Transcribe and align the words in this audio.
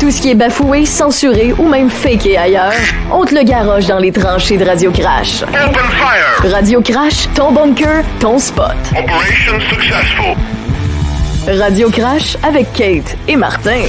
Tout 0.00 0.10
ce 0.10 0.22
qui 0.22 0.30
est 0.30 0.34
bafoué, 0.34 0.86
censuré 0.86 1.52
ou 1.58 1.68
même 1.68 1.90
faké 1.90 2.38
ailleurs, 2.38 2.72
on 3.12 3.26
te 3.26 3.34
le 3.34 3.42
garoche 3.42 3.86
dans 3.86 3.98
les 3.98 4.10
tranchées 4.10 4.56
de 4.56 4.64
Radio 4.64 4.90
Crash. 4.90 5.42
Open 5.42 5.74
fire! 5.74 6.50
Radio 6.50 6.80
Crash, 6.80 7.28
ton 7.34 7.52
bunker, 7.52 8.02
ton 8.18 8.38
spot. 8.38 8.74
Operation 8.92 9.60
successful. 9.68 10.36
Radio 11.46 11.90
Crash 11.90 12.38
avec 12.42 12.72
Kate 12.72 13.14
et 13.28 13.36
Martin. 13.36 13.82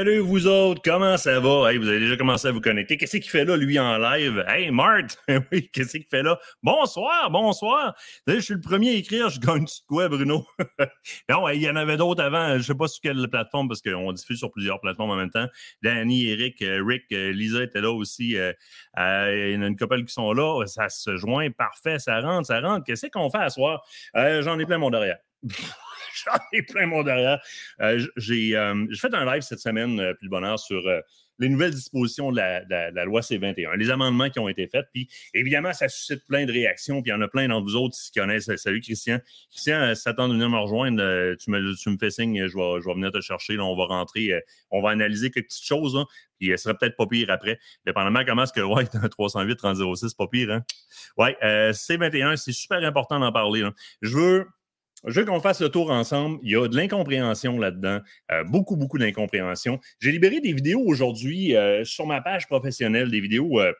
Salut 0.00 0.20
vous 0.20 0.46
autres, 0.46 0.80
comment 0.82 1.18
ça 1.18 1.40
va? 1.40 1.70
Hey, 1.70 1.76
vous 1.76 1.86
avez 1.86 2.00
déjà 2.00 2.16
commencé 2.16 2.48
à 2.48 2.52
vous 2.52 2.62
connecter. 2.62 2.96
Qu'est-ce 2.96 3.18
qu'il 3.18 3.28
fait 3.28 3.44
là, 3.44 3.54
lui, 3.58 3.78
en 3.78 3.98
live? 3.98 4.42
Hey, 4.48 4.70
Mart! 4.70 5.22
oui, 5.52 5.68
qu'est-ce 5.70 5.98
qu'il 5.98 6.06
fait 6.06 6.22
là? 6.22 6.40
Bonsoir, 6.62 7.30
bonsoir! 7.30 7.94
Je 8.26 8.38
suis 8.38 8.54
le 8.54 8.62
premier 8.62 8.92
à 8.92 8.94
écrire, 8.94 9.28
je 9.28 9.38
gagne 9.38 9.66
quoi, 9.86 10.08
Bruno? 10.08 10.46
non, 11.28 11.46
il 11.50 11.60
y 11.60 11.68
en 11.68 11.76
avait 11.76 11.98
d'autres 11.98 12.22
avant, 12.22 12.52
je 12.52 12.54
ne 12.54 12.62
sais 12.62 12.74
pas 12.74 12.88
sur 12.88 13.02
quelle 13.02 13.28
plateforme, 13.28 13.68
parce 13.68 13.82
qu'on 13.82 14.10
diffuse 14.12 14.38
sur 14.38 14.50
plusieurs 14.50 14.80
plateformes 14.80 15.10
en 15.10 15.16
même 15.16 15.28
temps. 15.28 15.48
Danny, 15.82 16.28
Eric, 16.28 16.62
euh, 16.62 16.82
Rick, 16.82 17.04
euh, 17.12 17.32
Lisa 17.32 17.62
étaient 17.62 17.82
là 17.82 17.90
aussi. 17.90 18.38
Euh, 18.38 18.54
il 18.96 19.52
y 19.52 19.56
en 19.58 19.60
a 19.60 19.66
une 19.66 19.76
couple 19.76 20.02
qui 20.04 20.14
sont 20.14 20.32
là. 20.32 20.64
Ça 20.66 20.88
se 20.88 21.14
joint 21.16 21.50
parfait, 21.50 21.98
ça 21.98 22.18
rentre, 22.22 22.46
ça 22.46 22.58
rentre. 22.62 22.86
Qu'est-ce 22.86 23.08
qu'on 23.08 23.28
fait 23.28 23.36
à 23.36 23.50
soir? 23.50 23.84
J'en 24.14 24.58
ai 24.58 24.64
plein 24.64 24.78
mon 24.78 24.88
derrière. 24.88 25.18
J'en 26.24 26.38
ai 26.52 26.62
plein 26.62 26.86
mon 26.86 27.02
derrière. 27.02 27.40
Euh, 27.80 28.04
j'ai 28.16 28.52
fait 28.94 29.14
un 29.14 29.24
live 29.24 29.42
cette 29.42 29.60
semaine, 29.60 30.00
euh, 30.00 30.14
plus 30.14 30.26
de 30.26 30.30
bonheur, 30.30 30.58
sur 30.58 30.86
euh, 30.86 31.00
les 31.38 31.48
nouvelles 31.48 31.72
dispositions 31.72 32.32
de 32.32 32.36
la, 32.36 33.04
loi 33.04 33.22
C-21, 33.22 33.76
les 33.76 33.90
amendements 33.90 34.28
qui 34.28 34.38
ont 34.38 34.48
été 34.48 34.66
faits. 34.66 34.86
Puis 34.92 35.08
évidemment, 35.32 35.72
ça 35.72 35.88
suscite 35.88 36.26
plein 36.26 36.44
de 36.44 36.52
réactions. 36.52 37.02
Puis 37.02 37.10
il 37.10 37.14
y 37.14 37.16
en 37.16 37.22
a 37.22 37.28
plein 37.28 37.48
d'entre 37.48 37.64
vous 37.64 37.76
autres 37.76 37.96
qui 37.96 38.18
connaissent. 38.18 38.54
Salut 38.56 38.80
Christian. 38.80 39.18
Christian, 39.50 39.94
ça 39.94 40.12
tente 40.12 40.28
de 40.28 40.34
venir 40.34 40.50
me 40.50 40.58
rejoindre. 40.58 41.34
Tu 41.36 41.50
me, 41.50 41.74
tu 41.74 41.88
me 41.88 41.96
fais 41.96 42.10
signe, 42.10 42.46
je 42.46 42.56
vais, 42.56 42.80
je 42.82 42.86
vais 42.86 42.94
venir 42.94 43.10
te 43.10 43.22
chercher. 43.22 43.54
Là, 43.54 43.64
on 43.64 43.74
va 43.74 43.86
rentrer, 43.86 44.38
on 44.70 44.82
va 44.82 44.90
analyser 44.90 45.30
quelques 45.30 45.48
petites 45.48 45.64
choses. 45.64 45.96
Hein, 45.96 46.06
puis 46.38 46.50
elle 46.50 46.58
serait 46.58 46.74
peut-être 46.74 46.96
pas 46.96 47.06
pire 47.06 47.30
après. 47.30 47.58
Dépendamment 47.86 48.22
comment 48.26 48.42
est-ce 48.42 48.52
que, 48.52 48.60
ouais, 48.60 48.84
308, 49.10 49.56
3006, 49.56 50.12
pas 50.14 50.26
pire, 50.26 50.50
hein? 50.50 50.62
Ouais, 51.16 51.38
C21, 51.42 52.36
c'est 52.36 52.52
super 52.52 52.84
important 52.84 53.18
d'en 53.18 53.32
parler. 53.32 53.64
Je 54.02 54.14
veux 54.14 54.46
je 55.06 55.20
veux 55.20 55.26
qu'on 55.26 55.40
fasse 55.40 55.60
le 55.60 55.68
tour 55.68 55.90
ensemble. 55.90 56.38
Il 56.42 56.50
y 56.50 56.56
a 56.56 56.68
de 56.68 56.76
l'incompréhension 56.76 57.58
là-dedans, 57.58 58.00
euh, 58.32 58.44
beaucoup, 58.44 58.76
beaucoup 58.76 58.98
d'incompréhension. 58.98 59.78
J'ai 60.00 60.12
libéré 60.12 60.40
des 60.40 60.52
vidéos 60.52 60.82
aujourd'hui 60.84 61.56
euh, 61.56 61.84
sur 61.84 62.06
ma 62.06 62.20
page 62.20 62.46
professionnelle, 62.46 63.10
des 63.10 63.20
vidéos 63.20 63.60
euh, 63.60 63.72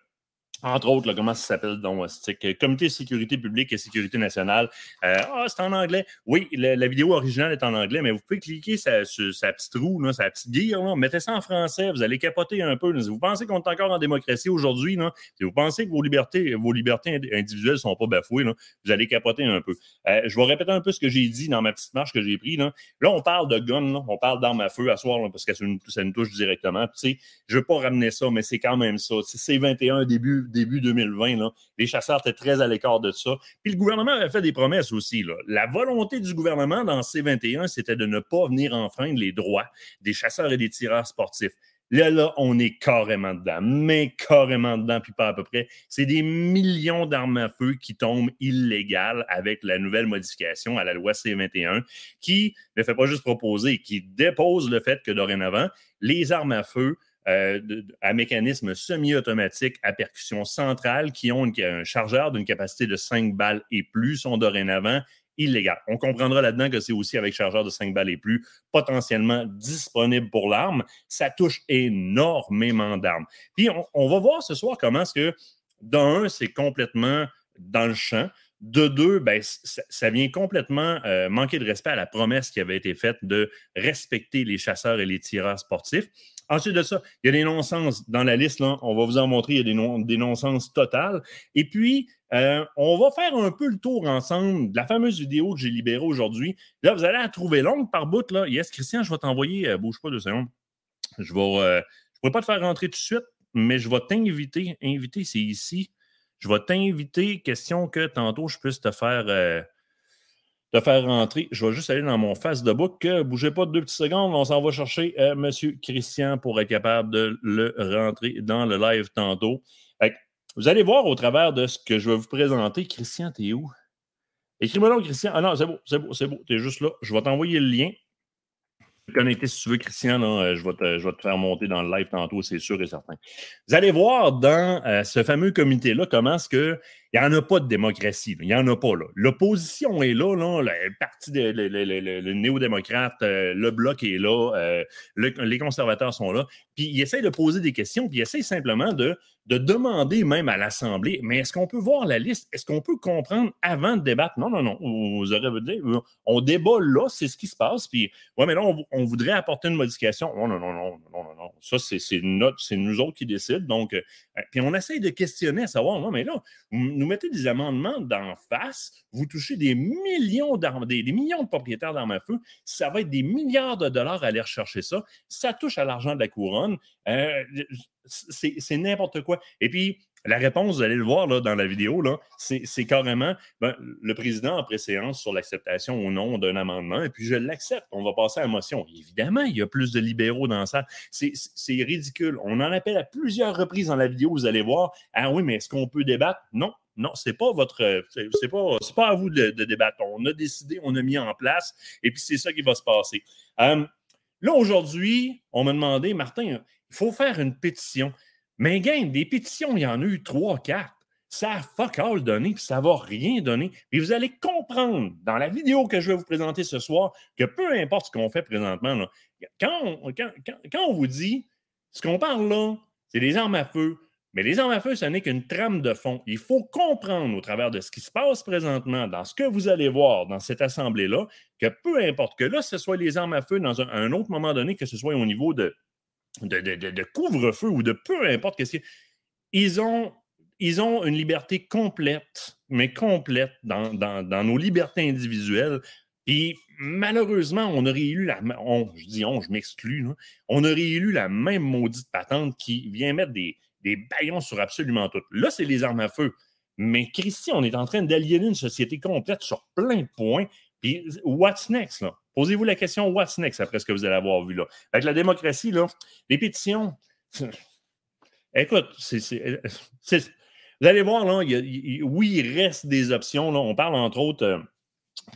entre 0.62 0.88
autres, 0.88 1.12
comment 1.14 1.34
ça 1.34 1.46
s'appelle 1.46 1.80
donc, 1.80 2.08
c'est 2.08 2.34
Comité 2.58 2.86
de 2.86 2.90
sécurité 2.90 3.38
publique 3.38 3.72
et 3.72 3.78
sécurité 3.78 4.18
nationale. 4.18 4.68
Euh, 5.04 5.16
ah, 5.32 5.46
c'est 5.48 5.62
en 5.62 5.72
anglais. 5.72 6.04
Oui, 6.26 6.48
la, 6.52 6.88
vidéo 6.88 7.12
originale 7.12 7.52
est 7.52 7.62
en 7.62 7.74
anglais, 7.74 8.02
mais 8.02 8.10
vous 8.10 8.20
pouvez 8.26 8.40
cliquer 8.40 8.76
sur 8.76 9.34
sa 9.34 9.52
petite 9.52 9.74
roue, 9.74 10.12
sa 10.12 10.30
petite 10.30 10.52
gear, 10.52 10.96
mettez 10.96 11.20
ça 11.20 11.32
en 11.32 11.40
français, 11.40 11.90
vous 11.90 12.02
allez 12.02 12.18
capoter 12.18 12.62
un 12.62 12.76
peu. 12.76 12.98
Si 13.00 13.08
vous 13.08 13.18
pensez 13.18 13.46
qu'on 13.46 13.60
est 13.62 13.68
encore 13.68 13.90
en 13.90 13.98
démocratie 13.98 14.48
aujourd'hui, 14.48 14.98
si 15.36 15.44
vous 15.44 15.52
pensez 15.52 15.86
que 15.86 15.90
vos 15.90 16.02
libertés, 16.02 16.54
vos 16.54 16.72
libertés 16.72 17.20
individuelles 17.32 17.74
ne 17.74 17.78
sont 17.78 17.96
pas 17.96 18.06
bafouées, 18.06 18.44
vous 18.44 18.92
allez 18.92 19.06
capoter 19.06 19.44
un 19.44 19.60
peu. 19.60 19.74
Euh, 20.08 20.22
je 20.26 20.36
vais 20.36 20.44
répéter 20.44 20.72
un 20.72 20.80
peu 20.80 20.92
ce 20.92 21.00
que 21.00 21.08
j'ai 21.08 21.28
dit 21.28 21.48
dans 21.48 21.62
ma 21.62 21.72
petite 21.72 21.94
marche 21.94 22.12
que 22.12 22.20
j'ai 22.20 22.38
prise. 22.38 22.58
Là. 22.58 22.72
on 23.10 23.22
parle 23.22 23.48
de 23.48 23.58
gun, 23.58 23.94
on 23.94 24.18
parle 24.18 24.40
d'armes 24.40 24.60
à 24.60 24.68
feu 24.68 24.90
à 24.90 24.96
soir, 24.96 25.20
parce 25.30 25.44
que 25.44 25.54
ça 25.54 25.64
nous, 25.64 26.12
touche 26.12 26.32
directement. 26.32 26.86
je 27.02 27.08
ne 27.08 27.14
veux 27.54 27.64
pas 27.64 27.78
ramener 27.78 28.10
ça, 28.10 28.30
mais 28.30 28.42
c'est 28.42 28.58
quand 28.58 28.76
même 28.76 28.98
ça. 28.98 29.14
C'est 29.24 29.58
21 29.58 30.04
début 30.04 30.49
début 30.50 30.80
2020, 30.80 31.36
là, 31.36 31.50
les 31.78 31.86
chasseurs 31.86 32.20
étaient 32.20 32.32
très 32.32 32.60
à 32.60 32.66
l'écart 32.66 33.00
de 33.00 33.10
ça. 33.12 33.36
Puis 33.62 33.72
le 33.72 33.78
gouvernement 33.78 34.12
avait 34.12 34.30
fait 34.30 34.42
des 34.42 34.52
promesses 34.52 34.92
aussi. 34.92 35.24
La 35.46 35.66
volonté 35.66 36.20
du 36.20 36.34
gouvernement 36.34 36.84
dans 36.84 37.00
C21, 37.00 37.68
c'était 37.68 37.96
de 37.96 38.06
ne 38.06 38.20
pas 38.20 38.46
venir 38.48 38.74
enfreindre 38.74 39.18
les 39.18 39.32
droits 39.32 39.66
des 40.00 40.12
chasseurs 40.12 40.52
et 40.52 40.56
des 40.56 40.70
tireurs 40.70 41.06
sportifs. 41.06 41.52
Là, 41.92 42.08
là, 42.08 42.32
on 42.36 42.56
est 42.60 42.78
carrément 42.78 43.34
dedans, 43.34 43.60
mais 43.60 44.14
carrément 44.28 44.78
dedans, 44.78 45.00
puis 45.00 45.12
pas 45.12 45.28
à 45.28 45.34
peu 45.34 45.42
près. 45.42 45.66
C'est 45.88 46.06
des 46.06 46.22
millions 46.22 47.04
d'armes 47.04 47.36
à 47.36 47.48
feu 47.48 47.74
qui 47.80 47.96
tombent 47.96 48.30
illégales 48.38 49.26
avec 49.28 49.64
la 49.64 49.78
nouvelle 49.78 50.06
modification 50.06 50.78
à 50.78 50.84
la 50.84 50.94
loi 50.94 51.12
C21, 51.12 51.82
qui 52.20 52.54
ne 52.76 52.84
fait 52.84 52.94
pas 52.94 53.06
juste 53.06 53.22
proposer, 53.22 53.78
qui 53.78 54.02
dépose 54.02 54.70
le 54.70 54.78
fait 54.78 55.02
que 55.02 55.10
dorénavant, 55.10 55.68
les 56.00 56.30
armes 56.30 56.52
à 56.52 56.62
feu 56.62 56.96
euh, 57.28 57.60
à 58.00 58.14
mécanisme 58.14 58.74
semi-automatique 58.74 59.76
à 59.82 59.92
percussion 59.92 60.44
centrale 60.44 61.12
qui 61.12 61.32
ont 61.32 61.52
un 61.58 61.84
chargeur 61.84 62.32
d'une 62.32 62.44
capacité 62.44 62.86
de 62.86 62.96
5 62.96 63.34
balles 63.34 63.62
et 63.70 63.82
plus 63.82 64.16
sont 64.16 64.38
dorénavant 64.38 65.02
illégales. 65.40 65.80
On 65.88 65.96
comprendra 65.96 66.42
là-dedans 66.42 66.70
que 66.70 66.80
c'est 66.80 66.92
aussi 66.92 67.18
avec 67.18 67.34
chargeur 67.34 67.64
de 67.64 67.70
5 67.70 67.92
balles 67.94 68.10
et 68.10 68.16
plus 68.16 68.44
potentiellement 68.72 69.44
disponible 69.46 70.30
pour 70.30 70.48
l'arme. 70.48 70.84
Ça 71.08 71.30
touche 71.30 71.62
énormément 71.68 72.96
d'armes. 72.96 73.26
Puis 73.56 73.68
on, 73.94 74.08
va 74.08 74.18
voir 74.18 74.42
ce 74.42 74.54
soir 74.54 74.76
comment 74.78 75.02
est-ce 75.02 75.14
que, 75.14 75.34
d'un, 75.80 76.28
c'est 76.28 76.52
complètement 76.52 77.26
dans 77.58 77.86
le 77.86 77.94
champ. 77.94 78.28
De 78.60 78.88
deux, 78.88 79.20
ben, 79.20 79.40
ça, 79.42 80.10
vient 80.10 80.28
complètement 80.30 81.00
euh, 81.06 81.30
manquer 81.30 81.58
de 81.58 81.64
respect 81.64 81.90
à 81.90 81.96
la 81.96 82.04
promesse 82.04 82.50
qui 82.50 82.60
avait 82.60 82.76
été 82.76 82.94
faite 82.94 83.16
de 83.22 83.50
respecter 83.74 84.44
les 84.44 84.58
chasseurs 84.58 85.00
et 85.00 85.06
les 85.06 85.18
tireurs 85.18 85.58
sportifs. 85.58 86.08
Ensuite 86.50 86.74
de 86.74 86.82
ça, 86.82 87.00
il 87.22 87.28
y 87.28 87.30
a 87.30 87.32
des 87.32 87.44
non-sens 87.44 88.10
dans 88.10 88.24
la 88.24 88.34
liste. 88.34 88.58
Là, 88.58 88.76
on 88.82 88.96
va 88.96 89.04
vous 89.04 89.18
en 89.18 89.28
montrer, 89.28 89.54
il 89.54 89.56
y 89.58 89.60
a 89.60 89.64
des, 89.64 89.72
non, 89.72 90.00
des 90.00 90.16
non-sens 90.16 90.72
totales. 90.72 91.22
Et 91.54 91.64
puis, 91.64 92.08
euh, 92.34 92.64
on 92.76 92.98
va 92.98 93.12
faire 93.12 93.36
un 93.36 93.52
peu 93.52 93.68
le 93.68 93.78
tour 93.78 94.08
ensemble 94.08 94.72
de 94.72 94.76
la 94.76 94.84
fameuse 94.84 95.20
vidéo 95.20 95.54
que 95.54 95.60
j'ai 95.60 95.70
libérée 95.70 96.04
aujourd'hui. 96.04 96.56
Là, 96.82 96.92
vous 96.92 97.04
allez 97.04 97.18
la 97.18 97.28
trouver 97.28 97.62
longue 97.62 97.88
par 97.92 98.08
bout. 98.08 98.28
Là. 98.32 98.48
Yes, 98.48 98.68
Christian, 98.72 99.04
je 99.04 99.10
vais 99.10 99.18
t'envoyer, 99.18 99.68
euh, 99.68 99.78
bouge 99.78 100.00
pas 100.02 100.10
deux 100.10 100.18
secondes. 100.18 100.48
Je 101.18 101.32
vais, 101.32 101.40
euh, 101.40 101.78
ne 101.78 101.82
pourrais 102.20 102.32
pas 102.32 102.40
te 102.40 102.46
faire 102.46 102.60
rentrer 102.60 102.88
tout 102.88 102.92
de 102.92 102.96
suite, 102.96 103.24
mais 103.54 103.78
je 103.78 103.88
vais 103.88 104.00
t'inviter. 104.08 104.76
Inviter, 104.82 105.22
c'est 105.22 105.38
ici. 105.38 105.92
Je 106.40 106.48
vais 106.48 106.58
t'inviter, 106.66 107.42
question 107.42 107.86
que 107.86 108.06
tantôt 108.06 108.48
je 108.48 108.58
puisse 108.58 108.80
te 108.80 108.90
faire 108.90 109.26
de 110.72 110.80
faire 110.80 111.04
rentrer. 111.04 111.48
Je 111.50 111.66
vais 111.66 111.72
juste 111.72 111.90
aller 111.90 112.02
dans 112.02 112.18
mon 112.18 112.34
face 112.34 112.62
de 112.62 112.72
book. 112.72 113.06
bougez 113.24 113.50
pas 113.50 113.66
de 113.66 113.72
deux 113.72 113.80
petites 113.80 113.96
secondes. 113.96 114.34
On 114.34 114.44
s'en 114.44 114.60
va 114.60 114.70
chercher 114.70 115.14
euh, 115.18 115.32
M. 115.32 115.50
Christian 115.82 116.38
pour 116.38 116.60
être 116.60 116.68
capable 116.68 117.10
de 117.10 117.38
le 117.42 117.74
rentrer 117.78 118.36
dans 118.40 118.66
le 118.66 118.76
live 118.76 119.10
tantôt. 119.14 119.62
vous 120.56 120.68
allez 120.68 120.82
voir 120.82 121.06
au 121.06 121.14
travers 121.14 121.52
de 121.52 121.66
ce 121.66 121.78
que 121.84 121.98
je 121.98 122.10
vais 122.10 122.16
vous 122.16 122.28
présenter. 122.28 122.86
Christian, 122.86 123.32
t'es 123.32 123.52
où? 123.52 123.70
Écris-moi 124.60 124.90
donc, 124.90 125.04
Christian. 125.04 125.32
Ah 125.34 125.40
non, 125.40 125.56
c'est 125.56 125.66
beau, 125.66 125.78
c'est 125.84 125.98
beau, 125.98 126.12
c'est 126.12 126.26
beau. 126.26 126.42
T'es 126.46 126.58
juste 126.58 126.80
là. 126.80 126.90
Je 127.02 127.14
vais 127.14 127.22
t'envoyer 127.22 127.58
le 127.58 127.66
lien. 127.66 127.90
Connecter 129.14 129.48
si 129.48 129.62
tu 129.62 129.70
veux, 129.70 129.76
Christian. 129.78 130.22
Euh, 130.22 130.54
je, 130.54 130.62
vais 130.62 130.74
te, 130.74 130.98
je, 130.98 131.08
vais 131.08 131.14
te, 131.14 131.22
faire 131.22 131.36
monter 131.36 131.66
dans 131.66 131.82
le 131.82 131.90
live 131.96 132.08
tantôt, 132.08 132.42
c'est 132.42 132.60
sûr 132.60 132.80
et 132.80 132.86
certain. 132.86 133.14
Vous 133.66 133.74
allez 133.74 133.90
voir 133.90 134.32
dans 134.32 134.82
euh, 134.84 135.02
ce 135.02 135.24
fameux 135.24 135.50
comité-là 135.50 136.06
comment 136.06 136.34
est-ce 136.34 136.48
que 136.48 136.78
il 137.12 137.20
n'y 137.20 137.26
en 137.26 137.32
a 137.32 137.42
pas 137.42 137.58
de 137.58 137.66
démocratie. 137.66 138.36
Il 138.40 138.46
n'y 138.46 138.54
en 138.54 138.66
a 138.68 138.76
pas. 138.76 138.94
là. 138.94 139.06
L'opposition 139.16 140.02
est 140.02 140.14
là, 140.14 140.36
là, 140.36 140.62
le 140.62 140.94
parti, 140.98 141.32
de, 141.32 142.32
néo-démocrate, 142.32 143.16
euh, 143.22 143.52
le 143.54 143.70
bloc 143.72 144.02
est 144.04 144.18
là, 144.18 144.52
euh, 144.54 144.84
les 145.16 145.58
conservateurs 145.58 146.14
sont 146.14 146.30
là. 146.32 146.46
Puis 146.76 146.86
ils 146.86 147.00
essayent 147.00 147.22
de 147.22 147.30
poser 147.30 147.60
des 147.60 147.72
questions, 147.72 148.08
puis 148.08 148.18
ils 148.18 148.22
essayent 148.22 148.44
simplement 148.44 148.92
de, 148.92 149.18
de 149.46 149.58
demander 149.58 150.22
même 150.22 150.48
à 150.48 150.56
l'Assemblée, 150.56 151.18
mais 151.24 151.38
est-ce 151.38 151.52
qu'on 151.52 151.66
peut 151.66 151.78
voir 151.78 152.06
la 152.06 152.20
liste? 152.20 152.48
Est-ce 152.52 152.64
qu'on 152.64 152.80
peut 152.80 152.96
comprendre 152.96 153.50
avant 153.62 153.96
de 153.96 154.02
débattre? 154.02 154.38
Non, 154.38 154.48
non, 154.48 154.62
non. 154.62 154.78
Vous 154.80 155.32
aurez 155.32 155.60
dit, 155.62 155.80
on 156.24 156.40
débat 156.40 156.78
là, 156.78 157.08
c'est 157.08 157.26
ce 157.26 157.36
qui 157.36 157.48
se 157.48 157.56
passe. 157.56 157.88
Puis, 157.88 158.12
ouais, 158.36 158.46
mais 158.46 158.54
là, 158.54 158.62
on, 158.92 159.04
voudrait 159.04 159.32
apporter 159.32 159.66
une 159.66 159.74
modification. 159.74 160.32
Non, 160.36 160.46
non, 160.46 160.60
non, 160.60 160.72
non, 160.72 161.00
non, 161.12 161.24
non, 161.24 161.34
non. 161.36 161.50
Ça, 161.60 161.78
c'est 161.80 162.20
nous 162.22 163.00
autres 163.00 163.16
qui 163.16 163.26
décident. 163.26 163.66
Donc, 163.66 163.92
euh, 163.92 164.00
puis 164.52 164.60
on 164.60 164.72
essaye 164.72 165.00
de 165.00 165.10
questionner 165.10 165.64
à 165.64 165.66
savoir, 165.66 165.98
non, 165.98 166.12
mais 166.12 166.22
là, 166.22 166.40
nous 167.00 167.06
mettez 167.06 167.30
des 167.30 167.46
amendements 167.46 167.98
d'en 167.98 168.34
face, 168.50 168.92
vous 169.12 169.24
touchez 169.24 169.56
des 169.56 169.74
millions 169.74 170.56
des, 170.56 171.02
millions 171.12 171.42
de 171.42 171.48
propriétaires 171.48 171.94
d'armes 171.94 172.10
à 172.10 172.20
feu, 172.20 172.38
ça 172.64 172.90
va 172.90 173.00
être 173.00 173.08
des 173.08 173.22
milliards 173.22 173.78
de 173.78 173.88
dollars 173.88 174.22
à 174.22 174.26
aller 174.26 174.40
rechercher 174.40 174.82
ça. 174.82 175.02
Ça 175.26 175.54
touche 175.54 175.78
à 175.78 175.84
l'argent 175.84 176.14
de 176.14 176.20
la 176.20 176.28
couronne. 176.28 176.76
Euh, 177.08 177.42
c'est 178.04 178.76
n'importe 178.76 179.22
quoi. 179.22 179.40
Et 179.60 179.70
puis, 179.70 179.98
la 180.26 180.36
réponse, 180.36 180.76
vous 180.76 180.82
allez 180.82 180.96
le 180.96 181.04
voir 181.04 181.26
là, 181.26 181.40
dans 181.40 181.54
la 181.54 181.66
vidéo, 181.66 182.02
c'est 182.36 182.84
carrément 182.84 183.34
ben, 183.60 183.74
le 183.80 184.14
président 184.14 184.58
en 184.58 184.64
préséance 184.64 185.20
sur 185.20 185.32
l'acceptation 185.32 186.04
ou 186.04 186.10
non 186.10 186.36
d'un 186.36 186.56
amendement, 186.56 187.02
et 187.02 187.08
puis 187.08 187.24
je 187.24 187.34
l'accepte. 187.34 187.86
On 187.90 188.04
va 188.04 188.12
passer 188.12 188.40
à 188.40 188.42
la 188.42 188.48
motion. 188.48 188.84
Évidemment, 188.94 189.42
il 189.42 189.56
y 189.56 189.62
a 189.62 189.66
plus 189.66 189.92
de 189.92 190.00
libéraux 190.00 190.48
dans 190.48 190.66
ça. 190.66 190.84
C'est 191.10 191.32
ridicule. 191.68 192.38
On 192.44 192.60
en 192.60 192.72
appelle 192.72 192.98
à 192.98 193.04
plusieurs 193.04 193.56
reprises 193.56 193.86
dans 193.86 193.96
la 193.96 194.08
vidéo, 194.08 194.30
vous 194.30 194.46
allez 194.46 194.62
voir. 194.62 194.92
Ah 195.14 195.30
oui, 195.30 195.42
mais 195.42 195.54
est-ce 195.54 195.68
qu'on 195.68 195.88
peut 195.88 196.04
débattre? 196.04 196.40
Non, 196.52 196.72
non, 197.00 197.14
c'est 197.14 197.32
pas 197.32 197.52
votre. 197.52 198.04
C'est 198.10 198.48
pas, 198.48 198.78
pas 198.94 199.08
à 199.08 199.14
vous 199.14 199.30
de, 199.30 199.50
débattre. 199.64 199.96
On 200.00 200.24
a 200.26 200.32
décidé, 200.32 200.78
on 200.82 200.94
a 200.94 201.02
mis 201.02 201.16
en 201.16 201.34
place, 201.34 201.74
et 202.02 202.10
puis 202.10 202.20
c'est 202.20 202.36
ça 202.36 202.52
qui 202.52 202.60
va 202.60 202.74
se 202.74 202.82
passer. 202.82 203.24
Euh, 203.60 203.86
là, 204.42 204.52
aujourd'hui, 204.52 205.42
on 205.52 205.64
m'a 205.64 205.72
demandé, 205.72 206.12
Martin, 206.12 206.42
il 206.44 206.62
faut 206.90 207.10
faire 207.10 207.40
une 207.40 207.58
pétition. 207.58 208.12
Mais 208.58 208.80
gang, 208.80 209.10
des 209.10 209.24
pétitions, 209.24 209.76
il 209.76 209.80
y 209.80 209.86
en 209.86 210.02
a 210.02 210.04
eu 210.04 210.22
trois, 210.22 210.58
quatre. 210.58 210.94
Ça 211.30 211.52
a 211.52 211.62
fuck 211.62 211.98
all 211.98 212.22
donné, 212.22 212.54
puis 212.54 212.62
ça 212.62 212.80
va 212.80 212.96
rien 212.96 213.40
donner. 213.40 213.70
Et 213.92 214.00
vous 214.00 214.12
allez 214.12 214.30
comprendre 214.30 215.12
dans 215.22 215.38
la 215.38 215.48
vidéo 215.48 215.86
que 215.86 216.00
je 216.00 216.08
vais 216.08 216.16
vous 216.16 216.24
présenter 216.24 216.64
ce 216.64 216.78
soir 216.80 217.12
que 217.38 217.44
peu 217.44 217.72
importe 217.78 218.06
ce 218.06 218.10
qu'on 218.10 218.28
fait 218.28 218.42
présentement, 218.42 219.06
quand, 219.60 220.00
quand 220.72 220.88
on 220.88 220.92
vous 220.92 221.06
dit 221.06 221.46
ce 221.92 222.02
qu'on 222.02 222.18
parle 222.18 222.48
là, 222.48 222.74
c'est 223.08 223.20
des 223.20 223.36
armes 223.36 223.54
à 223.54 223.64
feu, 223.64 223.96
mais 224.32 224.42
les 224.44 224.60
armes 224.60 224.70
à 224.70 224.80
feu, 224.80 224.94
ce 224.94 225.04
n'est 225.06 225.22
qu'une 225.22 225.46
trame 225.46 225.82
de 225.82 225.92
fond. 225.92 226.22
Il 226.26 226.38
faut 226.38 226.62
comprendre 226.62 227.36
au 227.36 227.40
travers 227.40 227.70
de 227.70 227.80
ce 227.80 227.90
qui 227.90 228.00
se 228.00 228.10
passe 228.10 228.44
présentement, 228.44 229.08
dans 229.08 229.24
ce 229.24 229.34
que 229.34 229.42
vous 229.42 229.66
allez 229.66 229.88
voir 229.88 230.26
dans 230.26 230.38
cette 230.38 230.62
assemblée-là, 230.62 231.26
que 231.58 231.66
peu 231.82 232.02
importe 232.04 232.38
que 232.38 232.44
là, 232.44 232.62
ce 232.62 232.78
soit 232.78 232.96
les 232.96 233.16
armes 233.16 233.32
à 233.32 233.42
feu 233.42 233.58
dans 233.58 233.80
un, 233.80 234.12
autre 234.12 234.30
moment 234.30 234.54
donné, 234.54 234.76
que 234.76 234.86
ce 234.86 234.96
soit 234.96 235.16
au 235.16 235.26
niveau 235.26 235.52
de, 235.52 235.74
de, 236.42 237.02
couvre-feu 237.12 237.68
ou 237.68 237.82
de 237.82 237.92
peu 237.92 238.28
importe 238.28 238.56
qu'est-ce 238.56 238.78
ils 239.52 239.80
ont, 239.80 240.12
ils 240.60 240.80
ont 240.80 241.04
une 241.04 241.16
liberté 241.16 241.66
complète, 241.66 242.56
mais 242.68 242.92
complète 242.92 243.52
dans, 243.64 244.44
nos 244.44 244.58
libertés 244.58 245.08
individuelles. 245.08 245.80
Puis 246.24 246.56
malheureusement, 246.78 247.72
on 247.74 247.84
aurait 247.84 248.00
élu 248.00 248.26
la 248.26 248.40
je 248.94 249.06
dis 249.06 249.24
on, 249.24 249.40
je 249.40 249.50
m'exclus, 249.50 250.06
on 250.48 250.62
aurait 250.62 250.80
élu 250.80 251.10
la 251.10 251.28
même 251.28 251.62
maudite 251.62 252.08
patente 252.12 252.56
qui 252.58 252.88
vient 252.90 253.12
mettre 253.12 253.32
des, 253.32 253.56
des 253.82 253.96
baillons 253.96 254.40
sur 254.40 254.60
absolument 254.60 255.08
tout. 255.08 255.22
Là, 255.30 255.50
c'est 255.50 255.64
les 255.64 255.84
armes 255.84 256.00
à 256.00 256.08
feu. 256.08 256.34
Mais 256.76 257.10
Christy, 257.10 257.52
on 257.52 257.62
est 257.62 257.74
en 257.74 257.84
train 257.84 258.02
d'aliéner 258.02 258.46
une 258.46 258.54
société 258.54 258.98
complète 258.98 259.42
sur 259.42 259.66
plein 259.74 260.02
de 260.02 260.08
points. 260.16 260.46
Puis, 260.80 261.06
what's 261.24 261.68
next, 261.68 262.00
là? 262.00 262.14
Posez-vous 262.34 262.64
la 262.64 262.74
question, 262.74 263.08
what's 263.08 263.38
next 263.38 263.60
après 263.60 263.78
ce 263.80 263.84
que 263.84 263.92
vous 263.92 264.04
allez 264.04 264.14
avoir 264.14 264.44
vu 264.44 264.54
là? 264.54 264.64
Avec 264.92 265.04
la 265.04 265.12
démocratie, 265.12 265.72
là, 265.72 265.86
les 266.30 266.38
pétitions, 266.38 266.94
écoute, 268.54 268.88
c'est, 268.98 269.20
vous 270.80 270.86
allez 270.86 271.02
voir, 271.02 271.26
là, 271.26 271.38
oui, 271.38 272.30
il 272.30 272.58
reste 272.58 272.86
des 272.86 273.12
options. 273.12 273.48
On 273.48 273.74
parle 273.74 273.94
entre 273.96 274.18
autres. 274.18 274.44
Euh, 274.44 274.58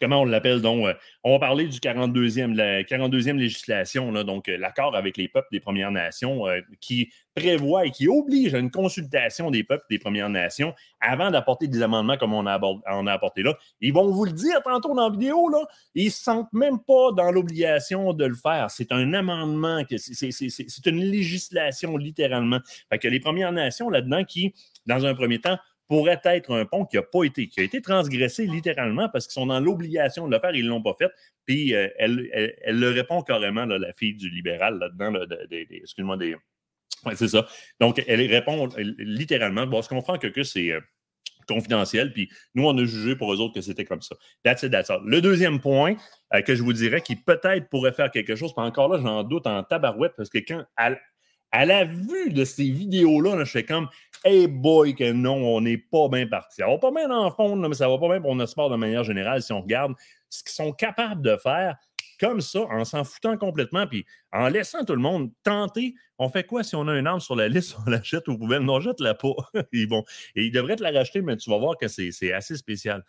comment 0.01 0.23
on 0.23 0.25
l'appelle 0.25 0.61
donc? 0.61 0.87
Euh, 0.87 0.95
on 1.23 1.33
va 1.33 1.39
parler 1.39 1.67
du 1.67 1.79
42e, 1.79 2.55
la 2.55 2.83
42e 2.83 3.37
législation, 3.37 4.13
donc 4.25 4.49
euh, 4.49 4.57
l'accord 4.57 4.97
avec 4.97 5.17
les 5.17 5.29
peuples 5.29 5.49
des 5.53 5.61
Premières 5.61 5.91
Nations 5.91 6.47
euh, 6.47 6.61
qui 6.81 7.11
prévoit 7.35 7.87
et 7.87 7.91
qui 7.91 8.09
oblige 8.09 8.55
à 8.55 8.59
une 8.59 8.71
consultation 8.71 9.51
des 9.51 9.65
peuples 9.65 9.85
des 9.91 9.99
Premières 9.99 10.29
Nations 10.29 10.75
avant 11.01 11.31
d'apporter 11.31 11.67
des 11.67 11.83
amendements 11.83 12.17
comme 12.17 12.33
on 12.33 12.47
a, 12.47 12.61
on 12.61 13.07
a, 13.07 13.13
apporté 13.13 13.43
là. 13.43 13.55
Ils 13.81 13.93
vont 13.93 14.11
vous 14.11 14.25
le 14.25 14.33
dire 14.33 14.63
tantôt 14.63 14.95
dans 14.95 15.09
la 15.09 15.11
vidéo, 15.11 15.49
là, 15.49 15.65
ils 15.95 16.07
ne 16.07 16.11
se 16.11 16.23
sentent 16.23 16.53
même 16.53 16.79
pas 16.79 17.13
dans 17.13 17.31
l'obligation 17.31 18.13
de 18.13 18.25
le 18.25 18.35
faire. 18.35 18.71
C'est 18.71 18.93
un 18.93 19.13
amendement, 19.15 19.83
c'est 19.97 20.87
une 20.87 21.05
législation 21.05 21.97
littéralement. 21.97 22.61
Fait 22.91 23.05
les 23.05 23.21
Premières 23.21 23.53
Nations 23.53 23.91
là-dedans 23.91 24.25
qui, 24.25 24.55
dans 24.87 25.05
un 25.05 25.15
premier 25.15 25.41
temps, 25.41 25.59
pourrait 25.89 26.21
être 26.25 26.55
un 26.55 26.65
pont 26.65 26.85
qui 26.85 26.97
n'a 26.97 27.03
pas 27.03 27.25
été, 27.25 27.49
qui 27.49 27.61
a 27.61 27.63
été 27.63 27.83
transgressé 27.83 28.47
littéralement 28.47 29.09
parce 29.09 29.27
qu'ils 29.27 29.35
sont 29.35 29.47
dans 29.47 29.61
l'obligation 29.61 30.27
de 30.27 30.35
le 30.35 30.41
faire, 30.41 30.55
ils 30.55 30.65
ne 30.65 30.71
l'ont 30.71 30.83
pas 30.83 30.95
fait. 30.99 31.11
Puis 31.47 31.75
euh, 31.75 31.89
elle, 31.99 32.29
elle, 32.63 32.79
le 32.79 32.91
répond 32.91 33.23
carrément, 33.23 33.67
la 33.67 33.93
fille 33.93 34.15
du 34.15 34.31
libéral, 34.31 34.79
là-dedans, 34.79 35.21
excuse-moi, 35.51 36.17
des. 36.17 36.37
c'est 37.15 37.29
ça. 37.29 37.47
Donc, 37.81 38.03
elle 38.07 38.21
répond 38.23 38.69
littéralement. 38.77 39.67
Bon, 39.67 39.81
qu'on 39.83 39.97
comprend 39.97 40.19
que, 40.19 40.43
c'est 40.43 40.71
euh, 40.71 40.81
confidentiel, 41.47 42.13
puis 42.13 42.31
nous, 42.55 42.67
on 42.67 42.77
a 42.79 42.85
jugé 42.85 43.17
pour 43.17 43.33
eux 43.33 43.39
autres 43.39 43.55
que 43.55 43.61
c'était 43.61 43.85
comme 43.85 44.03
ça. 44.03 44.17
Le 44.45 45.21
deuxième 45.21 45.61
point 45.61 45.97
euh, 46.35 46.41
que 46.41 46.55
je 46.55 46.63
vous 46.63 46.73
dirais 46.73 47.03
qui 47.03 47.17
peut-être 47.17 47.69
pourrait 47.69 47.93
faire 47.93 48.11
quelque 48.11 48.37
chose, 48.37 48.55
puis 48.55 48.65
encore 48.65 48.89
là, 48.89 49.01
j'en 49.03 49.23
doute 49.23 49.47
en 49.47 49.63
tabarouette, 49.63 50.15
parce 50.17 50.31
que 50.31 50.39
quand, 50.39 50.65
à 50.77 50.93
la 51.65 51.85
vue 51.85 52.31
de 52.31 52.45
ces 52.45 52.69
vidéos-là, 52.71 53.45
je 53.45 53.51
fais 53.51 53.65
comme 53.65 53.89
Hey 54.25 54.47
boy, 54.47 54.95
que 54.95 55.13
non, 55.13 55.37
on 55.37 55.61
n'est 55.61 55.79
pas 55.79 56.09
bien 56.09 56.27
parti. 56.27 56.57
Ça 56.57 56.67
va 56.67 56.79
pas 56.79 56.91
bien 56.91 57.09
dans 57.09 57.25
le 57.25 57.31
fond, 57.31 57.57
mais 57.57 57.75
ça 57.75 57.89
va 57.89 57.99
pas 57.99 58.09
bien 58.09 58.21
pour 58.21 58.35
notre 58.35 58.51
sport 58.51 58.71
de 58.71 58.77
manière 58.77 59.05
générale 59.05 59.43
si 59.43 59.53
on 59.53 59.61
regarde 59.61 59.93
ce 60.31 60.43
qu'ils 60.43 60.55
sont 60.55 60.73
capables 60.73 61.23
de 61.23 61.37
faire 61.37 61.77
comme 62.21 62.41
ça, 62.41 62.61
en 62.61 62.85
s'en 62.85 63.05
foutant 63.05 63.37
complètement, 63.37 63.87
puis 63.87 64.07
en 64.33 64.49
laissant 64.49 64.85
tout 64.85 64.95
le 64.95 65.01
monde 65.01 65.31
tenter. 65.43 65.95
On 66.19 66.29
fait 66.29 66.45
quoi 66.45 66.63
si 66.63 66.77
on 66.77 66.87
a 66.89 66.97
une 66.97 67.07
arme 67.07 67.21
sur 67.21 67.37
la 67.37 67.49
liste, 67.49 67.77
on 67.87 67.91
l'achète 67.91 68.29
aux 68.29 68.39
poubelles? 68.39 68.63
Non, 68.63 68.81
jette-la 68.81 69.15
pas. 69.15 69.35
ils 69.73 69.89
vont, 69.89 70.05
et 70.37 70.45
ils 70.45 70.53
devraient 70.53 70.77
te 70.77 70.83
la 70.83 70.91
racheter, 70.91 71.23
mais 71.23 71.37
tu 71.37 71.51
vas 71.51 71.59
voir 71.59 71.77
que 71.77 71.89
c'est 71.89 72.33
assez 72.33 72.57
spécial. 72.57 73.05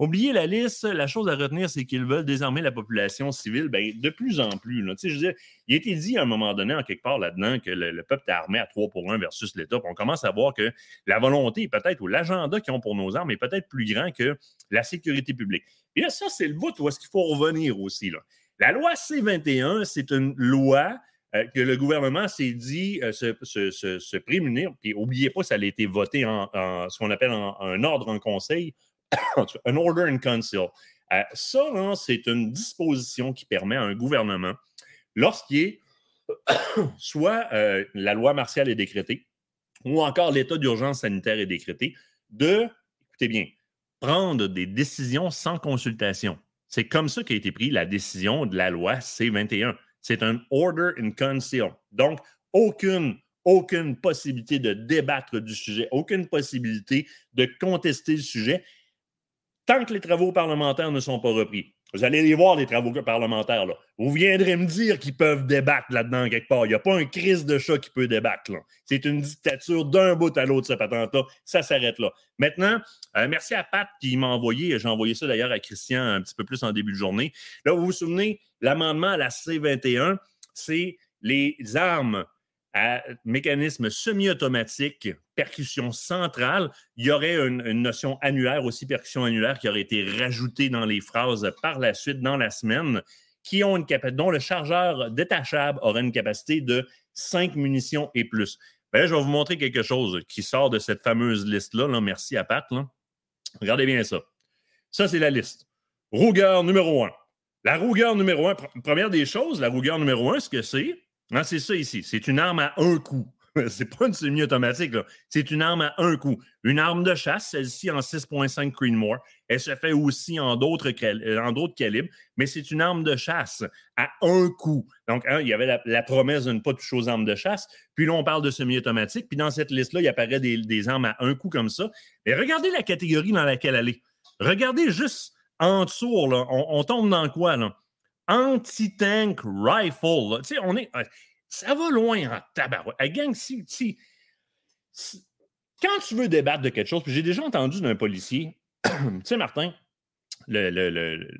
Oubliez 0.00 0.32
la 0.32 0.46
liste, 0.46 0.84
la 0.84 1.06
chose 1.06 1.28
à 1.28 1.36
retenir, 1.36 1.68
c'est 1.68 1.84
qu'ils 1.84 2.06
veulent 2.06 2.24
désarmer 2.24 2.62
la 2.62 2.72
population 2.72 3.32
civile 3.32 3.68
ben, 3.68 3.92
de 4.00 4.08
plus 4.08 4.40
en 4.40 4.48
plus. 4.48 4.82
Je 5.02 5.34
il 5.68 5.74
a 5.74 5.76
été 5.76 5.94
dit 5.94 6.16
à 6.16 6.22
un 6.22 6.24
moment 6.24 6.54
donné, 6.54 6.72
en 6.74 6.82
quelque 6.82 7.02
part 7.02 7.18
là-dedans, 7.18 7.58
que 7.58 7.70
le, 7.70 8.02
peuple 8.02 8.24
est 8.28 8.32
armé 8.32 8.58
à 8.58 8.64
3 8.64 8.88
pour 8.88 9.12
1 9.12 9.18
versus 9.18 9.54
l'État. 9.56 9.76
On 9.84 9.92
commence 9.92 10.24
à 10.24 10.30
voir 10.30 10.54
que 10.54 10.72
la 11.06 11.18
volonté, 11.18 11.68
peut-être, 11.68 12.00
ou 12.00 12.06
l'agenda 12.06 12.60
qu'ils 12.60 12.72
ont 12.72 12.80
pour 12.80 12.96
nos 12.96 13.14
armes 13.14 13.30
est 13.30 13.36
peut-être 13.36 13.68
plus 13.68 13.84
grand 13.92 14.10
que 14.10 14.38
la 14.70 14.82
sécurité 14.84 15.34
publique. 15.34 15.64
Et 15.94 16.00
là, 16.00 16.08
ça, 16.08 16.30
c'est 16.30 16.48
le 16.48 16.54
bout 16.54 16.72
où 16.78 16.88
est-ce 16.88 16.98
qu'il 16.98 17.10
faut 17.10 17.24
revenir 17.24 17.78
aussi. 17.78 18.08
Là. 18.08 18.20
La 18.58 18.72
loi 18.72 18.96
C-21, 18.96 19.84
c'est 19.84 20.12
une 20.12 20.32
loi 20.34 20.96
euh, 21.34 21.44
que 21.54 21.60
le 21.60 21.76
gouvernement 21.76 22.26
s'est 22.26 22.54
dit 22.54 23.00
euh, 23.02 23.12
se, 23.12 24.16
prémunir. 24.16 24.72
Puis, 24.80 24.94
n'oubliez 24.94 25.28
pas, 25.28 25.42
ça 25.42 25.56
a 25.56 25.58
été 25.62 25.84
voté 25.84 26.24
en, 26.24 26.48
ce 26.88 26.96
qu'on 26.96 27.10
appelle 27.10 27.32
un 27.32 27.84
ordre 27.84 28.08
en 28.08 28.18
conseil 28.18 28.72
un 29.64 29.76
order 29.76 30.04
in 30.10 30.18
council. 30.18 30.68
Euh, 31.12 31.22
ça, 31.32 31.60
c'est 31.96 32.26
une 32.26 32.52
disposition 32.52 33.32
qui 33.32 33.44
permet 33.44 33.76
à 33.76 33.82
un 33.82 33.94
gouvernement, 33.94 34.54
lorsqu'il 35.14 35.58
est 35.58 35.80
soit 36.98 37.46
euh, 37.52 37.84
la 37.94 38.14
loi 38.14 38.34
martiale 38.34 38.68
est 38.68 38.74
décrétée, 38.74 39.26
ou 39.84 40.02
encore 40.02 40.30
l'état 40.30 40.56
d'urgence 40.56 41.00
sanitaire 41.00 41.38
est 41.38 41.46
décrété, 41.46 41.94
de, 42.30 42.68
écoutez 43.08 43.28
bien, 43.28 43.46
prendre 44.00 44.46
des 44.46 44.66
décisions 44.66 45.30
sans 45.30 45.58
consultation. 45.58 46.38
C'est 46.68 46.86
comme 46.86 47.08
ça 47.08 47.24
qu'a 47.24 47.34
été 47.34 47.52
prise 47.52 47.72
la 47.72 47.86
décision 47.86 48.46
de 48.46 48.56
la 48.56 48.70
loi 48.70 49.00
C-21. 49.00 49.74
C'est 50.00 50.22
un 50.22 50.40
order 50.50 50.92
in 50.98 51.10
council. 51.10 51.70
Donc, 51.92 52.20
aucune, 52.52 53.18
aucune 53.44 53.96
possibilité 53.96 54.58
de 54.58 54.72
débattre 54.72 55.40
du 55.40 55.54
sujet, 55.54 55.88
aucune 55.90 56.28
possibilité 56.28 57.08
de 57.34 57.48
contester 57.60 58.12
le 58.12 58.22
sujet 58.22 58.64
tant 59.70 59.84
que 59.84 59.94
les 59.94 60.00
travaux 60.00 60.32
parlementaires 60.32 60.90
ne 60.90 60.98
sont 60.98 61.20
pas 61.20 61.30
repris. 61.30 61.76
Vous 61.94 62.02
allez 62.02 62.22
les 62.22 62.34
voir, 62.34 62.56
les 62.56 62.66
travaux 62.66 62.90
parlementaires. 63.02 63.66
Là. 63.66 63.74
Vous 63.98 64.10
viendrez 64.10 64.56
me 64.56 64.66
dire 64.66 64.98
qu'ils 64.98 65.16
peuvent 65.16 65.46
débattre 65.46 65.86
là-dedans 65.90 66.28
quelque 66.28 66.48
part. 66.48 66.66
Il 66.66 66.70
n'y 66.70 66.74
a 66.74 66.80
pas 66.80 66.96
un 66.96 67.04
crise 67.04 67.46
de 67.46 67.56
chat 67.56 67.78
qui 67.78 67.90
peut 67.90 68.08
débattre. 68.08 68.50
C'est 68.84 69.04
une 69.04 69.20
dictature 69.20 69.84
d'un 69.84 70.16
bout 70.16 70.36
à 70.36 70.44
l'autre, 70.44 70.66
ce 70.66 70.72
patente-là. 70.72 71.22
Ça 71.44 71.62
s'arrête 71.62 72.00
là. 72.00 72.10
Maintenant, 72.38 72.80
euh, 73.16 73.28
merci 73.28 73.54
à 73.54 73.62
Pat 73.62 73.86
qui 74.00 74.16
m'a 74.16 74.26
envoyé, 74.26 74.76
j'ai 74.76 74.88
envoyé 74.88 75.14
ça 75.14 75.28
d'ailleurs 75.28 75.52
à 75.52 75.60
Christian 75.60 76.02
un 76.02 76.20
petit 76.20 76.34
peu 76.34 76.44
plus 76.44 76.64
en 76.64 76.72
début 76.72 76.90
de 76.90 76.96
journée. 76.96 77.32
Là, 77.64 77.72
vous 77.72 77.86
vous 77.86 77.92
souvenez, 77.92 78.40
l'amendement 78.60 79.10
à 79.10 79.16
la 79.16 79.28
C21, 79.28 80.16
c'est 80.52 80.98
les 81.22 81.56
armes 81.76 82.24
à 82.72 83.02
mécanisme 83.24 83.90
semi-automatique, 83.90 85.08
percussion 85.34 85.90
centrale, 85.90 86.70
il 86.96 87.06
y 87.06 87.10
aurait 87.10 87.36
une, 87.36 87.62
notion 87.82 88.18
annulaire, 88.20 88.64
aussi 88.64 88.86
percussion 88.86 89.24
annulaire, 89.24 89.58
qui 89.58 89.68
aurait 89.68 89.80
été 89.80 90.04
rajoutée 90.04 90.68
dans 90.68 90.84
les 90.84 91.00
phrases 91.00 91.50
par 91.62 91.78
la 91.78 91.94
suite 91.94 92.20
dans 92.20 92.36
la 92.36 92.50
semaine, 92.50 93.02
qui 93.42 93.64
ont 93.64 93.76
une 93.76 93.86
dont 94.12 94.30
le 94.30 94.38
chargeur 94.38 95.10
détachable 95.10 95.78
aurait 95.82 96.02
une 96.02 96.12
capacité 96.12 96.60
de 96.60 96.86
5 97.14 97.56
munitions 97.56 98.10
et 98.14 98.24
plus. 98.24 98.58
Ben 98.92 99.06
je 99.06 99.14
vais 99.14 99.20
vous 99.20 99.28
montrer 99.28 99.56
quelque 99.56 99.82
chose 99.82 100.20
qui 100.28 100.42
sort 100.42 100.70
de 100.70 100.78
cette 100.78 101.02
fameuse 101.02 101.46
liste-là. 101.46 102.00
Merci 102.00 102.36
à 102.36 102.44
Pat. 102.44 102.66
Regardez 103.60 103.86
bien 103.86 104.02
ça. 104.04 104.20
Ça, 104.90 105.08
c'est 105.08 105.18
la 105.18 105.30
liste. 105.30 105.66
Rougueur 106.12 106.64
numéro 106.64 107.04
1. 107.04 107.10
La 107.62 107.76
rougueur 107.76 108.16
numéro 108.16 108.48
1, 108.48 108.54
première 108.82 109.10
des 109.10 109.26
choses, 109.26 109.60
la 109.60 109.68
rougueur 109.68 109.98
numéro 109.98 110.32
1, 110.32 110.40
ce 110.40 110.48
que 110.48 110.62
c'est, 110.62 110.98
non, 111.30 111.42
c'est 111.44 111.60
ça 111.60 111.74
ici. 111.74 112.02
C'est 112.02 112.26
une 112.28 112.38
arme 112.38 112.58
à 112.58 112.72
un 112.76 112.98
coup. 112.98 113.26
C'est 113.68 113.96
pas 113.96 114.06
une 114.06 114.14
semi-automatique, 114.14 114.94
C'est 115.28 115.50
une 115.50 115.62
arme 115.62 115.82
à 115.82 115.94
un 115.98 116.16
coup. 116.16 116.40
Une 116.62 116.78
arme 116.78 117.02
de 117.02 117.14
chasse, 117.14 117.50
celle-ci 117.50 117.90
en 117.90 117.98
6.5 117.98 118.70
Creedmoor. 118.70 119.18
Elle 119.48 119.60
se 119.60 119.74
fait 119.74 119.92
aussi 119.92 120.38
en 120.38 120.56
d'autres, 120.56 120.90
euh, 120.90 121.68
calibres, 121.76 122.08
mais 122.36 122.46
c'est 122.46 122.70
une 122.70 122.80
arme 122.80 123.02
de 123.02 123.16
chasse 123.16 123.64
à 123.96 124.10
un 124.22 124.48
coup. 124.50 124.86
Donc, 125.08 125.24
hein, 125.26 125.40
il 125.40 125.48
y 125.48 125.52
avait 125.52 125.80
la, 125.84 126.02
promesse 126.02 126.44
de 126.44 126.52
ne 126.52 126.60
pas 126.60 126.74
toucher 126.74 126.96
aux 126.96 127.08
armes 127.08 127.24
de 127.24 127.34
chasse. 127.34 127.66
Puis 127.94 128.06
là, 128.06 128.12
on 128.12 128.24
parle 128.24 128.42
de 128.42 128.50
semi-automatique. 128.50 129.26
Puis 129.28 129.36
dans 129.36 129.50
cette 129.50 129.70
liste-là, 129.70 130.00
il 130.00 130.08
apparaît 130.08 130.40
des, 130.40 130.88
armes 130.88 131.06
à 131.06 131.16
un 131.18 131.34
coup 131.34 131.48
comme 131.48 131.68
ça. 131.68 131.90
Et 132.26 132.34
regardez 132.34 132.70
la 132.70 132.82
catégorie 132.82 133.32
dans 133.32 133.44
laquelle 133.44 133.74
elle 133.74 133.88
est. 133.88 134.02
Regardez 134.38 134.90
juste 134.90 135.32
en 135.58 135.84
dessous, 135.84 136.28
là. 136.28 136.46
On, 136.50 136.66
on 136.78 136.84
tombe 136.84 137.10
dans 137.10 137.28
quoi, 137.28 137.56
là? 137.56 137.76
Anti-tank 138.30 139.40
rifle. 139.44 140.40
Tu 140.42 140.54
sais, 140.54 140.58
on 140.62 140.76
est. 140.76 140.88
Euh, 140.96 141.04
ça 141.48 141.74
va 141.74 141.90
loin 141.90 142.30
en 142.30 142.40
tabarouette. 142.54 142.96
Gang, 143.12 143.34
si, 143.34 143.64
si, 143.66 143.98
quand 145.82 145.98
tu 146.06 146.14
veux 146.14 146.28
débattre 146.28 146.62
de 146.62 146.68
quelque 146.68 146.86
chose, 146.86 147.02
puis 147.02 147.12
j'ai 147.12 147.22
déjà 147.22 147.42
entendu 147.42 147.80
d'un 147.80 147.96
policier, 147.96 148.56
tu 148.84 148.90
sais, 149.24 149.36
Martin, 149.36 149.74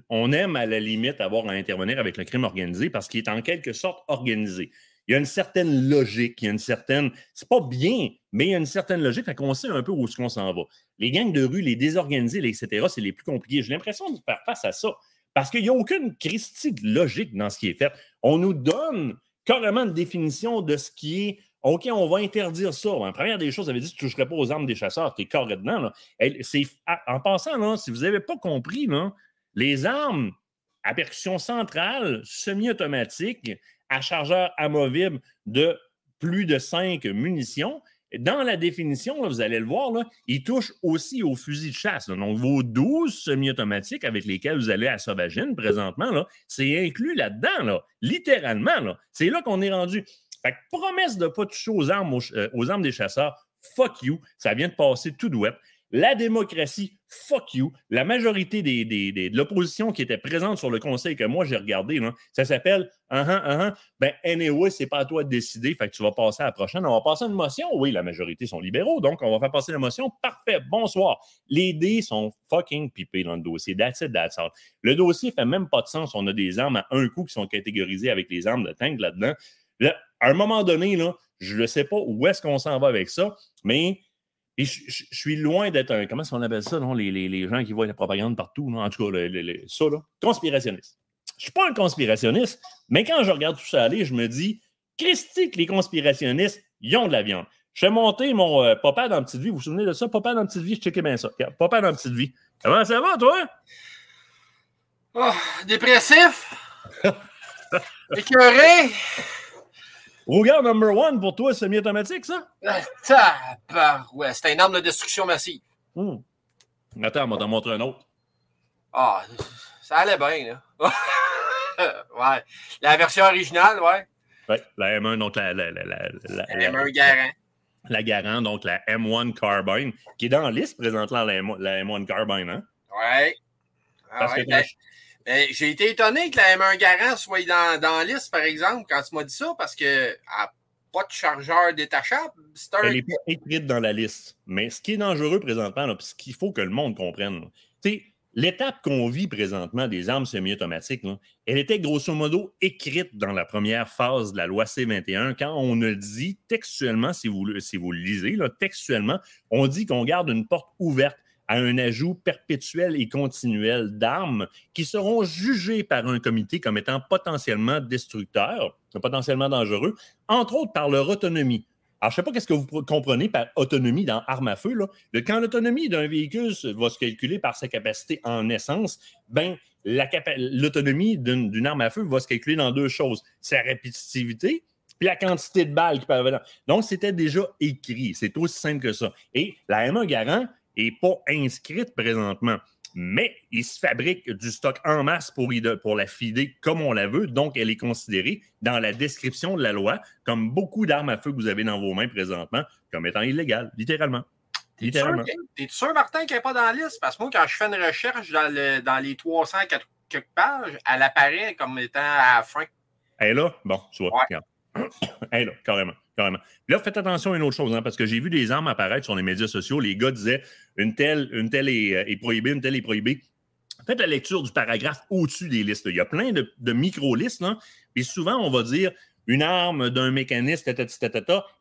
on 0.09 0.33
aime 0.33 0.57
à 0.57 0.67
la 0.67 0.81
limite 0.81 1.21
avoir 1.21 1.49
à 1.49 1.53
intervenir 1.53 1.99
avec 1.99 2.17
le 2.17 2.25
crime 2.25 2.45
organisé 2.45 2.91
parce 2.91 3.09
qu'il 3.09 3.19
est 3.19 3.29
en 3.29 3.41
quelque 3.41 3.73
sorte 3.73 4.05
organisé. 4.09 4.71
Il 5.09 5.13
y 5.13 5.15
a 5.15 5.19
une 5.19 5.27
certaine 5.27 5.89
logique, 5.89 6.41
il 6.43 6.45
y 6.45 6.49
a 6.49 6.53
une 6.53 6.59
certaine. 6.59 7.11
C'est 7.35 7.49
pas 7.49 7.61
bien, 7.61 8.11
mais 8.33 8.47
il 8.47 8.51
y 8.51 8.55
a 8.55 8.59
une 8.59 8.67
certaine 8.67 9.03
logique, 9.03 9.25
fait 9.25 9.35
qu'on 9.35 9.55
sait 9.55 9.69
un 9.69 9.83
peu 9.83 9.91
où 9.93 10.05
est-ce 10.05 10.17
qu'on 10.17 10.29
s'en 10.29 10.53
va. 10.53 10.63
Les 10.99 11.11
gangs 11.11 11.33
de 11.33 11.43
rue, 11.43 11.63
les 11.63 11.75
désorganisés, 11.75 12.39
etc., 12.47 12.87
c'est 12.89 13.01
les 13.01 13.13
plus 13.13 13.25
compliqués. 13.25 13.63
J'ai 13.63 13.73
l'impression 13.73 14.09
de 14.11 14.21
faire 14.25 14.41
face 14.45 14.65
à 14.65 14.73
ça 14.73 14.95
parce 15.35 15.51
qu'il 15.51 15.63
n'y 15.63 15.69
a 15.69 15.73
aucune 15.73 16.17
christique 16.17 16.79
logique 16.83 17.37
dans 17.37 17.51
ce 17.51 17.59
qui 17.59 17.69
est 17.69 17.75
fait. 17.75 17.93
On 18.23 18.39
nous 18.39 18.55
donne 18.55 19.17
carrément 19.45 19.83
une 19.83 19.93
définition 19.93 20.63
de 20.63 20.77
ce 20.77 20.91
qui 20.91 21.23
est 21.23 21.39
OK, 21.63 21.89
on 21.93 22.09
va 22.09 22.19
interdire 22.19 22.73
ça. 22.73 22.89
La 23.05 23.13
première 23.13 23.37
des 23.37 23.53
choses, 23.53 23.69
avait 23.69 23.81
dit 23.81 23.93
tu 23.93 24.05
ne 24.05 24.09
toucherais 24.09 24.27
pas 24.27 24.35
aux 24.35 24.51
armes 24.51 24.67
des 24.67 24.75
chasseurs, 24.75 25.15
tu 25.15 25.23
es 25.23 25.27
carré 25.27 25.57
dedans. 25.57 25.91
en 27.07 27.21
passant, 27.21 27.77
si 27.77 27.91
vous 27.91 28.01
n'avez 28.01 28.21
pas 28.21 28.37
compris, 28.39 28.89
les 29.55 29.85
armes 29.85 30.33
à 30.83 30.95
percussion 30.95 31.39
centrale, 31.39 32.23
semi-automatique, 32.25 33.51
à 33.91 34.01
chargeur 34.01 34.53
amovible 34.57 35.21
de 35.45 35.79
plus 36.19 36.47
de 36.47 36.59
5 36.59 37.05
munitions, 37.05 37.83
dans 38.19 38.43
la 38.43 38.57
définition, 38.57 39.27
vous 39.27 39.41
allez 39.41 39.59
le 39.59 39.67
voir, 39.67 39.93
il 40.27 40.43
touche 40.43 40.73
aussi 40.83 41.23
aux 41.23 41.37
fusils 41.37 41.71
de 41.71 41.77
chasse. 41.77 42.09
Donc, 42.09 42.37
vos 42.37 42.63
12 42.63 43.15
semi-automatiques 43.15 44.05
avec 44.05 44.25
lesquels 44.25 44.57
vous 44.57 44.71
allez 44.71 44.89
à 44.89 44.99
Sauvagine 44.99 45.55
présentement, 45.55 46.27
c'est 46.49 46.85
inclus 46.85 47.15
là-dedans, 47.15 47.81
littéralement. 48.03 48.97
C'est 49.13 49.31
là 49.31 49.43
qu'on 49.43 49.63
est 49.63 49.73
rendu. 49.73 50.05
Fait 50.43 50.53
que 50.53 50.57
promesse 50.77 51.19
de 51.19 51.25
ne 51.25 51.31
pas 51.31 51.47
toucher 51.47 51.71
aux 51.71 51.91
armes, 51.91 52.19
euh, 52.33 52.49
aux, 52.55 52.71
armes 52.71 52.83
des 52.83 52.93
chasseurs, 52.93 53.37
fuck 53.77 54.03
you, 54.03 54.21
ça 54.39 54.55
vient 54.55 54.69
de 54.69 54.75
passer 54.75 55.13
tout 55.13 55.29
douette. 55.29 55.57
La 55.93 56.15
démocratie, 56.15 56.99
fuck 57.09 57.55
you. 57.55 57.73
La 57.91 58.05
majorité 58.05 58.63
de 58.63 59.37
l'opposition 59.37 59.91
qui 59.91 60.03
était 60.03 60.19
présente 60.19 60.59
sur 60.59 60.71
le 60.71 60.79
conseil 60.79 61.17
que 61.17 61.25
moi 61.25 61.45
j'ai 61.45 61.57
regardé, 61.57 62.01
ça 62.33 62.45
s'appelle 62.45 62.89
uh 63.11 63.17
-huh, 63.17 63.41
uh 63.41 63.59
-huh. 63.59 63.75
Ben, 63.99 64.13
anyway, 64.25 64.71
c'est 64.71 64.87
pas 64.87 64.99
à 64.99 65.05
toi 65.05 65.25
de 65.25 65.29
décider, 65.29 65.75
fait 65.75 65.89
que 65.89 65.97
tu 65.97 66.03
vas 66.05 66.13
passer 66.13 66.43
à 66.45 66.47
la 66.47 66.53
prochaine. 66.53 66.87
On 66.87 66.93
va 66.93 67.01
passer 67.01 67.25
une 67.25 67.33
motion. 67.33 67.67
Oui, 67.75 67.91
la 67.91 68.05
majorité 68.05 68.47
sont 68.47 68.61
libéraux, 68.61 69.01
donc 69.01 69.21
on 69.23 69.31
va 69.33 69.41
faire 69.41 69.51
passer 69.51 69.73
la 69.73 69.79
motion. 69.79 70.11
Parfait, 70.23 70.61
bonsoir. 70.71 71.19
Les 71.49 71.73
dés 71.73 72.03
sont 72.03 72.33
fucking 72.49 72.93
pipés 72.93 73.25
dans 73.25 73.37
le 73.37 73.43
dossier. 73.43 73.75
That's 73.77 74.01
it, 74.01 74.13
that's 74.13 74.39
all. 74.39 74.51
Le 74.83 74.95
dossier 74.95 75.33
fait 75.33 75.45
même 75.45 75.69
pas 75.69 75.83
de 75.83 75.89
sens. 75.89 76.15
On 76.15 76.27
a 76.29 76.33
des 76.33 76.59
armes 76.61 76.77
à 76.77 76.87
un 76.93 77.09
coup 77.09 77.25
qui 77.25 77.33
sont 77.33 77.49
catégorisées 77.49 78.11
avec 78.11 78.31
les 78.31 78.47
armes 78.47 78.65
de 78.65 78.73
tank 78.73 79.01
là-dedans. 79.01 79.35
Là, 79.81 79.97
à 80.21 80.31
un 80.31 80.35
moment 80.35 80.63
donné, 80.63 80.97
je 81.41 81.57
ne 81.57 81.67
sais 81.67 81.85
pas 81.85 81.97
où 81.97 82.27
est-ce 82.27 82.41
qu'on 82.43 82.59
s'en 82.59 82.79
va 82.79 82.89
avec 82.89 83.09
ça, 83.09 83.35
mais 83.65 83.99
je, 84.65 85.05
suis 85.13 85.37
loin 85.37 85.71
d'être 85.71 85.91
un. 85.91 86.07
Comment 86.07 86.23
est-ce 86.23 86.31
qu'on 86.31 86.43
appelle 86.43 86.63
ça, 86.63 86.81
non? 86.81 86.95
Les, 86.95 87.11
les, 87.11 87.29
les, 87.29 87.49
gens 87.49 87.65
qui 87.65 87.73
voient 87.73 87.87
la 87.87 87.95
propagande 87.95 88.37
partout, 88.37 88.71
non? 88.71 88.83
en 88.83 88.91
tout 88.91 89.11
cas, 89.11 89.19
ça, 89.69 89.85
là, 89.85 89.99
conspirationniste. 90.21 90.99
Je 91.37 91.43
ne 91.43 91.45
suis 91.45 91.53
pas 91.53 91.69
un 91.69 91.73
conspirationniste, 91.73 92.61
mais 92.89 93.05
quand 93.05 93.23
je 93.23 93.31
regarde 93.31 93.57
tout 93.57 93.67
ça 93.67 93.85
aller, 93.85 94.05
je 94.05 94.15
me 94.15 94.29
dis, 94.29 94.61
Christy, 94.99 95.51
que 95.51 95.57
les 95.57 95.67
conspirationnistes, 95.67 96.63
ils 96.81 96.97
ont 96.97 97.07
de 97.07 97.13
la 97.13 97.23
viande. 97.23 97.47
Je 97.73 97.87
fais 97.87 97.91
monter 97.91 98.35
mon 98.35 98.63
euh, 98.63 98.75
papa 98.75 99.09
dans 99.09 99.23
Petite 99.23 99.41
Vie. 99.41 99.49
Vous 99.49 99.57
vous 99.57 99.63
souvenez 99.63 99.87
de 99.87 99.93
ça? 99.93 100.09
Papa 100.09 100.35
dans 100.35 100.45
Petite 100.45 100.63
Vie, 100.63 100.75
je 100.75 100.81
checkais 100.81 101.03
bien 101.03 101.17
ça. 101.17 101.31
Papa 101.59 101.81
dans 101.81 101.93
Petite 101.95 102.13
Vie. 102.13 102.35
Comment 102.63 102.85
ça 102.85 103.01
va, 103.01 103.17
toi? 103.17 103.47
Oh, 105.15 105.33
dépressif. 105.67 106.55
Écœuré. 108.17 108.91
Rougar 110.31 110.63
number 110.63 110.93
one 110.95 111.19
pour 111.19 111.35
toi, 111.35 111.53
semi-automatique, 111.53 112.25
ça? 112.25 112.47
Ah, 113.75 114.07
ouais, 114.15 114.33
c'est 114.33 114.53
une 114.53 114.61
arme 114.61 114.75
de 114.75 114.81
destruction 114.81 115.27
massive. 115.27 115.61
Hmm. 115.97 116.19
Attends, 117.03 117.25
on 117.25 117.29
va 117.29 117.37
t'en 117.37 117.49
montrer 117.49 117.73
un 117.73 117.81
autre. 117.81 118.07
Ah, 118.93 119.25
ça 119.83 119.97
allait 119.99 120.17
bien, 120.17 120.55
là. 120.79 120.93
ouais. 122.17 122.45
La 122.81 122.97
version 122.97 123.25
originale, 123.25 123.81
ouais. 123.83 124.07
Ouais, 124.49 124.63
la 124.77 125.01
M1, 125.01 125.19
donc 125.19 125.35
la. 125.35 125.53
La, 125.53 125.73
la, 125.73 125.83
la, 125.85 126.09
la 126.29 126.45
M1 126.47 126.93
Garand. 126.93 127.31
La 127.89 128.03
Garand, 128.05 128.43
donc 128.43 128.63
la 128.63 128.79
M1 128.87 129.35
Carbine, 129.35 129.93
qui 130.17 130.27
est 130.27 130.29
dans 130.29 130.43
la 130.43 130.53
liste 130.53 130.79
présentement, 130.79 131.25
la, 131.25 131.35
M, 131.35 131.57
la 131.59 131.83
M1 131.83 132.07
Carbine, 132.07 132.51
hein? 132.51 132.63
Ouais. 132.97 133.35
Ah, 134.13 134.19
Parce 134.21 134.35
ouais, 134.35 134.45
que 134.45 134.51
j'ai 135.27 135.71
été 135.71 135.91
étonné 135.91 136.31
que 136.31 136.37
la 136.37 136.57
M1 136.57 136.79
Garant 136.79 137.17
soit 137.17 137.47
dans, 137.47 137.81
dans 137.81 137.99
la 137.99 138.05
liste, 138.05 138.31
par 138.31 138.43
exemple, 138.43 138.87
quand 138.89 139.03
tu 139.03 139.15
m'as 139.15 139.25
dit 139.25 139.35
ça, 139.35 139.55
parce 139.59 139.75
qu'elle 139.75 140.17
n'a 140.39 140.53
pas 140.93 141.05
de 141.05 141.13
chargeur 141.13 141.75
détachable. 141.75 142.33
Elle 142.83 142.95
n'est 142.95 143.03
pas 143.03 143.15
écrite 143.27 143.67
dans 143.67 143.81
la 143.81 143.93
liste. 143.93 144.37
Mais 144.47 144.71
ce 144.71 144.81
qui 144.81 144.93
est 144.93 144.97
dangereux 144.97 145.41
présentement, 145.41 145.87
là, 145.87 145.97
ce 146.01 146.15
qu'il 146.15 146.35
faut 146.35 146.53
que 146.53 146.61
le 146.61 146.71
monde 146.71 146.97
comprenne, 146.97 147.51
l'étape 148.35 148.83
qu'on 148.83 149.09
vit 149.09 149.27
présentement 149.27 149.89
des 149.89 150.09
armes 150.09 150.27
semi-automatiques, 150.27 151.05
elle 151.47 151.59
était 151.59 151.81
grosso 151.81 152.15
modo 152.15 152.55
écrite 152.61 153.17
dans 153.17 153.33
la 153.33 153.45
première 153.45 153.89
phase 153.89 154.33
de 154.33 154.37
la 154.37 154.47
loi 154.47 154.67
C-21 154.67 155.35
quand 155.39 155.55
on 155.57 155.81
a 155.83 155.93
dit 155.95 156.39
textuellement, 156.49 157.13
si 157.13 157.29
vous, 157.29 157.59
si 157.61 157.77
vous 157.77 157.93
le 157.93 158.01
lisez, 158.01 158.37
textuellement, 158.59 159.19
on 159.51 159.67
dit 159.67 159.87
qu'on 159.87 160.05
garde 160.05 160.31
une 160.31 160.47
porte 160.47 160.69
ouverte 160.79 161.19
à 161.51 161.57
un 161.57 161.79
ajout 161.79 162.15
perpétuel 162.15 162.95
et 162.95 163.09
continuel 163.09 163.99
d'armes 163.99 164.47
qui 164.73 164.85
seront 164.85 165.25
jugées 165.25 165.83
par 165.83 166.07
un 166.07 166.21
comité 166.21 166.61
comme 166.61 166.79
étant 166.79 167.01
potentiellement 167.11 167.81
destructeurs, 167.81 168.79
potentiellement 169.03 169.49
dangereux, 169.49 169.97
entre 170.29 170.55
autres 170.55 170.73
par 170.73 170.89
leur 170.89 171.09
autonomie. 171.09 171.67
Alors, 172.01 172.13
je 172.13 172.15
ne 172.15 172.17
sais 172.17 172.23
pas 172.23 172.33
qu'est-ce 172.33 172.47
que 172.47 172.55
vous 172.55 172.85
comprenez 172.85 173.29
par 173.29 173.49
autonomie 173.57 174.05
dans 174.05 174.23
arme 174.29 174.47
à 174.47 174.55
feu. 174.55 174.75
Là. 174.75 174.87
Quand 175.27 175.41
l'autonomie 175.41 175.89
d'un 175.89 176.07
véhicule 176.07 176.55
va 176.77 176.89
se 176.89 176.99
calculer 176.99 177.41
par 177.41 177.57
sa 177.57 177.67
capacité 177.67 178.21
en 178.23 178.49
essence, 178.49 179.01
ben, 179.29 179.57
l'autonomie 179.85 181.19
d'une 181.19 181.67
arme 181.67 181.81
à 181.81 181.91
feu 181.91 182.05
va 182.05 182.21
se 182.21 182.29
calculer 182.29 182.55
dans 182.55 182.71
deux 182.71 182.89
choses. 182.89 183.25
Sa 183.41 183.61
répétitivité, 183.61 184.63
puis 185.01 185.09
la 185.09 185.17
quantité 185.17 185.65
de 185.65 185.75
balles 185.75 185.99
qui 185.99 186.07
peuvent 186.07 186.25
avoir. 186.25 186.43
Donc, 186.69 186.85
c'était 186.85 187.13
déjà 187.13 187.41
écrit. 187.59 188.15
C'est 188.15 188.37
aussi 188.37 188.61
simple 188.61 188.81
que 188.81 188.93
ça. 188.93 189.13
Et 189.35 189.57
la 189.69 189.91
M1 189.91 190.07
Garant, 190.07 190.47
n'est 190.77 190.93
pas 191.01 191.21
inscrite 191.29 191.95
présentement. 191.95 192.59
Mais 192.95 193.37
il 193.53 193.65
se 193.65 193.79
fabrique 193.79 194.29
du 194.31 194.51
stock 194.51 194.79
en 194.85 195.05
masse 195.05 195.31
pour, 195.31 195.49
pour 195.83 195.95
la 195.95 196.07
FIDE 196.07 196.59
comme 196.61 196.81
on 196.81 196.93
la 196.93 197.07
veut. 197.07 197.29
Donc, 197.29 197.57
elle 197.57 197.71
est 197.71 197.77
considérée 197.77 198.43
dans 198.63 198.81
la 198.81 198.93
description 198.93 199.57
de 199.57 199.63
la 199.63 199.73
loi 199.73 200.01
comme 200.25 200.51
beaucoup 200.51 200.87
d'armes 200.87 201.11
à 201.11 201.17
feu 201.17 201.31
que 201.31 201.37
vous 201.37 201.47
avez 201.47 201.63
dans 201.63 201.81
vos 201.81 201.95
mains 201.95 202.09
présentement 202.09 202.65
comme 202.91 203.07
étant 203.07 203.23
illégales, 203.23 203.71
littéralement. 203.77 204.25
T'es 204.77 204.91
sûr, 204.93 205.69
sûr, 205.69 205.95
Martin, 205.95 206.25
qu'elle 206.25 206.39
n'est 206.39 206.43
pas 206.43 206.55
dans 206.55 206.63
la 206.63 206.73
liste? 206.73 206.99
Parce 207.01 207.17
que 207.17 207.23
moi, 207.23 207.31
quand 207.33 207.47
je 207.47 207.55
fais 207.55 207.67
une 207.67 207.75
recherche 207.75 208.31
dans, 208.31 208.53
le, 208.53 208.81
dans 208.81 208.99
les 208.99 209.15
300 209.15 209.59
quelques 209.69 210.27
pages, 210.35 210.79
elle 210.91 211.03
apparaît 211.03 211.55
comme 211.55 211.79
étant 211.79 212.01
à 212.01 212.39
la 212.39 212.43
fin. 212.43 212.65
Elle 213.19 213.29
est 213.29 213.35
là? 213.35 213.55
Bon, 213.65 213.81
tu 213.93 214.09
vois. 214.09 214.27
est 215.33 215.45
là, 215.45 215.53
carrément. 215.65 215.95
Là, 216.69 216.79
faites 216.79 216.97
attention 216.97 217.33
à 217.33 217.37
une 217.37 217.43
autre 217.43 217.57
chose, 217.57 217.75
hein, 217.75 217.83
parce 217.83 217.97
que 217.97 218.07
j'ai 218.07 218.21
vu 218.21 218.31
des 218.31 218.51
armes 218.51 218.69
apparaître 218.69 219.05
sur 219.05 219.17
les 219.17 219.23
médias 219.23 219.49
sociaux. 219.49 219.81
Les 219.81 219.97
gars 219.97 220.11
disaient 220.11 220.43
une 220.77 220.95
telle, 220.95 221.29
une 221.33 221.51
telle 221.51 221.69
est, 221.69 221.97
euh, 221.97 222.17
prohibée, 222.21 222.51
une 222.51 222.61
telle 222.61 222.77
est 222.77 222.83
prohibée. 222.83 223.23
Faites 223.87 224.01
la 224.01 224.07
lecture 224.07 224.43
du 224.43 224.53
paragraphe 224.53 225.01
au-dessus 225.09 225.49
des 225.49 225.65
listes. 225.65 225.87
Il 225.87 225.97
y 225.97 226.01
a 226.01 226.05
plein 226.05 226.33
de, 226.33 226.73
micro-listes, 226.73 227.43
et 227.97 228.03
souvent, 228.03 228.37
on 228.37 228.51
va 228.51 228.63
dire 228.63 228.93
une 229.27 229.43
arme 229.43 229.91
d'un 229.91 230.11
mécaniste, 230.11 230.71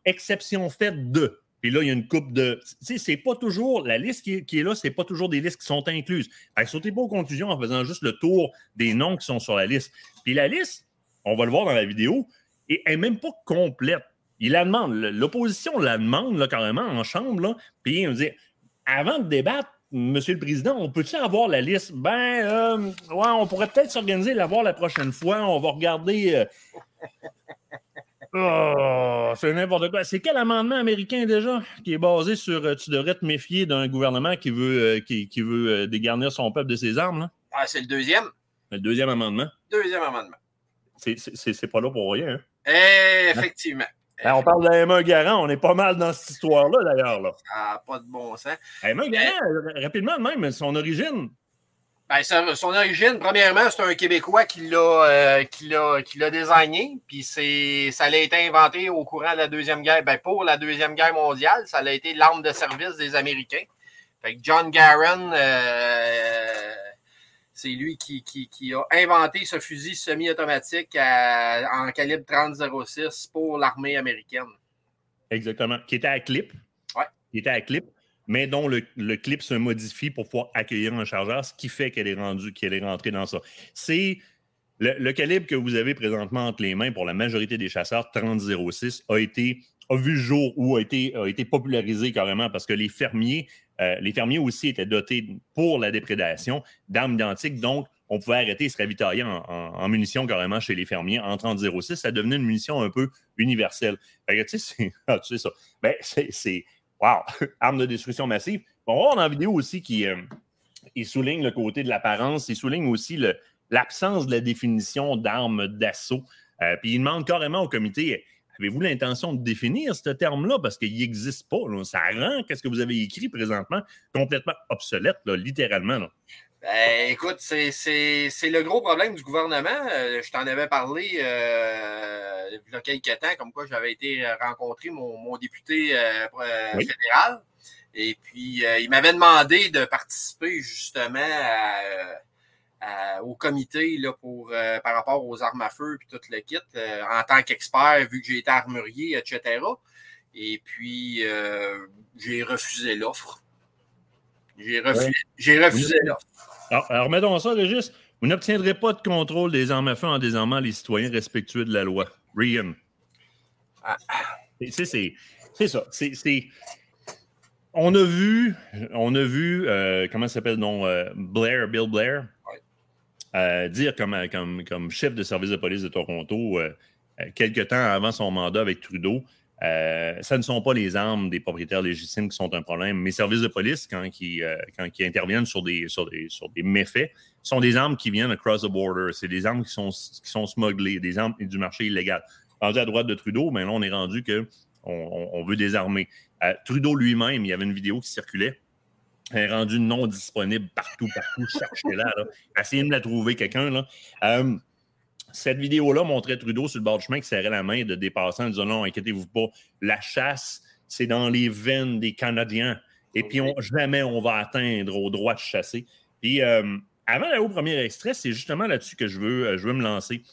exception 0.05 0.69
faite 0.69 1.11
de. 1.11 1.39
Puis 1.61 1.71
là, 1.71 1.81
il 1.81 1.87
y 1.87 1.89
a 1.89 1.93
une 1.93 2.07
coupe 2.07 2.31
de. 2.33 2.59
Tu 2.79 2.85
sais, 2.85 2.97
c'est 2.97 3.17
pas 3.17 3.35
toujours. 3.35 3.85
La 3.85 3.97
liste 3.97 4.23
qui 4.23 4.35
est, 4.35 4.45
qui 4.45 4.61
là, 4.63 4.75
c'est 4.75 4.91
pas 4.91 5.03
toujours 5.03 5.29
des 5.29 5.41
listes 5.41 5.59
qui 5.59 5.65
sont 5.65 5.87
incluses. 5.87 6.29
ne 6.57 6.65
sautez 6.65 6.91
pas 6.91 7.01
aux 7.01 7.07
conclusions 7.07 7.49
en 7.49 7.59
faisant 7.59 7.83
juste 7.83 8.01
le 8.01 8.13
tour 8.13 8.53
des 8.75 8.93
noms 8.93 9.17
qui 9.17 9.25
sont 9.25 9.39
sur 9.39 9.55
la 9.55 9.65
liste. 9.65 9.91
Puis 10.23 10.33
la 10.33 10.47
liste, 10.47 10.87
on 11.25 11.35
va 11.35 11.45
le 11.45 11.51
voir 11.51 11.65
dans 11.65 11.73
la 11.73 11.85
vidéo, 11.85 12.27
et 12.69 12.81
elle 12.85 12.99
n'est 12.99 13.09
même 13.09 13.19
pas 13.19 13.31
complète. 13.45 14.03
Il 14.39 14.53
la 14.53 14.63
demande. 14.63 14.93
L'opposition 14.93 15.77
la 15.79 15.97
demande 15.97 16.37
là, 16.37 16.47
carrément 16.47 16.83
en 16.83 17.03
chambre. 17.03 17.41
Là, 17.41 17.55
puis 17.83 18.07
on 18.07 18.13
dit 18.13 18.29
avant 18.85 19.19
de 19.19 19.27
débattre, 19.27 19.69
Monsieur 19.91 20.35
le 20.35 20.39
Président, 20.39 20.75
on 20.77 20.91
peut-tu 20.91 21.15
avoir 21.15 21.47
la 21.47 21.61
liste? 21.61 21.93
Ben, 21.93 22.45
euh, 22.45 22.77
ouais, 23.09 23.27
on 23.27 23.47
pourrait 23.47 23.67
peut-être 23.67 23.89
s'organiser 23.89 24.35
l'avoir 24.35 24.61
la 24.61 24.73
prochaine 24.73 25.11
fois. 25.11 25.41
On 25.41 25.59
va 25.59 25.71
regarder. 25.71 26.35
Euh, 26.35 26.45
oh, 29.31 29.33
c'est 29.35 29.51
n'importe 29.51 29.89
quoi. 29.89 30.03
C'est 30.03 30.19
quel 30.19 30.37
amendement 30.37 30.75
américain 30.75 31.25
déjà 31.25 31.63
qui 31.83 31.93
est 31.93 31.97
basé 31.97 32.35
sur 32.35 32.63
euh, 32.63 32.75
tu 32.75 32.91
devrais 32.91 33.15
te 33.15 33.25
méfier 33.25 33.65
d'un 33.65 33.87
gouvernement 33.87 34.35
qui 34.35 34.51
veut, 34.51 34.99
qui, 34.99 35.41
veut 35.41 35.87
dégarnir 35.87 36.31
son 36.31 36.51
peuple 36.51 36.69
de 36.69 36.75
ses 36.75 36.99
armes? 36.99 37.21
Là? 37.21 37.31
Ah, 37.51 37.65
c'est 37.65 37.81
le 37.81 37.87
deuxième. 37.87 38.25
Le 38.71 38.77
deuxième 38.77 39.09
amendement. 39.09 39.47
Deuxième 39.71 40.03
amendement. 40.03 40.37
C'est 40.97 41.67
pas 41.67 41.81
là 41.81 41.89
pour 41.89 42.13
rien. 42.13 42.35
Hein? 42.35 42.39
Eh, 42.69 43.29
effectivement. 43.29 43.85
Ben, 44.23 44.33
on 44.33 44.43
parle 44.43 44.63
de 44.63 44.69
M1 44.69 45.03
Garant, 45.03 45.45
on 45.45 45.49
est 45.49 45.57
pas 45.57 45.73
mal 45.73 45.95
dans 45.95 46.11
cette 46.11 46.31
histoire-là, 46.31 46.77
d'ailleurs. 46.83 47.21
Là. 47.21 47.31
Ah, 47.55 47.81
pas 47.87 47.99
de 47.99 48.05
bon 48.05 48.35
sens. 48.35 48.57
M1 48.83 49.09
Garant, 49.09 49.81
rapidement 49.81 50.19
même, 50.19 50.51
son 50.51 50.75
origine. 50.75 51.29
Ben, 52.09 52.23
son 52.23 52.73
origine, 52.73 53.19
premièrement, 53.19 53.69
c'est 53.69 53.83
un 53.83 53.93
Québécois 53.93 54.45
qui 54.45 54.67
l'a 54.67 54.79
euh, 54.79 55.43
qui 55.43 55.69
désigné. 56.31 56.97
Puis 57.07 57.21
ça 57.21 58.03
a 58.05 58.09
été 58.09 58.47
inventé 58.47 58.89
au 58.89 59.05
courant 59.05 59.33
de 59.33 59.37
la 59.37 59.47
Deuxième 59.47 59.83
Guerre, 59.83 60.03
ben, 60.03 60.17
pour 60.17 60.43
la 60.43 60.57
Deuxième 60.57 60.95
Guerre 60.95 61.13
mondiale. 61.13 61.61
Ça 61.67 61.77
a 61.77 61.91
été 61.91 62.15
l'arme 62.15 62.41
de 62.41 62.51
service 62.51 62.97
des 62.97 63.15
Américains. 63.15 63.63
Fait 64.23 64.35
que 64.35 64.39
John 64.41 64.71
Garron, 64.71 65.31
euh, 65.33 66.48
c'est 67.61 67.69
lui 67.69 67.97
qui, 67.97 68.23
qui, 68.23 68.73
a 68.73 68.83
inventé 68.91 69.45
ce 69.45 69.59
fusil 69.59 69.95
semi-automatique 69.95 70.95
en 70.95 71.91
calibre 71.93 72.23
30-06 72.23 73.31
pour 73.31 73.57
l'armée 73.57 73.97
américaine. 73.97 74.43
Exactement. 75.29 75.77
Qui 75.87 75.95
était 75.95 76.07
à 76.07 76.19
clip. 76.19 76.53
Ouais. 76.95 77.05
Qui 77.31 77.39
était 77.39 77.49
à 77.49 77.61
clip 77.61 77.85
mais 78.29 78.45
dont 78.45 78.67
le, 78.67 78.81
clip 79.15 79.41
se 79.41 79.55
modifie 79.55 80.11
pour 80.11 80.29
pouvoir 80.29 80.51
accueillir 80.53 80.93
un 80.93 81.03
chargeur, 81.03 81.43
ce 81.43 81.51
qui 81.51 81.67
fait 81.67 81.89
qu'elle 81.89 82.07
est 82.07 82.13
rendue, 82.13 82.53
qu'elle 82.53 82.75
est 82.75 82.79
rentrée 82.79 83.09
dans 83.09 83.25
ça. 83.25 83.39
C'est 83.73 84.19
le, 84.77 85.11
calibre 85.13 85.47
que 85.47 85.55
vous 85.55 85.73
avez 85.73 85.95
présentement 85.95 86.47
entre 86.47 86.61
les 86.61 86.75
mains 86.75 86.91
pour 86.91 87.05
la 87.05 87.15
majorité 87.15 87.57
des 87.57 87.69
chasseurs, 87.69 88.11
30-06, 88.13 89.01
a 89.09 89.17
été 89.17 89.61
a 89.89 89.97
vu 89.97 90.13
le 90.13 90.19
jour 90.19 90.53
ou 90.55 90.75
a 90.75 90.81
été, 90.81 91.15
a 91.15 91.25
été 91.25 91.45
popularisé 91.45 92.11
carrément 92.11 92.49
parce 92.49 92.65
que 92.65 92.73
les 92.73 92.89
fermiers, 92.89 93.47
euh, 93.81 93.95
les 94.01 94.13
fermiers 94.13 94.37
aussi 94.37 94.67
étaient 94.69 94.85
dotés 94.85 95.25
pour 95.53 95.79
la 95.79 95.91
déprédation 95.91 96.63
d'armes 96.87 97.15
identiques. 97.15 97.59
Donc, 97.59 97.87
on 98.07 98.19
pouvait 98.19 98.37
arrêter 98.37 98.65
et 98.65 98.69
se 98.69 98.77
ravitailler 98.77 99.23
en, 99.23 99.87
munitions 99.87 100.25
carrément 100.25 100.59
chez 100.59 100.73
les 100.73 100.85
fermiers 100.85 101.19
en 101.19 101.35
30-06. 101.35 101.95
Ça 101.95 102.11
devenait 102.11 102.37
une 102.37 102.43
munition 102.43 102.81
un 102.81 102.89
peu 102.89 103.09
universelle. 103.37 103.97
tu 104.27 104.57
sais, 104.57 104.93
ah, 105.07 105.19
tu 105.19 105.35
sais 105.35 105.37
ça. 105.37 105.51
Ben, 105.81 105.93
c'est 106.01 106.65
Wow! 107.01 107.21
Arme 107.61 107.77
de 107.77 107.85
destruction 107.85 108.27
massive. 108.27 108.61
on 108.85 108.93
va 108.93 109.01
voir 109.01 109.15
dans 109.15 109.21
la 109.21 109.29
vidéo 109.29 109.53
aussi 109.53 109.81
qu'il 109.81 110.05
euh, 110.05 111.03
souligne 111.03 111.43
le 111.43 111.51
côté 111.51 111.83
de 111.83 111.89
l'apparence, 111.89 112.49
il 112.49 112.55
souligne 112.55 112.87
aussi 112.87 113.17
l'absence 113.69 114.25
de 114.25 114.31
la 114.31 114.41
définition 114.41 115.15
d'arme 115.15 115.67
d'assaut. 115.67 116.23
Euh, 116.61 116.75
puis 116.81 116.95
il 116.95 116.99
demande 116.99 117.25
carrément 117.25 117.61
au 117.61 117.69
comité 117.69 118.25
avez-vous 118.59 118.81
l'intention 118.81 119.33
de 119.33 119.43
définir 119.43 119.95
ce 119.95 120.09
terme-là? 120.09 120.59
Parce 120.61 120.77
qu'il 120.77 120.97
n'existe 120.97 121.49
pas? 121.49 121.57
Ça 121.83 121.99
rend 122.13 122.43
qu'est-ce 122.43 122.61
que 122.61 122.67
vous 122.67 122.81
avez 122.81 123.01
écrit 123.01 123.29
présentement 123.29 123.81
complètement 124.13 124.53
obsolète, 124.69 125.17
littéralement. 125.25 126.07
Ben, 126.61 127.09
écoute, 127.09 127.37
c'est 127.39 127.69
le 127.71 128.61
gros 128.63 128.81
problème 128.81 129.15
du 129.15 129.23
gouvernement. 129.23 129.69
Euh, 129.91 130.21
je 130.21 130.29
t'en 130.29 130.45
avais 130.45 130.67
parlé 130.67 131.19
euh, 131.21 132.49
il 132.67 132.73
y 132.73 132.75
a 132.75 132.81
quelques 132.81 133.19
temps, 133.19 133.35
comme 133.37 133.51
quoi 133.53 133.65
j'avais 133.65 133.93
été 133.93 134.25
rencontrer 134.41 134.89
mon, 134.89 135.37
député 135.37 135.97
euh, 135.97 136.27
euh, 136.41 136.71
fédéral. 136.73 137.41
Et 137.93 138.17
puis, 138.21 138.63
il 138.81 138.89
m'avait 138.89 139.13
demandé 139.13 139.69
de 139.69 139.85
participer 139.85 140.61
justement 140.61 141.19
au 143.23 143.35
comité 143.35 143.97
là, 143.97 144.13
pour, 144.13 144.51
par 144.83 144.95
rapport 144.95 145.25
aux 145.25 145.43
armes 145.43 145.61
à 145.61 145.69
feu 145.69 145.97
et 146.01 146.05
tout 146.09 146.21
le 146.29 146.39
kit, 146.39 146.57
en 146.75 147.23
tant 147.23 147.41
qu'expert, 147.43 148.07
vu 148.09 148.21
que 148.21 148.27
j'ai 148.27 148.39
été 148.39 148.49
armurier, 148.49 149.17
etc. 149.17 149.59
Et 150.33 150.61
puis, 150.63 151.23
j'ai 152.17 152.43
refusé 152.43 152.95
l'offre. 152.95 153.43
J'ai 154.57 154.79
refusé, 154.79 155.65
refusé 155.65 155.95
l'offre. 156.03 156.25
Alors, 156.89 157.09
mettons 157.09 157.37
ça, 157.39 157.53
Régis. 157.53 157.91
Vous 158.21 158.27
n'obtiendrez 158.27 158.73
pas 158.73 158.93
de 158.93 159.01
contrôle 159.01 159.51
des 159.51 159.71
armes 159.71 159.87
à 159.87 159.95
feu 159.95 160.07
en 160.07 160.19
désarmant 160.19 160.59
les 160.59 160.73
citoyens 160.73 161.09
respectueux 161.09 161.63
de 161.63 161.73
la 161.73 161.83
loi. 161.83 162.05
Regan. 162.35 162.73
Ah. 163.83 163.97
C'est 164.59 165.67
ça. 165.67 165.85
C'est. 165.91 166.47
On 167.73 167.93
a 167.93 168.03
vu, 168.03 168.55
on 168.93 169.13
a 169.15 169.23
vu, 169.23 169.69
euh, 169.69 170.07
comment 170.11 170.27
s'appelle 170.27 170.55
non, 170.55 170.85
euh, 170.85 171.05
Blair, 171.15 171.67
Bill 171.67 171.89
Blair, 171.89 172.27
euh, 173.35 173.67
dire 173.69 173.95
comme, 173.95 174.63
comme, 174.67 174.91
chef 174.91 175.15
de 175.15 175.23
service 175.23 175.49
de 175.49 175.55
police 175.55 175.81
de 175.81 175.89
Toronto, 175.89 176.59
quelques 177.35 177.67
temps 177.67 177.75
avant 177.75 178.11
son 178.11 178.31
mandat 178.31 178.61
avec 178.61 178.79
Trudeau, 178.79 179.23
euh, 179.61 180.15
ça 180.21 180.37
ne 180.37 180.41
sont 180.41 180.61
pas 180.61 180.73
les 180.73 180.95
armes 180.95 181.29
des 181.29 181.39
propriétaires 181.39 181.81
légitimes 181.81 182.29
qui 182.29 182.35
sont 182.35 182.53
un 182.53 182.61
problème. 182.61 182.97
Mes 182.97 183.11
services 183.11 183.41
de 183.41 183.47
police, 183.47 183.87
quand 183.87 184.03
ils, 184.21 184.41
euh, 184.43 184.57
interviennent 184.99 185.45
sur 185.45 185.63
des, 185.63 185.87
sur, 185.89 186.09
des, 186.09 186.63
méfaits, 186.63 187.11
sont 187.43 187.59
des 187.59 187.75
armes 187.75 187.97
qui 187.97 188.09
viennent 188.09 188.31
across 188.31 188.61
the 188.61 188.71
border. 188.71 189.11
C'est 189.11 189.27
des 189.27 189.45
armes 189.45 189.63
qui 189.63 189.71
sont, 189.71 190.45
smugglées, 190.45 190.99
des 190.99 191.17
armes 191.17 191.35
du 191.39 191.57
marché 191.57 191.85
illégal. 191.85 192.23
Rendu 192.61 192.79
à 192.79 192.85
droite 192.85 193.07
de 193.07 193.15
Trudeau, 193.15 193.51
mais 193.51 193.61
là, 193.61 193.71
on 193.71 193.81
est 193.81 193.89
rendu 193.89 194.23
qu'on 194.23 194.45
on, 194.83 195.43
veut 195.43 195.55
désarmer. 195.55 196.07
Euh, 196.43 196.53
Trudeau 196.65 196.95
lui-même, 196.95 197.43
il 197.45 197.49
y 197.49 197.53
avait 197.53 197.65
une 197.65 197.73
vidéo 197.73 197.99
qui 197.99 198.09
circulait. 198.09 198.59
Elle 199.31 199.49
est 199.49 199.53
rendue 199.53 199.79
non 199.79 200.07
disponible 200.07 200.67
partout, 200.73 201.07
partout. 201.13 201.45
Cherchez-la. 201.47 202.13
Essayez 202.59 202.83
de 202.83 202.91
la 202.91 202.99
trouver, 202.99 203.35
quelqu'un. 203.35 203.69
là. 203.69 203.87
Cette 205.31 205.59
vidéo-là 205.59 206.03
montrait 206.03 206.37
Trudeau 206.37 206.67
sur 206.67 206.79
le 206.79 206.83
bord 206.83 206.97
du 206.97 207.05
chemin 207.05 207.19
qui 207.19 207.27
serrait 207.27 207.49
la 207.49 207.63
main 207.63 207.83
de 207.83 207.95
dépassant 207.95 208.45
en 208.45 208.49
disant 208.49 208.65
non, 208.65 208.83
inquiétez-vous 208.83 209.27
pas, 209.27 209.45
la 209.81 210.01
chasse, 210.01 210.63
c'est 210.87 211.07
dans 211.07 211.29
les 211.29 211.49
veines 211.49 211.99
des 211.99 212.13
Canadiens. 212.13 212.79
Et 213.15 213.23
puis, 213.23 213.41
jamais 213.59 214.03
on 214.03 214.21
va 214.21 214.37
atteindre 214.37 214.95
au 214.95 215.09
droit 215.09 215.33
de 215.33 215.39
chasser. 215.39 215.85
Puis, 216.21 216.41
euh, 216.41 216.77
avant 217.05 217.27
d'aller 217.27 217.39
au 217.39 217.49
premier 217.49 217.77
extrait, 217.77 218.13
c'est 218.13 218.31
justement 218.31 218.67
là-dessus 218.67 218.95
que 218.95 219.07
je 219.07 219.19
veux, 219.19 219.47
euh, 219.47 219.73
me 219.73 219.81
lancer. 219.81 220.23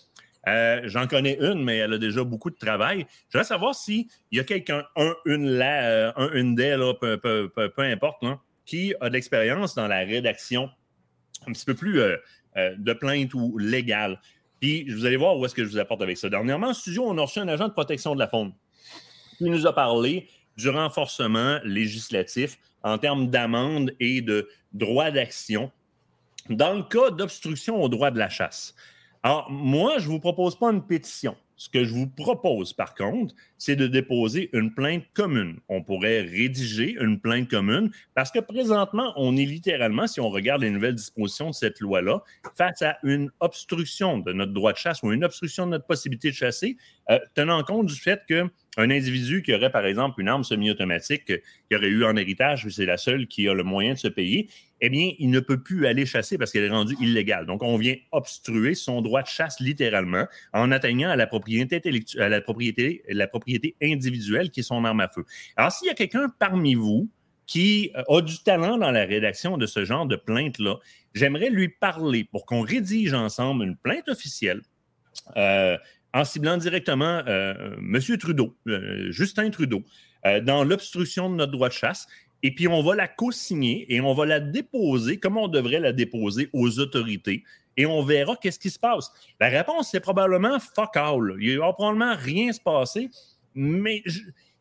Euh, 0.48 0.82
j'en 0.84 1.06
connais 1.06 1.38
une, 1.40 1.64
mais 1.64 1.78
elle 1.78 1.94
a 1.94 1.98
déjà 1.98 2.22
beaucoup 2.22 2.50
de 2.50 2.56
travail. 2.56 3.06
Je 3.30 3.38
veux 3.38 3.44
savoir 3.44 3.74
s'il 3.74 4.06
y 4.30 4.38
a 4.38 4.44
quelqu'un, 4.44 4.84
un, 4.94 5.14
une 5.24 5.48
là, 5.48 6.12
un, 6.16 6.30
une 6.32 6.54
d'elle, 6.54 6.82
peu, 7.00 7.18
peu, 7.18 7.72
importe, 7.78 8.22
qui 8.66 8.92
a 9.00 9.08
de 9.08 9.14
l'expérience 9.14 9.74
dans 9.74 9.88
la 9.88 10.00
rédaction 10.00 10.68
un 11.46 11.52
petit 11.52 11.64
peu 11.64 11.74
plus 11.74 12.00
de 12.56 12.92
plainte 12.92 13.32
ou 13.32 13.56
légale. 13.56 14.20
Puis, 14.60 14.88
vous 14.90 15.06
allez 15.06 15.16
voir 15.16 15.38
où 15.38 15.44
est-ce 15.46 15.54
que 15.54 15.64
je 15.64 15.70
vous 15.70 15.78
apporte 15.78 16.02
avec 16.02 16.18
ça. 16.18 16.28
Dernièrement, 16.28 16.68
en 16.68 16.74
studio, 16.74 17.04
on 17.06 17.16
a 17.18 17.22
reçu 17.22 17.38
un 17.38 17.48
agent 17.48 17.68
de 17.68 17.72
protection 17.72 18.14
de 18.14 18.18
la 18.18 18.26
faune 18.26 18.52
qui 19.38 19.44
nous 19.44 19.66
a 19.66 19.74
parlé 19.74 20.28
du 20.56 20.70
renforcement 20.70 21.60
législatif 21.64 22.58
en 22.82 22.96
termes 22.98 23.28
d'amende 23.28 23.92
et 24.00 24.22
de 24.22 24.48
droit 24.72 25.10
d'action 25.10 25.70
dans 26.48 26.74
le 26.74 26.82
cas 26.82 27.10
d'obstruction 27.10 27.82
au 27.82 27.88
droit 27.88 28.10
de 28.10 28.18
la 28.18 28.30
chasse. 28.30 28.74
Alors, 29.22 29.50
moi, 29.50 29.98
je 29.98 30.06
ne 30.06 30.12
vous 30.12 30.20
propose 30.20 30.58
pas 30.58 30.72
une 30.72 30.86
pétition. 30.86 31.36
Ce 31.58 31.70
que 31.70 31.84
je 31.84 31.92
vous 31.92 32.06
propose, 32.06 32.74
par 32.74 32.94
contre, 32.94 33.34
c'est 33.56 33.76
de 33.76 33.86
déposer 33.86 34.50
une 34.52 34.74
plainte 34.74 35.04
commune. 35.14 35.58
On 35.70 35.82
pourrait 35.82 36.20
rédiger 36.20 36.96
une 37.00 37.18
plainte 37.18 37.48
commune 37.48 37.90
parce 38.14 38.30
que 38.30 38.40
présentement, 38.40 39.14
on 39.16 39.36
est 39.38 39.46
littéralement, 39.46 40.06
si 40.06 40.20
on 40.20 40.28
regarde 40.28 40.60
les 40.60 40.70
nouvelles 40.70 40.96
dispositions 40.96 41.48
de 41.48 41.54
cette 41.54 41.80
loi-là, 41.80 42.22
face 42.56 42.82
à 42.82 42.98
une 43.02 43.30
obstruction 43.40 44.18
de 44.18 44.34
notre 44.34 44.52
droit 44.52 44.72
de 44.72 44.76
chasse 44.76 45.02
ou 45.02 45.12
une 45.12 45.24
obstruction 45.24 45.64
de 45.64 45.70
notre 45.70 45.86
possibilité 45.86 46.28
de 46.28 46.34
chasser, 46.34 46.76
euh, 47.08 47.18
tenant 47.34 47.62
compte 47.62 47.86
du 47.86 47.94
fait 47.94 48.20
qu'un 48.28 48.50
individu 48.76 49.42
qui 49.42 49.54
aurait, 49.54 49.70
par 49.70 49.86
exemple, 49.86 50.20
une 50.20 50.28
arme 50.28 50.44
semi-automatique 50.44 51.24
qui 51.24 51.76
aurait 51.76 51.88
eu 51.88 52.04
en 52.04 52.16
héritage, 52.16 52.68
c'est 52.68 52.84
la 52.84 52.98
seule 52.98 53.26
qui 53.26 53.48
a 53.48 53.54
le 53.54 53.62
moyen 53.62 53.94
de 53.94 53.98
se 53.98 54.08
payer, 54.08 54.50
eh 54.80 54.90
bien, 54.90 55.12
il 55.18 55.30
ne 55.30 55.40
peut 55.40 55.62
plus 55.62 55.86
aller 55.86 56.04
chasser 56.04 56.36
parce 56.36 56.52
qu'elle 56.52 56.64
est 56.64 56.70
rendue 56.70 56.96
illégale. 57.00 57.46
Donc, 57.46 57.62
on 57.62 57.76
vient 57.76 57.94
obstruer 58.12 58.74
son 58.74 59.00
droit 59.00 59.22
de 59.22 59.28
chasse 59.28 59.58
littéralement 59.60 60.26
en 60.52 60.70
atteignant 60.70 61.10
à 61.10 61.16
la 61.16 61.26
propriété, 61.26 61.80
à 62.18 62.28
la 62.28 62.40
propriété, 62.40 63.02
la 63.08 63.26
propriété 63.26 63.74
individuelle 63.82 64.50
qui 64.50 64.60
est 64.60 64.64
son 64.64 64.84
arme 64.84 65.00
à 65.00 65.08
feu. 65.08 65.24
Alors, 65.56 65.72
s'il 65.72 65.88
y 65.88 65.90
a 65.90 65.94
quelqu'un 65.94 66.28
parmi 66.38 66.74
vous 66.74 67.08
qui 67.46 67.92
euh, 67.96 68.02
a 68.08 68.20
du 68.20 68.38
talent 68.42 68.76
dans 68.76 68.90
la 68.90 69.04
rédaction 69.04 69.56
de 69.56 69.66
ce 69.66 69.84
genre 69.84 70.06
de 70.06 70.16
plainte-là, 70.16 70.76
j'aimerais 71.14 71.48
lui 71.48 71.68
parler 71.68 72.24
pour 72.24 72.44
qu'on 72.44 72.60
rédige 72.60 73.14
ensemble 73.14 73.64
une 73.64 73.76
plainte 73.76 74.08
officielle 74.08 74.60
euh, 75.36 75.78
en 76.12 76.24
ciblant 76.24 76.56
directement 76.56 77.22
euh, 77.26 77.76
M. 77.78 78.00
Trudeau, 78.18 78.56
Justin 79.10 79.50
Trudeau, 79.50 79.84
dans 80.42 80.64
l'obstruction 80.64 81.30
de 81.30 81.36
notre 81.36 81.52
droit 81.52 81.68
de 81.68 81.74
chasse 81.74 82.08
et 82.46 82.52
puis 82.52 82.68
on 82.68 82.80
va 82.80 82.94
la 82.94 83.08
co-signer 83.08 83.92
et 83.92 84.00
on 84.00 84.14
va 84.14 84.24
la 84.24 84.38
déposer 84.38 85.18
comme 85.18 85.36
on 85.36 85.48
devrait 85.48 85.80
la 85.80 85.92
déposer 85.92 86.48
aux 86.52 86.78
autorités 86.78 87.42
et 87.76 87.86
on 87.86 88.04
verra 88.04 88.36
qu'est-ce 88.36 88.60
qui 88.60 88.70
se 88.70 88.78
passe. 88.78 89.10
La 89.40 89.48
réponse, 89.48 89.88
c'est 89.90 89.98
probablement 89.98 90.60
fuck 90.60 90.96
all. 90.96 91.34
Il 91.40 91.58
va 91.58 91.72
probablement 91.72 92.14
rien 92.16 92.52
se 92.52 92.60
passer, 92.60 93.10
mais 93.52 94.04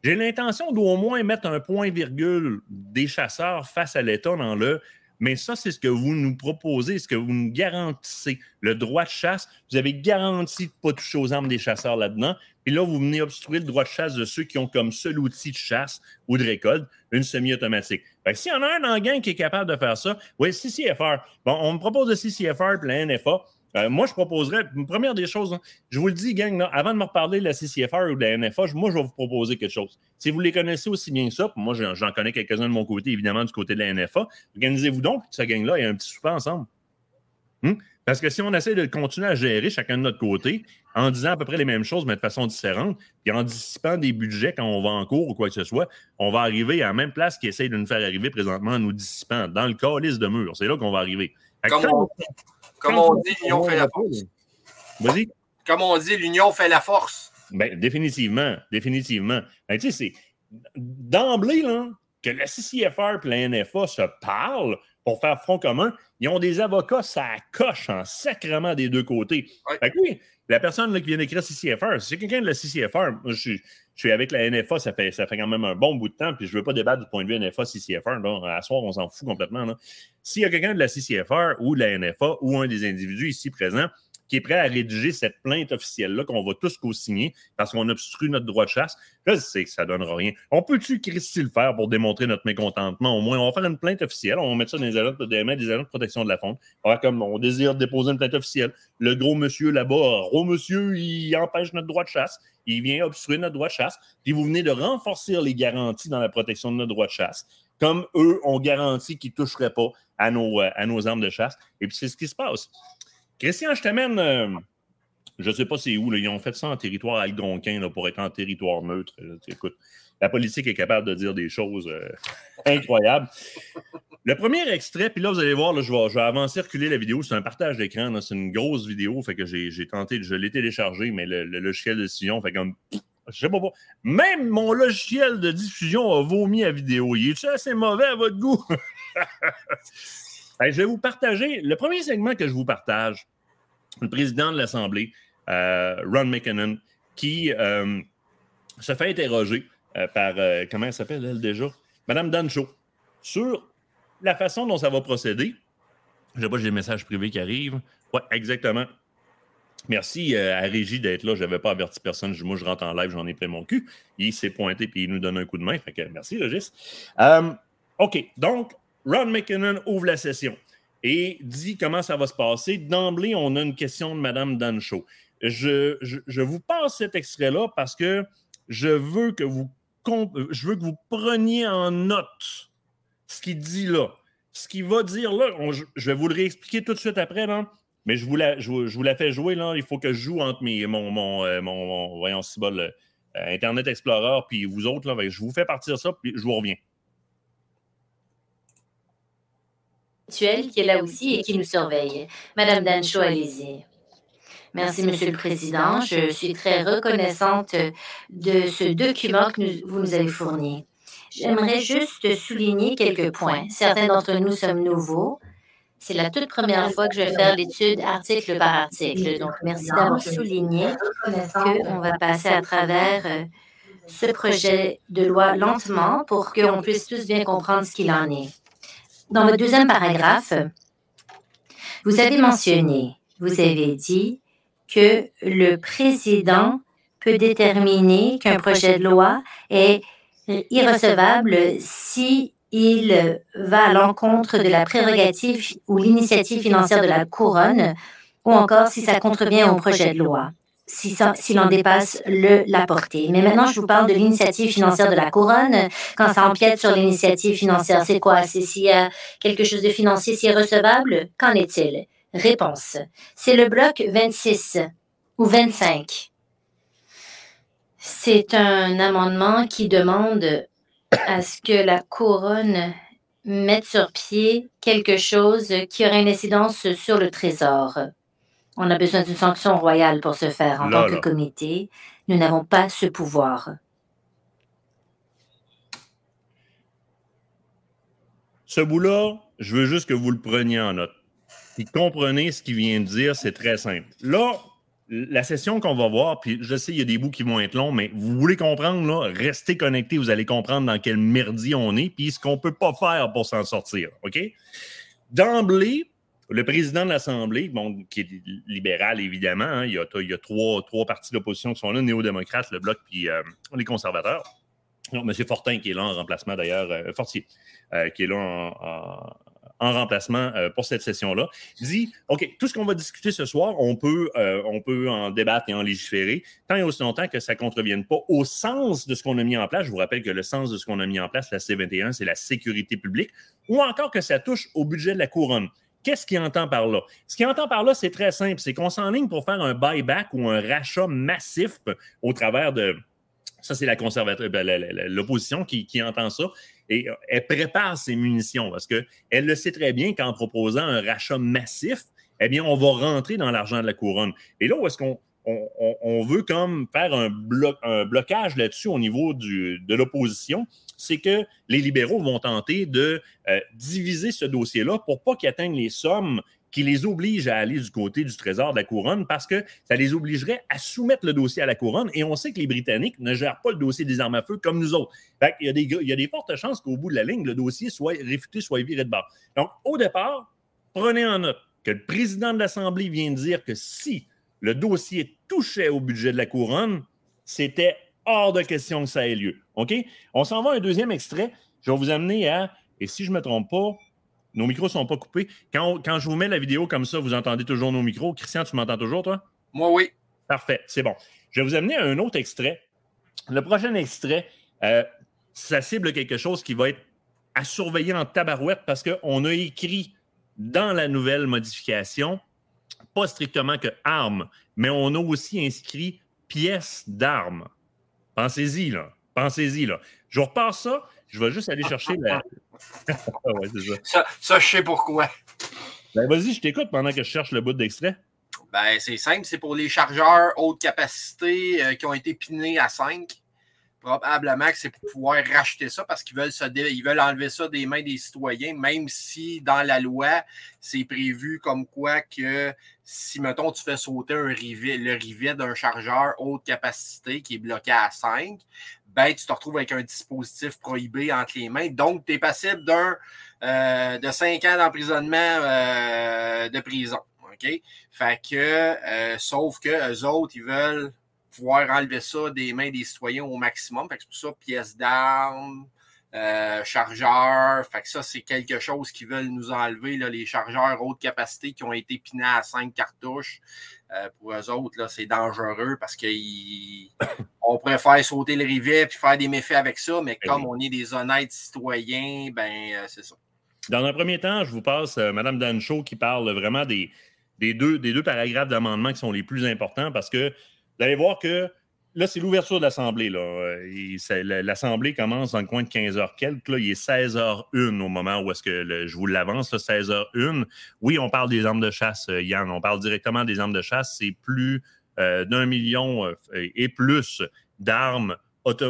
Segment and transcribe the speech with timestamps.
[0.04, 4.82] j'ai l'intention d'au moins mettre un point-virgule des chasseurs face à l'État dans le
[5.19, 8.39] mais ça, c'est ce que vous nous proposez, ce que vous nous garantissez.
[8.60, 11.95] Le droit de chasse, vous avez garanti de ne pas toucher aux armes des chasseurs
[11.95, 12.36] là-dedans.
[12.63, 15.19] Puis là, vous venez obstruer le droit de chasse de ceux qui ont comme seul
[15.19, 18.01] outil de chasse ou de récolte une semi-automatique.
[18.34, 20.51] S'il y en a un dans le gang qui est capable de faire ça, oui,
[20.51, 21.17] CCFR.
[21.45, 23.45] Bon, on me propose de CCFR et la NFA.
[23.75, 25.59] Euh, moi, je proposerais, première des choses, hein,
[25.89, 28.38] je vous le dis, gang, avant de me reparler de la CCFR ou de la
[28.38, 29.99] NFA, moi, je vais vous proposer quelque chose.
[30.17, 33.11] Si vous les connaissez aussi bien que ça, moi, j'en connais quelques-uns de mon côté,
[33.11, 36.67] évidemment, du côté de la NFA, organisez-vous donc, ce gang-là, et un petit souper ensemble.
[37.63, 37.73] Hmm?
[38.05, 41.31] Parce que si on essaie de continuer à gérer chacun de notre côté, en disant
[41.31, 44.53] à peu près les mêmes choses, mais de façon différente, puis en dissipant des budgets
[44.55, 46.93] quand on va en cours ou quoi que ce soit, on va arriver à la
[46.93, 50.19] même place qui essaye de nous faire arriver présentement en nous dissipant, dans le calice
[50.19, 50.55] de mur.
[50.55, 51.33] C'est là qu'on va arriver.
[51.67, 52.07] Comme on,
[52.79, 54.23] comme on dit, l'union fait la force.
[54.99, 55.29] Vas-y.
[55.65, 57.31] Comme on dit, l'union fait la force.
[57.51, 59.41] Ben, définitivement, définitivement.
[59.67, 60.13] Ben, tu sais, c'est
[60.75, 61.89] d'emblée, là,
[62.21, 66.59] que la CCFR et la NFA se parlent pour faire front commun, ils ont des
[66.59, 69.45] avocats, ça coche en sacrement des deux côtés.
[69.79, 73.12] Fait que oui, la personne là, qui vient d'écrire CCFR, c'est quelqu'un de la CCFR.
[73.23, 73.58] Moi, je,
[73.95, 76.34] suis avec la NFA, ça fait, ça fait quand même un bon bout de temps,
[76.34, 78.19] puis je ne veux pas débattre du point de vue NFA, CCFR.
[78.21, 78.58] Là.
[78.58, 79.65] À soir, on s'en fout complètement.
[80.21, 83.29] S'il y a quelqu'un de la CCFR ou de la NFA ou un des individus
[83.29, 83.88] ici présents
[84.27, 88.29] qui est prêt à rédiger cette plainte officielle-là qu'on va tous co-signer parce qu'on obstrue
[88.29, 90.31] notre droit de chasse, je sais que ça ne donnera rien.
[90.51, 93.17] On peut-tu, Christy, le faire pour démontrer notre mécontentement?
[93.17, 95.15] Au moins, on va faire une plainte officielle, on va mettre ça dans les agents
[95.19, 96.55] de, des agents de protection de la faune.
[96.83, 98.73] On comme on désire déposer une plainte officielle.
[98.99, 102.39] Le gros monsieur là-bas, gros monsieur, il empêche notre droit de chasse.
[102.67, 103.97] Il vient obstruer notre droit de chasse.
[104.23, 107.45] Puis vous venez de renforcer les garanties dans la protection de notre droit de chasse
[107.79, 111.29] comme eux ont garanti qu'ils ne toucheraient pas à nos, euh, à nos armes de
[111.29, 111.57] chasse.
[111.81, 112.69] Et puis c'est ce qui se passe.
[113.39, 114.19] Christian, je t'amène.
[114.19, 114.48] Euh,
[115.39, 116.13] je ne sais pas c'est où.
[116.13, 119.13] ils ont fait ça en territoire algonquin pour être en territoire neutre.
[119.48, 119.76] écoute,
[120.21, 122.10] la politique est capable de dire des choses euh,
[122.65, 123.28] incroyables.
[124.24, 127.21] Le premier extrait, puis là, vous allez voir, je, vais, avant circuler la vidéo.
[127.21, 128.21] C'est un partage d'écran.
[128.21, 129.21] C'est une grosse vidéo.
[129.21, 132.76] Fait que j'ai tenté, je l'ai téléchargé, mais le, logiciel de diffusion fait comme.
[133.28, 133.74] Je sais pas pourquoi.
[134.04, 137.15] Même mon logiciel de diffusion a vomi à vidéo.
[137.15, 138.63] Il est assez mauvais à votre goût?
[140.61, 143.27] je vais vous partager le premier segment que je vous partage.
[144.01, 145.13] Le président de l'Assemblée,
[145.49, 146.77] euh, Ron McKinnon,
[147.15, 148.01] qui euh,
[148.79, 150.33] se fait interroger euh, par,
[150.69, 151.67] comment elle s'appelle elle déjà?
[152.07, 152.69] Madame Dancho,
[153.21, 153.67] sur
[154.21, 155.55] la façon dont ça va procéder.
[156.35, 157.79] Je sais pas, j'ai des messages privés qui arrivent.
[158.13, 158.85] Oui, exactement.
[159.87, 161.35] Merci à Régie d'être là.
[161.35, 162.35] Je n'avais pas averti personne.
[162.43, 163.87] Moi, je rentre en live, j'en ai plein mon cul.
[164.17, 165.77] Il s'est pointé puis il nous donne un coup de main.
[165.77, 166.73] Fait que merci, Régis.
[167.97, 168.25] OK.
[168.37, 168.73] Donc,
[169.05, 170.57] Ron McKinnon ouvre la session
[171.03, 172.77] et dit comment ça va se passer.
[172.77, 175.05] D'emblée, on a une question de Mme Dancho.
[175.41, 178.23] Je, je, vous passe cet extrait-là parce que
[178.67, 179.69] je veux que vous,
[180.49, 182.71] je veux que vous preniez en note
[183.27, 184.07] ce qu'il dit là.
[184.51, 185.47] Ce qu'il va dire là,
[185.95, 187.45] je vais vous le réexpliquer tout de suite après,
[188.05, 189.53] mais je vous, la, je, vous la fais jouer.
[189.55, 189.73] Là.
[189.75, 192.89] Il faut que je joue entre mes, mon, mon, euh, mon, voyons, euh,
[193.35, 195.13] Internet Explorer, puis vous autres.
[195.13, 196.75] Là, je vous fais partir ça, puis je vous reviens.
[200.29, 202.27] Qui est là aussi et qui nous surveille.
[202.55, 203.85] Madame Dancho, allez-y.
[204.73, 206.01] Merci, Monsieur le Président.
[206.01, 207.75] Je suis très reconnaissante
[208.29, 210.85] de ce document que vous nous avez fourni.
[211.31, 213.67] J'aimerais juste souligner quelques points.
[213.69, 215.39] Certains d'entre nous sommes nouveaux.
[215.99, 219.39] C'est la toute première fois que je vais faire l'étude article par article.
[219.39, 220.88] Donc, merci d'avoir souligné
[221.53, 223.45] qu'on va passer à travers euh,
[224.07, 228.49] ce projet de loi lentement pour qu'on puisse tous bien comprendre ce qu'il en est.
[229.31, 230.53] Dans votre deuxième paragraphe,
[232.03, 234.39] vous avez mentionné, vous avez dit
[234.88, 236.79] que le président
[237.19, 240.01] peut déterminer qu'un projet de loi est
[240.47, 247.95] irrecevable si il va à l'encontre de la prérogative ou l'initiative financière de la couronne
[248.43, 250.51] ou encore si ça contrevient au projet de loi
[250.88, 253.28] s'il en dépasse le, la portée.
[253.32, 255.89] Mais maintenant, je vous parle de l'initiative financière de la couronne.
[256.15, 258.43] Quand ça empiète sur l'initiative financière, c'est quoi?
[258.43, 261.30] C'est s'il y a quelque chose de financier, si recevable?
[261.38, 262.06] Qu'en est-il?
[262.34, 262.98] Réponse.
[263.36, 264.80] C'est le bloc 26
[265.38, 266.32] ou 25.
[267.98, 270.67] C'est un amendement qui demande
[271.26, 272.93] à ce que la couronne
[273.45, 277.98] mette sur pied quelque chose qui aurait une incidence sur le trésor.
[278.77, 280.81] On a besoin d'une sanction royale pour ce faire.
[280.81, 281.89] En tant que comité,
[282.27, 283.69] nous n'avons pas ce pouvoir.
[288.65, 291.13] Ce bout-là, je veux juste que vous le preniez en note.
[291.75, 294.07] Puis comprenez ce qu'il vient de dire, c'est très simple.
[294.21, 294.53] Là,
[295.07, 297.59] la session qu'on va voir, puis je sais, il y a des bouts qui vont
[297.59, 301.75] être longs, mais vous voulez comprendre, là, restez connectés, vous allez comprendre dans quel merdier
[301.75, 304.09] on est, puis ce qu'on ne peut pas faire pour s'en sortir.
[304.23, 304.39] OK?
[305.31, 306.09] D'emblée,
[306.49, 308.29] le président de l'Assemblée, bon, qui est
[308.67, 312.79] libéral, évidemment, hein, il, y a, trois, trois partis d'opposition qui sont là, néo-démocrates, le
[312.79, 313.41] Bloc, puis euh,
[313.75, 314.43] les conservateurs.
[315.13, 315.31] M.
[315.47, 317.45] Fortin, qui est là en remplacement d'ailleurs, euh, Fortier,
[317.93, 319.36] euh, qui est là en,
[319.79, 321.47] remplacement pour cette session-là,
[321.79, 325.65] dit OK, tout ce qu'on va discuter ce soir, on peut, on peut en débattre
[325.67, 329.13] et en légiférer, tant et aussi longtemps que ça ne contrevienne pas au sens de
[329.13, 329.86] ce qu'on a mis en place.
[329.86, 332.13] Je vous rappelle que le sens de ce qu'on a mis en place, la C21,
[332.13, 333.29] c'est la sécurité publique,
[333.67, 335.69] ou encore que ça touche au budget de la couronne
[336.05, 337.01] qu'est-ce qu'il entend par là?
[337.27, 338.59] Ce qu'il entend par là, c'est très simple.
[338.59, 341.79] C'est qu'on s'enligne pour faire un buyback ou un rachat massif
[342.21, 342.95] au travers de.
[343.61, 344.65] Ça, c'est la conservatrice, ben,
[345.07, 346.45] l'opposition qui, entend ça.
[346.87, 351.01] Et euh, elle prépare ses munitions parce qu'elle le sait très bien qu'en proposant un
[351.01, 352.03] rachat massif,
[352.39, 354.33] eh bien, on va rentrer dans l'argent de la couronne.
[354.59, 357.29] Et là où est-ce qu'on on, veut comme faire un,
[357.83, 363.21] un blocage là-dessus au niveau du, de l'opposition, c'est que les libéraux vont tenter de
[363.47, 366.41] euh, diviser ce dossier-là pour pas qu'ils atteignent les sommes
[366.75, 369.95] qui les obligent à aller du côté du Trésor de la Couronne parce que ça
[369.95, 372.10] les obligerait à soumettre le dossier à la Couronne.
[372.13, 374.58] Et on sait que les Britanniques ne gèrent pas le dossier des armes à feu
[374.58, 375.13] comme nous autres.
[375.62, 377.45] il, y a des, il y a des fortes chances qu'au bout de la ligne,
[377.45, 379.25] le dossier soit réfuté, soit viré de bord.
[379.55, 380.53] Donc, au départ,
[380.93, 384.27] prenez en note que le président de l'Assemblée vient de dire que si
[384.60, 387.03] le dossier touchait au budget de la Couronne,
[387.45, 389.57] c'était hors de question que ça ait lieu.
[389.75, 389.93] OK?
[390.33, 391.51] On s'en va à un deuxième extrait.
[391.81, 393.97] Je vais vous amener à, et si je ne me trompe pas,
[394.53, 395.47] nos micros ne sont pas coupés.
[395.71, 398.33] Quand, je vous mets la vidéo comme ça, vous entendez toujours nos micros.
[398.33, 399.43] Christian, tu m'entends toujours, toi?
[399.73, 400.11] Moi, oui.
[400.47, 401.15] Parfait, c'est bon.
[401.51, 402.81] Je vais vous amener à un autre extrait.
[403.49, 404.47] Le prochain extrait,
[404.83, 405.03] euh,
[405.53, 407.01] ça cible quelque chose qui va être
[407.53, 410.13] à surveiller en tabarouette parce qu'on a écrit
[410.57, 412.39] dans la nouvelle modification,
[413.13, 417.67] pas strictement que armes, mais on a aussi inscrit pièces d'armes.
[418.36, 419.12] Pensez-y, là.
[419.34, 420.00] Pensez-y, là.
[420.30, 421.04] Je repasse ça.
[421.28, 422.41] Je vais juste aller chercher la.
[423.45, 423.69] ouais,
[424.04, 424.26] ça.
[424.39, 424.60] ça.
[424.60, 425.30] je sais pourquoi.
[426.13, 428.15] Ben, vas-y, je t'écoute pendant que je cherche le bout d'extrait.
[428.71, 432.89] Ben, c'est simple, c'est pour les chargeurs haute capacité euh, qui ont été pinés à
[432.89, 433.41] 5
[434.06, 437.88] probablement que c'est pour pouvoir racheter ça parce qu'ils veulent, ils veulent enlever ça des
[437.88, 440.43] mains des citoyens, même si dans la loi,
[440.80, 442.71] c'est prévu comme quoi que
[443.07, 447.59] si, mettons, tu fais sauter un rivet, le rivet d'un chargeur haute capacité qui est
[447.59, 448.59] bloqué à 5,
[449.07, 451.87] ben, tu te retrouves avec un dispositif prohibé entre les mains.
[451.89, 453.15] Donc, tu es passible d'un
[453.63, 457.19] euh, de 5 ans d'emprisonnement euh, de prison.
[457.43, 457.81] OK?
[458.11, 461.13] Fait que, euh, sauf que eux autres, ils veulent
[461.55, 464.09] pouvoir enlever ça des mains des citoyens au maximum.
[464.09, 465.87] Fait que c'est pour ça, pièces d'armes,
[466.33, 467.85] euh, chargeurs.
[467.89, 471.71] Fait que ça, c'est quelque chose qui veulent nous enlever, là, les chargeurs haute capacité
[471.71, 473.61] qui ont été pinés à 5 cartouches.
[474.13, 479.38] Euh, pour eux autres, là, c'est dangereux parce qu'on préfère sauter le rivet et faire
[479.38, 483.35] des méfaits avec ça, mais comme on est des honnêtes citoyens, ben euh, c'est ça.
[483.89, 487.11] Dans un premier temps, je vous passe Mme Dancho qui parle vraiment des,
[487.59, 491.15] des, deux, des deux paragraphes d'amendement qui sont les plus importants parce que vous allez
[491.15, 491.71] voir que
[492.15, 493.30] là, c'est l'ouverture de l'Assemblée.
[494.63, 496.67] L'Assemblée commence dans le coin de 15h quelques.
[496.69, 500.65] Là, il est 16h01 au moment où est-ce que je vous l'avance, 16h01.
[501.01, 502.69] Oui, on parle des armes de chasse, euh, Yann.
[502.71, 504.15] On parle directement des armes de chasse.
[504.17, 504.82] C'est plus
[505.19, 507.41] euh, d'un million euh, et plus
[507.80, 508.38] d'armes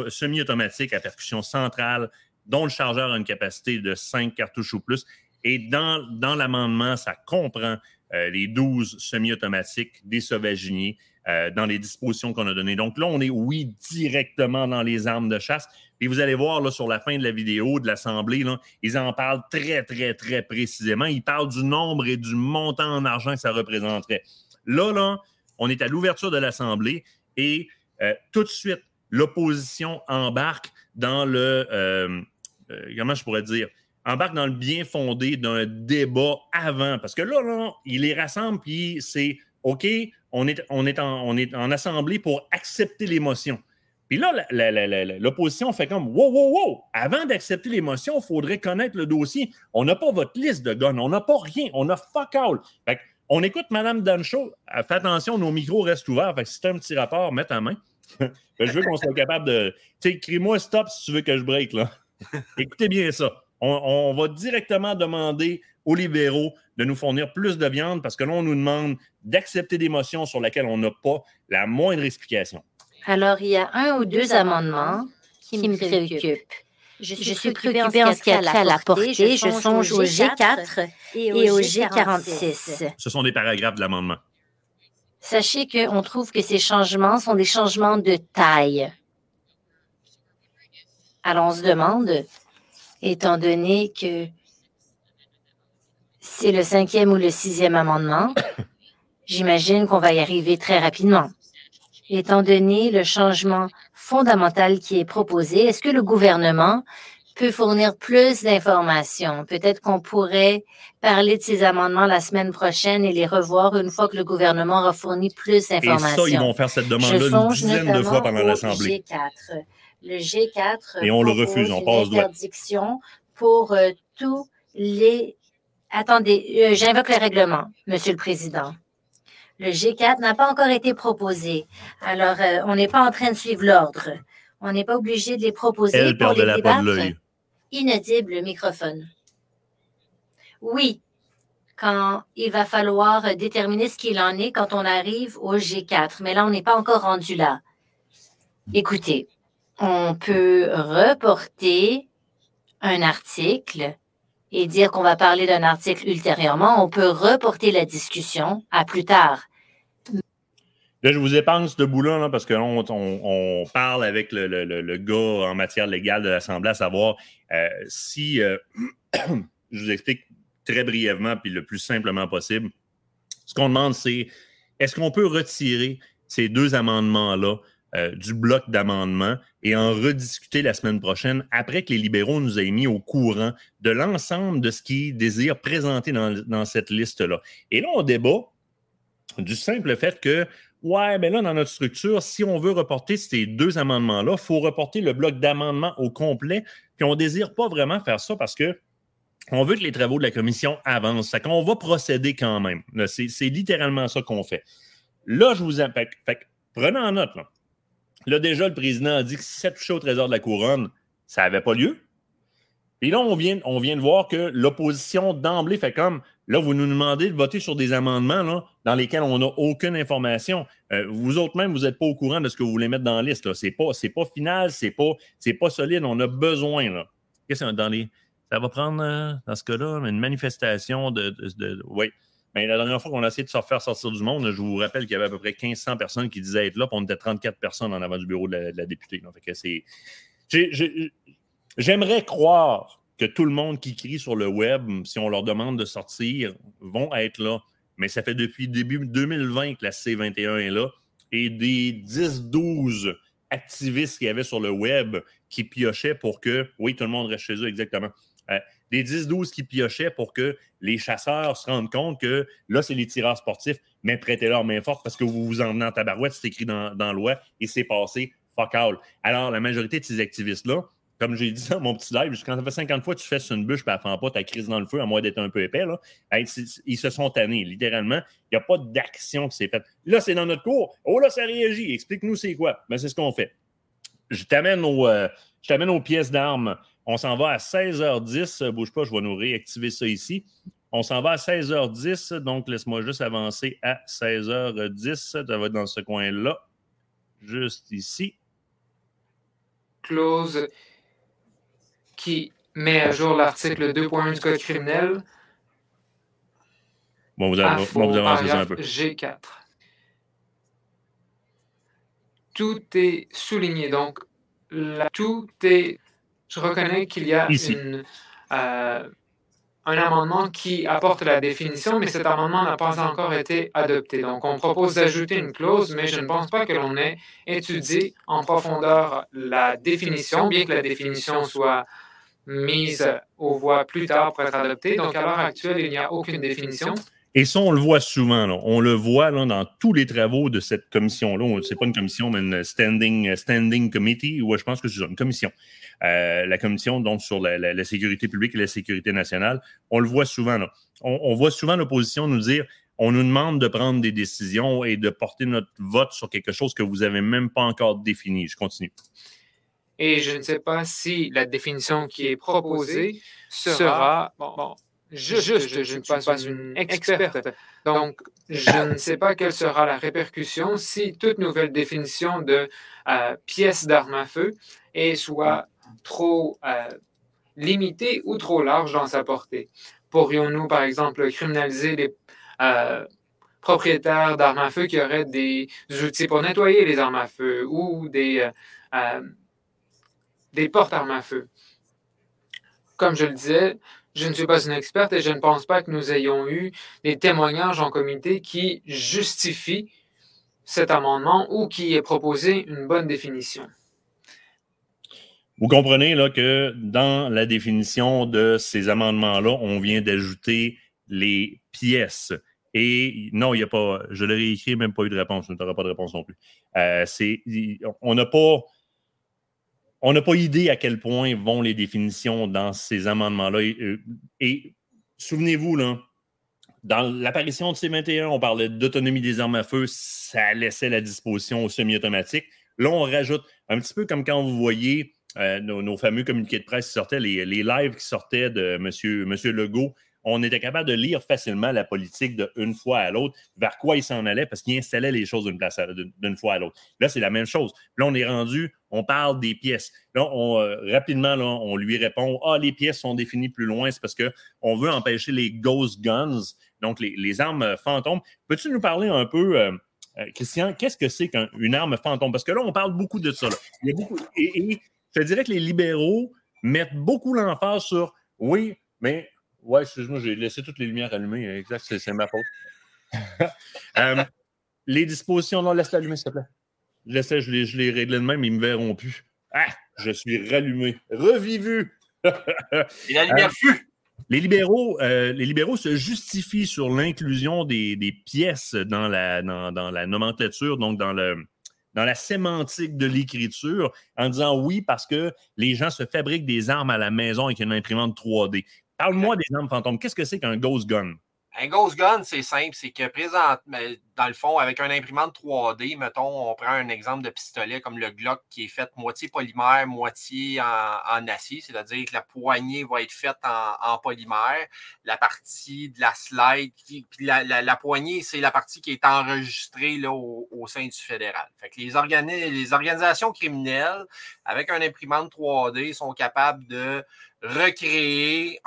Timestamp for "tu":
56.60-56.66, 60.00-60.12, 61.06-61.12, 273.20-273.26, 415.46-415.56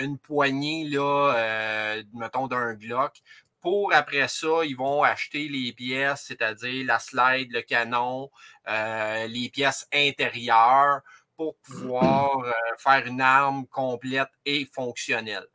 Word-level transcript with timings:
une 0.00 0.18
poignée, 0.18 0.84
là, 0.84 1.34
euh, 1.36 2.02
mettons, 2.14 2.46
d'un 2.46 2.74
Glock. 2.74 3.22
Pour 3.64 3.94
après 3.94 4.28
ça, 4.28 4.62
ils 4.62 4.76
vont 4.76 5.02
acheter 5.02 5.48
les 5.48 5.72
pièces, 5.72 6.24
c'est-à-dire 6.26 6.84
la 6.84 6.98
slide, 6.98 7.50
le 7.50 7.62
canon, 7.62 8.30
euh, 8.68 9.26
les 9.26 9.48
pièces 9.48 9.88
intérieures 9.90 11.00
pour 11.34 11.56
pouvoir 11.60 12.40
euh, 12.44 12.52
faire 12.76 13.06
une 13.06 13.22
arme 13.22 13.66
complète 13.68 14.28
et 14.44 14.66
fonctionnelle. 14.66 15.46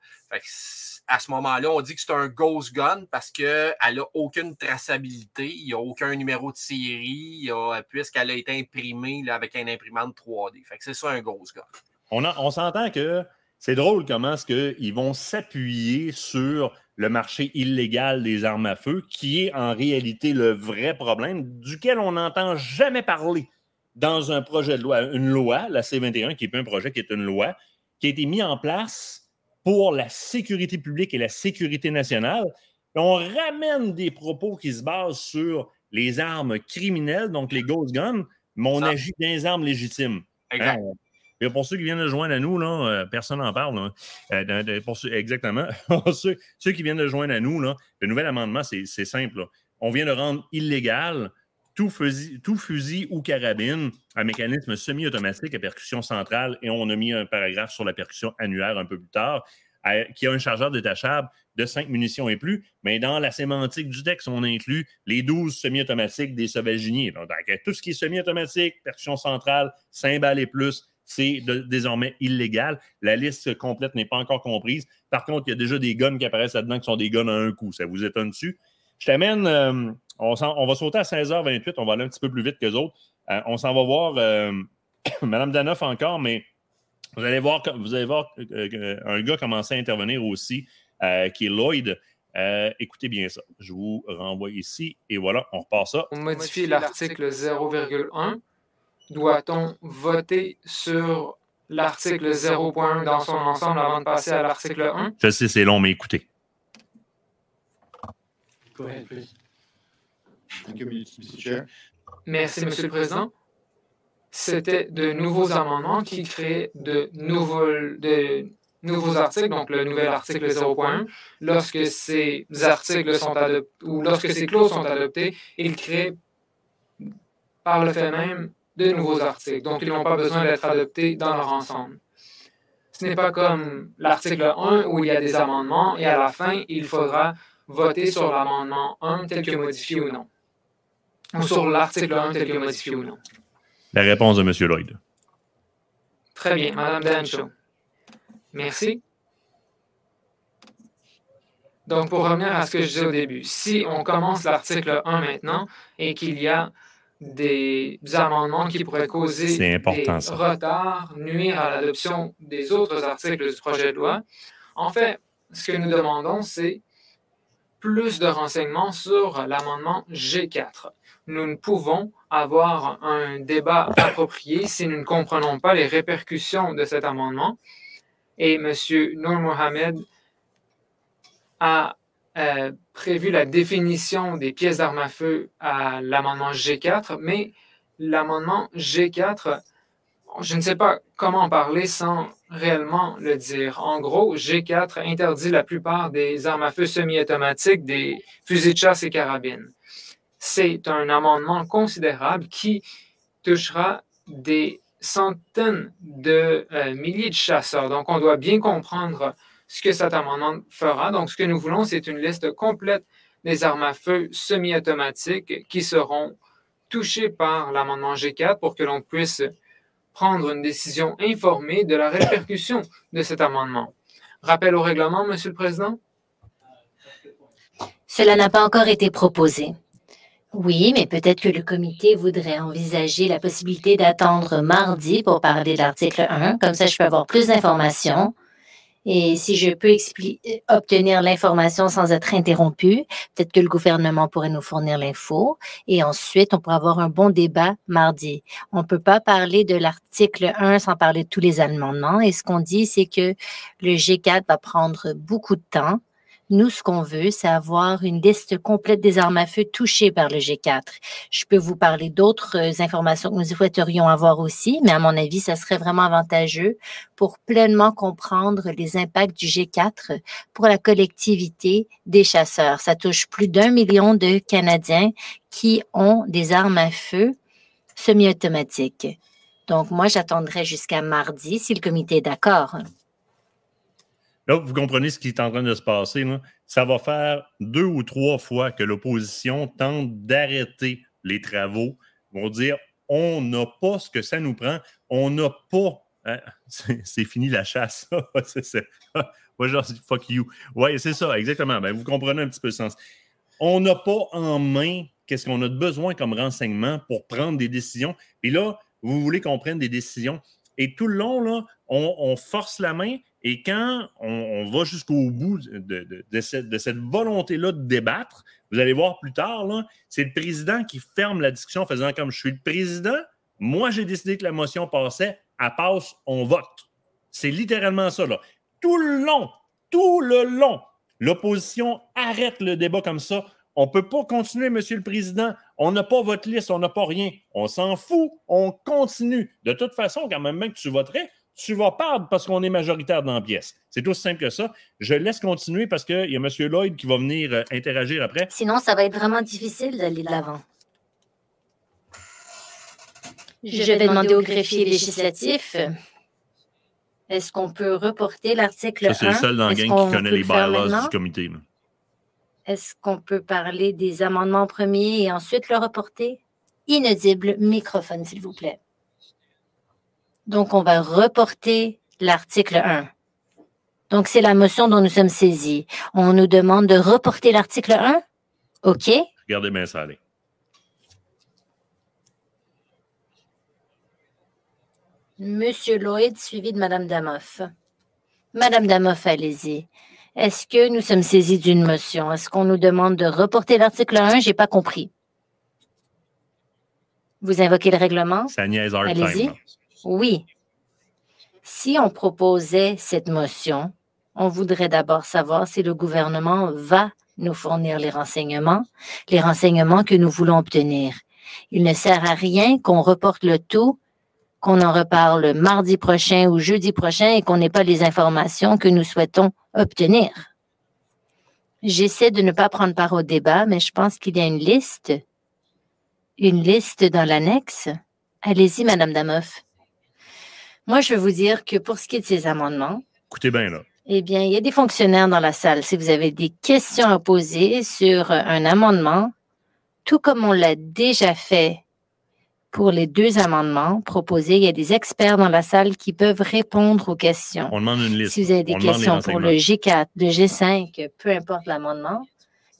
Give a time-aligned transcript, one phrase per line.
[1.07, 5.47] à ce moment-là, on dit que c'est un ghost gun parce qu'elle n'a aucune traçabilité,
[5.47, 7.47] il n'y a aucun numéro de série,
[7.89, 10.64] puisqu'elle a été imprimée avec un imprimante 3D.
[10.80, 11.62] c'est ça un ghost gun
[12.10, 13.24] on, s'entend que
[13.60, 19.06] c'est drôle comment est-ce qu'ils vont s'appuyer sur le marché illégal des armes à feu,
[19.10, 23.47] qui est en réalité le vrai problème, duquel on n'entend jamais parler
[23.95, 27.00] dans un projet de loi, une loi, la C21, qui n'est pas un projet, qui
[27.00, 27.56] est une loi,
[28.02, 29.32] qui a été mise en place
[29.64, 32.43] pour la sécurité publique et la sécurité nationale.
[32.95, 38.28] On ramène des propos qui se basent sur les armes criminelles, donc les ghost guns,
[38.58, 40.24] mais on agit dans les armes légitimes.
[40.52, 40.82] Exact.
[40.82, 40.91] Hein,
[41.42, 43.92] et pour ceux qui viennent de joindre à nous, là, euh, personne n'en parle.
[44.32, 45.68] Euh, pour exactement.
[46.14, 49.46] ceux, qui viennent de joindre à nous, là, le nouvel amendement, c'est simple.
[49.80, 51.32] On vient de rendre illégal
[51.76, 56.96] tout fusil, tout fusil ou carabine à mécanisme semi-automatique à percussion centrale et on a
[56.98, 59.46] mis un paragraphe sur la percussion annuaire un peu plus tard
[60.16, 64.04] qui a un chargeur détachable de 5 munitions et plus, mais dans la sémantique du
[64.04, 67.12] texte, on inclut les 12 semi-automatiques des sauvaginiers.
[67.12, 67.30] Donc,
[67.66, 72.80] tout ce qui est semi-automatique, percussion centrale, 5 balles et plus, c'est désormais illégal.
[73.01, 74.88] La liste complète n'est pas encore comprise.
[75.10, 77.28] Par contre, il y a déjà des guns qui apparaissent là-dedans qui sont des guns
[77.28, 77.72] à un coup.
[77.74, 78.60] Ça vous étonne dessus?
[78.99, 82.43] Je t'amène, euh, on, va sauter à 16h28, on va aller un petit peu plus
[82.43, 82.93] vite que les autres.
[83.32, 84.51] Euh, on s'en va voir euh,
[85.24, 86.45] Mme Danoff encore, mais
[87.18, 90.68] vous allez voir, vous allez voir un gars commencer à intervenir aussi,
[91.34, 91.99] qui est Lloyd.
[92.80, 93.41] écoutez bien ça.
[93.57, 96.05] Je vous renvoie ici et voilà, on repart ça.
[96.12, 98.41] On modifie l'article 0,1
[99.10, 101.38] doit-on voter sur
[101.70, 105.14] l'article 0.1 dans son ensemble avant de passer à l'article 1?
[105.22, 106.28] Je sais, c'est long, mais écoutez.
[112.26, 113.32] Merci, Monsieur le Président.
[114.32, 118.47] C'était de nouveaux amendements qui créent de nouveaux, de
[118.84, 121.07] nouveaux articles, donc le nouvel article 0.1.
[121.41, 126.16] Lorsque ces articles sont adoptés, ou lorsque ces clauses sont adoptées, ils créent
[127.64, 131.36] par le fait même de nouveaux articles, donc ils n'ont pas besoin d'être adoptés dans
[131.36, 132.00] leur ensemble.
[132.92, 136.30] Ce n'est pas comme l'article 1 où il y a des amendements et à la
[136.30, 137.34] fin, il faudra
[137.68, 140.28] voter sur l'amendement 1 tel que modifié ou non.
[141.34, 143.18] Ou sur l'article 1 tel que modifié ou non.
[143.94, 144.52] La réponse de M.
[144.68, 144.98] Lloyd.
[146.34, 147.50] Très bien, Mme Dancho.
[148.54, 149.02] Merci.
[151.88, 155.22] Donc, pour revenir à ce que je disais au début, si on commence l'article 1
[155.22, 155.68] maintenant
[155.98, 156.72] et qu'il y a
[157.22, 163.92] des amendements qui pourraient causer des retards, nuire à l'adoption des autres articles du projet
[163.92, 164.22] de loi.
[164.76, 165.20] En fait,
[165.52, 166.82] ce que nous demandons, c'est
[167.80, 170.92] plus de renseignements sur l'amendement G4.
[171.28, 176.86] Nous ne pouvons avoir un débat approprié si nous ne comprenons pas les répercussions de
[176.86, 177.58] cet amendement.
[178.38, 178.74] Et M.
[179.16, 179.98] Nour Mohamed
[181.60, 181.98] a
[182.38, 187.54] euh, prévu la définition des pièces d'armes à feu à l'amendement G4, mais
[187.98, 189.62] l'amendement G4,
[190.42, 193.84] je ne sais pas comment en parler sans réellement le dire.
[193.84, 199.04] En gros, G4 interdit la plupart des armes à feu semi-automatiques, des fusils de chasse
[199.04, 199.68] et carabines.
[200.38, 202.84] C'est un amendement considérable qui
[203.44, 207.90] touchera des centaines de euh, milliers de chasseurs.
[207.90, 209.36] Donc, on doit bien comprendre
[209.70, 211.12] ce que cet amendement fera.
[211.12, 213.06] Donc, ce que nous voulons, c'est une liste complète
[213.46, 216.36] des armes à feu semi-automatiques qui seront
[216.90, 219.44] touchées par l'amendement G4 pour que l'on puisse
[220.12, 222.82] prendre une décision informée de la répercussion
[223.14, 223.94] de cet amendement.
[224.42, 226.00] Rappel au règlement, Monsieur le Président?
[228.08, 229.76] Cela n'a pas encore été proposé.
[230.52, 235.78] Oui, mais peut-être que le comité voudrait envisager la possibilité d'attendre mardi pour parler de
[235.78, 236.58] l'article 1.
[236.58, 238.34] Comme ça, je peux avoir plus d'informations.
[239.12, 239.95] Et si je peux
[240.68, 245.57] obtenir l'information sans être interrompu, peut-être que le gouvernement pourrait nous fournir l'info.
[245.88, 248.43] Et ensuite, on pourrait avoir un bon débat mardi.
[248.72, 252.22] On ne peut pas parler de l'article 1 sans parler de tous les amendements.
[252.22, 253.34] Et ce qu'on dit, c'est que
[253.82, 255.99] le G4 va prendre beaucoup de temps
[256.52, 260.30] nous, ce qu'on veut, c'est avoir une liste complète des armes à feu touchées par
[260.30, 260.82] le G4.
[261.30, 265.16] Je peux vous parler d'autres euh, informations que nous souhaiterions avoir aussi, mais à mon
[265.16, 266.78] avis, ça serait vraiment avantageux
[267.16, 270.22] pour pleinement comprendre les impacts du G4
[270.54, 272.80] pour la collectivité des chasseurs.
[272.80, 275.12] Ça touche plus d'un million de Canadiens
[275.52, 277.36] qui ont des armes à feu
[277.95, 279.20] semi-automatiques.
[279.68, 282.76] Donc, moi, j'attendrai jusqu'à mardi si le comité est d'accord.
[284.50, 286.26] Là, vous comprenez ce qui est en train de se passer.
[286.66, 292.00] Ça va faire deux ou trois fois que l'opposition tente d'arrêter les travaux.
[292.34, 292.76] Ils vont dire
[293.08, 296.02] on n'a pas ce que ça nous prend, on n'a pas.
[296.26, 296.39] Hein,
[297.04, 298.10] c'est fini la chasse.
[298.64, 298.88] c'est
[299.60, 300.47] Moi, genre, fuck you.
[300.74, 301.80] Oui, c'est ça, exactement.
[301.80, 302.95] Ben, vous comprenez un petit peu le sens.
[303.60, 308.16] On n'a pas en main qu'est-ce qu'on a besoin comme renseignement pour prendre des décisions.
[308.41, 310.41] Et là, vous voulez qu'on prenne des décisions.
[310.80, 315.60] Et tout le long, là, on force la main, et quand on, va jusqu'au bout
[315.60, 319.66] de, cette, volonté-là de débattre, vous allez voir plus tard,
[320.10, 323.18] c'est le président qui ferme la discussion en faisant comme je suis le président,
[323.58, 326.66] moi j'ai décidé que la motion passait, à passe, on vote.
[327.32, 328.26] C'est littéralement ça.
[328.82, 329.50] Tout le long,
[329.90, 330.82] tout le long,
[331.20, 333.46] l'opposition arrête le débat comme ça.
[333.76, 335.54] On ne peut pas continuer, Monsieur le Président.
[335.78, 337.30] On n'a pas votre liste, on n'a pas rien.
[337.54, 339.58] On s'en fout, on continue.
[339.64, 341.30] De toute façon, quand même, même que tu voterais,
[341.64, 343.76] tu vas perdre parce qu'on est majoritaire dans la pièce.
[343.89, 344.74] C'est aussi simple que ça.
[344.99, 346.47] Je laisse continuer parce qu'il y a M.
[346.60, 348.47] Lloyd qui va venir euh, interagir après.
[348.49, 350.62] Sinon, ça va être vraiment difficile d'aller de l'avant.
[353.64, 355.76] Je vais demander au greffier législatif
[357.30, 359.14] est-ce qu'on peut reporter l'article 1?
[359.14, 361.51] c'est le seul dans le gang qui connaît les bylaws du comité.
[362.66, 366.39] Est-ce qu'on peut parler des amendements premiers et ensuite le reporter?
[366.88, 368.80] Inaudible, microphone, s'il vous plaît.
[370.50, 373.08] Donc, on va reporter l'article 1.
[374.10, 375.86] Donc, c'est la motion dont nous sommes saisis.
[376.16, 378.24] On nous demande de reporter l'article 1?
[378.82, 379.12] OK.
[379.47, 380.18] Regardez bien ça aller.
[385.38, 387.62] Monsieur Lloyd, suivi de Madame Damoff.
[388.56, 389.88] Madame Damoff, allez-y.
[390.36, 392.32] Est-ce que nous sommes saisis d'une motion?
[392.32, 394.39] Est-ce qu'on nous demande de reporter l'article 1?
[394.39, 395.12] Je n'ai pas compris.
[397.43, 398.47] Vous invoquez le règlement?
[398.58, 399.52] Allez-y.
[400.04, 400.45] Oui.
[401.64, 403.91] Si on proposait cette motion,
[404.36, 408.84] on voudrait d'abord savoir si le gouvernement va nous fournir les renseignements,
[409.30, 411.16] les renseignements que nous voulons obtenir.
[411.72, 414.00] Il ne sert à rien qu'on reporte le tout,
[414.60, 418.88] qu'on en reparle mardi prochain ou jeudi prochain et qu'on n'ait pas les informations que
[418.88, 420.30] nous souhaitons obtenir.
[421.82, 424.58] J'essaie de ne pas prendre part au débat, mais je pense qu'il y a une
[424.58, 425.14] liste.
[426.38, 427.88] Une liste dans l'annexe.
[428.41, 429.64] Allez-y, Madame Damoff.
[430.90, 433.70] Moi, je veux vous dire que pour ce qui est de ces amendements, écoutez bien
[433.70, 433.84] là.
[434.08, 435.84] Eh bien, il y a des fonctionnaires dans la salle.
[435.84, 439.32] Si vous avez des questions à poser sur un amendement,
[440.04, 441.86] tout comme on l'a déjà fait
[442.72, 446.42] pour les deux amendements proposés, il y a des experts dans la salle qui peuvent
[446.42, 447.70] répondre aux questions.
[447.72, 448.34] On demande une liste.
[448.34, 452.26] Si vous avez des questions pour le G4, le G5, peu importe l'amendement,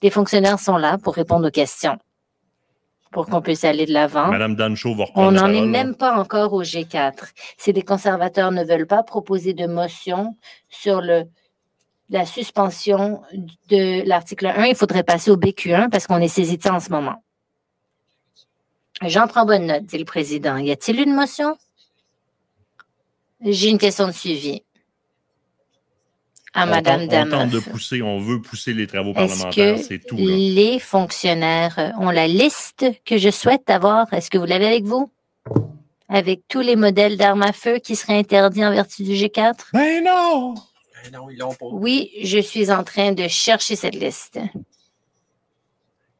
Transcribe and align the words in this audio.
les 0.02 0.10
fonctionnaires 0.10 0.58
sont 0.58 0.78
là 0.78 0.98
pour 0.98 1.14
répondre 1.14 1.46
aux 1.46 1.52
questions 1.52 1.96
pour 3.10 3.26
qu'on 3.26 3.42
puisse 3.42 3.64
aller 3.64 3.86
de 3.86 3.92
l'avant. 3.92 4.28
Madame 4.28 4.54
Dancho 4.54 4.94
va 4.94 5.04
On 5.16 5.32
n'en 5.32 5.52
est 5.52 5.66
même 5.66 5.96
pas 5.96 6.16
encore 6.16 6.52
au 6.52 6.62
G4. 6.62 7.32
Si 7.56 7.72
les 7.72 7.82
conservateurs 7.82 8.52
ne 8.52 8.64
veulent 8.64 8.86
pas 8.86 9.02
proposer 9.02 9.52
de 9.52 9.66
motion 9.66 10.36
sur 10.68 11.00
le, 11.00 11.24
la 12.08 12.24
suspension 12.24 13.22
de 13.68 14.06
l'article 14.06 14.46
1, 14.46 14.66
il 14.66 14.76
faudrait 14.76 15.02
passer 15.02 15.30
au 15.30 15.36
BQ1 15.36 15.90
parce 15.90 16.06
qu'on 16.06 16.18
est 16.18 16.28
saisi 16.28 16.56
de 16.56 16.62
ça 16.62 16.74
en 16.74 16.80
ce 16.80 16.90
moment. 16.90 17.22
J'en 19.02 19.26
prends 19.26 19.46
bonne 19.46 19.66
note, 19.66 19.84
dit 19.84 19.98
le 19.98 20.04
président. 20.04 20.56
Y 20.58 20.70
a-t-il 20.70 21.00
une 21.00 21.14
motion? 21.14 21.56
J'ai 23.42 23.70
une 23.70 23.78
question 23.78 24.06
de 24.06 24.12
suivi. 24.12 24.62
À 26.52 26.64
on 26.64 26.66
Madame 26.66 27.06
tente, 27.08 27.26
on 27.28 27.30
tente 27.30 27.50
de 27.50 27.60
pousser, 27.60 28.02
on 28.02 28.18
veut 28.18 28.40
pousser 28.42 28.72
les 28.72 28.86
travaux 28.86 29.12
parlementaires, 29.14 29.78
c'est 29.78 29.98
tout. 30.04 30.16
Là. 30.16 30.24
les 30.24 30.78
fonctionnaires 30.80 31.92
ont 31.98 32.10
la 32.10 32.26
liste 32.26 32.86
que 33.04 33.18
je 33.18 33.30
souhaite 33.30 33.70
avoir? 33.70 34.12
Est-ce 34.12 34.30
que 34.30 34.38
vous 34.38 34.46
l'avez 34.46 34.66
avec 34.66 34.84
vous? 34.84 35.10
Avec 36.08 36.40
tous 36.48 36.60
les 36.60 36.74
modèles 36.74 37.16
d'armes 37.16 37.42
à 37.42 37.52
feu 37.52 37.78
qui 37.78 37.94
seraient 37.94 38.18
interdits 38.18 38.64
en 38.64 38.72
vertu 38.72 39.04
du 39.04 39.12
G4? 39.12 39.54
Ben 39.72 40.02
non! 40.04 40.54
Ben 41.04 41.12
non, 41.12 41.30
ils 41.30 41.38
l'ont 41.38 41.54
pas. 41.54 41.66
Oui, 41.70 42.10
je 42.22 42.38
suis 42.40 42.70
en 42.72 42.82
train 42.84 43.12
de 43.12 43.26
chercher 43.28 43.76
cette 43.76 43.94
liste. 43.94 44.38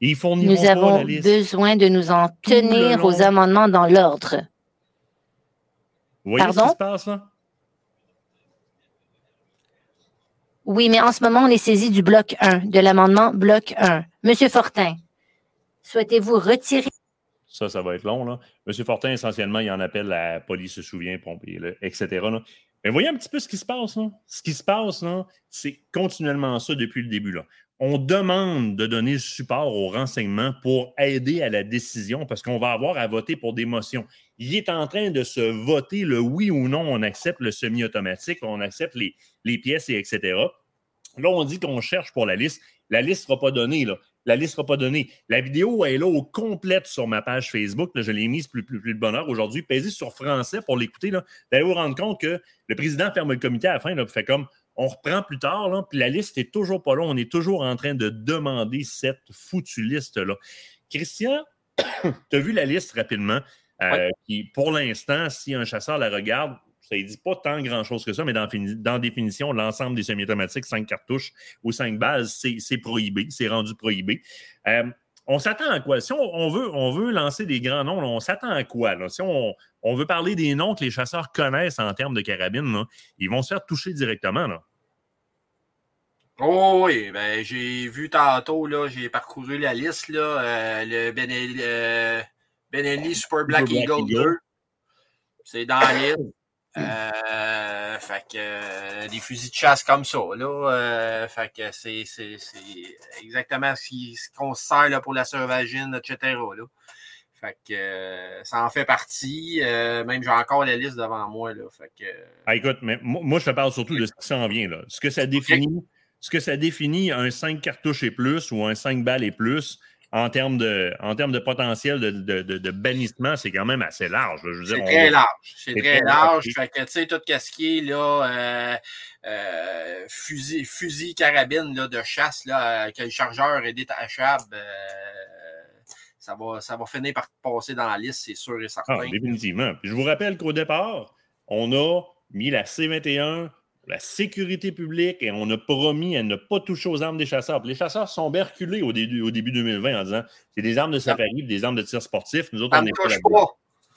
Ils 0.01 0.17
fourniront 0.17 0.53
Nous 0.55 0.63
pas 0.63 0.71
avons 0.71 0.97
la 0.99 1.05
liste. 1.05 1.25
besoin 1.25 1.77
de 1.77 1.89
nous 1.89 2.11
en 2.11 2.29
tenir 2.43 3.05
aux 3.05 3.21
amendements 3.21 3.69
dans 3.69 3.87
l'ordre. 3.87 4.37
Vous 6.25 6.31
voyez 6.33 6.47
ce 6.51 6.55
Pardon? 6.55 6.65
qui 6.67 6.73
se 6.73 6.77
passe 6.77 7.07
là? 7.07 7.27
Oui, 10.65 10.89
mais 10.89 11.01
en 11.01 11.13
ce 11.13 11.25
moment, 11.25 11.41
on 11.41 11.49
est 11.49 11.59
saisi 11.59 11.91
du 11.91 12.03
bloc 12.03 12.37
1, 12.41 12.67
de 12.67 12.81
l'amendement 12.81 13.33
bloc 13.33 13.75
1. 13.77 14.05
Monsieur 14.23 14.49
Fortin, 14.49 14.95
souhaitez-vous 15.83 16.39
retirer? 16.39 16.91
Ça, 17.47 17.69
ça 17.69 17.83
va 17.83 17.95
être 17.95 18.05
long. 18.05 18.25
Là. 18.25 18.39
Monsieur 18.67 18.85
Fortin, 18.85 19.11
essentiellement, 19.11 19.59
il 19.59 19.71
en 19.71 19.81
appelle 19.81 20.07
la 20.07 20.41
police 20.41 20.75
se 20.75 20.83
souvient, 20.83 21.19
pompier, 21.19 21.59
là, 21.59 21.71
etc. 21.83 22.29
Mais 22.85 22.91
voyez 22.91 23.09
un 23.09 23.17
petit 23.17 23.29
peu 23.29 23.41
ce 23.41 23.49
qui 23.49 23.57
se 23.57 23.65
passe. 23.65 23.97
Là. 23.97 24.11
Ce 24.27 24.43
qui 24.43 24.53
se 24.53 24.63
passe, 24.63 25.05
c'est 25.49 25.81
continuellement 25.93 26.59
ça 26.59 26.75
depuis 26.75 27.03
le 27.03 27.09
début. 27.09 27.33
Là. 27.33 27.45
On 27.83 27.97
demande 27.97 28.77
de 28.77 28.87
donner 28.87 29.15
le 29.15 29.19
support 29.19 29.75
aux 29.75 29.89
renseignements 29.89 30.53
pour 30.63 30.93
aider 30.99 31.41
à 31.41 31.49
la 31.49 31.65
décision 31.65 32.27
parce 32.27 32.43
qu'on 32.43 32.59
va 32.59 32.73
avoir 32.73 32.99
à 32.99 33.07
voter 33.07 33.37
pour 33.37 33.55
des 33.55 33.65
motions. 33.65 34.05
Il 34.37 34.55
est 34.55 34.69
en 34.69 34.87
train 34.87 35.11
de 35.11 35.25
se 35.25 35.41
voter 35.41 36.05
le 36.05 36.21
oui 36.21 36.51
ou 36.51 36.69
non, 36.69 36.83
on 36.83 37.01
accepte 37.01 37.41
le 37.41 37.51
semi-automatique, 37.51 38.41
on 38.43 38.61
accepte 38.61 38.95
les, 38.95 39.59
pièces, 39.59 39.89
et 39.89 39.97
etc. 39.97 40.21
Là, 41.17 41.31
on 41.31 41.43
dit 41.45 41.59
qu'on 41.59 41.81
cherche 41.81 42.13
pour 42.13 42.27
la 42.27 42.37
liste. 42.37 42.61
La 42.91 43.01
liste 43.01 43.23
ne 43.23 43.27
sera 43.29 43.41
pas 43.41 43.51
donnée. 43.51 43.87
La 44.27 44.37
liste 44.37 44.53
ne 44.53 44.57
sera 44.57 44.67
pas 44.67 44.77
donnée. 44.77 45.11
La 45.31 45.41
vidéo 45.41 45.87
est 45.87 45.97
là 45.97 46.07
au 46.07 46.23
complète 46.23 46.87
sur 46.87 47.09
ma 47.09 47.23
page 47.23 47.51
Facebook. 47.51 47.93
Je 47.95 48.13
l'ai 48.13 48.29
mise 48.29 48.47
plus, 48.47 48.63
plus, 48.63 48.83
plus 48.83 48.95
de 48.95 49.01
bonheur 49.01 49.27
aujourd'hui. 49.31 49.63
Pesez 49.63 49.91
sur 49.91 50.13
français 50.13 50.61
pour 50.67 50.77
l'écouter. 50.77 51.11
Vous 51.13 51.19
allez 51.51 51.63
vous 51.63 51.73
rendre 51.73 51.97
compte 51.97 52.21
que 52.21 52.43
le 52.67 52.75
président 52.75 53.11
ferme 53.11 53.33
le 53.33 53.39
comité 53.39 53.69
à 53.69 53.75
la 53.75 53.81
fin. 53.81 53.95
Là, 53.95 54.07
fait 54.07 54.25
comme 54.25 54.47
on 54.77 54.87
reprend 54.89 55.23
plus 55.23 55.39
tard. 55.39 55.69
Là, 55.69 55.83
puis 55.89 55.99
la 55.99 56.09
liste 56.09 56.39
est 56.39 56.53
toujours 56.53 56.83
pas 56.83 56.95
là. 56.95 57.03
On 57.05 57.17
est 57.17 57.31
toujours 57.31 57.63
en 57.63 57.77
train 57.77 57.95
de 57.95 58.09
demander 58.09 58.83
cette 58.85 59.23
foutue 59.33 59.83
liste-là. 59.85 60.35
Christian, 60.91 61.45
tu 62.31 62.37
as 62.37 62.41
vu 62.41 62.53
la 62.53 62.65
liste 62.65 62.93
rapidement. 62.93 63.41
euh, 63.83 64.09
qui, 64.27 64.45
pour 64.55 64.73
l'instant, 64.73 65.31
si 65.31 65.55
un 65.55 65.65
chasseur 65.65 65.97
la 65.99 66.11
regarde, 66.11 66.55
ça 66.83 66.97
ne 66.97 67.03
dit 67.03 67.17
pas 67.17 67.35
tant 67.37 67.63
grand-chose 67.63 68.05
que 68.05 68.13
ça, 68.13 68.25
mais 68.25 68.33
dans, 68.33 68.47
fini- 68.49 68.75
dans 68.77 68.99
définition, 68.99 69.53
l'ensemble 69.53 69.97
des 69.97 70.03
semi-automatiques, 70.03 70.67
5 70.67 70.87
cartouches 70.87 71.33
ou 71.63 71.73
5 71.73 71.99
bases, 71.99 72.35
c'est 72.39 72.57
c'est 72.59 72.79
prohibé, 72.79 73.27
c'est 73.31 73.49
rendu 73.49 73.75
prohibé. 73.77 74.23
Euh, 74.67 74.85
on 75.33 75.39
s'attend 75.39 75.71
à 75.71 75.79
quoi? 75.79 76.01
Si 76.01 76.13
on, 76.13 76.21
on 76.21 76.51
veut, 76.51 76.75
on 76.75 76.91
veut 76.91 77.13
lancer 77.13 77.47
des 77.47 77.61
grands 77.61 77.85
noms, 77.85 78.01
là, 78.01 78.09
on 78.09 78.19
s'attend 78.19 78.51
à 78.51 78.65
quoi? 78.65 78.97
là? 78.97 79.09
Si 79.09 79.23
on, 79.23 79.55
on 79.83 79.95
veut 79.95 80.05
parler 80.05 80.35
des 80.35 80.57
noms 80.57 80.75
que 80.75 80.83
les 80.83 80.91
chasseurs 80.91 81.31
connaissent 81.31 81.79
en 81.79 81.95
termes 81.95 82.15
de 82.15 82.21
carabine, 82.21 82.73
là, 82.73 82.85
ils 83.17 83.31
vont 83.31 83.41
se 83.41 83.55
faire 83.55 83.65
toucher 83.65 83.95
directement. 83.95 84.49
Là. 84.49 84.61
Oh 86.41 86.83
oui, 86.85 87.13
ben, 87.13 87.45
j'ai 87.45 87.89
vu 87.89 88.11
tantôt, 88.11 88.67
là, 88.67 88.89
j'ai 88.89 89.09
parcouru 89.09 89.59
la 89.59 89.73
liste, 89.73 90.09
là, 90.09 90.21
euh, 90.21 90.85
le 90.85 91.13
Benelli, 91.13 91.59
euh, 91.61 92.21
Benelli 92.73 93.15
Super 93.15 93.45
Black 93.45 93.67
Black 93.67 93.83
Eagle 93.83 94.01
Eagle. 94.01 94.25
2. 94.25 94.39
C'est 95.45 95.65
dans 95.65 95.79
la 95.79 95.93
liste. 95.93 96.19
Euh, 96.77 97.11
fait 98.01 98.25
que 98.33 98.37
euh, 98.37 99.09
des 99.09 99.21
fusils 99.21 99.51
de 99.51 99.55
chasse 99.55 99.85
comme 99.85 100.05
ça, 100.05 100.19
là. 100.37 100.47
euh, 100.73 101.29
fait 101.29 101.53
que 101.57 101.71
c'est, 101.73 102.05
c'est, 102.07 102.37
c'est 102.39 103.23
exactement 103.23 103.75
ce, 103.77 104.31
qu'on 104.37 104.55
se 104.55 104.65
sert 104.67 104.89
là, 104.89 105.01
pour 105.01 105.15
la 105.15 105.25
sauvagine, 105.25 105.95
etc. 105.95 106.33
Là. 106.35 106.65
Fait 107.41 107.57
que 107.67 107.73
euh, 107.73 108.45
ça 108.45 108.65
en 108.65 108.69
fait 108.69 108.85
partie. 108.85 109.61
euh, 109.63 110.05
même 110.05 110.23
j'ai 110.23 110.29
encore 110.31 110.65
la 110.65 110.77
liste 110.77 110.97
devant 110.97 111.29
moi. 111.31 111.55
Là, 111.55 111.65
fait 111.71 111.91
que, 111.99 112.05
Ah, 112.47 112.55
écoute, 112.55 112.79
mais 112.83 112.99
moi, 113.03 113.23
moi, 113.25 113.39
je 113.39 113.47
te 113.47 113.51
parle 113.51 113.73
surtout 113.73 113.97
de 113.97 114.05
ce 114.07 114.13
qui 114.13 114.27
s'en 114.27 114.47
vient. 114.49 114.69
Là. 114.69 114.83
Ce 114.89 115.01
que 115.01 115.09
ça 115.09 115.27
définit, 115.27 115.87
ce 116.21 116.29
que 116.31 116.41
ça 116.41 116.57
définit 116.59 117.13
un 117.13 117.31
5 117.31 117.61
cartouches 117.63 118.03
et 118.03 118.11
plus 118.11 118.51
ou 118.53 118.65
un 118.65 118.75
5 118.75 119.05
balles 119.05 119.25
et 119.25 119.33
plus 119.33 119.79
en 120.13 120.29
termes 120.29 120.59
de, 120.59 120.93
en 121.01 121.15
termes 121.15 121.31
de 121.31 121.39
potentiel 121.39 122.01
de, 122.01 122.11
de- 122.11 122.43
de- 122.43 122.59
de 122.59 122.71
bannissement, 122.73 123.37
c'est 123.37 123.53
quand 123.53 123.65
même 123.65 123.81
assez 123.83 124.09
large. 124.09 124.43
là. 124.43 124.51
Je 124.53 124.59
veux 124.59 124.65
dire, 124.65 124.77
C'est 124.79 124.83
très 124.85 125.11
large. 125.11 125.27
C'est 125.57 125.73
très 125.73 125.81
très 125.83 126.01
large. 126.01 126.47
large. 126.47 126.49
Fait 126.57 126.69
que, 126.69 126.81
tu 126.81 126.91
sais, 126.91 127.07
tout 127.07 127.21
ce 127.27 127.51
qui 127.53 127.79
est, 127.79 127.83
là, 127.83 128.25
euh, 128.25 128.77
euh, 129.27 130.05
fusil, 130.09 130.65
fusil 130.65 131.15
carabine, 131.15 131.77
là, 131.77 131.87
de 131.87 132.03
chasse, 132.03 132.45
là, 132.47 132.87
euh, 132.87 132.91
que 132.91 133.05
le 133.05 133.11
chargeur 133.11 133.65
est 133.65 133.73
détachable, 133.73 134.45
euh, 134.53 134.59
ça 136.19 136.37
va, 136.39 136.61
ça 136.61 136.77
va 136.77 136.87
finir 136.87 137.13
par 137.15 137.29
passer 137.43 137.75
dans 137.75 137.89
la 137.89 137.97
liste, 137.97 138.23
c'est 138.25 138.35
sûr 138.35 138.61
et 138.63 138.69
certain. 138.69 138.99
Ah, 139.01 139.07
définitivement. 139.11 139.75
Puis 139.81 139.91
je 139.91 139.95
vous 139.95 140.03
rappelle 140.05 140.37
qu'au 140.37 140.53
départ, 140.53 141.15
on 141.47 141.73
a 141.73 142.03
mis 142.33 142.51
la 142.51 142.65
C-21, 142.67 143.51
la 143.91 143.99
sécurité 143.99 144.73
publique, 144.73 145.19
et 145.21 145.31
on 145.31 145.51
a 145.51 145.59
promis 145.59 146.17
à 146.17 146.23
ne 146.23 146.37
pas 146.37 146.61
toucher 146.61 146.89
aux 146.89 147.03
armes 147.03 147.19
des 147.19 147.27
chasseurs. 147.27 147.61
Puis 147.61 147.71
les 147.71 147.75
chasseurs 147.75 148.09
sont 148.09 148.31
bien 148.31 148.45
reculés 148.45 148.83
au 148.83 148.93
début, 148.93 149.21
au 149.21 149.31
début 149.31 149.53
2020 149.53 150.01
en 150.01 150.05
disant 150.05 150.23
c'est 150.55 150.63
des 150.63 150.79
armes 150.79 150.93
de 150.93 150.99
safari, 150.99 151.43
des 151.43 151.65
armes 151.65 151.77
de 151.77 151.83
tir 151.83 152.01
sportif. 152.01 152.49
Nous 152.53 152.63
autres, 152.63 152.75
ça 152.77 152.83
on 152.83 152.85
ne 152.85 152.91
pas 152.91 153.03
touche 153.03 153.21
pas. 153.23 153.47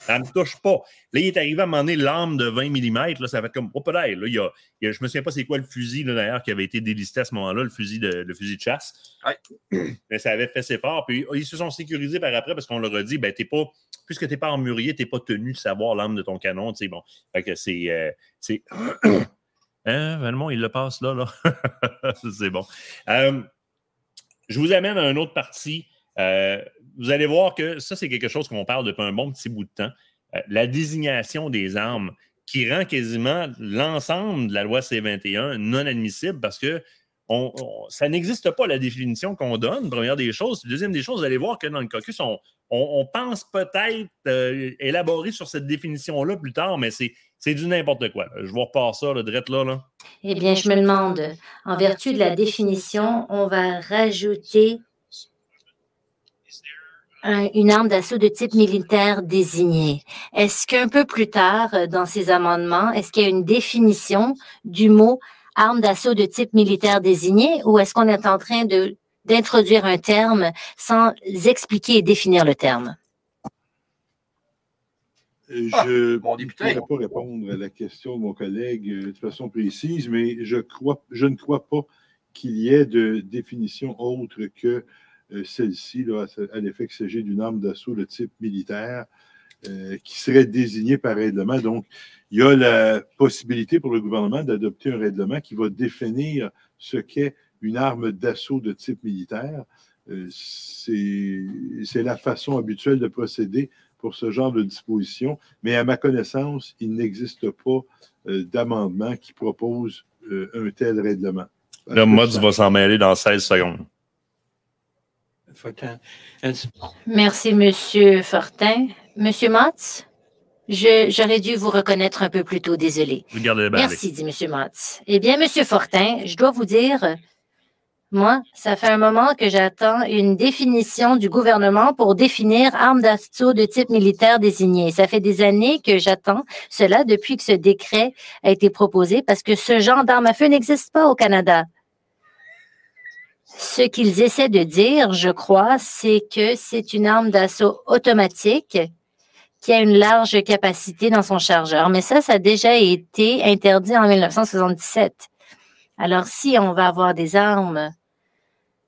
Ça 0.00 0.18
ne 0.18 0.24
me 0.24 0.32
touche 0.32 0.56
pas. 0.60 0.82
Là, 1.12 1.20
il 1.20 1.26
est 1.26 1.36
arrivé 1.36 1.62
à 1.62 1.66
donné, 1.66 1.96
l'arme 1.96 2.36
de 2.36 2.46
20 2.46 2.68
mm, 2.70 3.14
là, 3.20 3.26
ça 3.28 3.40
fait 3.40 3.50
comme, 3.52 3.70
oh, 3.72 3.80
peut-être, 3.80 4.18
là, 4.18 4.26
il 4.26 4.34
y 4.34 4.38
a, 4.38 4.50
il 4.80 4.86
y 4.86 4.88
a- 4.88 4.92
je 4.92 4.98
ne 5.00 5.04
me 5.04 5.08
souviens 5.08 5.22
pas 5.22 5.30
c'est 5.30 5.44
quoi 5.44 5.56
le 5.56 5.64
fusil, 5.64 6.04
d'ailleurs, 6.04 6.42
qui 6.42 6.50
avait 6.50 6.64
été 6.64 6.80
délisté 6.80 7.20
à 7.20 7.24
ce 7.24 7.34
moment-là, 7.36 7.62
le 7.62 7.70
fusil 7.70 8.00
de, 8.00 8.08
le 8.08 8.34
fusil 8.34 8.56
de 8.56 8.60
chasse. 8.60 8.92
Ouais. 9.24 9.92
Mais 10.10 10.18
ça 10.18 10.32
avait 10.32 10.48
fait 10.48 10.62
ses 10.62 10.78
forts. 10.78 11.06
Puis 11.06 11.24
ils 11.34 11.46
se 11.46 11.56
sont 11.56 11.70
sécurisés 11.70 12.20
par 12.20 12.34
après 12.34 12.54
parce 12.54 12.66
qu'on 12.66 12.80
leur 12.80 12.94
a 12.94 13.02
dit, 13.02 13.18
ben, 13.18 13.32
t'es 13.32 13.44
pas, 13.44 13.64
puisque 14.06 14.26
tu 14.26 14.30
n'es 14.30 14.36
pas 14.36 14.48
armurier, 14.48 14.94
tu 14.94 15.02
n'es 15.02 15.08
pas 15.08 15.20
tenu 15.20 15.52
de 15.52 15.58
savoir 15.58 15.94
l'arme 15.94 16.16
de 16.16 16.22
ton 16.22 16.38
canon. 16.38 16.72
Bon. 16.90 17.02
Fait 17.32 17.42
que 17.42 17.54
c'est. 17.54 17.88
euh, 17.88 18.10
c'est... 18.40 18.62
hein, 19.86 20.48
il 20.50 20.60
le 20.60 20.68
passe 20.68 21.00
là, 21.00 21.14
là. 21.14 22.12
c'est 22.32 22.50
bon. 22.50 22.64
Euh, 23.08 23.42
je 24.48 24.58
vous 24.58 24.72
amène 24.72 24.98
à 24.98 25.02
un 25.02 25.16
autre 25.16 25.32
parti. 25.32 25.86
Euh, 26.18 26.62
vous 26.98 27.10
allez 27.10 27.26
voir 27.26 27.54
que 27.54 27.78
ça, 27.78 27.96
c'est 27.96 28.08
quelque 28.08 28.28
chose 28.28 28.48
qu'on 28.48 28.64
parle 28.64 28.84
depuis 28.84 29.02
un 29.02 29.12
bon 29.12 29.32
petit 29.32 29.48
bout 29.48 29.64
de 29.64 29.70
temps. 29.74 29.90
Euh, 30.34 30.40
la 30.48 30.66
désignation 30.66 31.50
des 31.50 31.76
armes 31.76 32.12
qui 32.46 32.70
rend 32.70 32.84
quasiment 32.84 33.48
l'ensemble 33.58 34.48
de 34.48 34.54
la 34.54 34.64
loi 34.64 34.82
C-21 34.82 35.56
non 35.56 35.86
admissible 35.86 36.40
parce 36.40 36.58
que 36.58 36.82
ça 37.88 38.08
n'existe 38.08 38.50
pas 38.50 38.66
la 38.66 38.78
définition 38.78 39.34
qu'on 39.34 39.56
donne, 39.56 39.88
première 39.88 40.16
des 40.16 40.32
choses. 40.32 40.62
Deuxième 40.64 40.92
des 40.92 41.02
choses, 41.02 41.20
vous 41.20 41.24
allez 41.24 41.38
voir 41.38 41.58
que 41.58 41.66
dans 41.66 41.80
le 41.80 41.88
caucus, 41.88 42.20
on 42.70 43.06
pense 43.06 43.44
peut-être 43.50 44.10
euh, 44.28 44.72
élaborer 44.78 45.32
sur 45.32 45.48
cette 45.48 45.66
définition-là 45.66 46.36
plus 46.36 46.52
tard, 46.52 46.76
mais 46.76 46.90
c'est, 46.90 47.14
c'est 47.44 47.54
du 47.54 47.66
n'importe 47.66 48.10
quoi. 48.10 48.24
Je 48.42 48.50
vous 48.50 48.60
repars 48.60 48.94
ça, 48.94 49.12
le 49.12 49.22
drette 49.22 49.50
là, 49.50 49.64
là. 49.64 49.84
Eh 50.22 50.34
bien, 50.34 50.54
je 50.54 50.66
me 50.66 50.76
demande, 50.76 51.20
en 51.66 51.76
vertu 51.76 52.14
de 52.14 52.18
la 52.18 52.30
définition, 52.30 53.26
on 53.28 53.48
va 53.48 53.80
rajouter 53.80 54.78
un- 57.22 57.48
une 57.52 57.70
arme 57.70 57.88
d'assaut 57.88 58.16
de 58.16 58.28
type 58.28 58.54
militaire 58.54 59.22
désignée. 59.22 60.02
Est-ce 60.34 60.66
qu'un 60.66 60.88
peu 60.88 61.04
plus 61.04 61.28
tard, 61.28 61.68
euh, 61.74 61.86
dans 61.86 62.06
ces 62.06 62.30
amendements, 62.30 62.90
est-ce 62.92 63.12
qu'il 63.12 63.24
y 63.24 63.26
a 63.26 63.28
une 63.28 63.44
définition 63.44 64.34
du 64.64 64.88
mot 64.88 65.20
arme 65.54 65.82
d'assaut 65.82 66.14
de 66.14 66.24
type 66.24 66.54
militaire 66.54 67.02
désignée 67.02 67.62
ou 67.66 67.78
est-ce 67.78 67.92
qu'on 67.92 68.08
est 68.08 68.26
en 68.26 68.38
train 68.38 68.64
d'introduire 69.26 69.84
un 69.84 69.98
terme 69.98 70.50
sans 70.78 71.12
expliquer 71.44 71.98
et 71.98 72.02
définir 72.02 72.46
le 72.46 72.54
terme? 72.54 72.96
Euh, 75.50 75.68
Ah, 75.72 75.84
Je 75.86 76.14
ne 76.14 76.18
pourrais 76.18 76.80
pas 76.86 76.96
répondre 76.96 77.52
à 77.52 77.56
la 77.56 77.68
question 77.70 78.16
de 78.16 78.22
mon 78.22 78.34
collègue 78.34 78.88
euh, 78.90 79.12
de 79.12 79.18
façon 79.18 79.48
précise, 79.48 80.08
mais 80.08 80.44
je, 80.44 80.56
crois, 80.56 81.04
je 81.10 81.26
ne 81.26 81.36
crois 81.36 81.66
pas 81.68 81.86
qu'il 82.32 82.56
y 82.56 82.68
ait 82.68 82.86
de 82.86 83.20
définition 83.20 83.94
autre 84.00 84.46
que 84.46 84.84
euh, 85.32 85.44
celle-ci, 85.44 86.06
à 86.52 86.60
l'effet 86.60 86.86
qu'il 86.86 86.96
s'agit 86.96 87.22
d'une 87.22 87.40
arme 87.40 87.60
d'assaut 87.60 87.94
de 87.94 88.04
type 88.04 88.32
militaire 88.40 89.06
euh, 89.68 89.96
qui 90.04 90.18
serait 90.20 90.44
désignée 90.46 90.98
par 90.98 91.16
règlement. 91.16 91.58
Donc, 91.60 91.86
il 92.30 92.38
y 92.40 92.42
a 92.42 92.54
la 92.54 93.00
possibilité 93.16 93.80
pour 93.80 93.92
le 93.92 94.00
gouvernement 94.00 94.44
d'adopter 94.44 94.92
un 94.92 94.98
règlement 94.98 95.40
qui 95.40 95.54
va 95.54 95.70
définir 95.70 96.50
ce 96.78 96.98
qu'est 96.98 97.34
une 97.62 97.78
arme 97.78 98.12
d'assaut 98.12 98.60
de 98.60 98.72
type 98.72 99.02
militaire. 99.02 99.64
Euh, 100.10 100.28
c'est 100.30 102.02
la 102.02 102.16
façon 102.16 102.58
habituelle 102.58 102.98
de 102.98 103.08
procéder 103.08 103.70
pour 104.04 104.14
ce 104.14 104.30
genre 104.30 104.52
de 104.52 104.62
disposition, 104.62 105.38
mais 105.62 105.76
à 105.76 105.82
ma 105.82 105.96
connaissance, 105.96 106.74
il 106.78 106.92
n'existe 106.92 107.50
pas 107.50 107.80
euh, 108.28 108.44
d'amendement 108.44 109.16
qui 109.16 109.32
propose 109.32 110.04
euh, 110.30 110.50
un 110.54 110.68
tel 110.70 111.00
règlement. 111.00 111.46
Là, 111.86 112.04
Mods 112.04 112.38
va 112.38 112.52
s'en 112.52 112.70
mêler 112.70 112.98
dans 112.98 113.14
16 113.14 113.42
secondes. 113.42 113.78
Merci, 117.06 117.54
Monsieur 117.54 118.20
Fortin. 118.20 118.88
Monsieur 119.16 119.48
Motz? 119.48 120.06
Je- 120.68 121.06
J'aurais 121.08 121.40
dû 121.40 121.54
vous 121.56 121.70
reconnaître 121.70 122.22
un 122.22 122.28
peu 122.28 122.44
plus 122.44 122.60
tôt, 122.60 122.76
désolé. 122.76 123.24
Merci, 123.70 124.12
dit 124.12 124.22
M. 124.22 124.50
Mott. 124.50 125.00
Eh 125.06 125.18
bien, 125.18 125.40
M. 125.40 125.48
Fortin, 125.64 126.26
je 126.26 126.36
dois 126.36 126.50
vous 126.50 126.66
dire, 126.66 127.16
moi, 128.14 128.42
ça 128.54 128.76
fait 128.76 128.88
un 128.88 128.96
moment 128.96 129.34
que 129.34 129.48
j'attends 129.50 130.02
une 130.02 130.36
définition 130.36 131.16
du 131.16 131.28
gouvernement 131.28 131.92
pour 131.92 132.14
définir 132.14 132.74
armes 132.74 133.02
d'assaut 133.02 133.52
de 133.52 133.64
type 133.64 133.90
militaire 133.90 134.38
désigné. 134.38 134.92
Ça 134.92 135.08
fait 135.08 135.20
des 135.20 135.42
années 135.42 135.80
que 135.84 135.98
j'attends 135.98 136.44
cela 136.70 137.04
depuis 137.04 137.36
que 137.36 137.42
ce 137.42 137.52
décret 137.52 138.14
a 138.42 138.50
été 138.50 138.70
proposé 138.70 139.20
parce 139.20 139.42
que 139.42 139.56
ce 139.56 139.80
genre 139.80 140.04
d'arme 140.04 140.26
à 140.26 140.32
feu 140.32 140.46
n'existe 140.46 140.92
pas 140.92 141.08
au 141.08 141.14
Canada. 141.14 141.64
Ce 143.58 143.82
qu'ils 143.82 144.22
essaient 144.22 144.48
de 144.48 144.62
dire, 144.62 145.12
je 145.12 145.30
crois, 145.30 145.78
c'est 145.78 146.22
que 146.32 146.54
c'est 146.56 146.92
une 146.92 147.06
arme 147.06 147.30
d'assaut 147.30 147.80
automatique 147.86 148.78
qui 149.60 149.72
a 149.72 149.80
une 149.80 149.98
large 149.98 150.42
capacité 150.44 151.10
dans 151.10 151.22
son 151.22 151.38
chargeur. 151.38 151.88
Mais 151.88 152.00
ça, 152.00 152.20
ça 152.20 152.34
a 152.34 152.38
déjà 152.38 152.76
été 152.76 153.42
interdit 153.42 153.96
en 153.96 154.06
1977. 154.06 155.28
Alors, 155.98 156.26
si 156.26 156.56
on 156.60 156.72
va 156.72 156.86
avoir 156.86 157.14
des 157.14 157.34
armes 157.34 157.90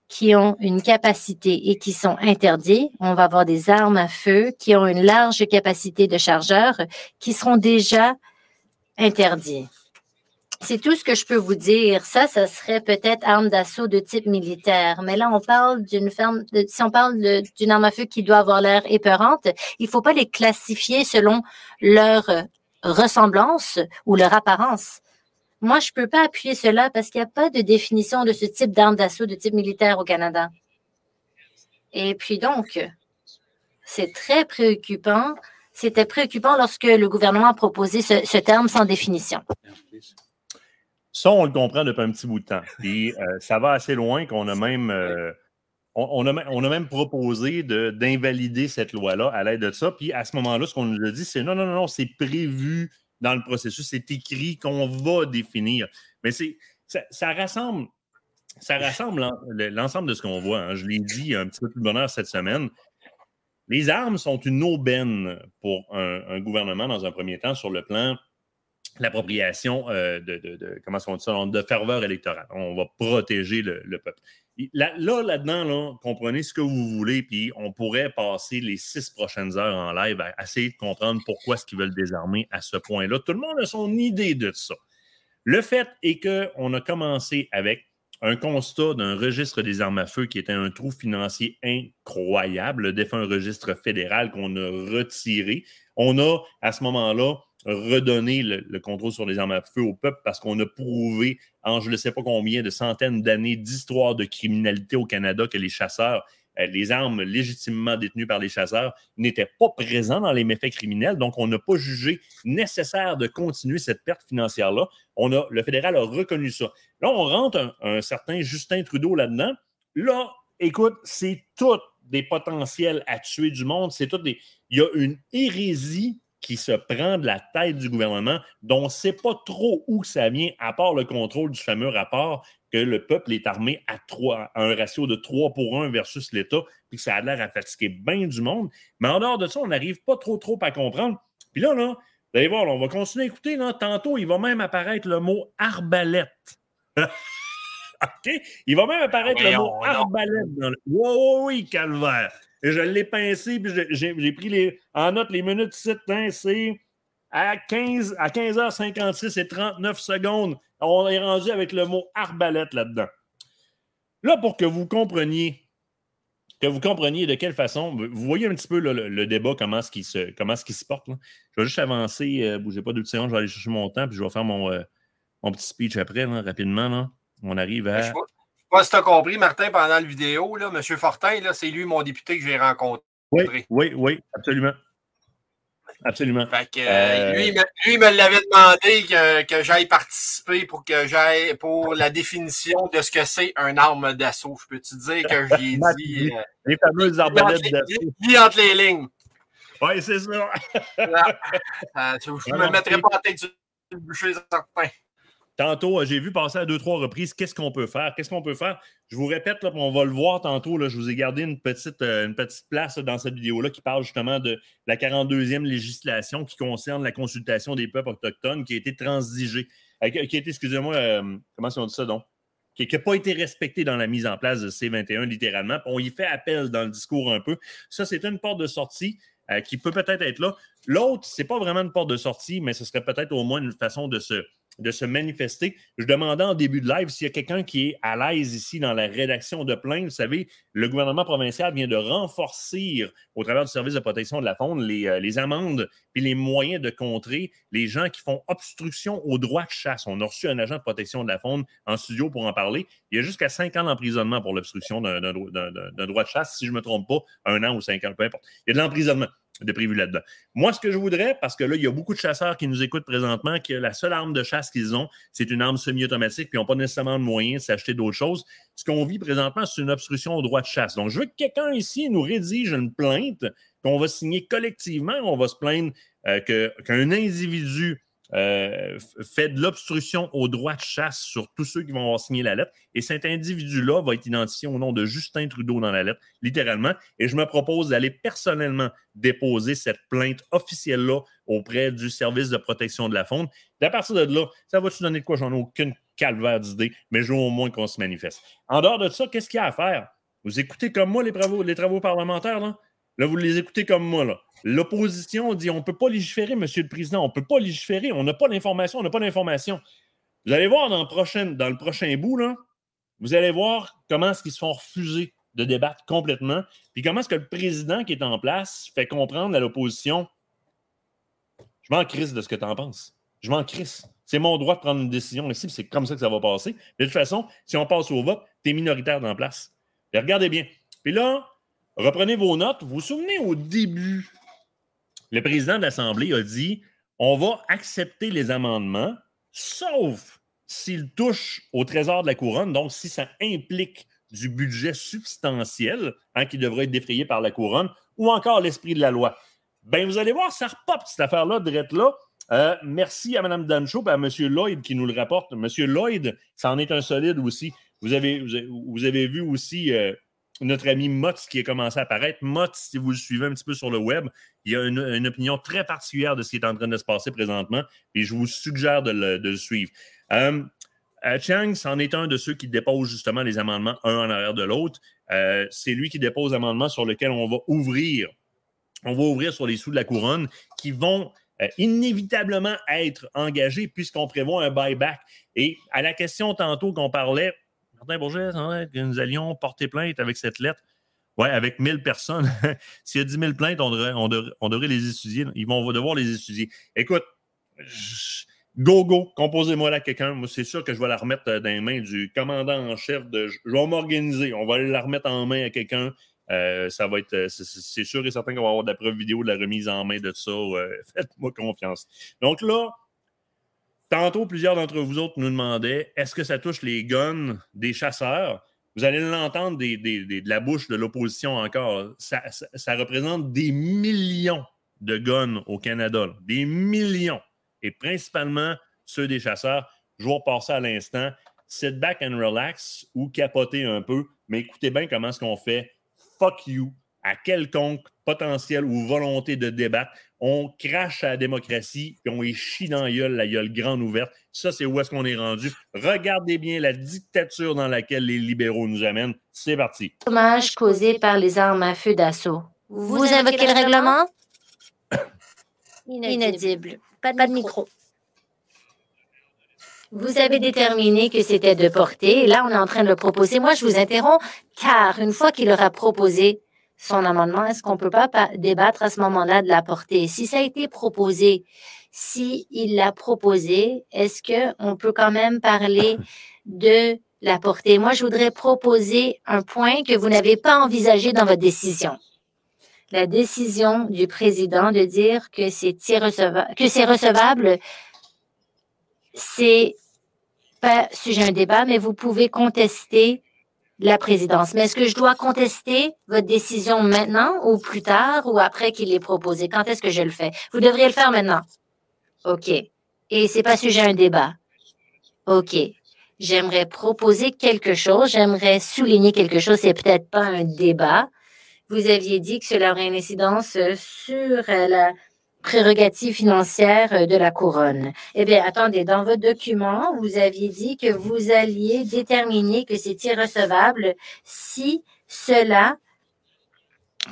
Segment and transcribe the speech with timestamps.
[0.09, 4.53] qui ont une capacité et qui sont interdites, on va avoir des armes à feu
[4.59, 6.75] qui ont une large capacité de chargeur
[7.19, 8.15] qui seront déjà
[8.99, 9.69] interdites.
[10.63, 12.05] C'est tout ce que je peux vous dire.
[12.07, 15.03] Ça, ça serait peut-être arme d'assaut de type militaire.
[15.03, 17.19] Mais là, on parle d'une ferme, de- si on parle
[17.59, 19.49] d'une arme à feu qui doit avoir l'air épeurante,
[19.79, 21.43] il faut pas les classifier selon
[21.83, 22.25] leur
[22.83, 25.01] ressemblance ou leur apparence.
[25.67, 28.47] Moi, je peux pas appuyer cela parce qu'il n'y a pas de définition de ce
[28.47, 30.49] type d'arme d'assaut de type militaire au Canada.
[31.93, 32.79] Et puis donc,
[33.85, 35.35] c'est très préoccupant.
[35.73, 39.41] C'était préoccupant lorsque le gouvernement a proposé ce, terme sans définition.
[41.11, 42.63] Ça, on le comprend depuis un petit bout de temps.
[42.79, 44.91] Puis euh, ça va assez loin qu'on a même.
[44.91, 45.33] euh,
[45.97, 49.91] on, a, a même proposé de- d'invalider cette loi-là à l'aide de ça.
[49.91, 52.07] Puis à ce moment-là, ce qu'on nous a dit, c'est non, non, non, non, c'est
[52.07, 55.87] prévu dans le processus, c'est écrit qu'on va définir.
[56.23, 57.89] Mais c'est ça, rassemble,
[58.61, 60.61] ça rassemble l'en- le- l'ensemble de ce qu'on voit.
[60.61, 60.75] hein.
[60.75, 62.69] Je l'ai dit un petit peu plus de bonheur cette semaine.
[63.69, 68.17] Les armes sont une aubaine pour un gouvernement dans un premier temps sur le plan
[69.01, 72.47] l'appropriation euh, de, comment on ça, de ferveur électorale.
[72.51, 74.21] On va protéger le, le peuple.
[74.73, 79.11] Là, là, là-dedans, là, comprenez ce que vous voulez, puis on pourrait passer les six
[79.11, 82.79] prochaines heures en live à essayer de comprendre pourquoi est-ce qu'ils veulent désarmer à ce
[82.79, 83.19] point-là.
[83.19, 84.75] Tout le monde a son idée de ça.
[85.45, 87.87] Le fait est qu'on a commencé avec
[88.23, 92.93] un constat d'un registre des armes à feu qui était un trou financier incroyable, le
[92.93, 95.65] défunt registre fédéral qu'on a retiré.
[95.97, 97.35] On a, à ce moment-là,
[97.67, 101.39] redonné le, le contrôle sur les armes à feu au peuple parce qu'on a prouvé
[101.63, 105.59] en je ne sais pas combien de centaines d'années d'histoire de criminalité au Canada que
[105.59, 106.25] les chasseurs,
[106.59, 111.17] euh, les armes légitimement détenues par les chasseurs n'étaient pas présents dans les méfaits criminels.
[111.17, 114.87] Donc, on n'a pas jugé nécessaire de continuer cette perte financière-là.
[115.17, 116.73] On a, le fédéral a reconnu ça.
[117.01, 119.53] Là, on rentre un, un certain Justin Trudeau là-dedans.
[119.95, 123.93] Là, écoute, c'est tout des potentiels à tuer du monde.
[123.93, 124.39] C'est tout des.
[124.71, 128.85] Il y a une hérésie qui se prend de la tête du gouvernement, dont on
[128.85, 132.79] ne sait pas trop où ça vient, à part le contrôle du fameux rapport que
[132.79, 133.99] le peuple est armé à,
[134.55, 137.89] un ratio de 3 pour 1 versus l'État, puis que ça a l'air à fatiguer
[137.89, 138.71] bien du monde.
[139.01, 141.21] Mais en dehors de ça, on n'arrive pas trop, trop à comprendre.
[141.53, 143.57] Puis là, là, vous allez voir, là, on va continuer à écouter.
[143.57, 146.61] Là, tantôt, il va même apparaître le mot arbalète.
[146.97, 148.33] OK?
[148.69, 150.77] Il va même apparaître le mot arbalète dans le.
[150.87, 152.31] Oui, oui, oui, calvaire.
[152.67, 155.73] Et je l'ai pincé, puis j'ai- pris les, en note les minutes
[156.09, 156.81] hein, c'est
[157.31, 160.57] à 15, à 15h56 et 39 secondes.
[160.81, 163.07] On est rendu avec le mot arbalète là-dedans.
[164.25, 165.63] Là, pour que vous compreniez,
[166.61, 169.93] que vous compreniez de quelle façon, vous voyez un petit peu le, débat, comment est-ce
[169.93, 171.07] qu'il se, comment est-ce qu'il se porte.
[171.07, 173.89] Je vais juste avancer, euh, bougez pas deux petites secondes, je vais aller chercher mon
[173.91, 174.83] temps, puis je vais faire mon, euh,
[175.53, 177.11] petit speech après, rapidement.
[177.45, 178.13] On arrive à.
[178.71, 180.83] Pas- si tu as compris, Martin, pendant la vidéo, là, M.
[180.97, 183.05] Fortin, là, c'est lui mon député que j'ai rencontré.
[183.33, 184.73] Oui, oui, oui, absolument.
[186.05, 186.47] Absolument.
[186.49, 189.87] Fait que, euh, Euh, lui, il me, lui, il me l'avait demandé que, que j'aille
[189.87, 194.57] participer pour que j'aille pour la définition de ce que c'est un arme d'assaut.
[194.61, 196.31] Je peux te dire que j'y ai dit.
[196.37, 198.03] euh, Les fameuses arbalètes d'assaut.
[198.21, 199.09] lis entre les lignes.
[199.81, 200.51] Oui, c'est ça.
[200.99, 201.41] Là,
[201.97, 203.49] euh, je ne me mettrai pas en tête du
[203.99, 204.65] bûcher certain.
[205.57, 208.15] Tantôt, euh, j'ai vu passer à deux, trois reprises qu'est-ce qu'on peut faire?
[208.15, 208.79] Qu'est-ce qu'on peut faire?
[209.09, 210.77] Je vous répète, là, on va le voir tantôt.
[210.77, 213.81] Là, je vous ai gardé une petite, euh, une petite place dans cette vidéo-là qui
[213.81, 218.77] parle justement de la 42e législation qui concerne la consultation des peuples autochtones qui a
[218.77, 219.67] été transigée,
[220.05, 221.23] euh, qui a été, excusez-moi,
[221.57, 222.23] comment on dit ça donc?
[222.75, 225.79] Qui n'a pas été respectée dans la mise en place de C21, littéralement.
[225.87, 227.57] On y fait appel dans le discours un peu.
[227.89, 229.19] Ça, c'est une porte de sortie
[229.65, 230.55] qui peut peut-être être là.
[230.87, 233.73] L'autre, c'est pas vraiment une porte de sortie, mais ce serait peut-être au moins une
[233.73, 234.45] façon de se,
[234.79, 235.77] de se manifester.
[235.99, 238.81] Je demandais en début de live s'il y a quelqu'un qui est à l'aise ici
[238.81, 240.05] dans la rédaction de plainte.
[240.05, 243.05] Vous savez, le gouvernement provincial vient de renforcer,
[243.35, 246.81] au travers du service de protection de la faune, les, euh, amendes et les moyens
[246.81, 250.07] de contrer les gens qui font obstruction au droit de chasse.
[250.07, 252.87] On a reçu un agent de protection de la faune en studio pour en parler.
[253.11, 256.71] Il y a jusqu'à cinq ans d'emprisonnement pour l'obstruction d'un droit de chasse, si je
[256.71, 258.45] ne me trompe pas, un an ou cinq ans, peu importe.
[258.67, 259.29] Il y a de l'emprisonnement.
[259.61, 260.21] De prévu là-dedans.
[260.55, 262.69] Moi, ce que je voudrais, parce que là, il y a beaucoup de chasseurs qui
[262.69, 266.51] nous écoutent présentement, que la seule arme de chasse qu'ils ont, c'est une arme semi-automatique,
[266.51, 268.45] puis ils n'ont pas nécessairement de moyens de s'acheter d'autres choses.
[268.75, 270.95] Ce qu'on vit présentement, c'est une obstruction au droit de chasse.
[270.95, 273.45] Donc, je veux que quelqu'un ici nous rédige une plainte
[273.83, 275.15] qu'on va signer collectivement.
[275.23, 275.93] On va se plaindre
[276.27, 281.93] euh, qu'un individu euh, fait de l'obstruction au droit de chasse sur tous ceux qui
[281.93, 282.73] vont avoir signé la lettre.
[282.95, 286.93] Et cet individu-là va être identifié au nom de Justin Trudeau dans la lettre, littéralement.
[287.19, 293.09] Et je me propose d'aller personnellement déposer cette plainte officielle-là auprès du service de protection
[293.09, 293.47] de la faune.
[293.81, 295.37] à partir de là, ça va-tu donner de quoi?
[295.37, 298.43] J'en ai aucune calvaire d'idée, mais je veux au moins qu'on se manifeste.
[298.69, 300.09] En dehors de ça, qu'est-ce qu'il y a à faire?
[300.45, 302.79] Vous écoutez comme moi les travaux, les travaux parlementaires, là?
[303.19, 304.43] Là, vous les écoutez comme moi.
[304.65, 308.13] L'opposition dit on ne peut pas légiférer, Monsieur le Président, on ne peut pas légiférer,
[308.13, 309.81] on n'a pas l'information, on n'a pas l'information.
[310.45, 311.71] Vous allez voir dans le prochain, dans
[312.19, 312.41] bout,
[313.21, 316.63] vous allez voir comment est-ce qu'ils se font refuser de débattre complètement,
[316.93, 320.29] puis comment est-ce que le président qui est en place fait comprendre à l'opposition
[321.83, 323.17] Je m'en crisse de ce que tu en penses.
[323.41, 324.07] Je m'en crisse.
[324.27, 326.77] C'est mon droit de prendre une décision ici, c'est comme ça que ça va passer.
[326.99, 329.75] de toute façon, si on passe au vote, tu es minoritaire dans la place.
[330.13, 330.67] regardez bien.
[331.03, 331.49] Puis là,
[331.97, 332.83] reprenez vos notes.
[332.83, 334.31] Vous vous souvenez au début,
[335.31, 336.83] le président de l'Assemblée a dit
[337.19, 339.15] on va accepter les amendements,
[339.53, 346.13] sauf s'ils touchent au trésor de la couronne, donc si ça implique du budget substantiel
[346.35, 349.37] hein, qui devrait être défrayé par la couronne, ou encore l'esprit de la loi.
[349.83, 352.13] Ben, vous allez voir, ça repop cette affaire-là, direct là.
[352.53, 354.29] Euh, merci à Mme Dancho et à M.
[354.39, 355.53] Lloyd qui nous le rapporte.
[355.53, 355.67] M.
[355.79, 357.73] Lloyd, ça en est un solide aussi.
[358.03, 360.13] Vous avez, vous avez vu aussi euh,
[360.61, 362.39] notre ami Mott qui a commencé à apparaître.
[362.43, 364.29] Mott, si vous le suivez un petit peu sur le web,
[364.65, 367.31] il a une, opinion très particulière de ce qui est en train de se passer
[367.31, 367.83] présentement
[368.15, 369.91] et je vous suggère de le, suivre.
[370.33, 370.63] Euh,
[371.25, 374.55] euh, Chang, c'en est un de ceux qui déposent justement les amendements un en arrière
[374.55, 375.01] de l'autre.
[375.31, 378.29] Euh, c'est lui qui dépose l'amendement sur lequel on va ouvrir.
[379.05, 380.49] On va ouvrir sur les sous de la couronne
[380.79, 381.33] qui vont
[381.79, 385.21] inévitablement être engagés puisqu'on prévoit un buyback.
[385.55, 387.55] Et à la question tantôt qu'on parlait,
[388.07, 388.51] Bourget,
[388.93, 390.81] que nous allions porter plainte avec cette lettre.
[391.39, 392.51] Oui, avec 1000 personnes.
[393.05, 395.45] S'il y a 10 000 plaintes, on devrait, les étudier.
[395.55, 396.71] Ils vont devoir les étudier.
[396.95, 397.25] Écoute,
[398.79, 400.33] go, go, composez-moi là quelqu'un.
[400.33, 402.97] Moi, c'est sûr que je vais la remettre euh, dans les mains du commandant en
[402.97, 403.27] chef.
[403.27, 404.55] De, je vais m'organiser.
[404.55, 406.15] On va la remettre en main à quelqu'un.
[406.51, 409.17] Euh, ça va être, euh, c'est sûr et certain qu'on va avoir de la preuve
[409.17, 410.53] vidéo de la remise en main de ça.
[411.15, 412.07] Faites-moi confiance.
[412.41, 412.89] Donc là,
[414.09, 418.65] Tantôt, plusieurs d'entre vous autres nous demandaient est-ce que ça touche les guns des chasseurs?
[418.95, 422.15] Vous allez l'entendre de la bouche de l'opposition encore.
[422.19, 424.65] Ça, représente des millions
[425.01, 426.29] de guns au Canada.
[426.43, 427.41] Des millions.
[427.83, 429.87] Et principalement ceux des chasseurs.
[430.19, 431.31] Je vais passer à l'instant.
[431.67, 434.25] Sit back and relax ou capoter un peu.
[434.49, 435.91] Mais écoutez bien comment est-ce qu'on fait
[436.39, 440.13] fuck you à quelconque potentiel ou volonté de débattre.
[440.41, 444.03] On crache à la démocratie et on y chie dans la gueule, la gueule grande
[444.03, 444.31] ouverte.
[444.53, 445.73] Ça, c'est où est-ce qu'on est rendu.
[445.95, 449.35] Regardez bien la dictature dans laquelle les libéraux nous amènent.
[449.53, 450.13] C'est parti.
[450.27, 452.63] Dommage causé par les armes à feu d'assaut.
[452.89, 454.29] Vous, invoquez le règlement?
[456.07, 456.99] Inaudible.
[457.23, 457.89] Pas de, micro.
[460.13, 462.45] Vous avez déterminé que c'était de porter.
[462.45, 463.59] Et là, on est en train de le proposer.
[463.59, 464.45] Moi, je vous interromps,
[464.81, 466.61] car une fois qu'il aura proposé
[466.97, 470.27] son amendement, est-ce qu'on ne peut pas débattre à ce moment-là de la portée?
[470.29, 471.65] Si ça a été proposé,
[472.11, 476.17] si il l'a proposé, est-ce qu'on peut quand même parler
[476.67, 477.99] de la portée?
[477.99, 482.17] Moi, je voudrais proposer un point que vous n'avez pas envisagé dans votre décision.
[483.13, 487.79] La décision du président de dire que c'est recevable, que c'est recevable,
[489.33, 489.95] c'est
[490.81, 493.43] pas sujet à un débat, mais vous pouvez contester
[493.99, 494.75] la présidence.
[494.75, 499.09] Mais est-ce que je dois contester votre décision maintenant ou plus tard ou après qu'il
[499.09, 499.69] l'ait proposé?
[499.69, 500.51] Quand est-ce que je le fais?
[500.73, 501.61] Vous devriez le faire maintenant.
[502.45, 502.71] OK.
[503.31, 504.55] Et c'est pas sujet à un débat.
[505.47, 505.77] OK.
[506.39, 508.31] J'aimerais proposer quelque chose.
[508.31, 509.79] J'aimerais souligner quelque chose.
[509.81, 511.29] C'est peut-être pas un débat.
[511.89, 515.13] Vous aviez dit que cela aurait une incidence sur la
[515.67, 518.13] prérogatives financières euh, de la couronne.
[518.35, 523.23] Eh bien, attendez, dans votre document, vous aviez dit que vous alliez déterminer que c'est
[523.25, 524.15] irrecevable
[524.45, 525.97] si cela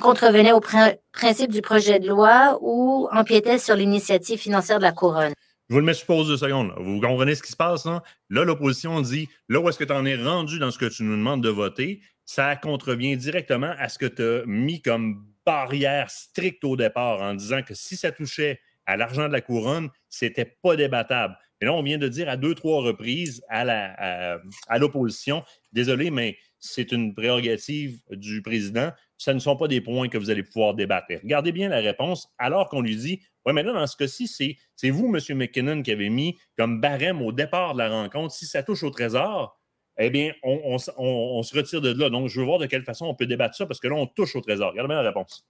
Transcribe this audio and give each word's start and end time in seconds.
contrevenait 0.01 0.51
au 0.51 0.59
principe 0.59 1.51
du 1.51 1.61
projet 1.61 1.99
de 1.99 2.09
loi 2.09 2.59
ou 2.61 3.07
empiétait 3.13 3.57
sur 3.57 3.75
l'initiative 3.75 4.37
financière 4.37 4.79
de 4.79 4.83
la 4.83 4.91
couronne. 4.91 5.33
Je 5.69 5.73
vous 5.73 5.79
le 5.79 5.85
mets 5.85 5.93
sur 5.93 6.05
pause 6.05 6.27
deux 6.27 6.37
secondes. 6.37 6.73
Vous 6.77 6.99
comprenez 6.99 7.35
ce 7.35 7.41
qui 7.41 7.51
se 7.53 7.55
passe? 7.55 7.85
Là, 7.85 8.03
là 8.29 8.43
l'opposition 8.43 8.99
dit 8.99 9.29
là 9.47 9.61
où 9.61 9.69
est-ce 9.69 9.79
que 9.79 9.85
tu 9.85 9.93
en 9.93 10.05
es 10.05 10.21
rendu 10.21 10.59
dans 10.59 10.71
ce 10.71 10.77
que 10.77 10.85
tu 10.85 11.03
nous 11.03 11.15
demandes 11.15 11.41
de 11.41 11.49
voter, 11.49 12.01
ça 12.25 12.57
contrevient 12.57 13.15
directement 13.15 13.73
à 13.79 13.87
ce 13.87 13.97
que 13.97 14.05
tu 14.05 14.21
as 14.21 14.45
mis 14.45 14.81
comme 14.81 15.23
barrière 15.45 16.09
stricte 16.09 16.63
au 16.63 16.75
départ 16.75 17.21
en 17.21 17.33
disant 17.33 17.61
que 17.61 17.73
si 17.73 17.95
ça 17.95 18.11
touchait 18.11 18.59
à 18.85 18.97
l'argent 18.97 19.27
de 19.27 19.33
la 19.33 19.41
couronne, 19.41 19.89
c'était 20.09 20.45
pas 20.45 20.75
débattable. 20.75 21.37
Et 21.61 21.65
là, 21.65 21.73
on 21.73 21.81
vient 21.81 21.97
de 21.97 22.07
dire 22.07 22.29
à 22.29 22.37
deux, 22.37 22.53
trois 22.53 22.81
reprises 22.81 23.41
à 23.49 24.77
l'opposition, 24.77 25.43
désolé, 25.71 26.11
mais 26.11 26.37
c'est 26.59 26.91
une 26.91 27.13
prérogative 27.13 27.99
du 28.11 28.41
président. 28.41 28.91
Ce 29.17 29.31
ne 29.31 29.39
sont 29.39 29.55
pas 29.55 29.67
des 29.67 29.81
points 29.81 30.09
que 30.09 30.17
vous 30.17 30.29
allez 30.29 30.43
pouvoir 30.43 30.73
débattre. 30.73 31.07
regardez 31.23 31.51
bien 31.51 31.69
la 31.69 31.79
réponse, 31.79 32.29
alors 32.37 32.69
qu'on 32.69 32.81
lui 32.81 32.95
dit 32.97 33.21
Oui, 33.45 33.53
mais 33.53 33.63
là, 33.63 33.71
dans 33.71 33.87
ce 33.87 33.95
cas-ci, 33.95 34.27
c'est 34.27 34.89
vous, 34.89 35.15
M. 35.15 35.37
McKinnon, 35.37 35.81
qui 35.81 35.91
avez 35.91 36.09
mis 36.09 36.37
comme 36.57 36.81
barème 36.81 37.21
au 37.21 37.31
départ 37.31 37.73
de 37.73 37.79
la 37.79 37.89
rencontre. 37.89 38.33
Si 38.33 38.45
ça 38.45 38.61
touche 38.61 38.83
au 38.83 38.89
trésor, 38.89 39.57
eh 39.97 40.09
bien, 40.09 40.33
on, 40.43 40.77
se 40.77 41.55
retire 41.55 41.81
de 41.81 41.93
là. 41.93 42.09
Donc, 42.09 42.27
je 42.27 42.39
veux 42.39 42.45
voir 42.45 42.59
de 42.59 42.65
quelle 42.65 42.83
façon 42.83 43.05
on 43.05 43.15
peut 43.15 43.25
débattre 43.25 43.55
ça, 43.55 43.65
parce 43.65 43.79
que 43.79 43.87
là, 43.87 43.95
on 43.95 44.07
touche 44.07 44.35
au 44.35 44.41
trésor. 44.41 44.71
Regardez 44.71 44.89
bien 44.89 45.01
la 45.01 45.09
réponse. 45.09 45.45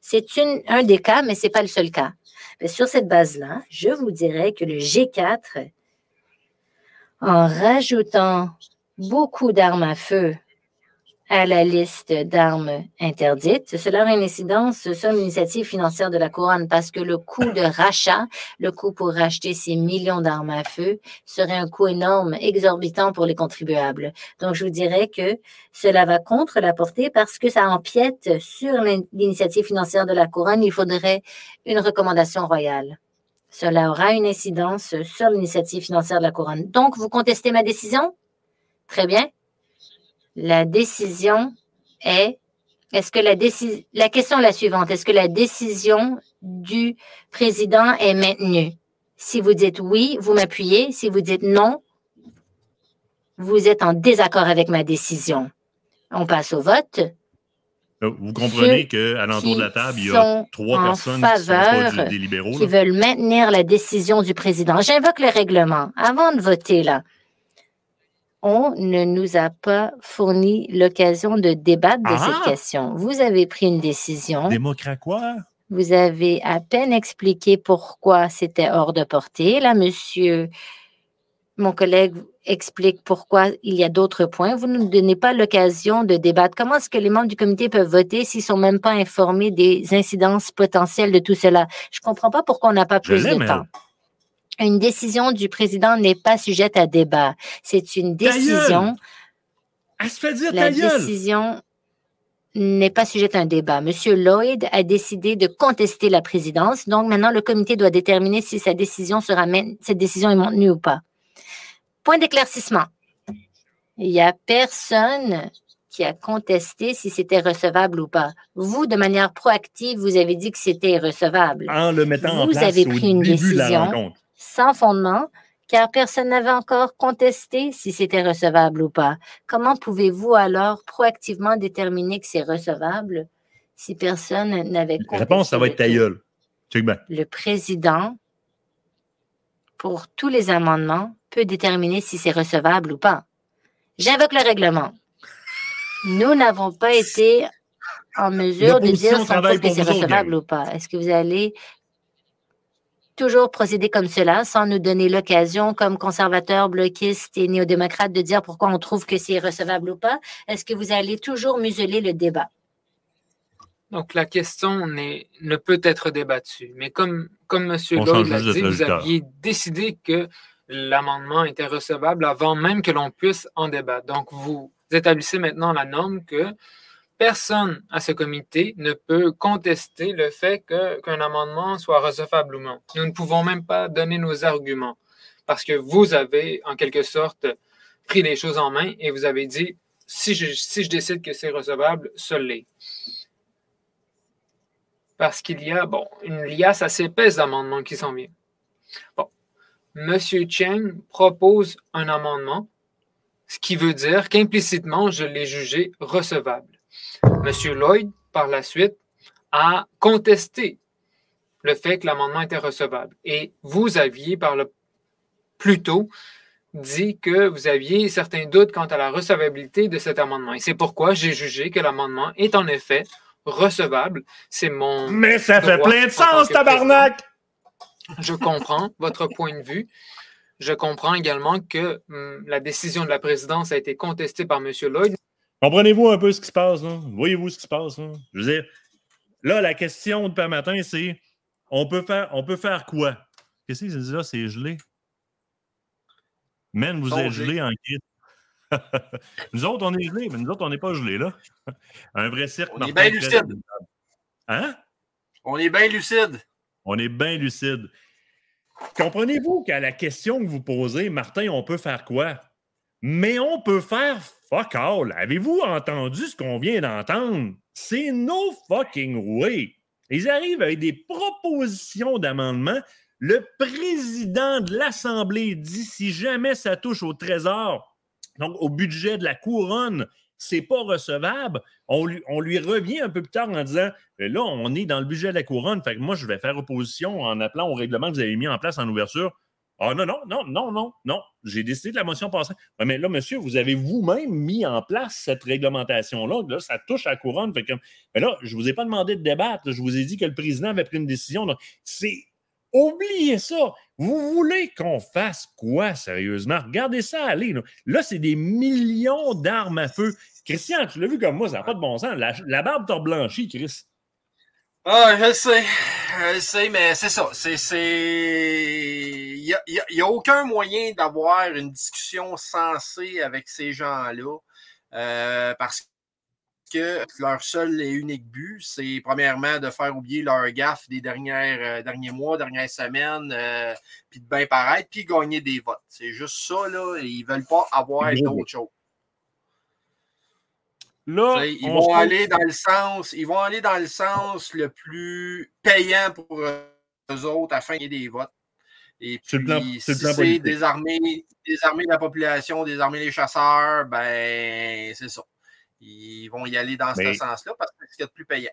C'est 0.00 0.24
un 0.68 0.82
des 0.82 0.98
cas, 0.98 1.22
mais 1.22 1.34
ce 1.34 1.46
n'est 1.46 1.50
pas 1.50 1.62
le 1.62 1.68
seul 1.68 1.90
cas. 1.90 2.12
Sur 2.66 2.88
cette 2.88 3.08
base-là, 3.08 3.62
je 3.68 3.90
vous 3.90 4.10
dirais 4.10 4.52
que 4.52 4.64
le 4.64 4.78
G4, 4.78 5.70
en 7.20 7.46
rajoutant 7.46 8.50
beaucoup 8.96 9.52
d'armes 9.52 9.82
à 9.82 9.94
feu 9.94 10.34
à 11.30 11.46
la 11.46 11.62
liste 11.62 12.12
d'armes 12.12 12.82
interdites. 13.00 13.76
Cela 13.76 14.02
aura 14.02 14.14
une 14.14 14.24
incidence 14.24 14.92
sur 14.92 15.12
l'initiative 15.12 15.64
financière 15.64 16.10
de 16.10 16.18
la 16.18 16.28
couronne 16.28 16.66
parce 16.66 16.90
que 16.90 16.98
le 16.98 17.18
coût 17.18 17.52
de 17.52 17.60
rachat, 17.76 18.26
le 18.58 18.72
coût 18.72 18.90
pour 18.90 19.12
racheter 19.12 19.54
ces 19.54 19.76
millions 19.76 20.20
d'armes 20.20 20.50
à 20.50 20.64
feu 20.64 20.98
serait 21.24 21.56
un 21.56 21.68
coût 21.68 21.86
énorme, 21.86 22.34
exorbitant 22.34 23.12
pour 23.12 23.26
les 23.26 23.36
contribuables. 23.36 24.12
Donc, 24.40 24.56
je 24.56 24.64
vous 24.64 24.72
dirais 24.72 25.06
que 25.06 25.38
cela 25.72 26.04
va 26.04 26.18
contre 26.18 26.58
la 26.58 26.72
portée 26.72 27.10
parce 27.10 27.38
que 27.38 27.48
ça 27.48 27.68
empiète 27.68 28.40
sur 28.40 28.82
l'initiative 29.12 29.64
financière 29.64 30.06
de 30.06 30.12
la 30.12 30.26
couronne. 30.26 30.64
Il 30.64 30.72
faudrait 30.72 31.22
une 31.64 31.78
recommandation 31.78 32.48
royale. 32.48 32.98
Cela 33.50 33.90
aura 33.90 34.14
une 34.14 34.26
incidence 34.26 34.96
sur 35.04 35.30
l'initiative 35.30 35.84
financière 35.84 36.18
de 36.18 36.24
la 36.24 36.32
couronne. 36.32 36.68
Donc, 36.70 36.96
vous 36.96 37.08
contestez 37.08 37.52
ma 37.52 37.62
décision? 37.62 38.16
Très 38.88 39.06
bien. 39.06 39.28
La 40.42 40.64
décision 40.64 41.52
est, 42.02 42.38
est-ce 42.94 43.12
que 43.12 43.18
la 43.18 43.36
décision, 43.36 43.82
la 43.92 44.08
question 44.08 44.38
est 44.38 44.42
la 44.42 44.52
suivante, 44.52 44.90
est-ce 44.90 45.04
que 45.04 45.12
la 45.12 45.28
décision 45.28 46.18
du 46.40 46.96
président 47.30 47.92
est 48.00 48.14
maintenue? 48.14 48.72
Si 49.18 49.42
vous 49.42 49.52
dites 49.52 49.80
oui, 49.80 50.16
vous 50.18 50.32
m'appuyez. 50.32 50.92
Si 50.92 51.10
vous 51.10 51.20
dites 51.20 51.42
non, 51.42 51.82
vous 53.36 53.68
êtes 53.68 53.82
en 53.82 53.92
désaccord 53.92 54.44
avec 54.44 54.70
ma 54.70 54.82
décision. 54.82 55.50
On 56.10 56.24
passe 56.24 56.54
au 56.54 56.62
vote. 56.62 57.00
Euh, 58.02 58.10
vous 58.18 58.32
comprenez 58.32 58.86
qu'à 58.86 59.26
l'entour 59.26 59.56
de 59.56 59.60
la 59.60 59.68
table, 59.68 59.98
il 59.98 60.06
y 60.06 60.16
a 60.16 60.46
trois 60.50 60.82
personnes 60.82 61.22
qui 61.22 61.96
sont 61.96 62.08
des 62.08 62.18
libéraux. 62.18 62.56
Qui 62.56 62.64
veulent 62.64 62.94
maintenir 62.94 63.50
la 63.50 63.62
décision 63.62 64.22
du 64.22 64.32
président. 64.32 64.80
J'invoque 64.80 65.18
le 65.18 65.28
règlement. 65.28 65.90
Avant 65.96 66.32
de 66.32 66.40
voter, 66.40 66.82
là, 66.82 67.02
on 68.42 68.74
ne 68.76 69.04
nous 69.04 69.36
a 69.36 69.50
pas 69.50 69.92
fourni 70.00 70.66
l'occasion 70.72 71.36
de 71.36 71.52
débattre 71.52 72.02
de 72.02 72.16
cette 72.16 72.42
ah! 72.42 72.42
question. 72.44 72.94
Vous 72.94 73.20
avez 73.20 73.46
pris 73.46 73.66
une 73.66 73.80
décision. 73.80 74.48
Démocrat 74.48 74.96
quoi? 74.96 75.36
Vous 75.68 75.92
avez 75.92 76.40
à 76.42 76.60
peine 76.60 76.92
expliqué 76.92 77.56
pourquoi 77.56 78.28
c'était 78.28 78.70
hors 78.70 78.92
de 78.92 79.04
portée. 79.04 79.60
Là, 79.60 79.74
monsieur, 79.74 80.48
mon 81.58 81.72
collègue 81.72 82.14
explique 82.44 83.04
pourquoi 83.04 83.50
il 83.62 83.74
y 83.74 83.84
a 83.84 83.88
d'autres 83.88 84.24
points. 84.24 84.56
Vous 84.56 84.66
ne 84.66 84.78
nous 84.78 84.88
donnez 84.88 85.14
pas 85.14 85.32
l'occasion 85.32 86.02
de 86.02 86.16
débattre. 86.16 86.56
Comment 86.56 86.76
est-ce 86.76 86.90
que 86.90 86.98
les 86.98 87.10
membres 87.10 87.28
du 87.28 87.36
comité 87.36 87.68
peuvent 87.68 87.86
voter 87.86 88.24
s'ils 88.24 88.40
ne 88.40 88.44
sont 88.44 88.56
même 88.56 88.80
pas 88.80 88.90
informés 88.92 89.52
des 89.52 89.84
incidences 89.92 90.50
potentielles 90.50 91.12
de 91.12 91.20
tout 91.20 91.34
cela? 91.34 91.68
Je 91.92 92.00
ne 92.02 92.04
comprends 92.04 92.30
pas 92.30 92.42
pourquoi 92.42 92.70
on 92.70 92.72
n'a 92.72 92.86
pas 92.86 92.98
plus 92.98 93.22
de 93.22 93.46
temps. 93.46 93.64
Une 94.60 94.78
décision 94.78 95.32
du 95.32 95.48
président 95.48 95.96
n'est 95.96 96.14
pas 96.14 96.36
sujette 96.36 96.76
à 96.76 96.86
débat. 96.86 97.34
C'est 97.62 97.96
une 97.96 98.14
décision. 98.14 98.94
Elle 99.98 100.10
se 100.10 100.20
fait 100.20 100.34
dire 100.34 100.52
La 100.52 100.70
décision 100.70 101.62
n'est 102.54 102.90
pas 102.90 103.06
sujette 103.06 103.34
à 103.34 103.40
un 103.40 103.46
débat. 103.46 103.80
Monsieur 103.80 104.14
Lloyd 104.14 104.66
a 104.70 104.82
décidé 104.82 105.36
de 105.36 105.46
contester 105.46 106.10
la 106.10 106.20
présidence. 106.20 106.88
Donc 106.88 107.08
maintenant, 107.08 107.30
le 107.30 107.40
comité 107.40 107.76
doit 107.76 107.90
déterminer 107.90 108.42
si 108.42 108.58
sa 108.58 108.74
décision 108.74 109.22
sera 109.22 109.46
cette 109.80 109.98
décision 109.98 110.30
est 110.30 110.36
maintenue 110.36 110.70
ou 110.70 110.78
pas. 110.78 111.00
Point 112.04 112.18
d'éclaircissement. 112.18 112.84
Il 113.96 114.10
n'y 114.10 114.20
a 114.20 114.34
personne 114.46 115.50
qui 115.90 116.04
a 116.04 116.12
contesté 116.12 116.92
si 116.92 117.08
c'était 117.08 117.40
recevable 117.40 118.00
ou 118.00 118.08
pas. 118.08 118.32
Vous, 118.54 118.86
de 118.86 118.96
manière 118.96 119.32
proactive, 119.32 119.98
vous 119.98 120.16
avez 120.16 120.36
dit 120.36 120.50
que 120.50 120.58
c'était 120.58 120.98
recevable. 120.98 121.66
En 121.70 121.92
le 121.92 122.04
mettant 122.04 122.34
vous 122.34 122.42
en 122.42 122.46
place 122.48 122.62
avez 122.62 122.84
pris 122.84 123.10
une 123.10 123.22
décision 123.22 124.12
sans 124.40 124.72
fondement, 124.72 125.26
car 125.68 125.90
personne 125.90 126.30
n'avait 126.30 126.50
encore 126.50 126.96
contesté 126.96 127.72
si 127.72 127.92
c'était 127.92 128.22
recevable 128.22 128.80
ou 128.80 128.88
pas. 128.88 129.18
Comment 129.46 129.76
pouvez-vous 129.76 130.34
alors 130.34 130.82
proactivement 130.86 131.56
déterminer 131.56 132.20
que 132.20 132.26
c'est 132.26 132.42
recevable 132.42 133.28
si 133.76 133.94
personne 133.94 134.62
n'avait 134.70 134.96
contesté? 134.96 135.16
La 135.16 135.20
réponse, 135.20 135.50
ça 135.50 135.58
va 135.58 135.66
être 135.66 135.76
ta 135.76 135.88
gueule. 135.88 136.22
Le 136.74 137.24
président, 137.24 138.16
pour 139.76 140.08
tous 140.08 140.28
les 140.28 140.48
amendements, 140.48 141.14
peut 141.28 141.44
déterminer 141.44 142.00
si 142.00 142.16
c'est 142.16 142.30
recevable 142.30 142.92
ou 142.92 142.98
pas. 142.98 143.24
J'invoque 143.98 144.32
le 144.32 144.42
règlement. 144.42 144.92
Nous 146.06 146.34
n'avons 146.34 146.72
pas 146.72 146.94
été 146.94 147.46
en 148.16 148.30
mesure 148.30 148.80
de 148.80 148.88
dire 148.88 149.18
que 149.18 149.68
c'est 149.68 149.82
recevable 149.82 150.34
ou 150.34 150.42
pas. 150.42 150.64
Est-ce 150.72 150.88
que 150.88 150.96
vous 150.96 151.10
allez 151.10 151.52
toujours 153.20 153.50
procéder 153.50 153.90
comme 153.90 154.08
cela 154.08 154.46
sans 154.46 154.64
nous 154.64 154.78
donner 154.78 155.10
l'occasion, 155.10 155.74
comme 155.74 155.98
conservateurs, 155.98 156.70
bloquistes 156.70 157.36
et 157.36 157.48
néo-démocrates, 157.48 158.14
de 158.14 158.22
dire 158.22 158.40
pourquoi 158.40 158.70
on 158.70 158.78
trouve 158.78 159.04
que 159.04 159.18
c'est 159.18 159.38
recevable 159.38 159.90
ou 159.90 159.96
pas? 159.96 160.20
Est-ce 160.48 160.64
que 160.64 160.72
vous 160.72 160.90
allez 160.90 161.18
toujours 161.18 161.58
museler 161.58 162.00
le 162.00 162.14
débat? 162.14 162.48
Donc, 163.90 164.14
la 164.14 164.24
question 164.24 164.86
ne 164.86 165.56
peut 165.56 165.80
être 165.82 166.10
débattue. 166.10 166.72
Mais 166.76 166.90
comme, 166.90 167.28
comme 167.46 167.70
M. 167.70 167.76
Lloyd 167.90 168.26
l'a 168.28 168.40
dit, 168.40 168.62
vous 168.62 168.80
aviez 168.80 169.22
décidé 169.42 169.98
que 170.02 170.26
l'amendement 170.68 171.44
était 171.44 171.66
recevable 171.66 172.24
avant 172.24 172.54
même 172.54 172.80
que 172.80 172.90
l'on 172.90 173.10
puisse 173.10 173.46
en 173.54 173.68
débattre. 173.68 174.06
Donc, 174.06 174.28
vous 174.30 174.72
établissez 174.90 175.38
maintenant 175.38 175.74
la 175.74 175.84
norme 175.84 176.24
que 176.24 176.54
personne 177.20 177.84
à 177.90 178.00
ce 178.00 178.12
comité 178.12 178.72
ne 178.78 178.94
peut 178.94 179.30
contester 179.30 180.12
le 180.12 180.30
fait 180.30 180.64
qu'un 180.66 181.20
amendement 181.20 181.76
soit 181.76 182.00
recevable 182.00 182.56
ou 182.56 182.60
non. 182.60 182.80
Nous 182.94 183.04
ne 183.04 183.10
pouvons 183.10 183.44
même 183.44 183.62
pas 183.62 183.88
donner 183.88 184.16
nos 184.16 184.42
arguments 184.42 184.96
parce 185.44 185.62
que 185.62 185.74
vous 185.74 186.14
avez, 186.14 186.62
en 186.64 186.76
quelque 186.76 187.02
sorte, 187.02 187.46
pris 188.08 188.22
les 188.22 188.36
choses 188.36 188.56
en 188.56 188.70
main 188.70 188.94
et 188.98 189.10
vous 189.10 189.26
avez 189.26 189.46
dit 189.46 189.76
si 190.06 190.34
je, 190.34 190.88
décide 190.88 191.20
que 191.20 191.34
c'est 191.34 191.50
recevable, 191.50 192.10
ce 192.16 192.36
l'est. 192.36 192.66
Parce 195.18 195.42
qu'il 195.42 195.62
y 195.62 195.72
a, 195.72 195.84
bon, 195.84 196.08
une 196.22 196.44
liasse 196.44 196.80
assez 196.80 197.04
épaisse 197.04 197.36
d'amendements 197.36 197.82
qui 197.82 197.98
s'en 197.98 198.14
vient. 198.14 198.32
Bon. 199.14 199.28
M. 199.94 200.18
Cheng 200.48 201.02
propose 201.10 201.76
un 201.92 202.08
amendement, 202.08 202.66
ce 203.46 203.58
qui 203.58 203.76
veut 203.76 203.92
dire 203.92 204.30
qu'implicitement, 204.30 205.10
je 205.10 205.26
l'ai 205.26 205.44
jugé 205.44 205.92
recevable. 206.00 206.69
M. 207.24 207.74
Lloyd, 207.74 208.10
par 208.32 208.48
la 208.48 208.62
suite, 208.62 208.96
a 209.52 209.86
contesté 209.98 210.78
le 211.62 211.74
fait 211.74 211.98
que 211.98 212.06
l'amendement 212.06 212.40
était 212.40 212.58
recevable. 212.58 213.16
Et 213.24 213.52
vous 213.62 213.98
aviez, 213.98 214.36
par 214.36 214.56
le 214.56 214.72
plus 215.58 215.82
tôt, 215.82 216.08
dit 216.74 217.18
que 217.18 217.48
vous 217.48 217.66
aviez 217.66 218.08
certains 218.08 218.46
doutes 218.46 218.72
quant 218.72 218.86
à 218.86 218.96
la 218.96 219.10
recevabilité 219.10 219.88
de 219.88 219.98
cet 219.98 220.18
amendement. 220.18 220.54
Et 220.54 220.60
c'est 220.60 220.74
pourquoi 220.74 221.14
j'ai 221.14 221.32
jugé 221.32 221.70
que 221.70 221.80
l'amendement 221.80 222.32
est 222.36 222.54
en 222.54 222.66
effet 222.66 223.04
recevable. 223.44 224.22
C'est 224.48 224.70
mon. 224.70 225.10
Mais 225.10 225.38
ça 225.38 225.60
fait 225.60 225.78
plein 225.78 226.06
de 226.06 226.10
sens, 226.10 226.48
tabarnak! 226.48 227.20
Je 228.18 228.34
comprends 228.34 228.90
votre 228.98 229.26
point 229.26 229.56
de 229.58 229.62
vue. 229.62 229.88
Je 230.58 230.72
comprends 230.72 231.14
également 231.14 231.60
que 231.60 232.02
hum, 232.10 232.44
la 232.46 232.60
décision 232.60 233.04
de 233.04 233.08
la 233.08 233.18
présidence 233.18 233.72
a 233.72 233.76
été 233.76 233.96
contestée 233.96 234.44
par 234.44 234.58
M. 234.58 234.72
Lloyd. 234.82 235.16
Comprenez-vous 235.60 236.08
un 236.08 236.18
peu 236.18 236.32
ce 236.32 236.40
qui 236.40 236.46
se 236.46 236.52
passe? 236.52 236.80
Voyez-vous 236.80 237.50
ce 237.50 237.56
qui 237.56 237.62
se 237.62 237.68
passe? 237.68 237.96
Je 238.32 238.40
veux 238.40 238.52
dire, 238.52 238.64
là, 239.42 239.60
la 239.60 239.74
question 239.74 240.28
de 240.28 240.34
pas 240.34 240.48
matin, 240.48 240.82
c'est 240.82 241.20
on 241.70 241.86
peut 241.86 242.02
faire, 242.02 242.30
on 242.32 242.42
peut 242.44 242.56
faire 242.56 242.84
quoi? 242.84 243.18
Qu'est-ce 243.66 243.84
que 243.84 243.90
c'est 243.90 244.12
là? 244.12 244.22
C'est 244.22 244.48
gelé? 244.48 244.78
Man, 246.72 247.00
vous 247.00 247.12
êtes 247.14 247.32
gelé 247.32 247.60
en 247.60 247.70
kit. 247.84 247.98
nous 249.52 249.64
autres, 249.64 249.84
on 249.84 249.94
est 249.94 250.02
gelés, 250.02 250.28
mais 250.30 250.38
nous 250.38 250.50
autres, 250.50 250.64
on 250.64 250.68
n'est 250.68 250.78
pas 250.78 250.94
gelés, 250.94 251.18
là. 251.18 251.36
Un 252.14 252.28
vrai 252.28 252.46
cirque. 252.46 252.72
On 252.74 252.86
est 252.86 252.92
bien 252.92 253.10
lucide. 253.10 253.60
Hein? 254.48 254.76
On 255.44 255.56
est 255.58 255.70
bien 255.70 255.88
lucide. 255.88 256.40
On 256.84 256.98
est 256.98 257.08
bien 257.08 257.36
lucide. 257.36 257.90
Comprenez-vous 258.96 259.64
qu'à 259.64 259.80
la 259.80 259.92
question 259.92 260.38
que 260.38 260.46
vous 260.46 260.62
posez, 260.62 261.10
Martin, 261.10 261.48
on 261.48 261.62
peut 261.62 261.76
faire 261.76 262.04
quoi? 262.04 262.42
Mais 263.02 263.38
on 263.38 263.60
peut 263.62 263.80
faire 263.80 264.22
fuck 264.48 264.74
all. 264.74 265.14
Avez-vous 265.16 265.60
entendu 265.64 266.26
ce 266.26 266.36
qu'on 266.36 266.58
vient 266.58 266.80
d'entendre? 266.80 267.54
C'est 267.72 268.12
no 268.12 268.52
fucking 268.68 269.40
way. 269.40 269.74
Ils 270.10 270.28
arrivent 270.28 270.60
avec 270.60 270.80
des 270.80 270.92
propositions 270.92 272.18
d'amendement 272.18 272.80
Le 273.18 273.46
président 273.58 274.60
de 274.60 274.74
l'Assemblée 274.74 275.54
dit 275.54 275.84
si 275.84 276.10
jamais 276.10 276.54
ça 276.54 276.76
touche 276.76 277.02
au 277.02 277.12
trésor, 277.12 277.96
donc 278.38 278.56
au 278.60 278.70
budget 278.70 279.18
de 279.18 279.24
la 279.24 279.34
couronne, 279.34 280.06
c'est 280.38 280.62
pas 280.62 280.82
recevable. 280.82 281.60
On 281.86 282.06
lui, 282.06 282.22
on 282.28 282.40
lui, 282.40 282.58
revient 282.58 283.00
un 283.00 283.10
peu 283.10 283.22
plus 283.22 283.30
tard 283.30 283.50
en 283.50 283.62
disant 283.62 283.90
là, 284.18 284.42
on 284.42 284.74
est 284.74 284.86
dans 284.86 285.00
le 285.00 285.06
budget 285.06 285.28
de 285.28 285.34
la 285.34 285.42
couronne, 285.42 285.82
fait 285.82 285.94
que 285.94 286.00
moi, 286.00 286.16
je 286.16 286.26
vais 286.26 286.38
faire 286.38 286.56
opposition 286.56 287.20
en 287.20 287.40
appelant 287.40 287.68
au 287.68 287.74
règlement 287.74 288.08
que 288.08 288.14
vous 288.14 288.20
avez 288.20 288.36
mis 288.36 288.48
en 288.48 288.58
place 288.58 288.78
en 288.78 288.88
ouverture. 288.88 289.32
Ah 289.82 289.94
non, 289.94 290.04
non, 290.04 290.18
non, 290.26 290.44
non, 290.44 290.70
non, 290.70 290.92
non. 291.06 291.22
J'ai 291.42 291.62
décidé 291.62 291.92
de 291.92 291.96
la 291.96 292.04
motion 292.04 292.28
passée. 292.28 292.52
mais 292.84 292.98
là, 292.98 293.08
monsieur, 293.08 293.38
vous 293.38 293.56
avez 293.56 293.74
vous-même 293.74 294.30
mis 294.30 294.66
en 294.66 294.82
place 294.82 295.22
cette 295.24 295.42
réglementation-là. 295.42 296.42
Là, 296.50 296.60
ça 296.60 296.78
touche 296.78 297.06
à 297.06 297.10
la 297.10 297.16
couronne. 297.16 297.54
Fait 297.54 297.64
que, 297.64 297.72
mais 298.14 298.20
là, 298.20 298.36
je 298.42 298.54
ne 298.54 298.60
vous 298.60 298.68
ai 298.68 298.74
pas 298.74 298.84
demandé 298.84 299.16
de 299.16 299.22
débattre. 299.22 299.72
Je 299.72 299.80
vous 299.80 299.96
ai 299.96 300.04
dit 300.04 300.18
que 300.18 300.26
le 300.26 300.34
président 300.34 300.68
avait 300.68 300.84
pris 300.84 300.98
une 300.98 301.06
décision. 301.06 301.46
C'est. 301.82 302.24
Oubliez 302.74 303.38
ça. 303.38 303.72
Vous 303.96 304.34
voulez 304.34 304.70
qu'on 304.76 305.00
fasse 305.00 305.48
quoi, 305.56 305.94
sérieusement? 305.94 306.60
Regardez 306.64 307.00
ça 307.00 307.24
aller. 307.24 307.54
Là, 307.86 308.02
c'est 308.02 308.18
des 308.18 308.36
millions 308.36 309.32
d'armes 309.32 309.78
à 309.78 309.88
feu. 309.88 310.14
Christian, 310.44 310.86
tu 310.86 311.00
l'as 311.00 311.08
vu 311.08 311.18
comme 311.18 311.36
moi, 311.36 311.48
ça 311.48 311.58
n'a 311.58 311.62
pas 311.62 311.74
de 311.74 311.80
bon 311.80 311.96
sens. 311.96 312.16
La, 312.16 312.62
barbe 312.62 312.86
t'a 312.86 312.98
blanchi, 312.98 313.48
Chris. 313.48 313.84
Ah, 314.84 315.16
je 315.18 315.32
sais. 315.32 315.64
Je 316.34 316.40
sais, 316.40 316.68
mais 316.68 316.94
c'est 316.94 317.08
ça. 317.08 317.30
C'est. 317.32 317.56
Il 319.66 319.72
n'y 319.72 319.80
a, 319.80 319.84
y 319.90 320.00
a, 320.00 320.06
aucun 320.06 320.44
moyen 320.44 320.92
d'avoir 320.92 321.48
une 321.48 321.70
discussion 321.70 322.36
sensée 322.36 323.20
avec 323.20 323.48
ces 323.48 323.72
gens-là. 323.72 324.38
Euh, 324.92 325.54
parce 325.58 325.88
que 326.72 327.04
leur 327.18 327.42
seul 327.42 327.80
et 327.80 327.90
unique 327.90 328.26
but, 328.26 328.60
c'est 328.62 329.00
premièrement 329.04 329.58
de 329.58 329.70
faire 329.70 329.96
oublier 329.96 330.22
leur 330.22 330.48
gaffe 330.50 330.88
des 330.88 331.00
dernières, 331.00 331.58
euh, 331.60 331.82
derniers 331.82 332.12
mois, 332.12 332.36
dernières 332.36 332.70
semaines, 332.70 333.32
euh, 333.32 333.74
puis 334.08 334.20
de 334.20 334.26
bien 334.26 334.46
paraître, 334.46 334.88
puis 334.90 335.04
gagner 335.04 335.40
des 335.40 335.60
votes. 335.60 335.82
C'est 335.88 336.12
juste 336.12 336.46
ça, 336.46 336.68
là. 336.68 336.98
Ils 337.02 337.22
ne 337.22 337.32
veulent 337.32 337.46
pas 337.46 337.66
avoir 337.72 338.12
d'autres 338.14 338.50
choses 338.50 338.68
ils 341.06 341.68
vont 341.68 341.94
aller 341.94 342.28
dans 342.28 342.38
le 342.38 342.52
sens, 342.52 343.12
ils 343.12 343.26
vont 343.26 343.38
aller 343.38 343.60
dans 343.60 343.78
le 343.78 343.86
sens 343.86 344.54
le 344.54 344.68
plus 344.68 345.52
payant 345.62 346.12
pour 346.12 346.40
eux 346.40 347.24
autres 347.24 347.54
afin 347.54 347.74
qu'il 347.74 347.92
y 347.92 347.96
ait 347.96 348.00
des 348.00 348.08
votes. 348.08 348.30
Et 349.00 349.18
puis, 349.18 349.80
si 349.80 349.94
c'est 349.94 350.38
désarmer, 350.38 351.26
désarmer 351.46 351.84
la 351.88 351.98
population, 351.98 352.64
désarmer 352.64 353.00
les 353.00 353.10
chasseurs, 353.10 353.86
ben 353.86 354.94
c'est 354.94 355.08
ça. 355.08 355.22
Ils 355.80 356.28
vont 356.28 356.44
y 356.44 356.56
aller 356.56 356.76
dans 356.76 356.94
ce 356.94 357.14
sens-là 357.14 357.54
parce 357.58 357.70
que 357.70 357.76
c'est 357.80 357.92
ce 357.92 357.96
qu'il 357.96 358.02
y 358.02 358.04
a 358.04 358.06
de 358.06 358.12
plus 358.12 358.26
payant. 358.26 358.52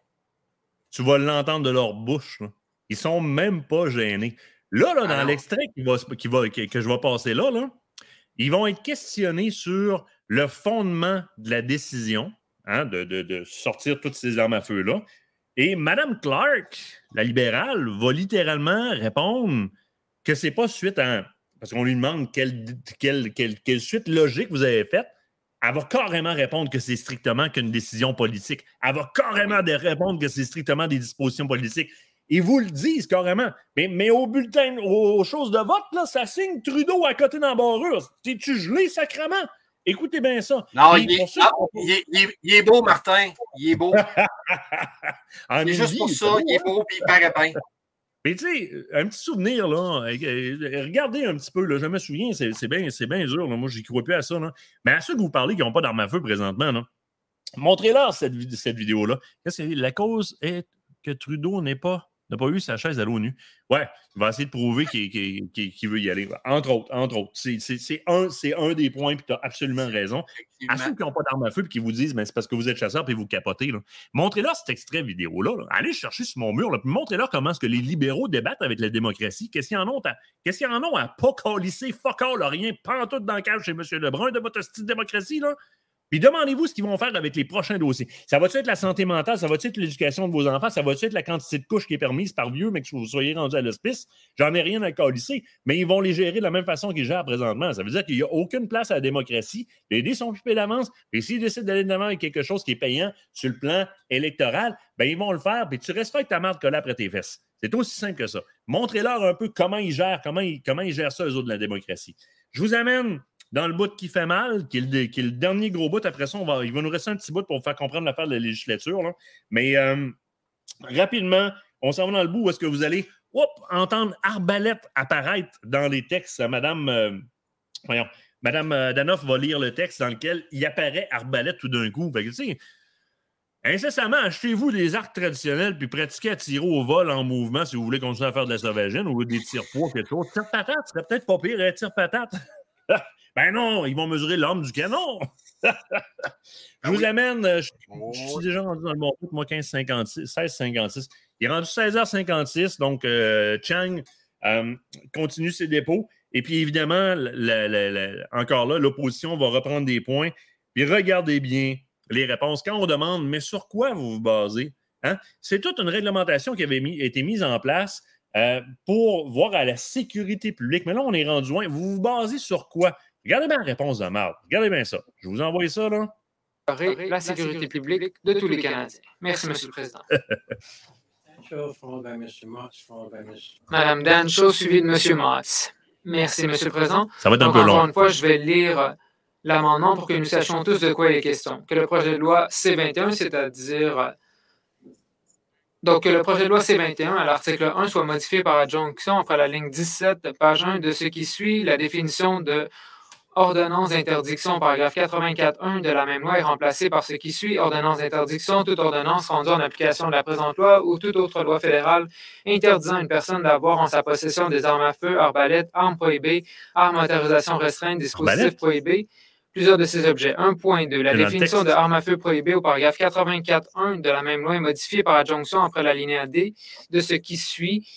Tu 0.92 1.04
vas 1.04 1.18
l'entendre 1.18 1.66
de 1.66 1.70
leur 1.70 1.94
bouche. 1.94 2.40
Là. 2.40 2.48
Ils 2.90 2.96
sont 2.96 3.20
même 3.20 3.64
pas 3.64 3.90
gênés. 3.90 4.38
Là, 4.72 4.94
là 4.94 5.06
dans 5.06 5.24
l'extrait 5.26 5.68
qui 5.76 5.84
va, 5.84 5.98
qui 5.98 6.28
va, 6.30 6.48
que 6.50 6.82
je 6.82 6.88
vais 6.88 7.00
passer 7.00 7.34
là, 7.34 7.52
là, 7.52 7.70
ils 8.38 8.52
vont 8.52 8.68
être 8.68 8.82
questionnés 8.82 9.52
sur 9.52 10.06
le 10.28 10.48
fondement 10.48 11.24
de 11.38 11.50
la 11.50 11.62
décision 11.62 12.32
Hein, 12.70 12.84
de, 12.86 13.44
sortir 13.46 14.02
toutes 14.02 14.16
ces 14.16 14.40
armes 14.40 14.52
à 14.52 14.60
feu-là. 14.60 15.02
Et 15.56 15.78
Mme 15.78 16.20
Clark, 16.20 16.78
la 17.16 17.24
libérale, 17.24 17.88
va 17.98 18.12
littéralement 18.12 18.92
répondre 18.92 19.70
que 20.28 20.36
c'est 20.36 20.52
pas 20.52 20.68
suite 20.68 21.00
à. 21.00 21.26
Parce 21.60 21.72
qu'on 21.72 21.84
lui 21.84 21.96
demande 21.96 22.32
quelle, 22.32 22.66
quelle, 23.00 23.34
quelle, 23.34 23.82
suite 23.82 24.08
logique 24.08 24.50
vous 24.52 24.62
avez 24.62 24.84
faite. 24.84 25.08
Elle 25.64 25.74
va 25.74 25.82
carrément 25.84 26.34
répondre 26.34 26.70
que 26.70 26.78
c'est 26.78 26.98
strictement 26.98 27.50
qu'une 27.50 27.72
décision 27.72 28.14
politique. 28.14 28.64
Elle 28.84 28.94
va 28.94 29.10
carrément 29.16 29.62
répondre 29.64 30.20
que 30.20 30.28
c'est 30.28 30.44
strictement 30.44 30.86
des 30.86 31.00
dispositions 31.00 31.48
politiques. 31.48 31.90
Ils 32.30 32.44
vous 32.44 32.60
le 32.60 32.70
disent 32.70 33.08
carrément. 33.08 33.50
Mais, 33.76 33.88
mais 33.88 34.12
au 34.12 34.28
bulletin, 34.28 34.78
aux, 34.84 35.24
choses 35.24 35.50
de 35.50 35.58
vote, 35.58 35.86
là, 35.94 36.06
ça 36.06 36.28
signe 36.28 36.62
Trudeau 36.62 37.06
à 37.06 37.16
côté 37.16 37.40
d'embarrure. 37.40 38.12
T'es-tu 38.22 38.60
gelé 38.60 38.90
sacrement? 38.90 39.48
Écoutez 39.86 40.20
bien 40.20 40.42
ça. 40.42 40.58
Non, 40.74 40.92
ah, 40.92 41.00
il 41.00 41.10
est, 42.44 42.62
beau, 42.62 42.84
Martin. 42.84 43.32
Il 43.58 43.72
est 43.72 43.76
beau. 43.76 43.96
C'est 45.50 45.74
juste 45.74 45.98
pour 45.98 46.10
ça, 46.10 46.36
il 46.46 46.54
est 46.54 46.64
beau 46.64 46.82
et 46.82 46.96
il 46.98 47.06
paraît 47.06 47.34
bien. 47.36 47.54
Mais 48.28 48.36
tu 48.36 48.44
sais, 48.44 48.86
un 48.92 49.08
petit 49.08 49.20
souvenir, 49.20 49.70
là, 49.70 50.02
regardez 50.02 51.24
un 51.24 51.38
petit 51.38 51.50
peu, 51.50 51.64
là, 51.64 51.80
je 51.80 51.86
me 51.86 51.98
souviens, 51.98 52.34
c'est 52.34 52.68
bien, 52.68 53.26
dur, 53.26 53.48
là, 53.48 53.56
moi 53.56 53.70
je 53.70 53.78
n'y 53.78 53.84
crois 53.84 54.04
plus 54.04 54.16
à 54.16 54.22
ça. 54.22 54.38
Mais 54.84 54.92
à 54.92 55.00
ceux 55.00 55.16
que 55.16 55.22
vous 55.22 55.30
parlez 55.30 55.56
qui 55.56 55.62
n'ont 55.62 55.72
pas 55.72 55.80
d'armes 55.80 56.02
à 56.02 56.10
feu 56.10 56.22
présentement, 56.22 56.84
montrez-leur 57.56 58.14
cette, 58.14 58.34
cette 58.52 58.76
vidéo-là. 58.76 59.22
La 59.60 59.94
cause 59.94 60.38
est 60.42 60.68
que 61.04 61.12
Trudeau 61.12 61.62
n'est 61.62 61.78
pas 61.78 62.12
n'a 62.30 62.38
pas 62.38 62.48
eu 62.48 62.60
sa 62.60 62.78
chaise 62.78 63.00
à 63.00 63.06
l'ONU. 63.06 63.36
Ouais, 63.70 63.88
il 64.16 64.20
va 64.20 64.30
essayer 64.30 64.46
de 64.46 64.50
prouver 64.50 64.86
qu'il 64.86 65.90
veut 65.90 66.00
y 66.00 66.10
aller. 66.10 66.28
Entre 66.46 66.70
autres, 66.70 66.94
entre 66.94 67.18
autres. 67.18 67.32
C'est 67.34 68.04
un, 68.08 68.28
un, 68.58 68.74
des 68.74 68.90
points, 68.90 69.16
puis 69.16 69.26
tu 69.28 69.34
as 69.34 69.40
absolument 69.44 69.88
raison. 69.88 70.24
À 70.70 70.78
ceux 70.78 70.96
qui 70.96 71.02
n'ont 71.02 71.12
pas 71.12 71.22
d'armes 71.30 71.44
à 71.44 71.52
feu 71.52 71.64
et 71.66 71.68
qui 71.68 71.80
vous 71.80 71.92
disent, 71.92 72.14
mais 72.14 72.26
c'est 72.26 72.34
parce 72.34 72.48
que 72.48 72.56
vous 72.56 72.68
êtes 72.68 72.78
chasseur 72.78 73.08
et 73.10 73.14
vous 73.14 73.28
capotez, 73.28 73.72
montrez-leur 74.14 74.56
cet 74.56 74.70
extrait 74.70 75.04
vidéo-là. 75.04 75.66
Allez 75.70 75.94
chercher 75.94 76.24
sur 76.24 76.40
mon 76.40 76.54
mur, 76.54 76.70
puis 76.72 76.90
montrez-leur 76.90 77.30
comment 77.30 77.52
est-ce 77.52 77.60
que 77.60 77.68
les 77.68 77.78
libéraux 77.78 78.28
débattent 78.28 78.62
avec 78.62 78.80
la 78.80 78.90
démocratie. 78.90 79.50
Qu'est-ce 79.50 79.68
qu'ils 79.68 79.78
en 79.78 79.88
ont 79.88 80.02
à, 80.06 80.16
qu'est-ce 80.44 80.58
qu'ils 80.58 80.68
en 80.68 80.84
ont 80.84 80.96
à 80.96 81.08
pas 81.08 81.34
calisser, 81.34 81.92
fuck 81.92 82.22
all, 82.22 82.42
rien, 82.44 82.72
tout 83.10 83.20
dans 83.20 83.36
le 83.36 83.42
cage 83.42 83.64
chez 83.64 83.72
M. 83.72 83.82
Lebrun 83.92 84.32
de 84.32 84.40
votre 84.40 84.62
style 84.62 84.86
démocratie, 84.86 85.40
là? 85.40 85.56
Puis 86.10 86.20
demandez-vous 86.20 86.68
ce 86.68 86.74
qu'ils 86.74 86.84
vont 86.84 86.98
faire 86.98 87.16
avec 87.16 87.36
les 87.36 87.46
prochains 87.46 87.78
dossiers. 87.78 88.08
Ça 88.28 88.40
va-tu 88.40 88.58
être 88.58 88.68
la 88.68 88.76
santé 88.76 89.06
mentale? 89.06 89.38
Ça 89.38 89.48
va-tu 89.48 89.68
être 89.68 89.78
l'éducation 89.78 90.28
de 90.28 90.34
vos 90.34 90.48
enfants? 90.48 90.70
Ça 90.70 90.82
va-tu 90.82 91.06
être 91.06 91.14
la 91.14 91.24
quantité 91.24 91.60
de 91.60 91.66
couches 91.66 91.88
qui 91.88 91.94
est 91.96 91.98
permise 91.98 92.34
par 92.34 92.52
vieux, 92.52 92.72
mais 92.72 92.82
que 92.82 92.88
vous 92.92 93.06
soyez 93.06 93.34
rendu 93.34 93.56
à 93.56 93.62
l'hospice? 93.62 94.08
J'en 94.38 94.54
ai 94.54 94.62
rien 94.62 94.82
à 94.82 94.92
calisser, 94.92 95.44
mais 95.66 95.78
ils 95.78 95.86
vont 95.86 96.00
les 96.00 96.14
gérer 96.14 96.40
de 96.40 96.44
la 96.44 96.52
même 96.52 96.66
façon 96.66 96.92
qu'ils 96.92 97.06
gèrent 97.06 97.26
présentement. 97.26 97.74
Ça 97.74 97.84
veut 97.84 97.92
dire 97.92 98.06
qu'il 98.06 98.16
n'y 98.16 98.24
a 98.24 98.32
aucune 98.32 98.68
place 98.68 98.92
à 98.92 98.96
la 98.96 99.02
démocratie. 99.02 99.68
Les 99.90 100.02
dés 100.02 100.14
sont 100.14 100.30
occupés 100.30 100.56
d'avance. 100.56 100.90
Et 101.14 101.22
s'ils 101.22 101.40
décident 101.40 101.66
d'aller 101.66 101.84
de 101.84 101.90
l'avant 101.90 102.06
avec 102.06 102.20
quelque 102.20 102.44
chose 102.44 102.64
qui 102.64 102.72
est 102.72 102.76
payant 102.76 103.12
sur 103.34 103.50
le 103.50 103.58
plan 103.58 103.86
électoral, 104.10 104.78
ben 104.98 105.06
ils 105.06 105.18
vont 105.18 105.32
le 105.32 105.40
faire. 105.40 105.68
Puis 105.70 105.80
tu 105.80 105.92
avec 105.92 106.28
ta 106.28 106.40
marque 106.40 106.62
collée 106.62 106.78
après 106.78 106.96
tes 106.96 107.10
fesses. 107.10 107.42
C'est 107.62 107.74
aussi 107.74 107.98
simple 107.98 108.16
que 108.16 108.28
ça. 108.28 108.42
Montrez-leur 108.68 109.24
un 109.24 109.34
peu 109.34 109.50
comment 109.50 109.78
ils 109.78 109.92
gèrent, 109.92 110.22
comment 110.24 110.42
ils, 110.42 110.62
comment 110.62 110.84
ils 110.84 110.94
gèrent 110.94 111.12
ça, 111.12 111.26
eux 111.26 111.36
autres, 111.36 111.46
de 111.46 111.50
la 111.50 111.58
démocratie. 111.58 112.16
Je 112.52 112.62
vous 112.62 112.74
amène 112.74 113.20
dans 113.52 113.68
le 113.68 113.74
bout 113.74 113.96
qui 113.96 114.08
fait 114.08 114.26
mal, 114.26 114.68
qui 114.68 114.78
est 114.80 115.18
le, 115.18 115.32
dernier 115.32 115.72
gros 115.72 115.90
bout. 115.90 116.06
Après 116.06 116.28
ça, 116.28 116.40
il 116.64 116.74
va 116.74 116.82
nous 116.82 116.90
rester 116.90 117.12
un 117.12 117.16
petit 117.16 117.32
bout 117.32 117.44
pour 117.44 117.64
faire 117.64 117.76
comprendre 117.76 118.06
l'affaire 118.06 118.28
de 118.28 118.34
la 118.34 118.40
législature. 118.40 119.02
Mais 119.50 119.78
euh, 119.78 120.10
rapidement, 120.82 121.52
on 121.82 121.92
s'en 121.92 122.08
va 122.08 122.14
dans 122.14 122.24
le 122.24 122.30
bout 122.30 122.46
où 122.46 122.50
est-ce 122.50 122.60
que 122.60 122.66
vous 122.66 122.84
allez 122.84 123.08
entendre 123.70 124.16
arbalète 124.24 124.90
apparaître 124.96 125.60
dans 125.64 125.88
les 125.88 126.06
textes. 126.08 126.40
Madame, 126.42 126.90
euh, 126.90 127.18
voyons, 127.86 128.08
Madame 128.42 128.72
euh, 128.72 128.94
Danoff 128.94 129.24
va 129.26 129.38
lire 129.38 129.60
le 129.60 129.74
texte 129.74 130.00
dans 130.00 130.10
lequel 130.10 130.44
il 130.52 130.66
apparaît 130.66 131.08
arbalète 131.12 131.58
tout 131.58 131.70
d'un 131.70 131.90
coup. 131.92 132.12
Fait 132.12 132.58
incessamment, 133.64 134.18
achetez-vous 134.18 134.72
des 134.72 134.96
arcs 134.96 135.14
traditionnels 135.14 135.78
puis 135.78 135.88
pratiquez 135.88 136.32
à 136.32 136.36
tirer 136.36 136.66
au 136.66 136.86
vol 136.86 137.12
en 137.12 137.24
mouvement 137.24 137.66
si 137.66 137.76
vous 137.76 137.84
voulez 137.84 138.00
continuer 138.00 138.30
à 138.30 138.32
faire 138.32 138.46
de 138.46 138.52
la 138.52 138.58
sauvagine 138.58 139.08
ou 139.08 139.26
des 139.26 139.40
tirs-poids, 139.40 139.90
quelque 139.92 140.10
chose. 140.10 140.28
Tire-patate, 140.32 140.88
serait 140.88 141.04
peut-être 141.08 141.26
pas 141.26 141.38
pire, 141.38 141.60
hein, 141.60 141.72
tire-patate. 141.74 142.32
Ben 143.38 143.52
non, 143.52 143.86
ils 143.86 143.96
vont 143.96 144.08
mesurer 144.08 144.36
l'arme 144.36 144.64
du 144.64 144.72
canon. 144.72 145.20
je 145.64 145.70
ah 146.82 146.90
vous 146.90 147.04
amène, 147.04 147.46
euh, 147.46 147.62
je, 147.62 147.70
suis 148.12 148.44
déjà 148.44 148.64
rendu 148.64 148.82
dans 148.84 148.94
le 148.94 148.98
bon 148.98 149.14
moi, 149.32 149.46
16h56. 149.46 151.08
Il 151.40 151.46
est 151.46 151.48
rendu 151.48 151.68
16h56, 151.68 152.80
donc 152.80 153.06
euh, 153.06 153.60
Chang 153.62 154.02
euh, 154.44 154.76
continue 155.14 155.52
ses 155.52 155.68
dépôts. 155.68 156.10
Et 156.32 156.42
puis, 156.42 156.58
évidemment, 156.58 157.16
encore 158.32 158.66
là, 158.66 158.80
l'opposition 158.80 159.38
va 159.38 159.50
reprendre 159.50 159.86
des 159.86 160.02
points. 160.02 160.32
Puis 160.74 160.86
regardez 160.86 161.40
bien 161.40 161.76
les 162.10 162.26
réponses. 162.26 162.64
Quand 162.64 162.80
on 162.80 162.88
demande, 162.88 163.30
mais 163.30 163.40
sur 163.40 163.68
quoi 163.68 163.94
vous 163.94 164.14
vous 164.14 164.20
basez? 164.20 164.74
Hein? 165.04 165.20
C'est 165.42 165.62
toute 165.62 165.80
une 165.80 165.90
réglementation 165.90 166.56
qui 166.56 166.64
avait 166.64 166.82
été 166.82 167.22
mise 167.22 167.44
en 167.44 167.60
place 167.60 168.02
pour 168.86 169.30
voir 169.30 169.54
à 169.54 169.66
la 169.66 169.78
sécurité 169.78 170.52
publique. 170.52 170.86
Mais 170.86 170.94
là, 170.94 171.02
on 171.02 171.14
est 171.14 171.26
rendu 171.26 171.50
loin. 171.50 171.68
Vous 171.68 171.96
vous 171.96 172.02
basez 172.02 172.38
sur 172.38 172.70
quoi? 172.70 172.98
Regardez 173.26 173.48
bien 173.48 173.58
la 173.58 173.64
réponse 173.64 174.00
de 174.00 174.08
Marc. 174.08 174.36
Regardez 174.44 174.70
bien 174.70 174.84
ça. 174.84 175.00
Je 175.18 175.28
vous 175.28 175.42
envoie 175.42 175.68
ça, 175.68 175.90
là. 175.90 176.14
La 177.10 177.20
sécurité 177.20 177.68
publique 177.68 178.16
de 178.24 178.34
tous 178.34 178.48
les 178.48 178.60
Canadiens. 178.60 179.00
Merci, 179.22 179.48
M. 179.48 179.54
le 179.64 179.70
Président. 179.70 180.02
Madame 183.72 184.04
Dan 184.04 184.28
Shaw, 184.28 184.52
suivie 184.52 184.82
de 184.82 184.88
M. 184.88 185.18
Motz. 185.18 185.74
Merci, 186.04 186.44
M. 186.44 186.52
le 186.52 186.70
Président. 186.70 187.08
Ça 187.20 187.30
va 187.30 187.36
être 187.36 187.44
un 187.44 187.52
peu 187.52 187.64
long. 187.64 187.74
Encore 187.74 187.86
une 187.86 187.94
fois, 187.94 188.08
je 188.10 188.22
vais 188.22 188.38
lire 188.38 188.98
l'amendement 189.44 189.96
pour 189.96 190.08
que 190.08 190.14
nous 190.14 190.26
sachions 190.26 190.64
tous 190.64 190.82
de 190.82 190.92
quoi 190.92 191.10
il 191.10 191.18
est 191.18 191.22
question. 191.22 191.64
Que 191.68 191.76
le 191.76 191.88
projet 191.88 192.12
de 192.12 192.18
loi 192.18 192.48
C-21, 192.50 193.12
c'est-à-dire 193.12 194.16
donc, 195.84 196.04
que 196.04 196.10
le 196.10 196.24
projet 196.24 196.46
de 196.46 196.50
loi 196.50 196.60
C-21 196.60 197.16
à 197.16 197.24
l'article 197.24 197.72
1 197.76 197.88
soit 197.88 198.04
modifié 198.04 198.42
par 198.42 198.58
adjonction 198.58 199.20
après 199.20 199.38
la 199.38 199.48
ligne 199.48 199.70
17, 199.70 200.32
page 200.40 200.64
1 200.64 200.80
de 200.80 200.92
ce 200.92 201.06
qui 201.06 201.24
suit 201.24 201.64
la 201.64 201.78
définition 201.78 202.42
de 202.42 202.68
ordonnance 203.36 203.90
d'interdiction, 203.90 204.60
paragraphe 204.60 204.96
84.1 204.96 205.82
de 205.82 205.90
la 205.92 206.08
même 206.08 206.24
loi 206.24 206.40
est 206.40 206.42
remplacé 206.42 206.90
par 206.90 207.04
ce 207.04 207.14
qui 207.14 207.32
suit, 207.32 207.60
ordonnance 207.60 208.00
d'interdiction, 208.00 208.64
toute 208.64 208.80
ordonnance 208.80 209.28
rendue 209.28 209.50
en 209.50 209.60
application 209.60 210.08
de 210.08 210.14
la 210.14 210.24
présente 210.24 210.58
loi 210.58 210.84
ou 210.84 210.98
toute 210.98 211.16
autre 211.16 211.44
loi 211.44 211.60
fédérale 211.60 212.08
interdisant 212.48 212.96
à 212.96 213.02
une 213.02 213.08
personne 213.08 213.44
d'avoir 213.44 213.78
en 213.78 213.86
sa 213.86 214.02
possession 214.02 214.50
des 214.50 214.66
armes 214.66 214.82
à 214.82 214.94
feu, 214.94 215.20
arbalètes, 215.20 215.70
armes 215.74 215.98
prohibées, 215.98 216.44
armes 216.74 216.98
à 216.98 217.04
autorisation 217.04 217.58
restreinte, 217.60 218.00
dispositifs 218.00 218.58
prohibés, 218.58 219.08
plusieurs 219.54 219.78
de 219.78 219.86
ces 219.86 220.08
objets. 220.08 220.34
1.2. 220.34 221.02
La 221.02 221.12
C'est 221.12 221.18
dans 221.18 221.24
le 221.24 221.26
définition 221.26 221.64
de 221.64 221.70
arme 221.70 221.94
à 221.94 222.02
feu 222.02 222.18
prohibée 222.18 222.54
au 222.54 222.62
paragraphe 222.62 222.98
84.1 222.98 224.02
de 224.02 224.10
la 224.10 224.22
même 224.22 224.42
loi 224.42 224.56
est 224.56 224.60
modifiée 224.60 225.04
par 225.04 225.16
adjonction 225.16 225.62
après 225.62 225.84
la 225.84 225.94
linéa 225.94 226.28
D 226.28 226.54
de 226.90 227.00
ce 227.00 227.14
qui 227.16 227.38
suit. 227.38 227.88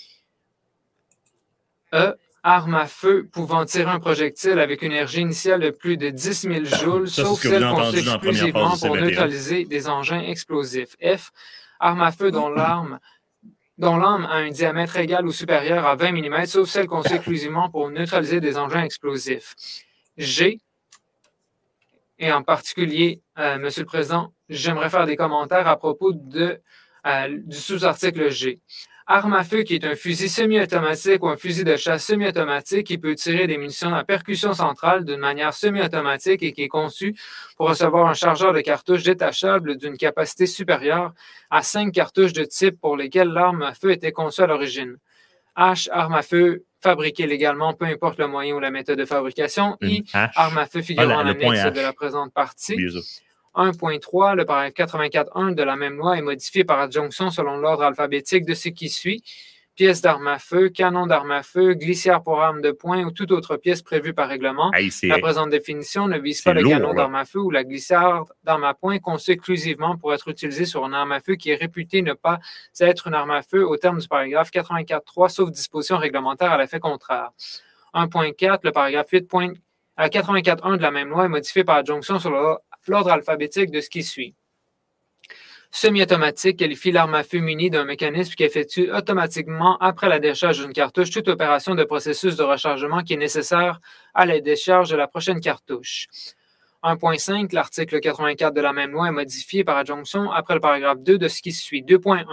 E. 1.93 2.15
Arme 2.43 2.75
à 2.75 2.87
feu 2.87 3.29
pouvant 3.31 3.67
tirer 3.67 3.91
un 3.91 4.01
projectile 4.01 4.59
avec 4.59 4.81
une 4.81 4.93
énergie 4.93 5.21
initiale 5.21 5.61
de 5.61 5.71
plus 5.71 5.99
de 5.99 6.09
10 6.09 6.41
000 6.49 6.65
joules, 6.83 7.11
Ça, 7.11 7.25
sauf 7.25 7.41
celle 7.41 7.69
conçue 7.69 8.01
la 8.01 8.15
exclusivement 8.15 8.71
pour 8.79 8.97
C21. 8.97 9.01
neutraliser 9.01 9.65
des 9.67 9.89
engins 9.89 10.23
explosifs. 10.23 10.97
F. 11.05 11.33
Arme 11.81 12.01
à 12.01 12.13
feu 12.13 12.31
dont 12.31 12.49
l'arme 12.49 12.99
dont 13.77 13.97
l'arme 13.97 14.27
a 14.27 14.35
un 14.35 14.51
diamètre 14.51 14.99
égal 14.99 15.27
ou 15.27 15.33
supérieur 15.33 15.87
à 15.87 15.97
20 15.97 16.13
mm, 16.13 16.47
sauf 16.47 16.69
celle 16.69 16.87
conçue 16.87 17.15
exclusivement 17.15 17.71
pour 17.71 17.91
neutraliser 17.91 18.39
des 18.41 18.59
engins 18.59 18.83
explosifs. 18.85 19.55
G. 20.19 20.61
Et 22.21 22.31
en 22.31 22.43
particulier, 22.43 23.23
euh, 23.39 23.59
Monsieur 23.59 23.81
le 23.81 23.87
Président, 23.87 24.35
j'aimerais 24.51 24.91
faire 24.91 25.07
des 25.07 25.17
commentaires 25.17 25.67
à 25.67 25.79
propos 25.79 26.13
euh, 26.13 27.39
du 27.47 27.57
sous-article 27.57 28.31
G. 28.31 28.61
Arme 29.07 29.33
à 29.33 29.43
feu 29.43 29.63
qui 29.63 29.75
est 29.75 29.85
un 29.87 29.97
fusil 29.97 30.29
semi-automatique 30.29 31.25
ou 31.25 31.29
un 31.29 31.37
fusil 31.37 31.65
de 31.65 31.77
chasse 31.77 32.05
semi-automatique 32.05 32.87
qui 32.87 32.99
peut 32.99 33.15
tirer 33.15 33.47
des 33.47 33.57
munitions 33.57 33.95
à 33.95 34.05
percussion 34.05 34.53
centrale 34.53 35.07
d'une 35.07 35.19
manière 35.19 35.55
semi-automatique 35.55 36.43
et 36.43 36.53
qui 36.53 36.63
est 36.63 36.69
conçu 36.69 37.17
pour 37.57 37.71
recevoir 37.71 38.07
un 38.07 38.15
chargeur 38.15 38.53
de 38.53 38.61
cartouches 38.61 39.03
détachable 39.03 39.79
d'une 39.79 39.97
capacité 39.97 40.47
supérieure 40.47 41.15
à 41.49 41.63
cinq 41.63 41.91
cartouches 41.91 42.35
de 42.35 42.45
type 42.45 42.79
pour 42.79 42.99
lesquelles 42.99 43.31
l'arme 43.31 43.63
à 43.63 43.73
feu 43.73 43.93
était 43.93 44.13
conçue 44.13 44.43
à 44.43 44.47
l'origine. 44.47 44.99
H, 45.57 45.89
arme 45.91 46.15
à 46.15 46.23
feu 46.23 46.65
fabriquée 46.83 47.27
légalement, 47.27 47.75
peu 47.75 47.85
importe 47.87 48.19
le 48.19 48.27
moyen 48.27 48.55
ou 48.55 48.61
la 48.61 48.71
méthode 48.71 48.99
de 48.99 49.05
fabrication. 49.05 49.77
Hache. 50.13 50.31
arme 50.37 50.59
à 50.59 50.67
feu 50.67 50.83
figurant 50.83 51.09
Ah, 51.11 51.19
en 51.19 51.23
le 51.25 51.35
point 51.37 51.51
annexe 51.51 51.67
H. 51.67 51.73
de 51.73 51.81
la 51.81 51.93
présente 51.93 52.33
partie. 52.33 52.73
Oubliez 52.75 52.91
ça. 53.01 53.21
1.3, 53.57 54.37
le 54.37 54.45
paragraphe 54.45 54.93
84.1 54.93 55.55
de 55.55 55.63
la 55.63 55.77
même 55.77 55.97
loi 55.97 56.17
est 56.17 56.23
modifié 56.23 56.63
par 56.65 56.79
adjonction 56.81 57.31
selon 57.31 57.57
l'ordre 57.57 57.83
alphabétique 57.83 58.45
de 58.45 58.55
ce 58.55 58.69
qui 58.69 58.89
suit. 58.89 59.25
Pièce 59.81 60.03
d'arme 60.03 60.27
à 60.29 60.39
feu, 60.39 60.69
canon 60.69 61.07
d'arme 61.07 61.31
à 61.31 61.43
feu, 61.43 61.73
glissière 61.73 62.23
pour 62.23 62.43
arme 62.43 62.61
de 62.61 62.71
poing 62.71 63.03
ou 63.05 63.11
toute 63.13 63.33
autre 63.33 63.57
pièce 63.57 63.81
prévue 63.81 64.13
par 64.13 64.29
règlement. 64.29 64.71
Hey, 64.75 64.91
La 65.05 65.19
présente 65.19 65.49
définition 65.49 66.07
ne 66.07 66.19
vise 66.19 66.43
pas 66.43 66.53
le 66.53 66.61
lourd, 66.61 66.73
canon 66.73 66.89
là. 66.89 66.95
d'arme 66.97 67.15
à 67.15 67.25
feu 67.25 67.39
ou 67.39 67.51
la 67.51 67.65
glissière 67.65 68.25
d'arme 68.45 68.65
à 68.65 68.75
poing 68.75 68.99
conçue 68.99 69.31
exclusivement 69.31 69.97
pour 69.97 70.13
être 70.13 70.29
utilisée 70.29 70.67
sur 70.67 70.85
une 70.85 70.93
arme 70.93 71.13
à 71.13 71.21
feu 71.21 71.37
qui 71.37 71.49
est 71.49 71.55
réputée 71.55 72.03
ne 72.03 72.13
pas 72.13 72.41
être 72.79 73.07
une 73.07 73.15
arme 73.15 73.31
à 73.31 73.41
feu 73.41 73.67
au 73.67 73.79
terme 73.79 74.01
du 74.01 74.07
paragraphe 74.07 74.51
84.3, 74.51 75.31
sauf 75.31 75.51
disposition 75.51 75.97
réglementaire 75.97 76.53
à 76.53 76.59
l'effet 76.59 76.79
contraire. 76.79 77.31
1.4, 77.95 78.59
le 78.65 78.73
paragraphe 78.73 79.09
8. 79.11 79.29
point- 79.29 79.55
à 79.97 80.11
84.1 80.11 80.77
de 80.77 80.83
la 80.83 80.91
même 80.91 81.09
loi 81.09 81.25
est 81.25 81.29
modifié 81.29 81.65
par 81.65 81.77
adjonction 81.77 82.19
sur 82.19 82.31
l'ordre 82.87 83.11
alphabétique 83.11 83.71
de 83.71 83.81
ce 83.81 83.89
qui 83.89 84.03
suit. 84.03 84.35
Semi-automatique 85.73 86.59
qualifie 86.59 86.91
l'arme 86.91 87.15
à 87.15 87.23
feu 87.23 87.39
munie 87.39 87.71
d'un 87.71 87.85
mécanisme 87.85 88.35
qui 88.35 88.43
effectue 88.43 88.91
automatiquement, 88.93 89.79
après 89.79 90.09
la 90.09 90.19
décharge 90.19 90.59
d'une 90.59 90.73
cartouche, 90.73 91.11
toute 91.11 91.29
opération 91.29 91.77
de 91.77 91.85
processus 91.85 92.37
de 92.37 92.43
rechargement 92.43 93.03
qui 93.03 93.15
est 93.15 93.17
nécessaire 93.17 93.81
à 94.13 94.27
la 94.27 94.41
décharge 94.41 94.91
de 94.91 94.97
la 94.97 95.07
prochaine 95.07 95.41
cartouche. 95.41 96.09
1.5, 96.83 97.55
l'article 97.55 98.01
84 98.01 98.55
de 98.55 98.61
la 98.61 98.73
même 98.73 98.93
loi 98.93 99.09
est 99.09 99.13
modifié 99.13 99.65
par 99.65 99.77
adjonction 99.77 100.33
après 100.33 100.55
le 100.55 100.61
paragraphe 100.61 101.01
2 101.01 101.19
de 101.19 101.29
ce 101.29 101.43
qui 101.43 101.53
suit. 101.53 101.83
2.1. 101.83 102.25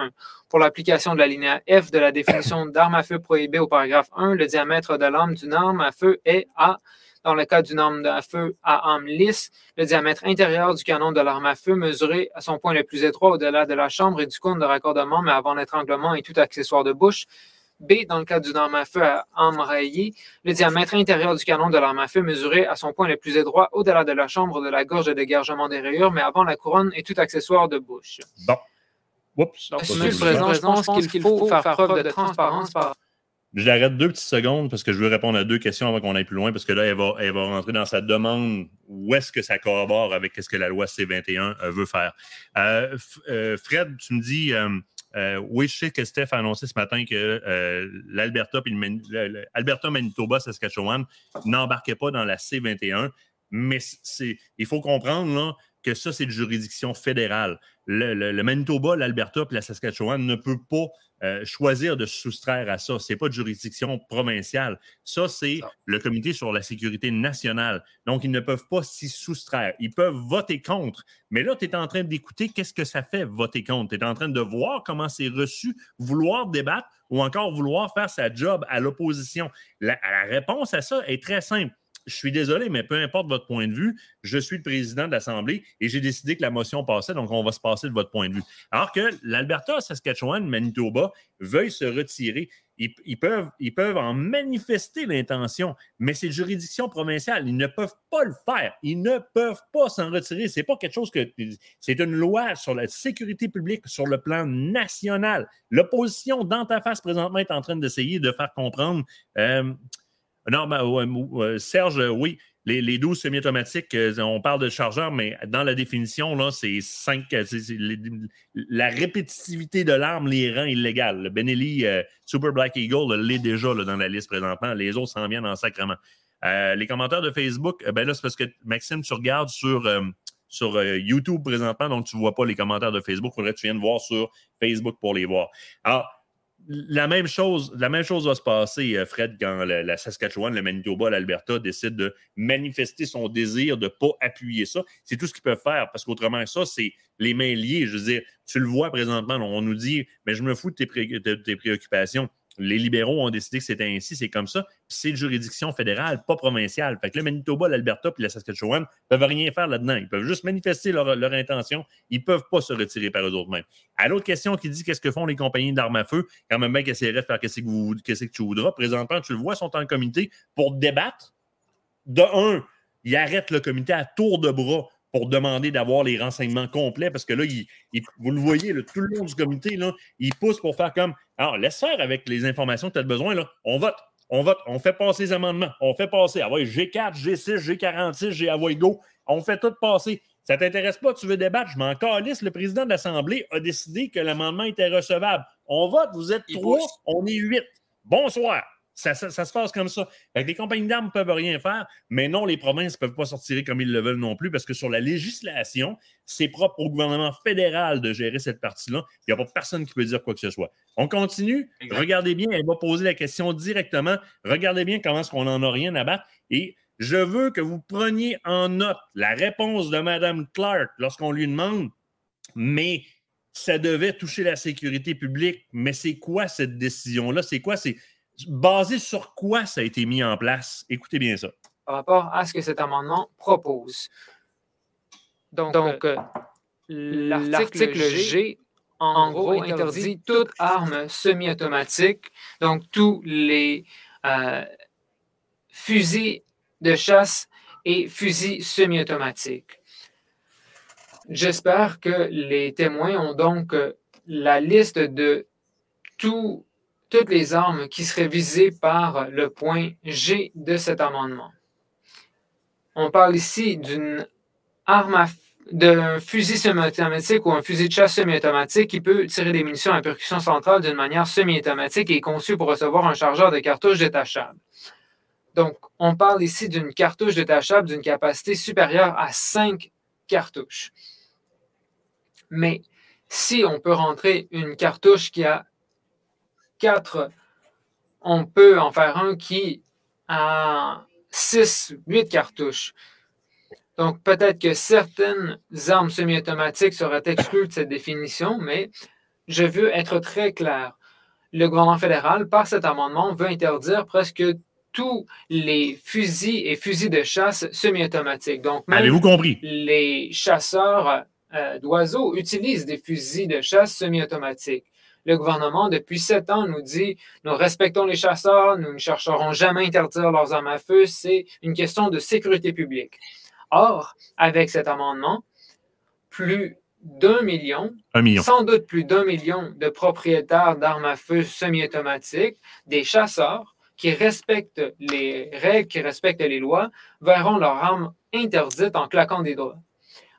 Pour 0.47 0.57
l'application 0.57 1.13
de 1.13 1.19
la 1.19 1.27
linéa 1.27 1.61
F 1.69 1.91
de 1.91 1.99
la 1.99 2.13
définition 2.13 2.65
d'arme 2.65 2.95
à 2.95 3.03
feu 3.03 3.19
prohibée 3.19 3.59
au 3.59 3.67
paragraphe 3.67 4.07
1, 4.15 4.35
le 4.35 4.47
diamètre 4.47 4.97
de 4.97 5.05
l'arme 5.05 5.35
d'une 5.35 5.53
arme 5.53 5.81
à 5.81 5.91
feu 5.91 6.21
est 6.25 6.47
A. 6.55 6.79
Dans 7.27 7.35
le 7.35 7.43
cas 7.43 7.61
d'une 7.61 7.77
arme 7.77 8.05
à 8.05 8.21
feu 8.21 8.55
à 8.63 8.91
arme 8.91 9.05
lisse, 9.05 9.51
le 9.75 9.83
diamètre 9.83 10.23
intérieur 10.23 10.73
du 10.73 10.81
canon 10.85 11.11
de 11.11 11.19
l'arme 11.19 11.45
à 11.45 11.55
feu 11.55 11.75
mesuré 11.75 12.29
à 12.33 12.39
son 12.39 12.57
point 12.57 12.73
le 12.73 12.85
plus 12.85 13.03
étroit 13.03 13.31
au-delà 13.31 13.65
de 13.65 13.73
la 13.73 13.89
chambre 13.89 14.21
et 14.21 14.27
du 14.27 14.39
cône 14.39 14.59
de 14.59 14.63
raccordement, 14.63 15.21
mais 15.21 15.33
avant 15.33 15.53
l'étranglement 15.53 16.13
et 16.13 16.21
tout 16.21 16.31
accessoire 16.37 16.85
de 16.85 16.93
bouche. 16.93 17.25
B, 17.81 18.05
dans 18.07 18.19
le 18.19 18.23
cas 18.23 18.39
d'une 18.39 18.55
arme 18.55 18.75
à 18.75 18.85
feu 18.85 19.03
à 19.03 19.25
arme 19.35 19.59
raillée, 19.59 20.13
le 20.45 20.53
diamètre 20.53 20.95
intérieur 20.95 21.35
du 21.35 21.43
canon 21.43 21.69
de 21.69 21.77
l'arme 21.77 21.99
à 21.99 22.07
feu 22.07 22.21
mesuré 22.21 22.65
à 22.65 22.77
son 22.77 22.93
point 22.93 23.09
le 23.09 23.17
plus 23.17 23.35
étroit 23.35 23.67
au-delà 23.73 24.05
de 24.05 24.13
la 24.13 24.29
chambre 24.29 24.61
de 24.61 24.69
la 24.69 24.85
gorge 24.85 25.07
de 25.07 25.13
dégagement 25.13 25.67
des 25.67 25.81
rayures, 25.81 26.13
mais 26.13 26.21
avant 26.21 26.45
la 26.45 26.55
couronne 26.55 26.91
et 26.95 27.03
tout 27.03 27.15
accessoire 27.17 27.67
de 27.67 27.77
bouche. 27.77 28.19
Bon. 28.47 28.55
Oups. 29.35 29.71
Monsieur 29.73 30.11
le 30.11 30.17
Président, 30.17 30.53
je 30.53 30.61
pense 30.61 31.07
qu'il 31.07 31.21
faut 31.21 31.45
faire 31.45 31.61
preuve 31.61 32.01
de 32.01 32.09
transparence 32.09 32.71
par 32.71 32.95
Je 33.53 33.65
l'arrête 33.65 33.97
deux 33.97 34.09
petites 34.09 34.27
secondes 34.27 34.69
parce 34.69 34.83
que 34.83 34.91
je 34.93 34.99
veux 34.99 35.07
répondre 35.07 35.37
à 35.37 35.43
deux 35.43 35.57
questions 35.57 35.87
avant 35.87 36.01
qu'on 36.01 36.15
aille 36.15 36.25
plus 36.25 36.35
loin, 36.35 36.51
parce 36.51 36.65
que 36.65 36.73
là, 36.73 36.83
elle 36.83 36.95
va, 36.95 37.15
elle 37.19 37.31
va 37.31 37.45
rentrer 37.45 37.71
dans 37.71 37.85
sa 37.85 38.01
demande 38.01 38.67
où 38.87 39.15
est-ce 39.15 39.31
que 39.31 39.41
ça 39.41 39.57
corrobore 39.57 40.13
avec 40.13 40.33
ce 40.35 40.47
que 40.49 40.57
la 40.57 40.67
loi 40.69 40.85
C21 40.85 41.55
euh, 41.63 41.71
veut 41.71 41.85
faire. 41.85 42.13
Euh, 42.57 42.97
euh, 43.29 43.57
Fred, 43.57 43.95
tu 43.97 44.13
me 44.13 44.21
dis, 44.21 44.53
oui, 45.49 45.67
je 45.67 45.77
sais 45.77 45.91
que 45.91 46.03
Steph 46.05 46.27
a 46.31 46.37
annoncé 46.39 46.67
ce 46.67 46.73
matin 46.75 47.03
que 47.05 47.41
l'Alberta 48.09 49.89
Manitoba, 49.89 50.39
Saskatchewan 50.39 51.05
n'embarquaient 51.45 51.95
pas 51.95 52.11
dans 52.11 52.25
la 52.25 52.35
C21, 52.35 53.09
mais 53.49 53.79
il 54.57 54.65
faut 54.65 54.81
comprendre 54.81 55.33
là, 55.33 55.53
que 55.83 55.93
ça, 55.93 56.11
c'est 56.11 56.25
de 56.25 56.31
juridiction 56.31 56.93
fédérale. 56.93 57.59
Le, 57.85 58.13
le- 58.13 58.43
Manitoba, 58.43 58.95
l'Alberta 58.97 59.45
puis 59.45 59.55
la 59.55 59.61
Saskatchewan 59.61 60.23
ne 60.25 60.35
peut 60.35 60.57
pas 60.69 60.87
euh, 61.23 61.43
choisir 61.45 61.97
de 61.97 62.05
se 62.05 62.15
soustraire 62.15 62.69
à 62.69 62.77
ça. 62.77 62.99
Ce 62.99 63.11
n'est 63.11 63.17
pas 63.17 63.27
de 63.27 63.33
juridiction 63.33 63.99
provinciale. 63.99 64.79
Ça, 65.03 65.27
c'est 65.27 65.61
le 65.85 65.99
Comité 65.99 66.33
sur 66.33 66.51
la 66.51 66.61
sécurité 66.61 67.11
nationale. 67.11 67.83
Donc, 68.05 68.23
ils 68.23 68.31
ne 68.31 68.39
peuvent 68.39 68.67
pas 68.69 68.83
s'y 68.83 69.09
soustraire. 69.09 69.73
Ils 69.79 69.93
peuvent 69.93 70.15
voter 70.15 70.61
contre. 70.61 71.03
Mais 71.31 71.43
là, 71.43 71.55
tu 71.55 71.65
es 71.65 71.75
en 71.75 71.87
train 71.87 72.03
d'écouter 72.03 72.49
qu'est-ce 72.49 72.73
que 72.73 72.85
ça 72.85 73.01
fait 73.01 73.23
voter 73.23 73.63
contre. 73.63 73.95
Tu 73.95 74.01
es 74.01 74.05
en 74.05 74.13
train 74.13 74.29
de 74.29 74.41
voir 74.41 74.83
comment 74.83 75.09
c'est 75.09 75.29
reçu, 75.29 75.75
vouloir 75.97 76.47
débattre 76.47 76.87
ou 77.09 77.21
encore 77.21 77.53
vouloir 77.53 77.93
faire 77.93 78.09
sa 78.09 78.33
job 78.33 78.65
à 78.69 78.79
l'opposition. 78.79 79.49
La, 79.79 79.97
la 80.03 80.23
réponse 80.23 80.73
à 80.73 80.81
ça 80.81 81.01
est 81.07 81.21
très 81.23 81.41
simple. 81.41 81.73
Je 82.07 82.15
suis 82.15 82.31
désolé, 82.31 82.69
mais 82.69 82.83
peu 82.83 82.95
importe 82.95 83.27
votre 83.27 83.45
point 83.45 83.67
de 83.67 83.73
vue, 83.73 83.99
je 84.23 84.37
suis 84.37 84.57
le 84.57 84.63
président 84.63 85.07
de 85.07 85.11
l'Assemblée 85.11 85.63
et 85.81 85.89
j'ai 85.89 85.99
décidé 85.99 86.37
que 86.37 86.41
la 86.41 86.49
motion 86.49 86.85
passait, 86.85 87.13
donc 87.13 87.29
on 87.31 87.43
va 87.43 87.51
se 87.51 87.59
passer 87.59 87.89
de 87.89 87.93
votre 87.93 88.11
point 88.11 88.29
de 88.29 88.35
vue. 88.35 88.43
Alors 88.71 88.93
que 88.93 89.09
l'Alberta, 89.23 89.81
Saskatchewan, 89.81 90.47
Manitoba 90.47 91.11
veuillent 91.41 91.69
se 91.69 91.83
retirer. 91.83 92.49
Ils, 92.79 93.17
peuvent, 93.19 93.49
ils 93.59 93.73
peuvent 93.73 93.97
en 93.97 94.13
manifester 94.13 95.05
l'intention, 95.07 95.75
mais 95.97 96.13
c'est 96.13 96.31
juridiction 96.31 96.87
provinciale. 96.89 97.47
Ils 97.47 97.57
ne 97.57 97.65
peuvent 97.67 97.95
pas 98.11 98.23
le 98.23 98.33
faire. 98.45 98.73
Ils 98.83 99.01
ne 99.01 99.17
peuvent 99.33 99.61
pas 99.73 99.89
s'en 99.89 100.11
retirer. 100.11 100.47
C'est 100.47 100.63
pas 100.63 100.77
quelque 100.77 100.93
chose 100.93 101.09
que. 101.09 101.27
C'est 101.79 101.99
une 101.99 102.13
loi 102.13 102.53
sur 102.53 102.75
la 102.75 102.87
sécurité 102.87 103.49
publique 103.49 103.87
sur 103.87 104.05
le 104.05 104.21
plan 104.21 104.45
national. 104.45 105.49
L'opposition, 105.71 106.43
dans 106.43 106.65
ta 106.67 106.79
face, 106.79 107.01
présentement, 107.01 107.39
est 107.39 107.49
en 107.49 107.61
train 107.61 107.75
d'essayer 107.75 108.19
de 108.19 108.31
faire 108.31 108.53
comprendre. 108.55 109.03
euh, 109.39 109.73
non, 110.49 110.67
ben, 110.67 110.83
ouais, 110.83 111.59
Serge, 111.59 111.99
euh, 111.99 112.09
oui, 112.09 112.37
les, 112.65 112.81
les 112.81 112.97
12 112.97 113.19
semi-automatiques, 113.19 113.93
euh, 113.95 114.13
on 114.19 114.41
parle 114.41 114.59
de 114.59 114.69
chargeur, 114.69 115.11
mais 115.11 115.37
dans 115.47 115.63
la 115.63 115.73
définition, 115.73 116.35
là, 116.35 116.51
c'est 116.51 116.81
5. 116.81 117.23
la 118.53 118.89
répétitivité 118.89 119.85
de 119.85 119.93
l'arme 119.93 120.27
les 120.27 120.53
rend 120.53 120.65
illégales. 120.65 121.23
Le 121.23 121.29
Benelli 121.29 121.85
euh, 121.85 122.03
Super 122.25 122.51
Black 122.51 122.75
Eagle 122.75 123.21
l'est 123.21 123.39
déjà 123.39 123.73
dans 123.73 123.95
la 123.95 124.09
liste 124.09 124.27
présentement. 124.29 124.73
Les 124.73 124.97
autres 124.97 125.13
s'en 125.13 125.27
viennent 125.29 125.45
en 125.45 125.55
sacrement. 125.55 125.95
Euh, 126.45 126.75
les 126.75 126.87
commentaires 126.87 127.21
de 127.21 127.31
Facebook, 127.31 127.83
euh, 127.87 127.91
ben 127.91 128.05
là, 128.05 128.13
c'est 128.13 128.21
parce 128.21 128.35
que 128.35 128.43
Maxime, 128.63 129.01
tu 129.01 129.13
regardes 129.13 129.49
sur, 129.49 129.85
euh, 129.87 130.01
sur 130.47 130.75
euh, 130.75 130.97
YouTube 130.97 131.43
présentement, 131.43 131.89
donc 131.89 132.05
tu 132.05 132.15
ne 132.15 132.21
vois 132.21 132.35
pas 132.35 132.45
les 132.45 132.55
commentaires 132.55 132.91
de 132.91 133.01
Facebook. 133.01 133.31
Il 133.33 133.35
faudrait 133.35 133.53
que 133.53 133.59
tu 133.59 133.67
viennes 133.67 133.79
voir 133.79 133.99
sur 133.99 134.29
Facebook 134.61 134.97
pour 134.99 135.13
les 135.13 135.25
voir. 135.25 135.47
Alors, 135.83 136.05
la 136.67 137.07
même 137.07 137.27
chose, 137.27 137.73
la 137.77 137.89
même 137.89 138.03
chose 138.03 138.27
va 138.27 138.35
se 138.35 138.41
passer, 138.41 138.97
euh, 138.97 139.05
Fred, 139.05 139.37
quand 139.39 139.63
la, 139.63 139.97
Saskatchewan, 139.97 140.53
le 140.53 140.61
Manitoba, 140.61 141.09
l'Alberta 141.09 141.59
décident 141.59 141.95
de 141.95 142.15
manifester 142.35 143.05
son 143.05 143.29
désir 143.29 143.77
de 143.77 143.85
ne 143.85 143.89
pas 143.89 144.11
appuyer 144.21 144.65
ça. 144.65 144.83
C'est 145.03 145.17
tout 145.17 145.27
ce 145.27 145.33
qu'ils 145.33 145.43
peuvent 145.43 145.61
faire, 145.63 145.89
parce 145.91 146.03
qu'autrement 146.03 146.45
ça, 146.45 146.65
c'est 146.65 146.93
les 147.19 147.33
mains 147.33 147.55
liées. 147.55 147.87
Je 147.87 147.97
veux 147.97 148.03
dire, 148.03 148.21
tu 148.45 148.59
le 148.59 148.67
vois 148.67 148.91
présentement, 148.91 149.35
on 149.35 149.61
nous 149.61 149.75
dit, 149.75 150.07
mais 150.25 150.33
je 150.35 150.43
me 150.43 150.55
fous 150.55 150.71
de 150.71 151.17
de 151.19 151.35
tes 151.35 151.55
préoccupations. 151.55 152.29
Les 152.57 152.77
libéraux 152.77 153.25
ont 153.25 153.29
décidé 153.29 153.59
que 153.59 153.63
c'était 153.63 153.85
ainsi, 153.85 154.15
c'est 154.15 154.29
comme 154.29 154.47
ça. 154.47 154.65
C'est 154.87 155.11
de 155.11 155.15
juridiction 155.15 155.71
fédérale, 155.71 156.23
pas 156.25 156.35
provinciale. 156.35 156.97
Fait 157.01 157.11
que 157.11 157.17
le 157.17 157.23
Manitoba, 157.23 157.67
l'Alberta 157.67 158.11
puis 158.11 158.23
la 158.23 158.29
Saskatchewan 158.29 158.81
ne 158.81 158.87
peuvent 159.09 159.27
rien 159.27 159.51
faire 159.51 159.67
là-dedans. 159.67 159.95
Ils 159.95 160.09
peuvent 160.09 160.25
juste 160.25 160.43
manifester 160.43 160.91
leur, 160.91 161.07
intention. 161.33 161.85
Ils 162.09 162.19
ne 162.19 162.23
peuvent 162.23 162.45
pas 162.49 162.61
se 162.61 162.73
retirer 162.73 163.11
par 163.11 163.23
eux 163.25 163.33
autres 163.33 163.49
mêmes. 163.49 163.63
À 163.95 164.07
l'autre 164.07 164.25
question 164.25 164.55
qui 164.55 164.69
dit 164.69 164.83
qu'est-ce 164.83 165.01
que 165.01 165.11
font 165.11 165.25
les 165.25 165.35
compagnies 165.35 165.73
d'armes 165.73 165.95
à 165.97 166.03
feu, 166.03 166.27
quand 166.49 166.59
même 166.59 166.73
bien 166.73 166.81
de 166.83 167.21
faire 167.21 167.39
qu'est-ce 167.39 167.61
que, 167.61 167.65
vous, 167.65 167.95
qu'est-ce 168.03 168.25
que 168.25 168.31
tu 168.31 168.43
voudras. 168.43 168.71
Présentement, 168.71 169.21
tu 169.21 169.33
le 169.33 169.39
vois, 169.39 169.55
sont 169.55 169.75
en 169.75 169.85
comité 169.85 170.31
pour 170.55 170.73
débattre. 170.73 171.33
De 172.05 172.21
un, 172.21 172.65
il 173.03 173.15
arrête 173.15 173.51
le 173.51 173.59
comité 173.59 173.93
à 173.93 174.05
tour 174.05 174.39
de 174.39 174.49
bras 174.51 174.87
pour 175.13 175.29
demander 175.29 175.71
d'avoir 175.71 176.03
les 176.03 176.17
renseignements 176.17 176.67
complets 176.67 177.11
parce 177.11 177.25
que 177.25 177.33
là, 177.33 177.45
vous 178.19 178.31
le 178.31 178.39
voyez, 178.39 178.73
tout 178.73 179.01
le 179.01 179.15
long 179.15 179.25
du 179.25 179.35
comité, 179.35 179.77
là, 179.77 179.93
il 180.19 180.33
pousse 180.35 180.59
pour 180.59 180.75
faire 180.75 180.93
comme 180.93 181.13
alors, 181.37 181.57
laisse 181.57 181.79
faire 181.79 181.99
avec 182.01 182.27
les 182.27 182.45
informations 182.45 182.87
que 182.87 182.93
tu 182.93 182.99
as 182.99 183.03
besoin. 183.03 183.35
Là. 183.35 183.49
On 183.63 183.77
vote, 183.77 183.95
on 184.29 184.41
vote, 184.41 184.57
on 184.65 184.79
fait 184.79 184.93
passer 184.93 185.23
les 185.23 185.33
amendements, 185.33 185.69
on 185.81 185.93
fait 185.93 186.07
passer. 186.07 186.41
Ah 186.41 186.49
ouais, 186.49 186.63
G4, 186.63 187.15
G6, 187.15 187.57
G46, 187.57 188.31
G 188.31 188.51
Go. 188.75 188.99
On 189.27 189.41
fait 189.41 189.59
tout 189.59 189.73
passer. 189.79 190.21
Ça 190.43 190.55
ne 190.55 190.59
t'intéresse 190.59 190.97
pas, 190.97 191.13
tu 191.13 191.27
veux 191.27 191.37
débattre, 191.37 191.71
je 191.71 191.77
m'en 191.77 191.93
calisse. 191.95 192.41
Le 192.41 192.51
président 192.51 192.85
de 192.85 192.89
l'Assemblée 192.89 193.45
a 193.51 193.59
décidé 193.59 194.09
que 194.09 194.19
l'amendement 194.19 194.63
était 194.63 194.87
recevable. 194.87 195.45
On 195.67 195.89
vote, 195.89 196.09
vous 196.13 196.31
êtes 196.31 196.43
trois, 196.53 196.79
on 197.05 197.25
est 197.25 197.35
huit. 197.35 197.65
Bonsoir. 198.05 198.63
Ça, 198.97 199.13
se 199.13 199.53
passe 199.53 199.71
comme 199.71 199.89
ça. 199.89 200.09
les 200.35 200.55
compagnies 200.55 200.87
d'armes 200.87 201.05
ne 201.05 201.11
peuvent 201.11 201.29
rien 201.29 201.59
faire, 201.59 201.85
mais 202.09 202.27
non, 202.27 202.45
les 202.45 202.57
provinces 202.57 202.93
ne 202.93 202.97
peuvent 202.97 203.15
pas 203.15 203.25
sortir 203.25 203.63
comme 203.63 203.79
ils 203.79 203.91
le 203.91 204.01
veulent 204.01 204.17
non 204.17 204.35
plus, 204.35 204.49
parce 204.49 204.65
que 204.65 204.73
sur 204.73 204.89
la 204.89 204.99
législation, 204.99 205.97
c'est 206.25 206.47
propre 206.47 206.79
au 206.79 206.89
gouvernement 206.89 207.31
fédéral 207.45 208.01
de 208.01 208.11
gérer 208.11 208.39
cette 208.39 208.59
partie-là. 208.59 209.05
Il 209.27 209.33
n'y 209.35 209.39
a 209.39 209.45
pas 209.45 209.49
personne 209.53 209.85
qui 209.85 209.93
peut 209.93 210.03
dire 210.03 210.23
quoi 210.23 210.33
que 210.33 210.39
ce 210.39 210.49
soit. 210.49 210.71
On 210.95 211.07
continue. 211.07 211.69
Regardez 211.91 212.33
bien, 212.33 212.47
elle 212.51 212.65
va 212.65 212.75
poser 212.75 213.05
la 213.05 213.13
question 213.13 213.53
directement. 213.53 214.17
Regardez 214.43 214.83
bien 214.83 214.97
comment 214.99 215.19
est-ce 215.19 215.29
qu'on 215.29 215.43
n'en 215.43 215.61
a 215.61 215.71
rien 215.71 215.93
à 215.93 216.03
battre. 216.03 216.25
Et 216.49 216.75
je 216.97 217.17
veux 217.17 217.51
que 217.51 217.61
vous 217.61 217.79
preniez 217.79 218.37
en 218.45 218.67
note 218.67 218.97
la 219.13 219.35
réponse 219.35 219.91
de 219.91 219.99
Mme 219.99 220.47
Clark 220.55 220.89
lorsqu'on 220.97 221.31
lui 221.31 221.45
demande, 221.45 221.89
mais 222.55 223.03
ça 223.53 223.77
devait 223.77 224.13
toucher 224.13 224.43
la 224.43 224.55
sécurité 224.55 225.13
publique, 225.13 225.67
mais 225.71 225.93
c'est 225.93 226.17
quoi 226.17 226.47
cette 226.47 226.79
décision-là? 226.79 227.43
C'est 227.43 227.59
quoi? 227.59 227.77
C'est 227.77 227.97
basé 228.47 228.99
sur 228.99 229.33
quoi 229.33 229.65
ça 229.65 229.81
a 229.81 229.83
été 229.83 230.05
mis 230.05 230.23
en 230.23 230.37
place? 230.37 230.85
Écoutez 230.89 231.19
bien 231.19 231.37
ça. 231.37 231.49
Par 231.85 231.95
rapport 231.95 232.29
à 232.33 232.45
ce 232.45 232.53
que 232.53 232.61
cet 232.61 232.79
amendement 232.79 233.29
propose. 233.37 234.09
Donc, 235.51 236.05
euh, 236.05 236.17
l'article 236.89 237.97
G, 237.97 238.59
en, 238.99 239.31
gros, 239.31 239.61
interdit 239.63 240.19
toute 240.19 240.51
arme 240.59 241.07
semi-automatique, 241.07 242.25
donc 242.61 242.83
tous 242.91 243.21
les 243.23 243.85
euh, 244.25 244.65
fusils 245.69 246.41
de 246.81 246.95
chasse 246.95 247.47
et 247.85 248.07
fusils 248.07 248.63
semi-automatiques. 248.63 249.79
J'espère 251.29 251.99
que 251.99 252.27
les 252.29 252.73
témoins 252.73 253.17
ont 253.17 253.33
donc 253.33 253.73
euh, 253.73 253.93
la 254.25 254.59
liste 254.59 254.99
de 254.99 255.47
tous 256.17 256.65
toutes 257.09 257.29
les 257.29 257.53
armes 257.53 257.87
qui 257.87 258.03
seraient 258.03 258.27
visées 258.27 258.71
par 258.71 259.29
le 259.29 259.49
point 259.49 259.91
G 260.03 260.51
de 260.55 260.77
cet 260.77 261.01
amendement. 261.01 261.51
On 262.95 263.11
parle 263.11 263.35
ici 263.35 263.77
d'une 263.77 264.27
arme 264.85 265.25
d'un 265.71 266.19
fusil 266.19 266.57
semi-automatique 266.57 267.45
ou 267.45 267.51
un 267.51 267.61
fusil 267.61 267.89
de 267.89 267.93
chasse 267.93 268.15
semi-automatique 268.15 268.89
qui 268.89 269.01
peut 269.01 269.25
tirer 269.27 269.51
des 269.51 269.63
munitions 269.63 269.93
à 269.93 270.01
percussion 270.01 270.39
centrale 270.39 270.81
d'une 270.81 270.95
manière 270.95 271.27
semi-automatique 271.27 272.09
et 272.09 272.21
conçu 272.21 272.57
pour 272.57 272.67
recevoir 272.67 273.05
un 273.05 273.13
chargeur 273.13 273.51
de 273.51 273.59
cartouches 273.59 273.99
détachable. 273.99 274.57
Donc, 275.55 275.77
on 275.99 276.15
parle 276.15 276.41
ici 276.43 276.69
d'une 276.69 276.93
cartouche 276.93 277.35
détachable 277.35 277.87
d'une 277.87 278.01
capacité 278.01 278.55
supérieure 278.55 279.17
à 279.17 279.31
5 279.31 279.91
cartouches. 280.27 280.91
Mais 282.49 282.81
si 283.27 283.65
on 283.65 283.79
peut 283.79 283.93
rentrer 283.93 284.47
une 284.51 284.75
cartouche 284.75 285.31
qui 285.31 285.43
a 285.43 285.65
4, 286.79 287.29
on 288.21 288.45
peut 288.45 288.79
en 288.79 288.91
faire 288.91 289.17
un 289.17 289.35
qui 289.35 289.81
a 290.27 291.05
6, 291.29 291.95
8 292.07 292.29
cartouches. 292.29 292.93
Donc, 293.97 294.21
peut-être 294.21 294.59
que 294.59 294.73
certaines 294.73 295.59
armes 295.87 296.09
semi-automatiques 296.09 296.93
seraient 296.93 297.23
exclues 297.25 297.67
de 297.67 297.73
cette 297.73 297.89
définition, 297.89 298.57
mais 298.59 298.91
je 299.47 299.63
veux 299.63 299.95
être 299.95 300.19
très 300.19 300.53
clair. 300.53 300.97
Le 301.51 301.67
gouvernement 301.67 301.97
fédéral, 301.97 302.47
par 302.47 302.67
cet 302.67 302.85
amendement, 302.85 303.33
veut 303.33 303.47
interdire 303.47 304.05
presque 304.05 304.43
tous 304.91 305.25
les 305.49 305.99
fusils 306.03 306.67
et 306.67 306.75
fusils 306.75 307.09
de 307.09 307.23
chasse 307.23 307.71
semi-automatiques. 307.71 308.61
Donc, 308.61 308.83
Avez-vous 308.87 309.21
compris? 309.21 309.59
Les 309.61 310.31
chasseurs 310.31 311.25
euh, 311.53 311.79
d'oiseaux 311.79 312.35
utilisent 312.35 312.85
des 312.85 312.97
fusils 312.97 313.47
de 313.47 313.61
chasse 313.61 313.95
semi-automatiques 313.95 314.85
le 315.27 315.37
gouvernement, 315.37 315.89
depuis 315.89 316.19
sept 316.19 316.49
ans, 316.49 316.65
nous 316.67 316.81
dit 316.81 317.17
nous 317.43 317.55
respectons 317.55 318.05
les 318.05 318.15
chasseurs, 318.15 318.77
nous 318.77 318.93
ne 318.93 318.97
chercherons 318.97 319.51
jamais 319.51 319.83
à 319.83 319.87
interdire 319.87 320.31
leurs 320.31 320.53
armes 320.53 320.67
à 320.67 320.77
feu, 320.77 321.05
c'est 321.05 321.45
une 321.61 321.73
question 321.73 322.09
de 322.09 322.17
sécurité 322.17 322.71
publique. 322.71 323.19
Or, 323.69 324.15
avec 324.37 324.69
cet 324.69 324.87
amendement, 324.87 325.43
plus 326.29 326.77
d'un 327.01 327.41
million, 327.41 327.93
million, 328.15 328.41
sans 328.41 328.63
doute 328.63 328.87
plus 328.87 329.03
d'un 329.03 329.25
million 329.25 329.73
de 329.75 329.89
propriétaires 329.89 330.77
d'armes 330.77 331.05
à 331.05 331.17
feu 331.17 331.43
semi-automatiques, 331.43 332.57
des 332.85 333.03
chasseurs 333.03 333.75
qui 333.97 334.11
respectent 334.11 334.93
les 334.99 335.49
règles, 335.53 335.89
qui 335.89 335.99
respectent 335.99 336.41
les 336.41 336.59
lois, 336.59 336.89
verront 337.19 337.57
leurs 337.57 337.83
armes 337.83 338.13
interdites 338.33 338.95
en 338.95 339.07
claquant 339.07 339.41
des 339.41 339.55
doigts 339.55 339.79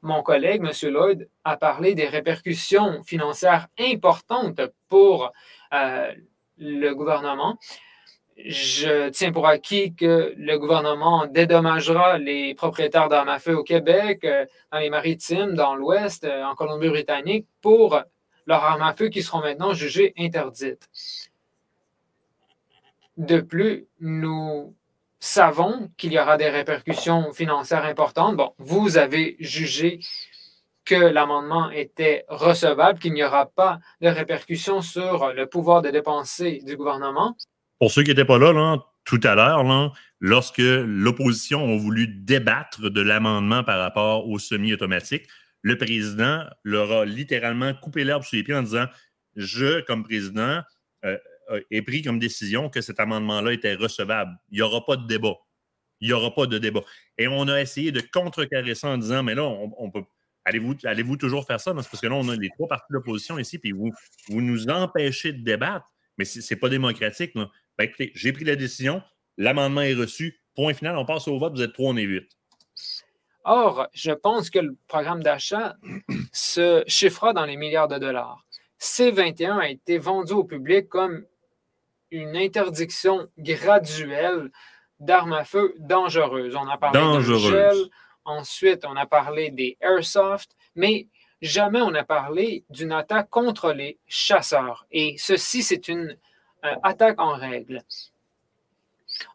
mon 0.03 0.23
collègue, 0.23 0.63
M. 0.65 0.91
Lloyd, 0.91 1.29
a 1.45 1.57
parlé 1.57 1.95
des 1.95 2.07
répercussions 2.07 3.03
financières 3.03 3.69
importantes 3.79 4.61
pour 4.89 5.33
euh, 5.73 6.13
le 6.59 6.93
gouvernement. 6.93 7.59
Je 8.37 9.09
tiens 9.09 9.33
pour 9.33 9.49
acquis 9.49 9.95
que 9.95 10.33
le 10.37 10.59
gouvernement 10.59 11.27
dédommagera 11.27 12.19
les 12.19 12.55
propriétaires 12.55 13.09
d'armes 13.09 13.29
à 13.29 13.41
feu 13.41 13.57
au 13.57 13.65
Québec, 13.65 14.21
euh, 14.25 14.47
dans 14.71 14.79
les 14.79 14.91
maritimes, 14.91 15.55
dans 15.55 15.75
l'Ouest, 15.75 16.25
euh, 16.25 16.45
en 16.45 16.55
Colombie-Britannique, 16.55 17.49
pour 17.61 18.01
leurs 18.47 18.63
armes 18.63 18.83
à 18.83 18.95
feu 18.95 19.09
qui 19.09 19.23
seront 19.23 19.41
maintenant 19.41 19.73
jugées 19.73 20.15
interdites. 20.17 20.89
De 23.17 23.41
plus, 23.41 23.87
nous 23.99 24.75
savons 25.21 25.91
qu'il 25.97 26.13
y 26.13 26.19
aura 26.19 26.37
des 26.37 26.49
répercussions 26.49 27.33
financières 27.33 27.85
importantes. 27.85 28.37
Bon, 28.37 28.53
vous 28.59 28.99
avez 28.99 29.37
jugé 29.41 30.01
que 30.85 30.95
l'amendement 30.95 31.71
était 31.71 32.25
recevable, 32.29 32.99
qu'il 32.99 33.13
n'y 33.13 33.23
aura 33.23 33.47
pas 33.47 33.79
de 34.01 34.09
répercussions 34.09 34.81
sur 34.81 35.33
le 35.35 35.47
pouvoir 35.47 35.83
de 35.83 35.91
dépenser 35.91 36.63
du 36.65 36.77
gouvernement. 36.77 37.37
Pour 37.79 37.91
ceux 37.91 38.03
qui 38.03 38.11
n'étaient 38.11 38.25
pas 38.25 38.39
là, 38.39 38.79
tout 39.05 39.21
à 39.23 39.35
l'heure, 39.35 39.93
lorsque 40.21 40.59
l'opposition 40.59 41.63
a 41.63 41.77
voulu 41.77 42.09
débattre 42.09 42.91
de 42.91 43.01
l'amendement 43.01 43.65
par 43.65 43.79
rapport 43.79 44.29
au 44.29 44.39
semi-automatique, 44.39 45.29
le 45.63 45.77
président 45.77 46.45
leur 46.63 46.91
a 46.93 47.05
littéralement 47.05 47.75
coupé 47.75 48.05
l'herbe 48.05 48.23
sous 48.23 48.37
les 48.37 48.43
pieds 48.43 48.55
en 48.55 48.63
disant 48.63 48.87
Je, 49.37 49.81
comme 49.83 50.05
président, 50.05 50.63
euh, 51.05 51.19
est 51.71 51.83
pris 51.83 52.03
comme 52.03 52.19
décision 52.19 52.69
que 52.69 52.81
cet 52.81 53.01
amendement-là 53.01 53.53
était 53.53 53.75
recevable. 53.75 54.39
Il 54.51 54.57
n'y 54.57 54.63
aura 54.63 54.85
pas 54.85 54.97
de 54.97 55.07
débat. 55.07 55.37
Il 56.01 56.09
n'y 56.09 56.13
aura 56.13 56.35
pas 56.35 56.47
de 56.47 56.59
débat. 56.59 56.83
Et 57.17 57.29
on 57.29 57.49
a 57.49 57.61
essayé 57.61 57.93
de 57.93 58.01
contrecarrer 58.01 58.75
ça 58.75 58.89
en 58.89 58.99
disant, 58.99 59.23
mais 59.23 59.35
là, 59.35 59.45
on, 59.45 59.91
peut. 59.91 60.03
Allez-vous 60.45 60.77
allez 60.85 61.05
toujours 61.19 61.47
faire 61.47 61.61
ça? 61.61 61.75
Parce 61.75 61.89
que 61.89 62.07
là, 62.07 62.15
on 62.15 62.29
a 62.29 62.37
les 62.37 62.51
trois 62.51 62.69
partis 62.69 62.87
de 62.91 62.95
l'opposition 62.95 63.39
ici, 63.39 63.59
puis 63.59 63.73
vous, 63.73 63.93
vous 64.29 64.41
nous 64.41 64.69
empêchez 64.69 65.33
de 65.33 65.43
débattre, 65.43 65.87
mais 66.17 66.25
ce 66.25 66.39
n'est 66.39 66.61
pas 66.61 66.69
démocratique. 66.69 67.35
Ben, 67.35 67.51
écoutez, 67.81 68.13
j'ai 68.15 68.33
pris 68.33 68.45
la 68.45 68.57
décision, 68.57 69.03
l'amendement 69.37 69.83
est 69.83 69.95
reçu, 69.95 70.41
point 70.55 70.75
final, 70.75 70.97
on 70.97 71.05
passe 71.05 71.29
au 71.29 71.39
vote, 71.39 71.55
vous 71.55 71.63
êtes 71.63 71.73
trois, 71.73 71.91
on 71.91 71.97
est 71.97 72.03
huit. 72.03 72.29
Or, 73.45 73.89
je 73.95 74.13
pense 74.13 74.51
que 74.51 74.59
le 74.59 74.77
programme 74.89 75.23
d'achat 75.23 75.77
se 76.33 76.85
chiffrera 76.87 77.33
dans 77.33 77.47
les 77.47 77.57
milliards 77.57 77.89
de 77.89 77.99
dollars. 77.99 78.45
C21 78.81 79.59
a 79.59 79.69
été 79.71 79.99
vendu 79.99 80.33
au 80.33 80.45
public 80.45 80.89
comme 80.89 81.25
une 82.11 82.37
interdiction 82.37 83.29
graduelle 83.39 84.51
d'armes 85.01 85.33
à 85.33 85.45
feu 85.45 85.75
dangereuses. 85.79 86.57
On 86.57 86.69
a 86.69 86.79
parlé 86.79 87.01
de 87.01 87.21
gel, 87.21 87.77
ensuite 88.25 88.85
on 88.85 88.97
a 88.97 89.07
parlé 89.07 89.51
des 89.51 89.77
airsoft, 89.81 90.51
mais 90.75 91.07
jamais 91.41 91.81
on 91.81 91.95
a 91.95 92.05
parlé 92.05 92.65
d'une 92.71 92.93
attaque 92.93 93.31
contre 93.31 93.73
les 93.73 93.99
chasseurs. 94.07 94.87
Et 94.91 95.15
ceci, 95.19 95.63
c'est 95.63 95.89
une 95.89 96.17
euh, 96.65 96.75
attaque 96.83 97.21
en 97.21 97.35
règle. 97.35 97.83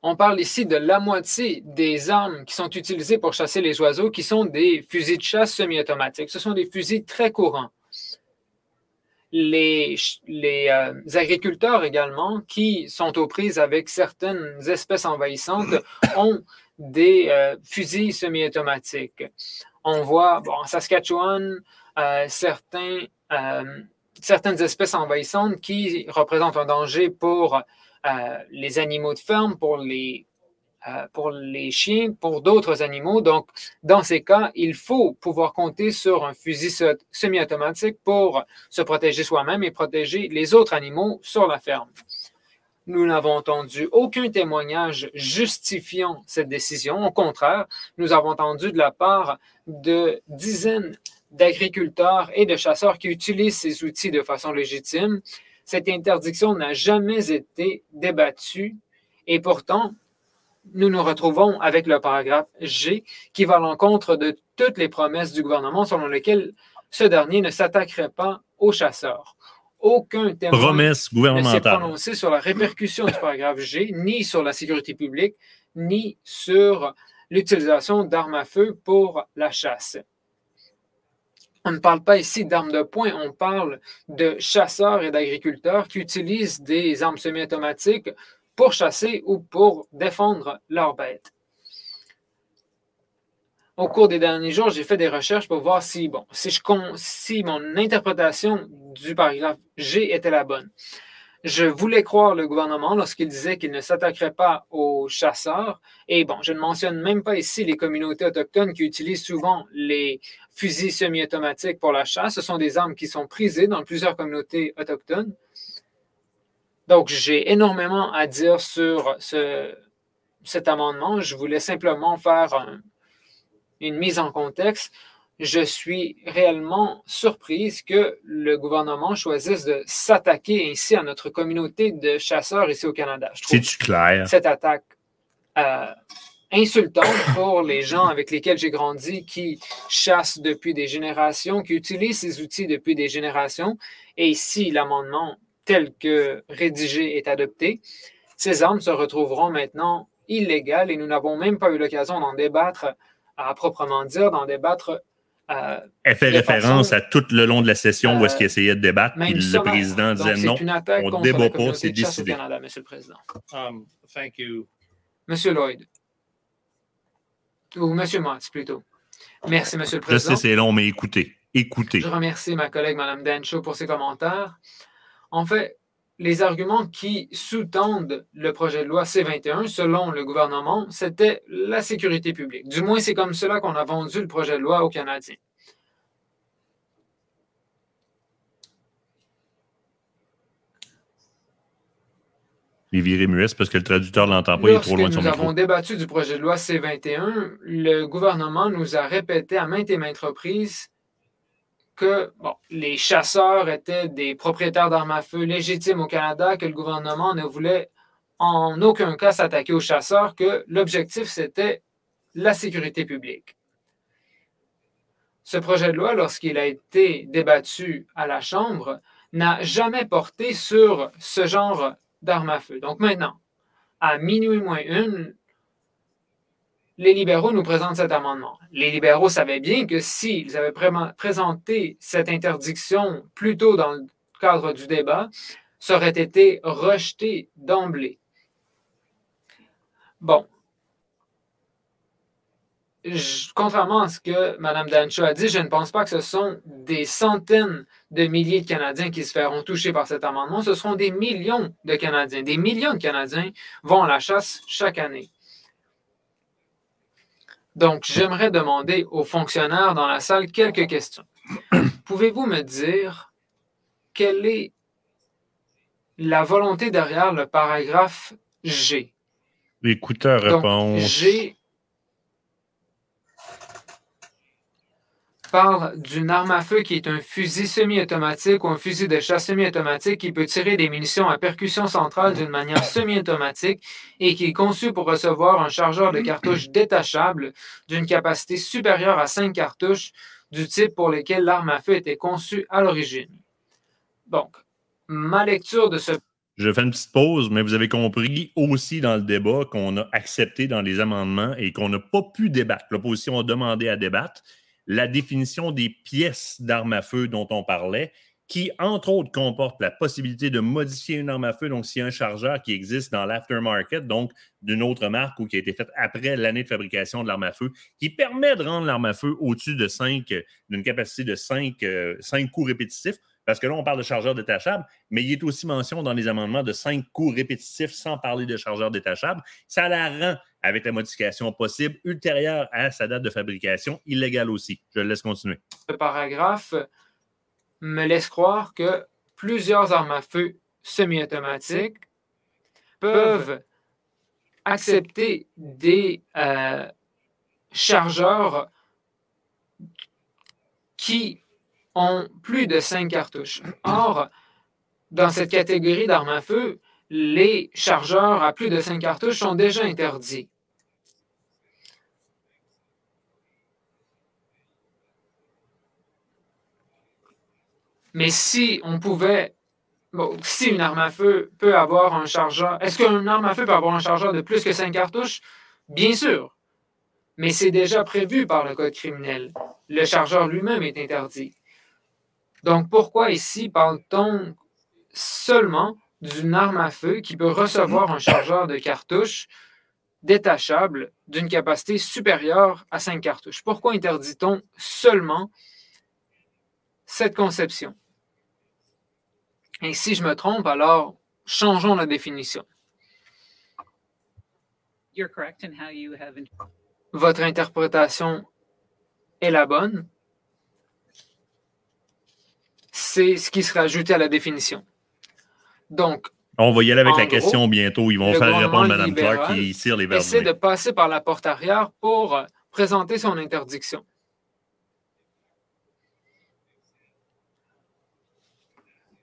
On 0.02 0.16
parle 0.16 0.40
ici 0.40 0.66
de 0.66 0.78
la 0.78 1.00
moitié 1.00 1.62
des 1.66 2.10
armes 2.10 2.46
qui 2.46 2.54
sont 2.54 2.70
utilisées 2.70 3.18
pour 3.18 3.34
chasser 3.34 3.62
les 3.62 3.82
oiseaux, 3.82 4.12
qui 4.12 4.24
sont 4.24 4.46
des 4.46 4.86
fusils 4.90 5.18
de 5.18 5.24
chasse 5.24 5.54
semi-automatiques. 5.54 6.30
Ce 6.30 6.40
sont 6.40 6.54
des 6.54 6.66
fusils 6.66 7.04
très 7.04 7.32
courants 7.32 7.70
les, 9.34 9.98
euh, 10.70 10.94
agriculteurs 11.16 11.84
également, 11.84 12.42
qui 12.42 12.88
sont 12.88 13.18
aux 13.18 13.28
prises 13.28 13.58
avec 13.58 13.90
certaines 13.90 14.60
espèces 14.70 15.06
envahissantes, 15.06 15.74
ont 16.16 16.42
des 16.78 17.28
euh, 17.30 17.56
fusils 17.64 18.14
semi-automatiques. 18.14 19.24
On 19.84 20.04
voit 20.04 20.42
en 20.48 20.66
Saskatchewan 20.66 21.60
euh, 22.00 22.26
certains, 22.28 23.02
certaines 24.22 24.62
espèces 24.62 24.94
envahissantes 24.94 25.60
qui 25.60 26.06
représentent 26.10 26.58
un 26.58 26.66
danger 26.66 27.10
pour 27.10 27.62
les 28.52 28.80
animaux 28.80 29.14
de 29.14 29.20
ferme, 29.20 29.58
pour 29.58 29.78
les 29.78 30.28
pour 31.14 31.32
les 31.32 31.72
chiens, 31.72 32.12
pour 32.12 32.42
d'autres 32.42 32.82
animaux. 32.82 33.22
Donc, 33.22 33.48
dans 33.84 34.04
ces 34.04 34.22
cas, 34.22 34.52
il 34.56 34.74
faut 34.74 35.14
pouvoir 35.14 35.54
compter 35.54 35.92
sur 35.92 36.26
un 36.26 36.34
fusil 36.34 36.72
semi-automatique 37.12 37.98
pour 38.04 38.44
se 38.70 38.82
protéger 38.82 39.24
soi-même 39.24 39.64
et 39.64 39.72
protéger 39.72 40.28
les 40.30 40.54
autres 40.54 40.74
animaux 40.74 41.20
sur 41.24 41.48
la 41.48 41.60
ferme. 41.60 41.90
Nous 42.86 43.06
n'avons 43.06 43.32
entendu 43.32 43.88
aucun 43.94 44.30
témoignage 44.30 45.10
justifiant 45.14 46.22
cette 46.28 46.50
décision. 46.50 47.06
Au 47.06 47.12
contraire, 47.12 47.66
nous 47.98 48.12
avons 48.12 48.30
entendu 48.30 48.74
de 48.74 48.78
la 48.78 48.92
part 48.92 49.40
de 49.68 50.22
dizaines 50.28 50.98
d'agriculteurs 51.32 52.30
et 52.36 52.46
de 52.46 52.58
chasseurs 52.58 52.98
qui 52.98 53.08
utilisent 53.08 53.58
ces 53.58 53.86
outils 53.86 54.12
de 54.12 54.22
façon 54.22 54.52
légitime. 54.52 55.22
Cette 55.64 55.88
interdiction 55.88 56.56
n'a 56.56 56.74
jamais 56.74 57.32
été 57.32 57.84
débattue 57.94 58.76
et 59.28 59.40
pourtant, 59.40 59.94
nous 60.74 60.90
nous 60.90 61.04
retrouvons 61.04 61.60
avec 61.60 61.88
le 61.88 62.00
paragraphe 62.00 62.48
G 62.62 63.04
qui 63.34 63.46
va 63.46 63.56
à 63.56 63.60
l'encontre 63.60 64.16
de 64.16 64.38
toutes 64.56 64.78
les 64.78 64.90
promesses 64.90 65.34
du 65.34 65.44
gouvernement 65.44 65.86
selon 65.86 66.08
lesquelles 66.08 66.54
ce 66.90 67.04
dernier 67.04 67.42
ne 67.42 67.50
s'attaquerait 67.50 68.10
pas 68.10 68.42
aux 68.58 68.72
chasseurs. 68.72 69.36
Aucun 69.80 70.34
témoin 70.34 70.74
ne 70.74 71.44
s'est 71.44 71.60
prononcé 71.60 72.14
sur 72.14 72.30
la 72.30 72.40
répercussion 72.40 73.06
du 73.06 73.14
paragraphe 73.14 73.60
G, 73.60 73.92
ni 73.94 74.24
sur 74.24 74.42
la 74.42 74.54
sécurité 74.54 74.94
publique, 74.94 75.36
ni 75.76 76.18
sur 76.24 76.94
l'utilisation 77.30 78.04
d'armes 78.04 78.36
à 78.36 78.46
feu 78.46 78.80
pour 78.84 79.28
la 79.36 79.52
chasse. 79.52 79.98
On 81.66 81.72
ne 81.72 81.80
parle 81.80 82.04
pas 82.04 82.18
ici 82.18 82.46
d'armes 82.46 82.72
de 82.72 82.82
poing, 82.82 83.12
on 83.14 83.32
parle 83.32 83.80
de 84.08 84.36
chasseurs 84.40 85.02
et 85.02 85.12
d'agriculteurs 85.12 85.88
qui 85.88 86.00
utilisent 86.00 86.62
des 86.62 87.04
armes 87.04 87.18
semi-automatiques 87.18 88.10
pour 88.56 88.74
chasser 88.74 89.24
ou 89.26 89.40
pour 89.40 89.88
défendre 89.92 90.60
leurs 90.70 90.96
bêtes. 90.96 91.34
Au 93.76 93.88
cours 93.88 94.08
des 94.08 94.20
derniers 94.20 94.52
jours, 94.52 94.70
j'ai 94.70 94.84
fait 94.84 94.98
des 94.98 95.08
recherches 95.08 95.48
pour 95.48 95.60
voir 95.60 95.82
si, 95.82 96.08
bon, 96.08 96.28
si, 96.32 96.52
si 96.96 97.44
mon 97.44 97.76
interprétation 97.76 98.68
du 98.70 99.16
paragraphe 99.16 99.58
G 99.78 100.14
était 100.14 100.30
la 100.30 100.44
bonne. 100.44 100.70
Je 101.44 101.66
voulais 101.66 102.04
croire 102.04 102.36
le 102.36 102.48
gouvernement 102.48 102.96
lorsqu'il 102.96 103.28
disait 103.28 103.58
qu'il 103.58 103.72
ne 103.72 103.82
s'attaquerait 103.82 104.32
pas 104.32 104.66
aux 104.70 105.10
chasseurs. 105.10 105.82
Et 106.08 106.24
bon, 106.24 106.38
je 106.42 106.54
ne 106.54 106.60
mentionne 106.60 107.02
même 107.02 107.22
pas 107.22 107.36
ici 107.36 107.66
les 107.66 107.76
communautés 107.76 108.26
autochtones 108.26 108.74
qui 108.74 108.84
utilisent 108.84 109.26
souvent 109.26 109.66
les 109.74 110.22
fusils 110.52 110.94
semi-automatiques 110.94 111.80
pour 111.80 111.92
la 111.92 112.06
chasse. 112.06 112.36
Ce 112.36 112.42
sont 112.42 112.58
des 112.58 112.78
armes 112.78 112.96
qui 112.96 113.08
sont 113.08 113.28
prisées 113.28 113.68
dans 113.68 113.84
plusieurs 113.84 114.16
communautés 114.16 114.74
autochtones. 114.78 115.34
Donc, 116.88 117.08
j'ai 117.08 117.52
énormément 117.52 118.12
à 118.12 118.28
dire 118.28 118.60
sur 118.60 119.16
ce, 119.20 119.76
cet 120.44 120.68
amendement. 120.68 121.22
Je 121.22 121.36
voulais 121.36 121.60
simplement 121.60 122.18
faire 122.18 122.80
une 123.80 123.98
mise 123.98 124.20
en 124.20 124.32
contexte. 124.32 124.92
Je 125.40 125.62
suis 125.62 126.18
réellement 126.26 127.04
surprise 127.06 127.82
que 127.82 128.20
le 128.24 128.58
gouvernement 128.58 129.16
choisisse 129.16 129.66
de 129.66 129.82
s'attaquer 129.86 130.70
ainsi 130.70 130.96
à 130.96 131.04
notre 131.04 131.30
communauté 131.30 131.92
de 131.92 132.18
chasseurs 132.18 132.70
ici 132.70 132.86
au 132.86 132.94
Canada. 132.94 133.32
C'est 133.34 133.62
clair? 133.78 134.28
Cette 134.28 134.46
attaque 134.46 134.86
euh, 135.58 135.88
insultante 136.52 137.34
pour 137.34 137.64
les 137.64 137.82
gens 137.82 138.06
avec 138.06 138.30
lesquels 138.30 138.60
j'ai 138.60 138.70
grandi, 138.70 139.26
qui 139.26 139.60
chassent 139.90 140.40
depuis 140.40 140.74
des 140.76 140.88
générations, 140.88 141.64
qui 141.64 141.74
utilisent 141.74 142.20
ces 142.20 142.42
outils 142.42 142.68
depuis 142.68 142.94
des 142.94 143.08
générations. 143.08 143.78
Et 144.18 144.30
ici, 144.30 144.70
l'amendement 144.70 145.38
tel 145.66 145.94
que 146.00 146.44
rédigé 146.50 147.18
est 147.18 147.28
adopté, 147.28 147.82
ces 148.38 148.64
armes 148.64 148.82
se 148.82 148.90
retrouveront 148.90 149.50
maintenant 149.50 150.10
illégales 150.28 150.92
et 150.92 150.98
nous 150.98 151.08
n'avons 151.08 151.38
même 151.38 151.58
pas 151.58 151.72
eu 151.72 151.78
l'occasion 151.78 152.20
d'en 152.20 152.34
débattre 152.34 152.88
à 153.38 153.54
proprement 153.54 154.06
dire, 154.06 154.32
d'en 154.32 154.46
débattre. 154.46 155.02
Euh, 155.52 155.80
Elle 156.04 156.16
fait 156.16 156.30
référence 156.30 156.94
à 156.94 157.02
tout 157.02 157.26
le 157.32 157.46
long 157.46 157.62
de 157.62 157.68
la 157.68 157.76
session 157.76 158.20
où 158.20 158.26
est-ce 158.26 158.38
qu'il 158.38 158.46
essayait 158.46 158.76
de 158.76 158.82
débattre, 158.82 159.16
puis 159.20 159.34
le 159.34 159.60
président 159.62 160.14
disait 160.14 160.36
non, 160.38 160.56
on 160.58 161.20
ne 161.20 161.24
débat 161.24 161.50
pas, 161.50 161.74
c'est 161.74 161.92
décidé. 161.92 162.32
Canada, 162.32 162.60
Monsieur 162.60 162.80
le 162.80 162.86
Président. 162.86 163.18
Um, 163.52 163.86
thank 164.14 164.38
you. 164.38 164.68
Monsieur 165.28 165.54
Lloyd. 165.54 165.86
Ou 167.76 167.94
Monsieur 167.94 168.20
Mott, 168.20 168.42
plutôt. 168.52 168.84
Merci, 169.48 169.78
Monsieur 169.78 169.98
le 169.98 170.02
Président. 170.02 170.32
Je 170.32 170.36
sais, 170.36 170.42
c'est 170.42 170.56
long, 170.56 170.72
mais 170.72 170.88
écoutez, 170.88 171.36
écoutez. 171.54 172.00
Je 172.00 172.08
remercie 172.08 172.56
ma 172.56 172.70
collègue 172.70 172.96
Mme 172.96 173.24
Dancho 173.24 173.62
pour 173.62 173.76
ses 173.76 173.88
commentaires. 173.88 174.60
En 175.34 175.48
fait, 175.48 175.80
les 176.20 176.44
arguments 176.44 176.86
qui 176.86 177.28
sous-tendent 177.32 178.24
le 178.34 178.54
projet 178.54 178.84
de 178.84 178.88
loi 178.88 179.04
C-21, 179.04 179.66
selon 179.66 180.12
le 180.12 180.24
gouvernement, 180.24 180.86
c'était 180.92 181.42
la 181.48 181.82
sécurité 181.82 182.34
publique. 182.34 182.70
Du 182.70 182.84
moins, 182.84 183.00
c'est 183.00 183.16
comme 183.16 183.34
cela 183.34 183.60
qu'on 183.60 183.74
a 183.74 183.84
vendu 183.84 184.22
le 184.22 184.28
projet 184.28 184.60
de 184.60 184.62
loi 184.62 184.84
aux 184.84 184.90
Canadiens. 184.90 185.34
Les 192.92 193.02
viré 193.02 193.26
muet, 193.26 193.48
parce 193.58 193.72
que 193.72 193.80
le 193.80 193.84
traducteur 193.84 194.28
ne 194.28 194.34
l'entend 194.34 194.60
pas, 194.60 194.70
il 194.70 194.76
est 194.76 194.80
trop 194.82 194.96
loin 194.96 195.10
de 195.10 195.16
son 195.16 195.22
nous 195.22 195.28
avons 195.28 195.52
débattu 195.52 195.98
du 195.98 196.06
projet 196.06 196.38
de 196.38 196.44
loi 196.44 196.58
C-21, 196.58 197.58
le 197.62 198.06
gouvernement 198.06 198.70
nous 198.70 198.96
a 198.96 199.08
répété 199.08 199.58
à 199.58 199.66
maintes 199.66 199.90
et 199.90 199.98
maintes 199.98 200.20
reprises 200.20 200.93
que 201.96 202.34
les 202.70 202.98
chasseurs 202.98 203.70
étaient 203.70 204.08
des 204.08 204.36
propriétaires 204.36 204.90
d'armes 204.90 205.12
à 205.12 205.22
feu 205.22 205.44
légitimes 205.44 206.02
au 206.02 206.08
Canada, 206.08 206.58
que 206.58 206.66
le 206.66 206.74
gouvernement 206.74 207.34
ne 207.36 207.44
voulait 207.44 207.90
en 208.40 208.82
aucun 208.82 209.16
cas 209.16 209.32
s'attaquer 209.32 209.74
aux 209.74 209.80
chasseurs, 209.80 210.36
que 210.36 210.66
l'objectif, 210.68 211.26
c'était 211.26 211.82
la 212.34 212.54
sécurité 212.54 213.06
publique. 213.06 213.56
Ce 215.44 215.58
projet 215.58 215.92
de 215.92 215.98
loi, 215.98 216.14
lorsqu'il 216.14 216.58
a 216.58 216.66
été 216.66 217.26
débattu 217.30 218.08
à 218.16 218.28
la 218.28 218.42
Chambre, 218.42 219.02
n'a 219.34 219.62
jamais 219.62 220.06
porté 220.06 220.54
sur 220.54 221.12
ce 221.20 221.46
genre 221.46 221.96
d'armes 222.22 222.50
à 222.50 222.60
feu. 222.60 222.80
Donc 222.80 223.00
maintenant, 223.00 223.40
à 224.00 224.18
minuit 224.18 224.62
moins 224.62 224.82
une, 224.84 225.36
les 226.98 227.14
libéraux 227.14 227.52
nous 227.52 227.64
présentent 227.64 227.98
cet 227.98 228.12
amendement. 228.12 228.60
Les 228.72 228.92
libéraux 228.92 229.30
savaient 229.30 229.60
bien 229.60 229.88
que 229.88 230.00
s'ils 230.00 230.56
avaient 230.56 230.74
présenté 231.18 231.98
cette 232.00 232.30
interdiction 232.30 233.24
plus 233.34 233.58
tôt 233.58 233.76
dans 233.76 233.94
le 233.94 234.06
cadre 234.40 234.74
du 234.74 234.88
débat, 234.88 235.30
ça 235.80 235.96
aurait 235.96 236.10
été 236.10 236.60
rejeté 236.64 237.50
d'emblée. 237.56 238.20
Bon. 240.22 240.48
contrairement 243.54 244.04
à 244.04 244.08
ce 244.08 244.22
que 244.22 244.58
Mme 244.60 244.90
Dancho 244.90 245.24
a 245.26 245.34
dit, 245.34 245.50
je 245.50 245.60
ne 245.60 245.68
pense 245.68 245.92
pas 245.92 246.06
que 246.06 246.10
ce 246.10 246.22
sont 246.22 246.62
des 246.66 247.04
centaines 247.04 247.86
de 248.12 248.28
milliers 248.28 248.62
de 248.62 248.68
Canadiens 248.68 249.12
qui 249.12 249.26
se 249.26 249.38
feront 249.38 249.62
toucher 249.64 249.92
par 249.92 250.08
cet 250.08 250.24
amendement. 250.24 250.62
Ce 250.62 250.74
seront 250.74 250.96
des 250.96 251.12
millions 251.12 251.76
de 251.84 251.96
Canadiens. 251.96 252.44
Des 252.44 252.56
millions 252.56 252.94
de 252.94 253.00
Canadiens 253.00 253.52
vont 253.84 254.04
à 254.04 254.08
la 254.08 254.20
chasse 254.20 254.62
chaque 254.68 255.00
année. 255.00 255.33
Donc, 257.76 258.04
j'aimerais 258.06 258.52
demander 258.52 259.06
aux 259.10 259.24
fonctionnaires 259.24 259.96
dans 259.96 260.08
la 260.08 260.20
salle 260.20 260.52
quelques 260.52 260.88
questions. 260.88 261.26
Pouvez-vous 262.06 262.46
me 262.46 262.62
dire 262.62 263.34
quelle 264.14 264.46
est 264.46 264.74
la 266.18 266.44
volonté 266.44 266.92
derrière 266.92 267.34
le 267.34 267.48
paragraphe 267.48 268.34
G? 268.64 269.14
L'écouteur 269.82 270.42
répond. 270.42 270.98
G 270.98 271.58
parle 275.54 276.02
d'une 276.02 276.32
arme 276.32 276.50
à 276.50 276.62
feu 276.62 276.82
qui 276.82 276.96
est 276.96 277.08
un 277.08 277.20
fusil 277.20 277.68
semi-automatique 277.68 278.64
ou 278.64 278.70
un 278.70 278.76
fusil 278.76 279.08
de 279.08 279.20
chasse 279.20 279.46
semi-automatique 279.46 280.22
qui 280.22 280.32
peut 280.32 280.48
tirer 280.48 280.78
des 280.78 280.90
munitions 280.90 281.30
à 281.30 281.38
percussion 281.38 281.86
centrale 281.86 282.34
d'une 282.34 282.50
manière 282.50 282.84
semi-automatique 282.84 283.80
et 284.20 284.34
qui 284.34 284.46
est 284.46 284.54
conçu 284.54 284.94
pour 284.94 285.06
recevoir 285.06 285.62
un 285.62 285.70
chargeur 285.70 286.12
de 286.12 286.22
cartouches 286.22 286.70
détachable 286.70 287.54
d'une 287.88 288.08
capacité 288.08 288.58
supérieure 288.58 289.20
à 289.20 289.28
5 289.28 289.54
cartouches 289.54 290.12
du 290.52 290.68
type 290.68 290.96
pour 290.96 291.10
lequel 291.10 291.44
l'arme 291.44 291.70
à 291.70 291.80
feu 291.80 291.98
était 291.98 292.18
conçue 292.18 292.66
à 292.72 292.82
l'origine. 292.82 293.30
Donc, 294.26 294.56
ma 295.08 295.46
lecture 295.46 295.92
de 295.92 296.00
ce 296.00 296.14
je 296.56 296.72
fais 296.72 296.84
une 296.84 296.92
petite 296.92 297.12
pause, 297.12 297.50
mais 297.50 297.64
vous 297.64 297.74
avez 297.74 297.90
compris 297.90 298.52
aussi 298.56 299.02
dans 299.02 299.16
le 299.16 299.24
débat 299.24 299.66
qu'on 299.72 299.98
a 299.98 300.08
accepté 300.12 300.68
dans 300.68 300.84
les 300.84 301.00
amendements 301.00 301.56
et 301.58 301.72
qu'on 301.72 301.90
n'a 301.90 301.98
pas 301.98 302.22
pu 302.22 302.52
débattre. 302.52 302.86
L'opposition 302.92 303.40
a 303.40 303.44
demandé 303.44 303.90
à 303.90 303.96
débattre 303.96 304.44
la 304.88 305.08
définition 305.08 305.72
des 305.72 305.90
pièces 305.90 306.58
d'armes 306.60 306.94
à 306.94 307.02
feu 307.02 307.28
dont 307.28 307.48
on 307.50 307.64
parlait, 307.64 308.12
qui, 308.48 308.72
entre 308.78 309.10
autres, 309.10 309.32
comporte 309.32 309.82
la 309.82 309.90
possibilité 309.90 310.50
de 310.50 310.60
modifier 310.60 311.18
une 311.18 311.30
arme 311.30 311.46
à 311.46 311.54
feu. 311.54 311.70
Donc, 311.70 311.86
s'il 311.86 312.02
y 312.02 312.04
a 312.04 312.08
un 312.08 312.12
chargeur 312.12 312.62
qui 312.62 312.74
existe 312.74 313.12
dans 313.12 313.26
l'aftermarket, 313.26 314.06
donc 314.06 314.32
d'une 314.62 314.84
autre 314.84 315.08
marque 315.08 315.40
ou 315.40 315.48
qui 315.48 315.56
a 315.56 315.60
été 315.60 315.74
fait 315.74 315.88
après 315.96 316.36
l'année 316.36 316.64
de 316.64 316.68
fabrication 316.68 317.24
de 317.24 317.30
l'arme 317.30 317.44
à 317.44 317.54
feu, 317.54 317.72
qui 318.00 318.10
permet 318.10 318.56
de 318.56 318.64
rendre 318.64 318.86
l'arme 318.86 319.06
à 319.06 319.14
feu 319.14 319.34
au-dessus 319.40 319.76
de 319.76 319.88
5, 319.88 320.34
d'une 320.70 320.84
capacité 320.84 321.24
de 321.24 321.36
5, 321.36 321.84
5 322.20 322.52
coups 322.52 322.68
répétitifs, 322.68 323.18
Parce 323.46 323.60
que 323.60 323.68
là, 323.68 323.74
on 323.74 323.84
parle 323.84 323.98
de 323.98 324.04
chargeur 324.04 324.36
détachable, 324.36 324.86
mais 325.10 325.24
il 325.24 325.34
est 325.34 325.44
aussi 325.44 325.68
mention 325.68 326.02
dans 326.02 326.14
les 326.14 326.28
amendements 326.28 326.64
de 326.64 326.72
cinq 326.72 327.06
coups 327.12 327.36
répétitifs 327.36 327.92
sans 327.92 328.18
parler 328.18 328.46
de 328.46 328.58
chargeur 328.58 328.90
détachable. 328.90 329.42
Ça 329.68 329.90
la 329.90 330.10
rend, 330.10 330.38
avec 330.62 330.86
la 330.86 330.92
modification 330.92 331.52
possible, 331.52 332.00
ultérieure 332.06 332.70
à 332.72 332.92
sa 332.92 333.08
date 333.08 333.24
de 333.24 333.30
fabrication, 333.30 334.02
illégale 334.06 334.50
aussi. 334.50 334.82
Je 334.96 335.02
le 335.02 335.10
laisse 335.10 335.22
continuer. 335.22 335.60
Ce 335.90 335.96
paragraphe 335.96 336.74
me 337.82 338.06
laisse 338.06 338.30
croire 338.30 338.74
que 338.74 339.06
plusieurs 339.36 339.92
armes 339.92 340.12
à 340.12 340.22
feu 340.22 340.58
semi-automatiques 340.84 341.98
peuvent 343.00 343.62
accepter 344.64 345.48
des 345.58 346.24
euh, 346.38 346.88
chargeurs 347.74 348.72
qui 350.96 351.43
ont 351.96 352.28
plus 352.42 352.68
de 352.68 352.80
5 352.80 353.10
cartouches. 353.10 353.62
Or, 353.84 354.30
dans 355.12 355.30
cette 355.30 355.52
catégorie 355.52 356.08
d'armes 356.08 356.30
à 356.30 356.42
feu, 356.42 356.80
les 357.10 357.70
chargeurs 357.74 358.42
à 358.42 358.54
plus 358.54 358.70
de 358.70 358.80
5 358.80 359.00
cartouches 359.00 359.40
sont 359.40 359.56
déjà 359.56 359.84
interdits. 359.84 360.50
Mais 368.14 368.30
si 368.30 368.80
on 368.84 369.00
pouvait, 369.00 369.56
si 370.44 370.70
une 370.70 370.82
arme 370.82 371.00
à 371.00 371.10
feu 371.10 371.52
peut 371.58 371.76
avoir 371.76 372.14
un 372.14 372.26
chargeur, 372.26 372.78
est-ce 372.82 372.98
qu'une 372.98 373.28
arme 373.28 373.46
à 373.46 373.56
feu 373.56 373.66
peut 373.66 373.74
avoir 373.74 373.96
un 373.96 374.00
chargeur 374.00 374.34
de 374.34 374.42
plus 374.42 374.64
que 374.64 374.72
5 374.72 374.92
cartouches? 374.92 375.42
Bien 375.90 376.14
sûr. 376.14 376.56
Mais 377.38 377.50
c'est 377.50 377.72
déjà 377.72 378.04
prévu 378.04 378.46
par 378.46 378.64
le 378.66 378.76
Code 378.76 378.94
criminel. 378.94 379.52
Le 379.90 380.06
chargeur 380.06 380.48
lui-même 380.48 380.84
est 380.84 380.98
interdit. 380.98 381.56
Donc, 382.64 382.90
pourquoi 382.90 383.32
ici 383.32 383.70
parle-t-on 383.70 384.56
seulement 385.14 385.98
d'une 386.22 386.54
arme 386.54 386.78
à 386.78 386.90
feu 386.90 387.20
qui 387.20 387.36
peut 387.36 387.52
recevoir 387.52 388.12
un 388.12 388.20
chargeur 388.20 388.68
de 388.68 388.78
cartouches 388.78 389.48
détachable 390.22 391.12
d'une 391.28 391.50
capacité 391.50 391.98
supérieure 391.98 392.86
à 392.90 393.00
5 393.00 393.22
cartouches? 393.22 393.62
Pourquoi 393.64 393.94
interdit-on 393.94 394.62
seulement 394.78 395.52
cette 397.06 397.36
conception? 397.36 397.96
Et 399.82 399.94
si 399.94 400.16
je 400.16 400.24
me 400.24 400.34
trompe, 400.34 400.66
alors 400.66 401.18
changeons 401.46 401.96
la 401.96 402.06
définition. 402.06 402.66
Votre 407.12 407.42
interprétation 407.44 408.48
est 409.42 409.52
la 409.52 409.66
bonne 409.66 410.08
c'est 413.14 413.38
ce 413.38 413.52
qui 413.52 413.62
sera 413.62 413.82
ajouté 413.82 414.14
à 414.16 414.18
la 414.18 414.28
définition. 414.28 414.84
Donc, 415.92 416.28
on 416.58 416.72
va 416.72 416.84
y 416.84 416.92
aller 416.92 417.02
avec 417.02 417.18
la 417.18 417.28
question 417.28 417.68
bientôt. 417.68 418.10
Ils 418.10 418.18
vont 418.18 418.34
faire 418.34 418.58
répondre 418.58 418.88
Mme 418.88 419.14
Clark 419.14 419.54
qui 419.54 419.72
tire 419.74 419.98
les 419.98 420.08
verres. 420.08 420.20
essaie 420.20 420.42
de 420.42 420.52
passer 420.52 420.94
par 420.94 421.08
la 421.08 421.22
porte 421.22 421.46
arrière 421.46 421.92
pour 422.00 422.42
présenter 422.72 423.20
son 423.20 423.38
interdiction. 423.38 424.04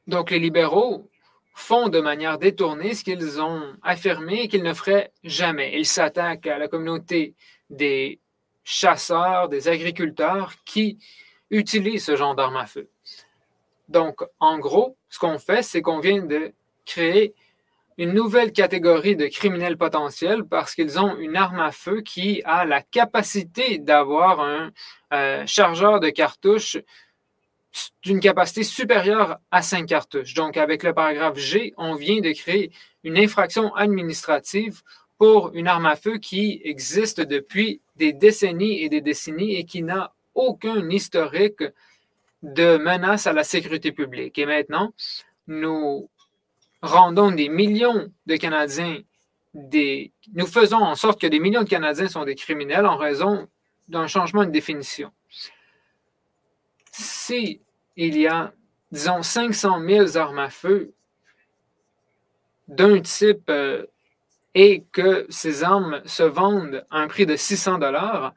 Donc, 0.06 0.30
les 0.30 0.38
libéraux 0.38 1.08
font 1.54 1.88
de 1.88 2.00
manière 2.00 2.38
détournée 2.38 2.94
ce 2.94 3.02
qu'ils 3.02 3.40
ont 3.40 3.74
affirmé 3.82 4.46
qu'ils 4.48 4.62
ne 4.62 4.74
feraient 4.74 5.12
jamais. 5.24 5.78
Ils 5.78 5.86
s'attaquent 5.86 6.46
à 6.46 6.58
la 6.58 6.68
communauté 6.68 7.34
des 7.70 8.20
chasseurs, 8.62 9.48
des 9.48 9.68
agriculteurs 9.68 10.54
qui 10.64 10.98
utilisent 11.50 12.04
ce 12.04 12.16
genre 12.16 12.36
d'armes 12.36 12.56
à 12.56 12.66
feu. 12.66 12.88
Donc, 13.90 14.22
en 14.38 14.58
gros, 14.58 14.96
ce 15.08 15.18
qu'on 15.18 15.38
fait, 15.38 15.62
c'est 15.62 15.82
qu'on 15.82 15.98
vient 15.98 16.22
de 16.22 16.52
créer 16.86 17.34
une 17.98 18.12
nouvelle 18.12 18.52
catégorie 18.52 19.16
de 19.16 19.26
criminels 19.26 19.76
potentiels 19.76 20.44
parce 20.44 20.74
qu'ils 20.74 20.98
ont 20.98 21.16
une 21.18 21.36
arme 21.36 21.60
à 21.60 21.72
feu 21.72 22.00
qui 22.00 22.40
a 22.44 22.64
la 22.64 22.82
capacité 22.82 23.78
d'avoir 23.78 24.40
un 24.40 24.70
euh, 25.12 25.44
chargeur 25.46 26.00
de 26.00 26.08
cartouches 26.08 26.78
d'une 28.02 28.20
capacité 28.20 28.62
supérieure 28.62 29.38
à 29.50 29.60
5 29.60 29.86
cartouches. 29.86 30.34
Donc, 30.34 30.56
avec 30.56 30.82
le 30.82 30.94
paragraphe 30.94 31.36
G, 31.36 31.74
on 31.76 31.94
vient 31.94 32.20
de 32.20 32.32
créer 32.32 32.70
une 33.04 33.18
infraction 33.18 33.74
administrative 33.74 34.82
pour 35.18 35.50
une 35.52 35.66
arme 35.68 35.86
à 35.86 35.96
feu 35.96 36.18
qui 36.18 36.60
existe 36.64 37.20
depuis 37.20 37.80
des 37.96 38.12
décennies 38.12 38.82
et 38.82 38.88
des 38.88 39.00
décennies 39.00 39.56
et 39.56 39.64
qui 39.64 39.82
n'a 39.82 40.14
aucun 40.34 40.88
historique 40.88 41.64
de 42.42 42.76
menaces 42.78 43.26
à 43.26 43.32
la 43.32 43.44
sécurité 43.44 43.92
publique. 43.92 44.38
Et 44.38 44.46
maintenant, 44.46 44.92
nous 45.46 46.08
rendons 46.82 47.30
des 47.30 47.48
millions 47.48 48.12
de 48.26 48.36
Canadiens 48.36 49.00
des. 49.54 50.12
Nous 50.32 50.46
faisons 50.46 50.78
en 50.78 50.94
sorte 50.94 51.20
que 51.20 51.26
des 51.26 51.40
millions 51.40 51.62
de 51.62 51.68
Canadiens 51.68 52.08
sont 52.08 52.24
des 52.24 52.34
criminels 52.34 52.86
en 52.86 52.96
raison 52.96 53.48
d'un 53.88 54.06
changement 54.06 54.44
de 54.44 54.50
définition. 54.50 55.12
Si 56.92 57.60
il 57.96 58.16
y 58.18 58.26
a, 58.26 58.52
disons, 58.92 59.22
500 59.22 59.80
000 59.86 60.16
armes 60.16 60.38
à 60.38 60.50
feu 60.50 60.94
d'un 62.68 63.00
type 63.00 63.50
euh, 63.50 63.84
et 64.54 64.84
que 64.92 65.26
ces 65.28 65.64
armes 65.64 66.00
se 66.06 66.22
vendent 66.22 66.86
à 66.90 66.98
un 66.98 67.08
prix 67.08 67.26
de 67.26 67.36
600 67.36 67.78
dollars, 67.78 68.32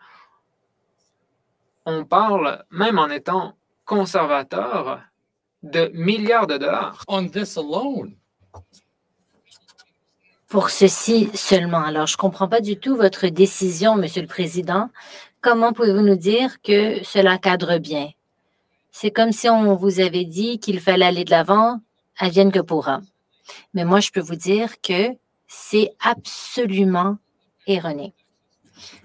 on 1.86 2.06
parle, 2.06 2.66
même 2.72 2.98
en 2.98 3.10
étant 3.10 3.56
conservateur 3.86 5.02
de 5.62 5.92
milliards 5.94 6.48
de 6.48 6.58
dollars. 6.58 7.04
On 7.08 7.28
this 7.28 7.58
alone. 7.58 8.16
Pour 10.48 10.70
ceci 10.70 11.30
seulement. 11.34 11.84
Alors, 11.84 12.06
je 12.08 12.14
ne 12.14 12.18
comprends 12.18 12.48
pas 12.48 12.62
du 12.62 12.78
tout 12.78 12.96
votre 12.96 13.28
décision, 13.28 13.96
Monsieur 13.96 14.22
le 14.22 14.28
Président. 14.28 14.90
Comment 15.42 15.74
pouvez-vous 15.74 16.02
nous 16.02 16.16
dire 16.16 16.62
que 16.62 17.04
cela 17.04 17.38
cadre 17.38 17.78
bien? 17.80 18.12
C'est 18.92 19.12
comme 19.12 19.32
si 19.32 19.50
on 19.50 19.76
vous 19.76 20.00
avait 20.00 20.26
dit 20.26 20.60
qu'il 20.60 20.80
fallait 20.80 21.06
aller 21.06 21.26
de 21.26 21.32
l'avant, 21.32 21.80
vienne 22.22 22.52
que 22.52 22.60
pourra. 22.60 23.02
Mais 23.74 23.86
moi, 23.86 24.00
je 24.00 24.12
peux 24.12 24.22
vous 24.22 24.36
dire 24.36 24.80
que 24.82 25.10
c'est 25.48 25.92
absolument 26.00 27.18
erroné 27.66 28.14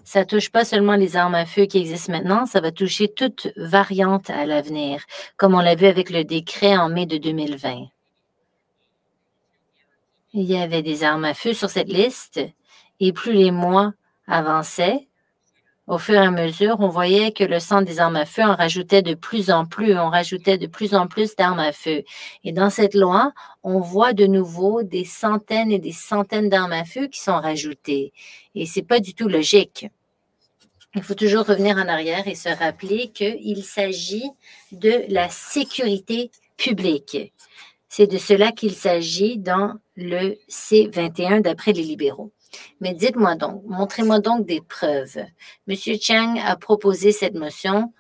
ça 0.05 0.25
touche 0.25 0.51
pas 0.51 0.65
seulement 0.65 0.97
les 0.97 1.17
armes 1.17 1.35
à 1.35 1.47
feu 1.47 1.67
qui 1.67 1.79
existent 1.79 2.13
maintenant, 2.13 2.47
ça 2.47 2.61
va 2.61 2.73
toucher 2.73 3.09
toute 3.09 3.49
variante 3.57 4.31
à 4.31 4.47
l'avenir, 4.47 5.03
comme 5.37 5.55
on 5.55 5.61
l'a 5.61 5.75
vu 5.75 5.87
avec 5.87 6.11
le 6.11 6.25
décret 6.25 6.77
en 6.77 6.89
mai 6.89 7.07
de 7.07 7.19
2020. 7.19 7.87
Il 10.35 10.45
y 10.45 10.57
avait 10.57 10.83
des 10.83 11.05
armes 11.05 11.25
à 11.25 11.35
feu 11.35 11.53
sur 11.53 11.71
cette 11.71 11.89
liste 11.89 12.41
et 13.01 13.13
plus 13.13 13.33
les 13.33 13.51
mois 13.51 13.93
avançaient, 14.27 15.08
au 15.89 15.97
fur 15.97 16.17
et 16.17 16.19
à 16.19 16.31
mesure, 16.31 16.77
on 16.81 16.89
voyait 16.89 17.33
que 17.33 17.45
le 17.45 17.61
centre 17.61 17.87
des 17.87 17.99
armes 17.99 18.17
à 18.17 18.27
feu 18.27 18.43
en 18.43 18.55
rajoutait 18.55 19.01
de 19.01 19.15
plus 19.15 19.51
en 19.51 19.65
plus, 19.65 19.99
on 19.99 20.11
rajoutait 20.11 20.59
de 20.59 20.67
plus 20.67 20.95
en 20.95 21.07
plus 21.07 21.35
d'armes 21.35 21.61
à 21.61 21.73
feu. 21.73 22.05
Et 22.45 22.53
dans 22.53 22.69
cette 22.69 22.95
loi, 22.95 23.33
on 23.63 23.81
voit 23.81 24.13
de 24.13 24.27
nouveau 24.27 24.83
des 24.83 25.05
centaines 25.05 25.73
et 25.73 25.79
des 25.79 25.93
centaines 25.93 26.51
d'armes 26.51 26.73
à 26.73 26.85
feu 26.85 27.07
qui 27.07 27.21
sont 27.21 27.41
rajoutées. 27.41 28.13
Et 28.55 28.67
c'est 28.67 28.83
pas 28.83 29.01
du 29.01 29.15
tout 29.15 29.29
logique. 29.29 29.87
Il 30.95 31.03
faut 31.03 31.15
toujours 31.15 31.47
revenir 31.47 31.77
en 31.77 31.89
arrière 31.89 32.29
et 32.29 32.35
se 32.35 32.51
rappeler 32.51 33.09
qu'il 33.09 33.65
s'agit 33.65 34.31
de 34.73 35.05
la 35.09 35.31
sécurité 35.31 36.31
publique. 36.59 37.33
C'est 37.89 38.07
de 38.07 38.19
cela 38.19 38.53
qu'il 38.53 38.75
s'agit 38.75 39.39
dans 39.39 39.75
le 39.97 40.37
C21 40.51 41.41
d'après 41.41 41.73
les 41.73 41.83
libéraux. 41.83 42.31
Mais 42.81 42.95
dites-moi 42.95 43.35
donc, 43.35 43.63
montrez-moi 43.67 44.21
donc 44.21 44.47
des 44.47 44.61
preuves. 44.61 45.19
Monsieur 45.67 45.97
Chang 46.01 46.37
a 46.45 46.57
proposé 46.57 47.13
cette 47.13 47.35
motion 47.35 47.93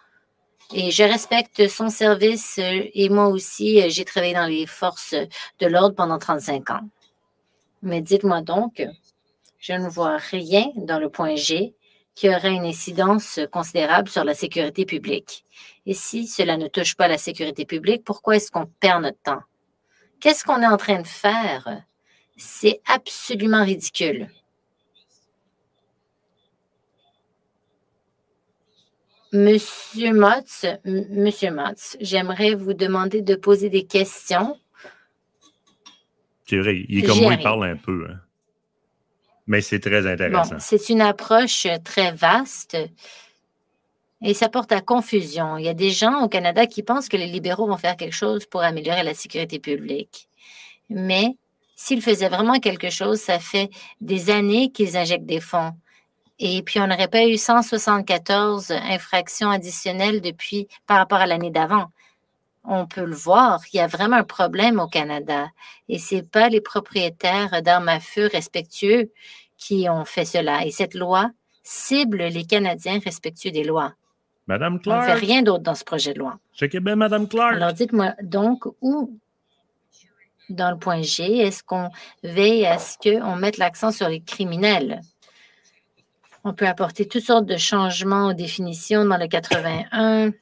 et 0.73 0.91
je 0.91 1.03
respecte 1.03 1.69
son 1.69 1.89
service 1.89 2.59
et 2.59 3.09
moi 3.09 3.29
aussi, 3.29 3.89
j'ai 3.91 4.05
travaillé 4.05 4.35
dans 4.35 4.47
les 4.47 4.67
forces 4.67 5.15
de 5.59 5.67
l'ordre 5.67 5.95
pendant 5.95 6.19
35 6.19 6.71
ans. 6.71 6.89
Mais 7.83 8.01
dites-moi 8.01 8.43
donc, 8.43 8.87
je 9.59 9.73
ne 9.73 9.89
vois 9.89 10.17
rien 10.17 10.67
dans 10.77 10.99
le 10.99 11.09
point 11.09 11.37
G 11.37 11.75
qui 12.15 12.29
aurait 12.29 12.53
une 12.53 12.65
incidence 12.65 13.39
considérable 13.53 14.09
sur 14.09 14.25
la 14.25 14.35
sécurité 14.35 14.85
publique. 14.85 15.45
Et 15.87 15.95
si 15.95 16.27
cela 16.27 16.57
ne 16.57 16.67
touche 16.67 16.97
pas 16.97 17.07
la 17.07 17.17
sécurité 17.17 17.65
publique, 17.65 18.05
pourquoi 18.05 18.37
est-ce 18.37 18.51
qu'on 18.51 18.67
perd 18.67 19.03
notre 19.03 19.23
temps? 19.23 19.43
Qu'est-ce 20.21 20.43
qu'on 20.43 20.61
est 20.61 20.67
en 20.67 20.77
train 20.77 21.01
de 21.01 21.07
faire? 21.07 21.83
C'est 22.37 22.81
absolument 22.87 23.65
ridicule. 23.65 24.29
Monsieur 29.33 30.13
Motz, 30.13 30.67
Monsieur 30.85 31.51
Motz, 31.51 31.97
j'aimerais 32.01 32.55
vous 32.55 32.73
demander 32.73 33.21
de 33.21 33.35
poser 33.35 33.69
des 33.69 33.85
questions. 33.85 34.59
C'est 36.47 36.59
vrai, 36.59 36.85
il 36.89 37.05
est 37.05 37.07
comme 37.07 37.21
moi, 37.21 37.35
il 37.35 37.43
parle 37.43 37.65
un 37.65 37.77
peu. 37.77 38.07
Hein. 38.11 38.21
Mais 39.47 39.61
c'est 39.61 39.81
très 39.81 40.07
intéressant. 40.07 40.57
c'est 40.59 40.89
une 40.89 41.01
approche 41.01 41.67
très 41.85 42.13
vaste. 42.13 42.77
Et 44.23 44.35
ça 44.35 44.49
porte 44.49 44.73
à 44.73 44.81
confusion. 44.81 45.57
Il 45.59 45.65
y 45.65 45.69
a 45.69 45.75
des 45.75 45.91
gens 45.91 46.23
au 46.23 46.29
Canada 46.29 46.67
qui 46.67 46.83
pensent 46.83 47.09
que 47.09 47.17
les 47.17 47.27
libéraux 47.27 47.67
vont 47.67 47.77
faire 47.77 47.97
quelque 47.97 48.15
chose 48.15 48.47
pour 48.47 48.63
améliorer 48.63 49.03
la 49.03 49.15
sécurité 49.15 49.59
publique. 49.59 50.29
Mais 50.91 51.37
s'ils 51.77 52.03
faisaient 52.03 52.29
vraiment 52.29 52.59
quelque 52.59 52.91
chose, 52.91 53.21
ça 53.21 53.39
fait 53.39 53.71
des 54.01 54.31
années 54.31 54.73
qu'ils 54.73 54.97
injectent 54.97 55.27
des 55.27 55.41
fonds. 55.41 55.73
Et 56.41 56.63
puis, 56.63 56.81
on 56.81 56.87
n'aurait 56.87 57.09
pas 57.09 57.27
eu 57.27 57.37
174 57.37 58.71
infractions 58.71 59.51
additionnelles 59.51 60.21
depuis 60.21 60.69
par 60.87 60.99
rapport 60.99 61.19
à 61.19 61.27
l'année 61.27 61.51
d'avant. 61.51 61.87
On 62.65 62.87
peut 62.87 63.05
le 63.05 63.15
voir, 63.15 63.61
il 63.73 63.79
y 63.79 63.81
a 63.81 63.87
vraiment 63.87 64.17
un 64.17 64.25
problème 64.25 64.79
au 64.79 64.87
Canada. 64.87 65.49
Et 65.89 65.99
ce 65.99 66.17
n'est 66.17 66.23
pas 66.23 66.49
les 66.49 66.61
propriétaires 66.61 67.63
d'armes 67.63 67.89
à 67.89 67.99
feu 67.99 68.29
respectueux 68.31 69.11
qui 69.57 69.89
ont 69.89 70.05
fait 70.05 70.25
cela. 70.25 70.65
Et 70.65 70.71
cette 70.71 70.95
loi 70.95 71.31
cible 71.63 72.19
les 72.19 72.45
Canadiens 72.45 72.99
respectueux 73.05 73.51
des 73.51 73.65
lois. 73.65 73.95
Madame 74.47 74.75
On 74.87 74.95
ne 74.97 75.01
fait 75.01 75.07
Clark? 75.07 75.21
rien 75.21 75.43
d'autre 75.43 75.63
dans 75.63 75.75
ce 75.75 75.85
projet 75.85 76.15
de 76.15 76.19
loi. 76.21 76.39
Checkez 76.55 76.81
bien, 76.81 76.97
Madame 76.97 77.29
Clark? 77.29 77.55
Alors, 77.57 77.73
dites-moi 77.73 78.15
donc 78.23 78.65
où, 78.81 79.19
dans 80.49 80.71
le 80.71 80.79
point 80.79 81.03
G, 81.03 81.39
est-ce 81.39 81.63
qu'on 81.63 81.91
veille 82.23 82.65
à 82.65 82.79
ce 82.79 82.97
qu'on 82.97 83.37
mette 83.37 83.59
l'accent 83.59 83.91
sur 83.93 84.09
les 84.09 84.21
criminels? 84.21 85.01
On 86.49 86.55
peut 86.55 86.67
apporter 86.67 87.07
toutes 87.07 87.25
sortes 87.25 87.45
de 87.45 87.59
changements 87.59 88.29
aux 88.29 88.33
définitions 88.33 89.05
dans 89.05 89.19
le 89.19 89.27
81, 89.27 90.33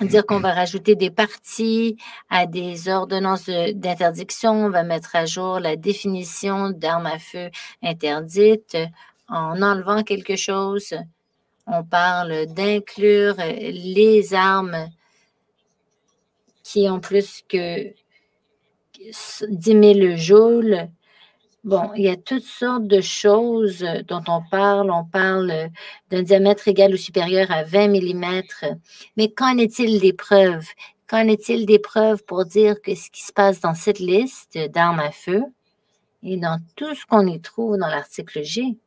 dire 0.00 0.24
qu'on 0.24 0.40
va 0.40 0.54
rajouter 0.54 0.96
des 0.96 1.10
parties 1.10 1.98
à 2.30 2.46
des 2.46 2.88
ordonnances 2.88 3.50
d'interdiction, 3.50 4.52
on 4.52 4.70
va 4.70 4.84
mettre 4.84 5.14
à 5.14 5.26
jour 5.26 5.60
la 5.60 5.76
définition 5.76 6.70
d'armes 6.70 7.04
à 7.04 7.18
feu 7.18 7.50
interdites 7.82 8.78
en 9.28 9.60
enlevant 9.60 10.02
quelque 10.02 10.34
chose. 10.34 10.94
On 11.66 11.84
parle 11.84 12.46
d'inclure 12.46 13.36
les 13.36 14.32
armes 14.32 14.88
qui 16.64 16.88
ont 16.88 17.00
plus 17.00 17.42
que 17.46 17.92
10 19.46 19.94
000 20.00 20.16
joules. 20.16 20.88
Bon, 21.68 21.90
il 21.96 22.04
y 22.04 22.08
a 22.08 22.16
toutes 22.16 22.46
sortes 22.46 22.86
de 22.86 23.02
choses 23.02 23.84
dont 24.08 24.22
on 24.26 24.40
parle. 24.50 24.90
On 24.90 25.04
parle 25.04 25.68
d'un 26.08 26.22
diamètre 26.22 26.66
égal 26.66 26.94
ou 26.94 26.96
supérieur 26.96 27.50
à 27.50 27.62
20 27.62 27.88
mm. 27.88 28.42
Mais 29.18 29.30
qu'en 29.30 29.58
est-il 29.58 30.00
des 30.00 30.14
preuves? 30.14 30.66
Qu'en 31.06 31.28
est-il 31.28 31.66
des 31.66 31.78
preuves 31.78 32.24
pour 32.24 32.46
dire 32.46 32.80
que 32.80 32.94
ce 32.94 33.10
qui 33.10 33.22
se 33.22 33.34
passe 33.34 33.60
dans 33.60 33.74
cette 33.74 33.98
liste 33.98 34.58
d'armes 34.70 35.00
à 35.00 35.10
feu 35.10 35.42
et 36.22 36.38
dans 36.38 36.58
tout 36.74 36.94
ce 36.94 37.04
qu'on 37.04 37.26
y 37.26 37.38
trouve 37.38 37.76
dans 37.76 37.88
l'article 37.88 38.42
G? 38.42 38.78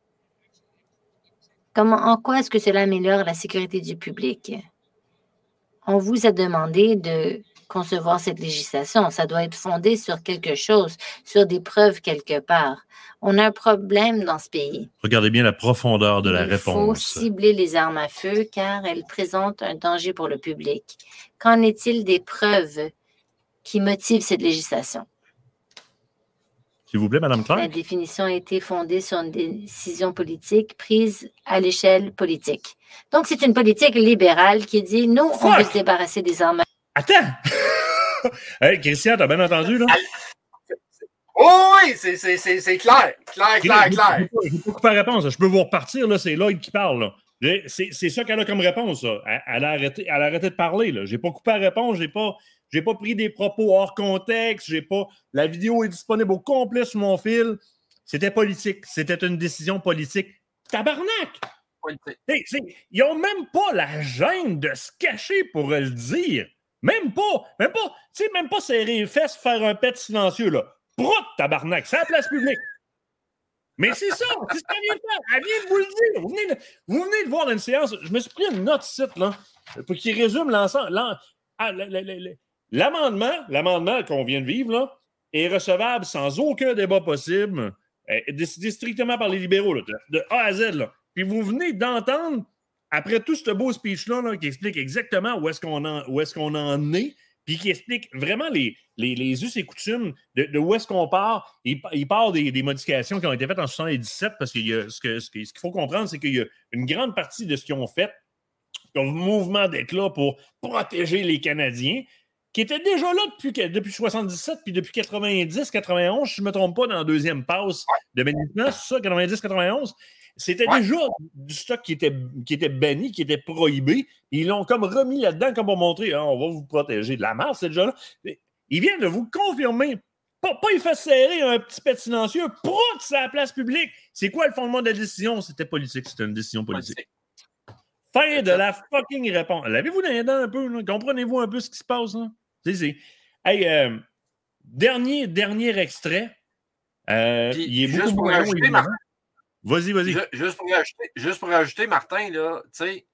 Comment, 1.74 1.98
en 1.98 2.16
quoi 2.16 2.40
est-ce 2.40 2.50
que 2.50 2.58
cela 2.58 2.80
améliore 2.80 3.22
la 3.22 3.34
sécurité 3.34 3.80
du 3.80 3.94
public? 3.94 4.54
On 5.86 5.98
vous 5.98 6.26
a 6.26 6.32
demandé 6.32 6.96
de 6.96 7.44
concevoir 7.72 8.20
cette 8.20 8.38
législation. 8.38 9.08
Ça 9.10 9.26
doit 9.26 9.44
être 9.44 9.54
fondé 9.54 9.96
sur 9.96 10.22
quelque 10.22 10.54
chose, 10.54 10.96
sur 11.24 11.46
des 11.46 11.60
preuves 11.60 12.00
quelque 12.00 12.38
part. 12.40 12.78
On 13.22 13.38
a 13.38 13.46
un 13.46 13.52
problème 13.52 14.24
dans 14.24 14.38
ce 14.38 14.50
pays. 14.50 14.90
Regardez 15.02 15.30
bien 15.30 15.42
la 15.42 15.52
profondeur 15.52 16.22
de 16.22 16.30
la 16.30 16.44
Il 16.44 16.58
faut 16.58 16.72
réponse. 16.72 17.00
cibler 17.04 17.52
les 17.52 17.76
armes 17.76 17.98
à 17.98 18.08
feu 18.08 18.46
car 18.52 18.84
elles 18.84 19.04
présentent 19.08 19.62
un 19.62 19.74
danger 19.74 20.12
pour 20.12 20.28
le 20.28 20.38
public. 20.38 20.82
Qu'en 21.38 21.62
est-il 21.62 22.04
des 22.04 22.20
preuves 22.20 22.90
qui 23.64 23.80
motivent 23.80 24.22
cette 24.22 24.42
législation? 24.42 25.06
S'il 26.86 27.00
vous 27.00 27.08
plaît, 27.08 27.20
Madame 27.20 27.38
La 27.40 27.44
Clark. 27.44 27.70
définition 27.70 28.24
a 28.24 28.32
été 28.32 28.60
fondée 28.60 29.00
sur 29.00 29.16
une 29.18 29.30
décision 29.30 30.12
politique 30.12 30.76
prise 30.76 31.30
à 31.46 31.58
l'échelle 31.58 32.12
politique. 32.12 32.76
Donc, 33.12 33.26
c'est 33.26 33.40
une 33.40 33.54
politique 33.54 33.94
libérale 33.94 34.66
qui 34.66 34.82
dit, 34.82 35.08
nous, 35.08 35.30
on 35.42 35.50
veut 35.52 35.64
se 35.64 35.72
débarrasser 35.72 36.20
des 36.20 36.42
armes 36.42 36.60
à 36.60 36.64
Attends! 36.94 37.28
hey, 38.60 38.80
Christian, 38.80 39.16
t'as 39.16 39.26
bien 39.26 39.40
entendu, 39.40 39.78
là? 39.78 39.86
Oh 41.34 41.74
oui, 41.82 41.94
c'est 41.96 42.78
clair. 42.78 43.14
Clair, 43.32 43.60
clair, 43.60 43.90
clair. 43.90 44.28
Je 44.44 44.58
peux 44.58 44.72
pas 44.80 44.90
réponse. 44.90 45.28
Je 45.28 45.38
peux 45.38 45.46
vous 45.46 45.62
repartir, 45.64 46.06
là. 46.06 46.18
C'est 46.18 46.36
Lloyd 46.36 46.60
qui 46.60 46.70
parle, 46.70 47.00
là. 47.00 47.14
J'ai- 47.40 47.64
C'est 47.68 48.10
ça 48.10 48.22
qu'elle 48.24 48.38
a 48.38 48.44
comme 48.44 48.60
réponse, 48.60 49.02
là. 49.02 49.18
Elle, 49.26 49.42
elle 49.46 49.64
a 49.64 49.70
arrêté, 49.70 50.04
elle 50.06 50.22
a 50.22 50.26
arrêté 50.26 50.50
de 50.50 50.54
parler, 50.54 50.92
là. 50.92 51.04
J'ai 51.06 51.18
pas 51.18 51.30
coupé 51.30 51.52
la 51.52 51.56
réponse, 51.58 51.96
j'ai 51.98 52.08
pas, 52.08 52.36
j'ai 52.70 52.82
pas 52.82 52.94
pris 52.94 53.14
des 53.14 53.30
propos 53.30 53.74
hors 53.74 53.94
contexte, 53.94 54.68
j'ai 54.68 54.82
pas. 54.82 55.06
La 55.32 55.46
vidéo 55.46 55.82
est 55.84 55.88
disponible 55.88 56.32
au 56.32 56.38
complet 56.38 56.84
sur 56.84 57.00
mon 57.00 57.16
fil. 57.16 57.56
C'était 58.04 58.30
politique. 58.30 58.84
C'était 58.86 59.26
une 59.26 59.38
décision 59.38 59.80
politique. 59.80 60.28
Tabarnak! 60.70 61.40
Politique. 61.80 62.18
Hey, 62.28 62.44
ils 62.90 63.00
n'ont 63.00 63.14
même 63.14 63.46
pas 63.52 63.72
la 63.72 64.02
gêne 64.02 64.60
de 64.60 64.70
se 64.74 64.90
cacher 64.98 65.44
pour 65.44 65.68
le 65.70 65.88
dire. 65.90 66.46
Même 66.82 67.12
pas. 67.12 67.44
Même 67.58 67.72
pas. 67.72 67.94
Tu 68.14 68.24
sais, 68.24 68.30
même 68.34 68.48
pas 68.48 68.60
serrer 68.60 68.84
les 68.84 69.06
fesses, 69.06 69.36
faire 69.36 69.62
un 69.62 69.74
pet 69.74 69.96
silencieux, 69.96 70.50
là. 70.50 70.64
Prout, 70.96 71.24
tabarnak, 71.38 71.86
c'est 71.86 71.96
la 71.96 72.04
place 72.04 72.28
publique. 72.28 72.58
Mais 73.78 73.94
c'est 73.94 74.10
ça, 74.10 74.26
c'est 74.50 74.58
ce 74.58 74.64
qu'elle 74.64 74.82
vient 74.82 74.94
de 74.94 75.00
faire. 75.00 75.20
Elle 75.36 75.44
vient 75.44 75.64
de 75.64 75.68
vous 75.68 75.76
le 75.76 75.84
dire. 75.84 76.20
Vous 76.86 77.04
venez 77.04 77.24
de, 77.24 77.28
voir 77.30 77.46
dans 77.46 77.52
une 77.52 77.58
séance. 77.58 77.94
Je 78.02 78.12
me 78.12 78.20
suis 78.20 78.30
pris 78.30 78.44
une 78.52 78.64
note 78.64 78.82
site, 78.82 79.16
là, 79.16 79.32
pour 79.86 79.96
qu'il 79.96 80.20
résume 80.20 80.50
l'ensemble. 80.50 80.90
l'en- 80.92 81.16
ah, 81.58 81.72
L'amendement, 82.70 83.32
l'amendement 83.48 84.02
qu'on 84.02 84.24
vient 84.24 84.40
de 84.40 84.46
vivre, 84.46 84.72
là, 84.72 84.98
est 85.32 85.48
recevable 85.48 86.04
sans 86.04 86.38
aucun 86.38 86.74
débat 86.74 87.00
possible, 87.00 87.72
est 88.06 88.32
décidé 88.32 88.70
strictement 88.70 89.16
par 89.16 89.28
les 89.28 89.38
libéraux, 89.38 89.74
là, 89.74 89.82
de 90.10 90.22
A 90.30 90.44
à 90.44 90.52
Z. 90.52 90.74
Là. 90.74 90.92
Puis 91.14 91.22
vous 91.22 91.42
venez 91.42 91.72
d'entendre, 91.72 92.44
après 92.92 93.20
tout 93.20 93.34
ce 93.34 93.50
beau 93.50 93.72
speech-là, 93.72 94.20
là, 94.22 94.36
qui 94.36 94.46
explique 94.46 94.76
exactement 94.76 95.38
où 95.38 95.48
est-ce 95.48 95.60
qu'on 95.60 95.84
en, 96.54 96.92
est, 96.92 97.16
puis 97.46 97.56
qui 97.58 97.70
explique 97.70 98.08
vraiment 98.14 98.48
les, 98.50 98.76
us 99.42 99.56
et 99.56 99.64
coutumes 99.64 100.12
de, 100.36 100.58
où 100.58 100.74
est-ce 100.74 100.86
qu'on 100.86 101.08
part. 101.08 101.58
Il, 101.64 101.80
pa- 101.80 101.88
il 101.94 102.06
part 102.06 102.30
des, 102.32 102.62
modifications 102.62 103.18
qui 103.18 103.26
ont 103.26 103.32
été 103.32 103.46
faites 103.46 103.58
en 103.58 103.66
77, 103.66 104.34
parce 104.38 104.52
que 104.52 104.88
ce 104.90 105.00
que- 105.00 105.18
ce 105.20 105.30
qu'il 105.30 105.46
faut 105.58 105.72
comprendre, 105.72 106.06
c'est 106.06 106.18
qu'il 106.18 106.34
y 106.34 106.40
a 106.40 106.44
une 106.72 106.84
grande 106.84 107.16
partie 107.16 107.46
de 107.46 107.56
ce 107.56 107.64
qu'ils 107.64 107.74
ont 107.74 107.86
fait, 107.86 108.12
le 108.94 109.04
mouvement 109.04 109.68
d'être 109.68 109.92
là 109.92 110.10
pour 110.10 110.36
protéger 110.60 111.22
les 111.22 111.40
Canadiens, 111.40 112.02
qui 112.52 112.60
était 112.60 112.80
déjà 112.80 113.06
là 113.14 113.22
depuis, 113.30 113.52
depuis 113.70 113.92
77, 113.92 114.58
puis 114.64 114.72
depuis 114.74 114.92
90, 114.92 115.70
91, 115.70 116.28
si 116.28 116.34
je 116.36 116.42
ne 116.42 116.46
me 116.46 116.52
trompe 116.52 116.76
pas, 116.76 116.86
dans 116.86 116.96
la 116.96 117.04
deuxième 117.04 117.46
passe 117.46 117.86
de 118.14 118.24
c'est 118.66 118.72
ça, 118.72 119.00
90, 119.00 119.40
91. 119.40 119.94
C'était 120.36 120.68
Ouais. 120.68 120.80
déjà 120.80 120.96
du 121.34 121.54
stock 121.54 121.82
qui 121.82 121.92
était, 121.92 122.14
qui 122.46 122.54
était 122.54 122.68
banni, 122.70 123.12
qui 123.12 123.22
était 123.22 123.38
prohibé. 123.38 124.06
Ils 124.30 124.46
l'ont 124.46 124.64
comme 124.64 124.84
remis 124.84 125.20
là-dedans, 125.20 125.52
comme 125.52 125.66
pour 125.66 125.76
montrer, 125.76 126.12
Ah, 126.14 126.24
on 126.24 126.38
va 126.38 126.52
vous 126.52 126.64
protéger 126.64 127.16
de 127.16 127.22
la 127.22 127.34
masse, 127.34 127.60
c'est 127.60 127.68
déjà 127.68 127.86
là. 127.86 127.94
Ils 128.68 128.80
viennent 128.80 129.00
de 129.00 129.06
vous 129.06 129.28
confirmer. 129.30 129.98
Pas, 130.40 130.54
pas 130.56 130.68
il 130.74 130.80
fait 130.80 130.94
serrer 130.94 131.42
un 131.42 131.58
petit 131.60 131.80
pet 131.80 131.98
silencieux, 131.98 132.48
prout, 132.64 132.76
c'est 133.00 133.20
la 133.20 133.28
place 133.28 133.52
publique. 133.52 133.90
C'est 134.12 134.30
quoi 134.30 134.48
le 134.48 134.52
fondement 134.54 134.80
de 134.80 134.86
la 134.86 134.92
décision? 134.94 135.40
C'était 135.40 135.66
politique, 135.66 136.08
c'était 136.08 136.24
une 136.24 136.34
décision 136.34 136.64
politique. 136.64 136.96
Politique. 136.96 138.38
Fin 138.38 138.42
de 138.42 138.50
la 138.50 138.72
fucking 138.72 139.30
réponse. 139.32 139.66
L'avez-vous 139.68 140.02
dans 140.02 140.08
les 140.08 140.24
dents 140.24 140.36
un 140.42 140.48
peu? 140.48 140.82
Comprenez-vous 140.84 141.38
un 141.40 141.48
peu 141.48 141.60
ce 141.60 141.70
qui 141.70 141.76
se 141.78 141.84
passe? 141.84 142.14
Là? 142.14 142.28
Hey, 143.44 143.66
euh, 143.68 143.96
dernier, 144.64 145.26
dernier 145.26 145.78
extrait. 145.78 146.36
Euh, 147.10 147.52
Puis, 147.52 147.64
il 147.64 147.84
est 147.84 147.88
juste 147.88 148.14
beaucoup 148.14 148.30
pour 148.30 148.44
moins 148.44 148.44
long, 148.44 148.86
Vas-y, 149.64 149.92
vas-y. 149.92 150.12
Ju- 150.12 150.20
Juste 150.32 150.56
pour 150.58 150.66
ajouter, 150.74 151.10
juste 151.16 151.38
pour 151.40 151.50
ajouter, 151.50 151.86
Martin, 151.86 152.30
là, 152.30 152.60
tu 152.64 152.68
sais, 152.72 153.06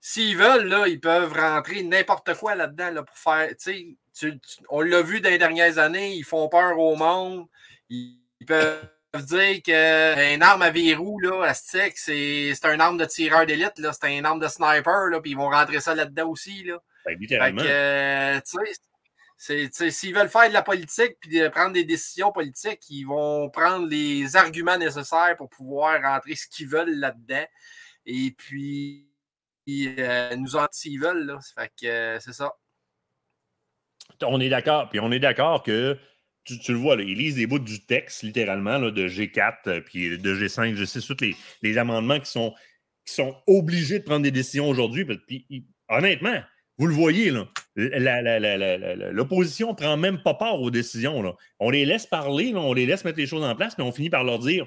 s'ils 0.00 0.36
veulent, 0.36 0.66
là, 0.68 0.86
ils 0.88 1.00
peuvent 1.00 1.32
rentrer 1.32 1.82
n'importe 1.82 2.34
quoi 2.34 2.54
là-dedans 2.54 2.90
là, 2.90 3.02
pour 3.02 3.16
faire. 3.16 3.48
tu 3.50 3.56
sais, 3.58 3.96
tu- 4.18 4.38
on 4.68 4.80
l'a 4.80 5.02
vu 5.02 5.20
dans 5.20 5.30
les 5.30 5.38
dernières 5.38 5.78
années, 5.78 6.14
ils 6.14 6.24
font 6.24 6.48
peur 6.48 6.78
au 6.78 6.96
monde. 6.96 7.46
Ils, 7.88 8.18
ils 8.40 8.46
peuvent 8.46 8.82
dire 9.14 9.62
qu'une 9.62 10.42
arme 10.42 10.62
à 10.62 10.70
verrou, 10.70 11.18
là, 11.20 11.42
à 11.44 11.54
stick, 11.54 11.96
c'est 11.96 12.52
c'est 12.54 12.66
une 12.74 12.80
arme 12.80 12.98
de 12.98 13.04
tireur 13.04 13.46
d'élite, 13.46 13.78
là, 13.78 13.92
c'est 13.92 14.16
une 14.16 14.26
arme 14.26 14.40
de 14.40 14.48
sniper, 14.48 15.06
là, 15.10 15.20
puis 15.20 15.30
ils 15.32 15.36
vont 15.36 15.50
rentrer 15.50 15.80
ça 15.80 15.94
là-dedans 15.94 16.28
aussi. 16.28 16.64
Là. 16.64 16.78
Ben, 17.04 17.12
Fait 17.12 17.18
littéralement. 17.20 17.62
que, 17.62 17.68
euh, 17.68 18.40
s'ils 19.36 20.14
veulent 20.14 20.28
faire 20.28 20.48
de 20.48 20.54
la 20.54 20.62
politique 20.62 21.16
puis 21.20 21.38
de 21.38 21.48
prendre 21.48 21.72
des 21.72 21.84
décisions 21.84 22.32
politiques, 22.32 22.80
ils 22.88 23.04
vont 23.04 23.50
prendre 23.50 23.86
les 23.86 24.34
arguments 24.36 24.78
nécessaires 24.78 25.34
pour 25.36 25.48
pouvoir 25.48 26.02
rentrer 26.02 26.34
ce 26.34 26.46
qu'ils 26.48 26.68
veulent 26.68 26.98
là-dedans. 26.98 27.44
Et 28.06 28.30
puis, 28.36 29.08
euh, 29.68 30.36
nous 30.36 30.56
en 30.56 30.66
s'ils 30.70 31.00
veulent. 31.00 31.26
Là. 31.26 31.38
Fait 31.54 31.70
que 31.80 31.86
euh, 31.86 32.20
c'est 32.20 32.32
ça. 32.32 32.52
On 34.22 34.40
est 34.40 34.48
d'accord. 34.48 34.88
Puis 34.88 35.00
on 35.00 35.12
est 35.12 35.18
d'accord 35.18 35.62
que 35.62 35.98
tu, 36.44 36.72
le 36.72 36.78
vois, 36.78 36.96
là, 36.96 37.02
ils 37.02 37.18
lisent 37.18 37.34
des 37.34 37.46
bouts 37.48 37.58
du 37.58 37.84
texte, 37.84 38.22
littéralement, 38.22 38.78
là, 38.78 38.92
de 38.92 39.08
G4, 39.08 39.56
euh, 39.66 39.80
puis 39.80 40.16
de 40.16 40.34
G5, 40.34 40.76
je 40.76 40.84
sais, 40.84 41.00
tous 41.00 41.20
les, 41.20 41.36
les 41.62 41.76
amendements 41.76 42.20
qui 42.20 42.30
sont, 42.30 42.54
qui 43.04 43.14
sont 43.14 43.36
obligés 43.48 43.98
de 43.98 44.04
prendre 44.04 44.22
des 44.22 44.30
décisions 44.30 44.68
aujourd'hui. 44.68 45.04
Puis, 45.04 45.44
ils- 45.50 45.66
honnêtement, 45.88 46.40
vous 46.78 46.86
le 46.86 46.94
voyez, 46.94 47.32
là, 47.32 47.48
l'opposition 47.76 49.68
ne 49.68 49.74
prend 49.74 49.96
même 49.96 50.22
pas 50.22 50.34
part 50.34 50.60
aux 50.60 50.70
décisions. 50.70 51.36
On 51.60 51.70
les 51.70 51.84
laisse 51.84 52.06
parler, 52.06 52.52
on 52.54 52.72
les 52.72 52.86
laisse 52.86 53.04
mettre 53.04 53.18
les 53.18 53.26
choses 53.26 53.44
en 53.44 53.54
place, 53.54 53.76
mais 53.78 53.84
on 53.84 53.92
finit 53.92 54.10
par 54.10 54.24
leur 54.24 54.38
dire 54.38 54.66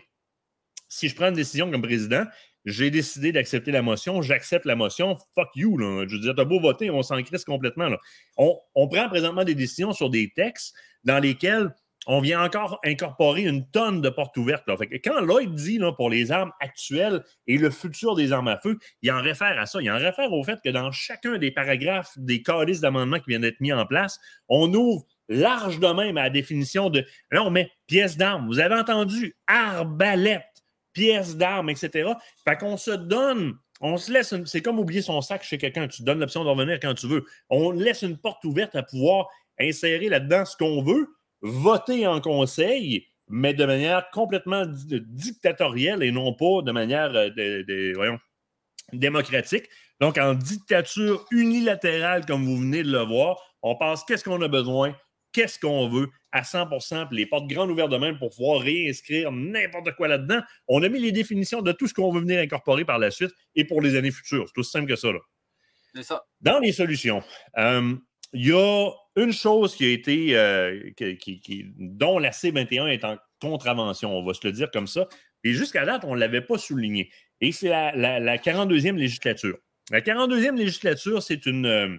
si 0.90 1.08
je 1.08 1.16
prends 1.16 1.30
une 1.30 1.36
décision 1.36 1.70
comme 1.70 1.84
président, 1.84 2.26
j'ai 2.66 2.92
décidé 2.92 3.32
d'accepter 3.32 3.72
la 3.72 3.82
motion, 3.82 4.22
j'accepte 4.22 4.66
la 4.66 4.76
motion, 4.76 5.18
fuck 5.36 5.50
you. 5.56 5.80
Je 5.80 6.16
veux 6.16 6.20
dire, 6.20 6.34
t'as 6.36 6.44
beau 6.44 6.60
voter, 6.60 6.90
on 6.90 7.04
s'en 7.04 7.22
crisse 7.24 7.46
complètement. 7.46 7.90
On, 8.38 8.88
prend 8.88 9.08
présentement 9.08 9.44
des 9.44 9.56
décisions 9.56 9.94
sur 9.94 10.10
des 10.10 10.32
textes 10.36 10.76
dans 11.04 11.20
lesquels 11.20 11.74
on 12.08 12.22
vient 12.22 12.44
encore 12.44 12.80
incorporer 12.84 13.44
une 13.44 13.70
tonne 13.70 14.02
de 14.02 14.10
portes 14.10 14.38
ouvertes. 14.38 14.64
Là. 14.68 14.76
Quand 15.04 15.22
Lloyd 15.22 15.54
dit 15.54 15.80
pour 15.98 16.10
les 16.10 16.32
armes 16.32 16.52
actuelles 16.60 17.24
et 17.48 17.58
le 17.58 17.70
futur 17.70 18.16
des 18.16 18.32
armes 18.32 18.48
à 18.48 18.58
feu, 18.58 18.78
il 19.02 19.12
en 19.12 19.22
réfère 19.22 19.60
à 19.60 19.66
ça. 19.66 19.82
Il 19.82 19.92
en 19.92 19.98
réfère 19.98 20.32
au 20.32 20.44
fait 20.44 20.60
que 20.64 20.70
dans 20.70 20.92
chacun 20.92 21.38
des 21.38 21.52
paragraphes 21.52 22.14
des 22.18 22.42
calices 22.42 22.80
d'amendements 22.80 23.20
qui 23.20 23.30
viennent 23.30 23.42
d'être 23.42 23.60
mis 23.60 23.74
en 23.74 23.86
place, 23.86 24.20
on 24.48 24.74
ouvre 24.74 25.06
large 25.28 25.80
de 25.80 25.88
même 25.88 26.18
à 26.18 26.24
la 26.24 26.30
définition 26.30 26.90
de. 26.90 27.06
Là, 27.32 27.44
on 27.44 27.52
met 27.52 27.70
pièce 27.86 28.18
d'armes. 28.18 28.48
Vous 28.48 28.60
avez 28.60 28.76
entendu 28.76 29.36
arbalète, 29.48 30.64
pièce 30.94 31.38
d'armes, 31.38 31.70
etc. 31.70 32.12
Fait 32.48 32.58
qu'on 32.58 32.78
se 32.78 32.92
donne. 32.92 33.56
On 33.82 33.98
se 33.98 34.12
laisse, 34.12 34.34
c'est 34.46 34.62
comme 34.62 34.80
oublier 34.80 35.02
son 35.02 35.22
sac 35.22 35.44
chez 35.44 35.58
quelqu'un. 35.58 35.88
Tu 35.88 36.00
te 36.00 36.04
donnes 36.04 36.20
l'option 36.20 36.44
de 36.44 36.50
revenir 36.50 36.80
quand 36.82 36.94
tu 36.96 37.08
veux. 37.08 37.26
On 37.50 37.72
laisse 37.72 38.02
une 38.02 38.18
porte 38.18 38.44
ouverte 38.44 38.76
à 38.76 38.84
pouvoir 38.84 39.28
insérer 39.60 40.10
là-dedans 40.10 40.46
ce 40.46 40.58
qu'on 40.58 40.82
veut, 40.82 41.08
voter 41.42 42.08
en 42.08 42.22
conseil, 42.22 43.08
mais 43.28 43.54
de 43.54 43.66
manière 43.66 44.10
complètement 44.12 44.66
dictatorielle 44.66 46.04
et 46.04 46.12
non 46.12 46.34
pas 46.34 46.62
de 46.64 46.72
manière 46.72 47.16
euh, 47.16 47.30
de, 47.30 47.94
voyons, 47.96 48.20
démocratique. 48.94 49.66
Donc, 50.00 50.18
en 50.18 50.34
dictature 50.34 51.26
unilatérale, 51.32 52.26
comme 52.26 52.46
vous 52.46 52.58
venez 52.58 52.84
de 52.84 52.92
le 52.92 53.04
voir, 53.04 53.38
on 53.62 53.76
passe 53.76 54.04
qu'est-ce 54.06 54.24
qu'on 54.24 54.42
a 54.42 54.48
besoin, 54.48 54.96
qu'est-ce 55.32 55.60
qu'on 55.60 55.90
veut 55.90 56.10
à 56.32 56.42
100% 56.42 57.08
puis 57.08 57.18
les 57.18 57.26
portes 57.26 57.48
grandes 57.48 57.72
ouvertes 57.72 57.92
de 57.92 57.98
même 57.98 58.18
pour 58.18 58.30
pouvoir 58.30 58.62
réinscrire 58.62 59.32
n'importe 59.32 59.96
quoi 59.96 60.08
là-dedans. 60.08 60.42
On 60.68 60.82
a 60.84 60.90
mis 60.90 61.00
les 61.00 61.12
définitions 61.12 61.62
de 61.62 61.72
tout 61.72 61.88
ce 61.88 61.94
qu'on 61.94 62.12
veut 62.12 62.22
venir 62.22 62.40
incorporer 62.40 62.86
par 62.86 63.00
la 63.00 63.12
suite 63.12 63.32
et 63.56 63.66
pour 63.66 63.82
les 63.82 63.96
années 63.96 64.12
futures. 64.12 64.46
C'est 64.48 64.60
aussi 64.60 64.72
simple 64.72 64.88
que 64.88 64.96
ça. 64.96 65.10
C'est 65.94 66.04
ça. 66.04 66.24
Dans 66.42 66.60
les 66.60 66.72
solutions, 66.72 67.24
euh, 67.58 67.96
il 68.34 68.48
y 68.48 68.52
a 68.52 68.92
une 69.20 69.34
chose 69.34 69.76
qui 69.76 69.86
a 69.86 69.90
été, 69.90 70.36
euh, 70.36 70.92
dont 71.78 72.20
la 72.20 72.32
C21 72.32 72.88
est 72.88 73.04
en 73.04 73.18
contravention, 73.42 74.18
on 74.18 74.24
va 74.24 74.34
se 74.34 74.46
le 74.46 74.52
dire 74.52 74.72
comme 74.72 74.88
ça. 74.88 75.08
Et 75.44 75.54
jusqu'à 75.54 75.86
date, 75.86 76.04
on 76.06 76.16
ne 76.16 76.20
l'avait 76.20 76.42
pas 76.42 76.58
souligné. 76.58 77.12
Et 77.42 77.52
c'est 77.52 77.70
la, 77.70 78.38
42e 78.38 78.96
législature. 78.96 79.58
La 79.92 80.02
42e 80.02 80.56
législature, 80.56 81.24
c'est 81.24 81.46
une, 81.46 81.66
euh, 81.66 81.96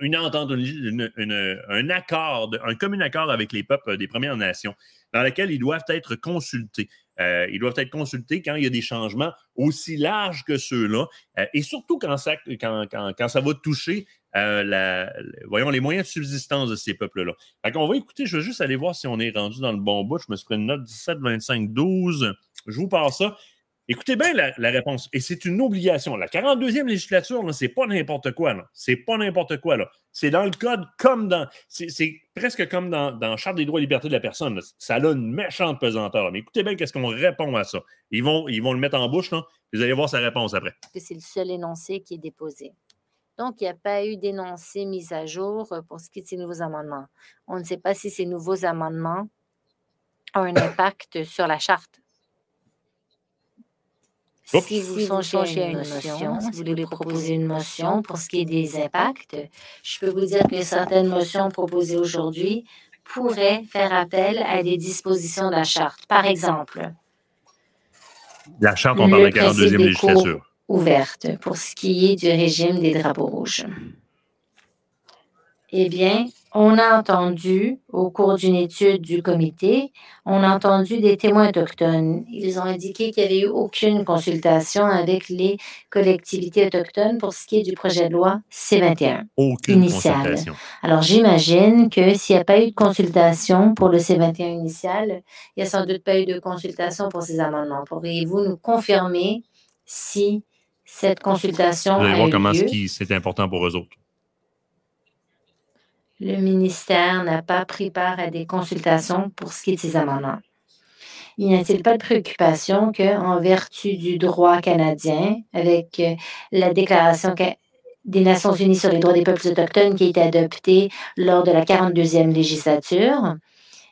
une 0.00 0.16
entente, 0.16 0.52
un 0.52 1.90
accord, 1.90 2.50
un 2.64 2.74
commun 2.74 3.00
accord 3.00 3.30
avec 3.30 3.52
les 3.52 3.62
peuples 3.62 3.96
des 3.96 4.08
Premières 4.08 4.36
Nations, 4.36 4.74
dans 5.12 5.22
lequel 5.22 5.50
ils 5.50 5.58
doivent 5.58 5.84
être 5.88 6.14
consultés. 6.14 6.88
Euh, 7.22 7.46
ils 7.52 7.60
doivent 7.60 7.74
être 7.76 7.90
consultés 7.90 8.42
quand 8.42 8.54
il 8.56 8.64
y 8.64 8.66
a 8.66 8.70
des 8.70 8.82
changements 8.82 9.32
aussi 9.54 9.96
larges 9.96 10.44
que 10.44 10.58
ceux-là, 10.58 11.06
euh, 11.38 11.46
et 11.54 11.62
surtout 11.62 11.98
quand 11.98 12.16
ça, 12.16 12.36
quand, 12.60 12.86
quand, 12.90 13.28
ça 13.28 13.40
va 13.40 13.54
toucher 13.54 14.06
euh, 14.34 15.06
voyons, 15.46 15.70
les 15.70 15.80
moyens 15.80 16.06
de 16.06 16.10
subsistance 16.10 16.70
de 16.70 16.76
ces 16.76 16.94
peuples-là. 16.94 17.32
On 17.74 17.86
va 17.86 17.96
écouter, 17.96 18.26
je 18.26 18.38
vais 18.38 18.42
juste 18.42 18.60
aller 18.60 18.76
voir 18.76 18.94
si 18.94 19.06
on 19.06 19.18
est 19.20 19.30
rendu 19.36 19.60
dans 19.60 19.72
le 19.72 19.78
bon 19.78 20.04
bout. 20.04 20.18
Je 20.18 20.30
me 20.30 20.36
suis 20.36 20.46
pris 20.46 20.54
une 20.54 20.66
note 20.66 20.84
17, 20.84 21.18
25, 21.18 21.72
12. 21.72 22.34
Je 22.66 22.76
vous 22.76 22.88
passe 22.88 23.18
ça. 23.18 23.36
Écoutez 23.92 24.16
bien 24.16 24.32
la, 24.32 24.70
réponse. 24.70 25.10
Et 25.12 25.20
c'est 25.20 25.44
une 25.44 25.60
obligation. 25.60 26.16
La 26.16 26.26
42e 26.26 26.86
législature, 26.86 27.54
ce 27.54 27.64
n'est 27.64 27.68
pas 27.68 27.86
n'importe 27.86 28.32
quoi. 28.32 28.56
C'est 28.72 28.96
pas 28.96 29.18
n'importe 29.18 29.60
quoi. 29.60 29.76
C'est 30.12 30.30
dans 30.30 30.44
le 30.44 30.50
code 30.50 30.86
comme 30.96 31.28
dans. 31.28 31.46
C'est 31.68 32.22
presque 32.34 32.66
comme 32.70 32.88
dans, 32.88 33.12
dans 33.12 33.36
Charte 33.36 33.58
des 33.58 33.66
droits 33.66 33.80
et 33.80 33.82
libertés 33.82 34.08
de 34.08 34.14
la 34.14 34.20
personne. 34.20 34.58
Ça 34.78 34.94
a 34.94 34.98
une 34.98 35.34
méchante 35.34 35.78
pesanteur. 35.78 36.32
Mais 36.32 36.38
écoutez 36.38 36.62
bien 36.62 36.74
qu'est-ce 36.74 36.94
qu'on 36.94 37.06
répond 37.06 37.54
à 37.54 37.64
ça. 37.64 37.80
Ils 38.10 38.24
vont, 38.24 38.48
ils 38.48 38.62
vont 38.62 38.72
le 38.72 38.78
mettre 38.78 38.98
en 38.98 39.10
bouche. 39.10 39.30
Là, 39.30 39.42
vous 39.74 39.82
allez 39.82 39.92
voir 39.92 40.08
sa 40.08 40.20
réponse 40.20 40.54
après. 40.54 40.72
C'est 40.96 41.12
le 41.12 41.20
seul 41.20 41.50
énoncé 41.50 42.00
qui 42.00 42.14
est 42.14 42.18
déposé. 42.18 42.72
Donc, 43.36 43.60
il 43.60 43.64
n'y 43.64 43.70
a 43.70 43.74
pas 43.74 44.06
eu 44.06 44.16
d'énoncé 44.16 44.86
mis 44.86 45.12
à 45.12 45.26
jour 45.26 45.68
pour 45.86 46.00
ce 46.00 46.08
qui 46.08 46.20
est 46.20 46.22
de 46.22 46.28
ces 46.28 46.38
nouveaux 46.38 46.62
amendements. 46.62 47.04
On 47.46 47.58
ne 47.58 47.64
sait 47.64 47.76
pas 47.76 47.92
si 47.92 48.08
ces 48.08 48.24
nouveaux 48.24 48.64
amendements 48.64 49.28
ont 50.34 50.40
un 50.40 50.56
impact 50.56 51.24
sur 51.24 51.46
la 51.46 51.58
charte. 51.58 52.01
Si 54.44 54.82
vous 54.82 55.22
songez 55.22 55.62
à 55.62 55.66
une 55.68 55.78
motion, 55.78 56.40
si 56.40 56.50
vous 56.50 56.56
voulez 56.56 56.86
proposer 56.86 57.34
une 57.34 57.46
motion 57.46 58.02
pour 58.02 58.18
ce 58.18 58.28
qui 58.28 58.40
est 58.40 58.44
des 58.44 58.80
impacts, 58.80 59.36
je 59.82 59.98
peux 59.98 60.10
vous 60.10 60.26
dire 60.26 60.46
que 60.48 60.62
certaines 60.62 61.08
motions 61.08 61.48
proposées 61.48 61.96
aujourd'hui 61.96 62.64
pourraient 63.04 63.62
faire 63.70 63.92
appel 63.92 64.42
à 64.46 64.62
des 64.62 64.76
dispositions 64.76 65.46
de 65.46 65.52
la 65.52 65.64
charte. 65.64 66.06
Par 66.06 66.26
exemple, 66.26 66.92
la 68.60 68.74
charte, 68.74 68.98
on 69.00 69.08
parle 69.08 69.30
de 69.30 69.36
la 69.36 69.52
42e 69.52 69.76
législature. 69.76 70.46
Ouverte 70.68 71.38
pour 71.40 71.56
ce 71.56 71.74
qui 71.74 72.12
est 72.12 72.16
du 72.16 72.28
régime 72.28 72.78
des 72.78 72.94
drapeaux 72.94 73.26
rouges. 73.26 73.66
Eh 75.74 75.88
bien, 75.88 76.26
on 76.54 76.76
a 76.76 76.98
entendu, 76.98 77.78
au 77.90 78.10
cours 78.10 78.34
d'une 78.34 78.56
étude 78.56 79.00
du 79.00 79.22
comité, 79.22 79.90
on 80.26 80.42
a 80.42 80.54
entendu 80.54 81.00
des 81.00 81.16
témoins 81.16 81.48
autochtones. 81.48 82.26
Ils 82.30 82.58
ont 82.58 82.64
indiqué 82.64 83.10
qu'il 83.10 83.22
n'y 83.22 83.30
avait 83.30 83.40
eu 83.40 83.46
aucune 83.46 84.04
consultation 84.04 84.84
avec 84.84 85.30
les 85.30 85.56
collectivités 85.88 86.66
autochtones 86.66 87.16
pour 87.16 87.32
ce 87.32 87.46
qui 87.46 87.60
est 87.60 87.62
du 87.62 87.72
projet 87.72 88.08
de 88.08 88.12
loi 88.12 88.42
C21 88.52 89.22
aucune 89.38 89.80
Consultation. 89.84 90.54
Alors, 90.82 91.00
j'imagine 91.00 91.88
que 91.88 92.12
s'il 92.14 92.36
n'y 92.36 92.42
a 92.42 92.44
pas 92.44 92.62
eu 92.62 92.66
de 92.66 92.74
consultation 92.74 93.72
pour 93.72 93.88
le 93.88 93.96
C21 93.96 94.52
initial, 94.52 95.22
il 95.56 95.62
n'y 95.62 95.62
a 95.62 95.66
sans 95.66 95.86
doute 95.86 96.04
pas 96.04 96.20
eu 96.20 96.26
de 96.26 96.38
consultation 96.38 97.08
pour 97.08 97.22
ces 97.22 97.40
amendements. 97.40 97.84
Pourriez-vous 97.86 98.40
nous 98.40 98.58
confirmer 98.58 99.42
si 99.86 100.44
cette 100.84 101.20
consultation 101.20 101.96
Vous 101.96 102.04
allez 102.04 102.16
voir 102.16 102.28
comment 102.30 102.52
c'est 102.52 103.12
important 103.12 103.48
pour 103.48 103.66
eux 103.66 103.74
autres 103.74 103.96
le 106.22 106.36
ministère 106.36 107.24
n'a 107.24 107.42
pas 107.42 107.64
pris 107.64 107.90
part 107.90 108.20
à 108.20 108.28
des 108.28 108.46
consultations 108.46 109.30
pour 109.34 109.52
ce 109.52 109.62
qui 109.64 109.72
est 109.72 109.74
de 109.74 109.80
ces 109.80 109.96
amendements. 109.96 110.38
Il 111.36 111.48
n'y 111.48 111.56
a-t-il 111.56 111.82
pas 111.82 111.94
de 111.94 112.02
préoccupation 112.02 112.92
qu'en 112.92 113.40
vertu 113.40 113.96
du 113.96 114.18
droit 114.18 114.60
canadien, 114.60 115.38
avec 115.52 115.98
euh, 115.98 116.14
la 116.52 116.72
Déclaration 116.72 117.34
des 118.04 118.20
Nations 118.20 118.52
unies 118.52 118.76
sur 118.76 118.90
les 118.90 118.98
droits 118.98 119.14
des 119.14 119.22
peuples 119.22 119.48
autochtones 119.48 119.94
qui 119.96 120.04
a 120.04 120.08
été 120.08 120.20
adoptée 120.20 120.90
lors 121.16 121.42
de 121.42 121.50
la 121.50 121.64
42e 121.64 122.32
législature, 122.32 123.34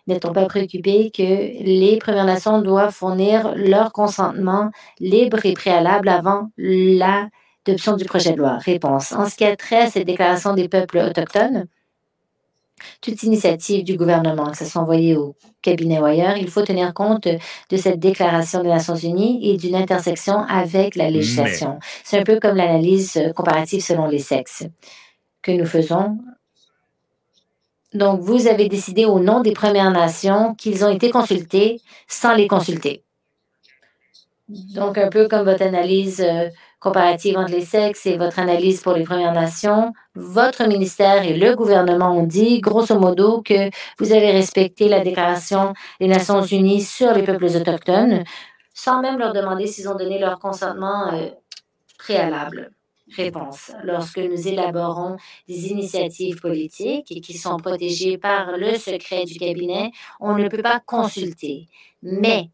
n'est-on 0.07 0.33
pas 0.33 0.47
préoccupé 0.47 1.11
que 1.11 1.23
les 1.23 1.99
Premières 1.99 2.27
Nations 2.27 2.63
doivent 2.63 2.95
fournir 2.95 3.55
leur 3.57 3.91
consentement 3.93 4.71
libre 5.01 5.45
et 5.45 5.55
préalable 5.55 6.09
avant 6.09 6.51
l'adoption 6.57 7.97
du 7.97 8.05
projet 8.05 8.33
de 8.33 8.39
loi? 8.39 8.59
Réponse. 8.59 9.13
En 9.13 9.27
ce 9.27 9.35
qui 9.35 9.45
a 9.45 9.57
trait 9.57 9.83
à 9.83 9.91
cette 9.91 10.07
déclaration 10.07 10.55
des 10.55 10.69
peuples 10.69 10.99
autochtones, 10.99 11.67
toute 13.01 13.23
initiative 13.23 13.85
du 13.85 13.97
gouvernement, 13.97 14.51
que 14.51 14.57
ce 14.57 14.65
soit 14.65 14.83
envoyée 14.83 15.17
au 15.17 15.37
cabinet 15.63 15.99
ou 15.99 16.05
ailleurs, 16.05 16.37
il 16.37 16.49
faut 16.49 16.63
tenir 16.63 16.95
compte 16.95 17.27
de 17.27 17.77
cette 17.77 17.99
déclaration 17.99 18.63
des 18.63 18.69
Nations 18.69 18.97
Unies 18.97 19.41
et 19.51 19.57
d'une 19.57 19.75
intersection 19.75 20.45
avec 20.45 20.97
la 20.97 21.11
législation. 21.11 21.79
C'est 22.05 22.19
un 22.19 22.25
peu 22.25 22.39
comme 22.41 22.57
l'analyse 22.57 23.21
comparative 23.35 23.83
selon 23.83 24.07
les 24.07 24.19
sexes 24.19 24.65
que 25.43 25.53
nous 25.53 25.67
faisons. 25.67 26.19
Donc, 27.93 28.21
vous 28.21 28.47
avez 28.47 28.69
décidé 28.69 29.05
au 29.05 29.19
nom 29.19 29.41
des 29.41 29.53
Premières 29.53 29.91
Nations 29.91 30.55
qu'ils 30.55 30.85
ont 30.85 30.91
été 30.91 31.11
consultés 31.11 31.81
sans 32.07 32.35
les 32.35 32.47
consulter. 32.47 33.05
Donc, 34.49 34.97
un 34.99 35.09
peu 35.09 35.29
comme 35.29 35.45
votre 35.45 35.63
analyse 35.63 36.21
euh, 36.21 36.49
comparative 36.81 37.37
entre 37.37 37.53
les 37.53 37.65
sexes 37.65 38.07
et 38.07 38.17
votre 38.17 38.39
analyse 38.39 38.81
pour 38.81 38.95
les 38.95 39.05
Premières 39.05 39.35
Nations, 39.35 39.93
votre 40.15 40.67
ministère 40.67 41.23
et 41.23 41.37
le 41.37 41.55
gouvernement 41.55 42.17
ont 42.17 42.27
dit, 42.27 42.61
grosso 42.61 42.99
modo, 42.99 43.43
que 43.43 43.71
vous 43.99 44.13
avez 44.13 44.31
respecté 44.33 44.89
la 44.89 45.01
Déclaration 45.01 45.75
des 46.01 46.09
Nations 46.09 46.43
Unies 46.43 46.83
sur 46.83 47.13
les 47.13 47.23
peuples 47.23 47.45
autochtones, 47.45 48.25
sans 48.73 49.03
même 49.03 49.19
leur 49.19 49.35
demander 49.35 49.67
s'ils 49.67 49.89
ont 49.89 49.95
donné 49.95 50.19
leur 50.19 50.39
consentement 50.39 51.13
euh, 51.13 51.29
préalable. 51.99 52.71
Réponse. 53.17 53.73
Lorsque 53.83 54.19
nous 54.19 54.47
élaborons 54.47 55.17
des 55.49 55.69
initiatives 55.69 56.41
politiques 56.41 57.21
qui 57.21 57.37
sont 57.37 57.57
protégées 57.57 58.19
par 58.19 58.57
le 58.57 58.77
secret 58.77 59.25
du 59.25 59.37
cabinet, 59.37 59.91
on 60.21 60.39
ne 60.39 60.49
peut 60.49 60.63
pas 60.63 60.81
consulter. 60.81 61.67
Mais 62.03 62.51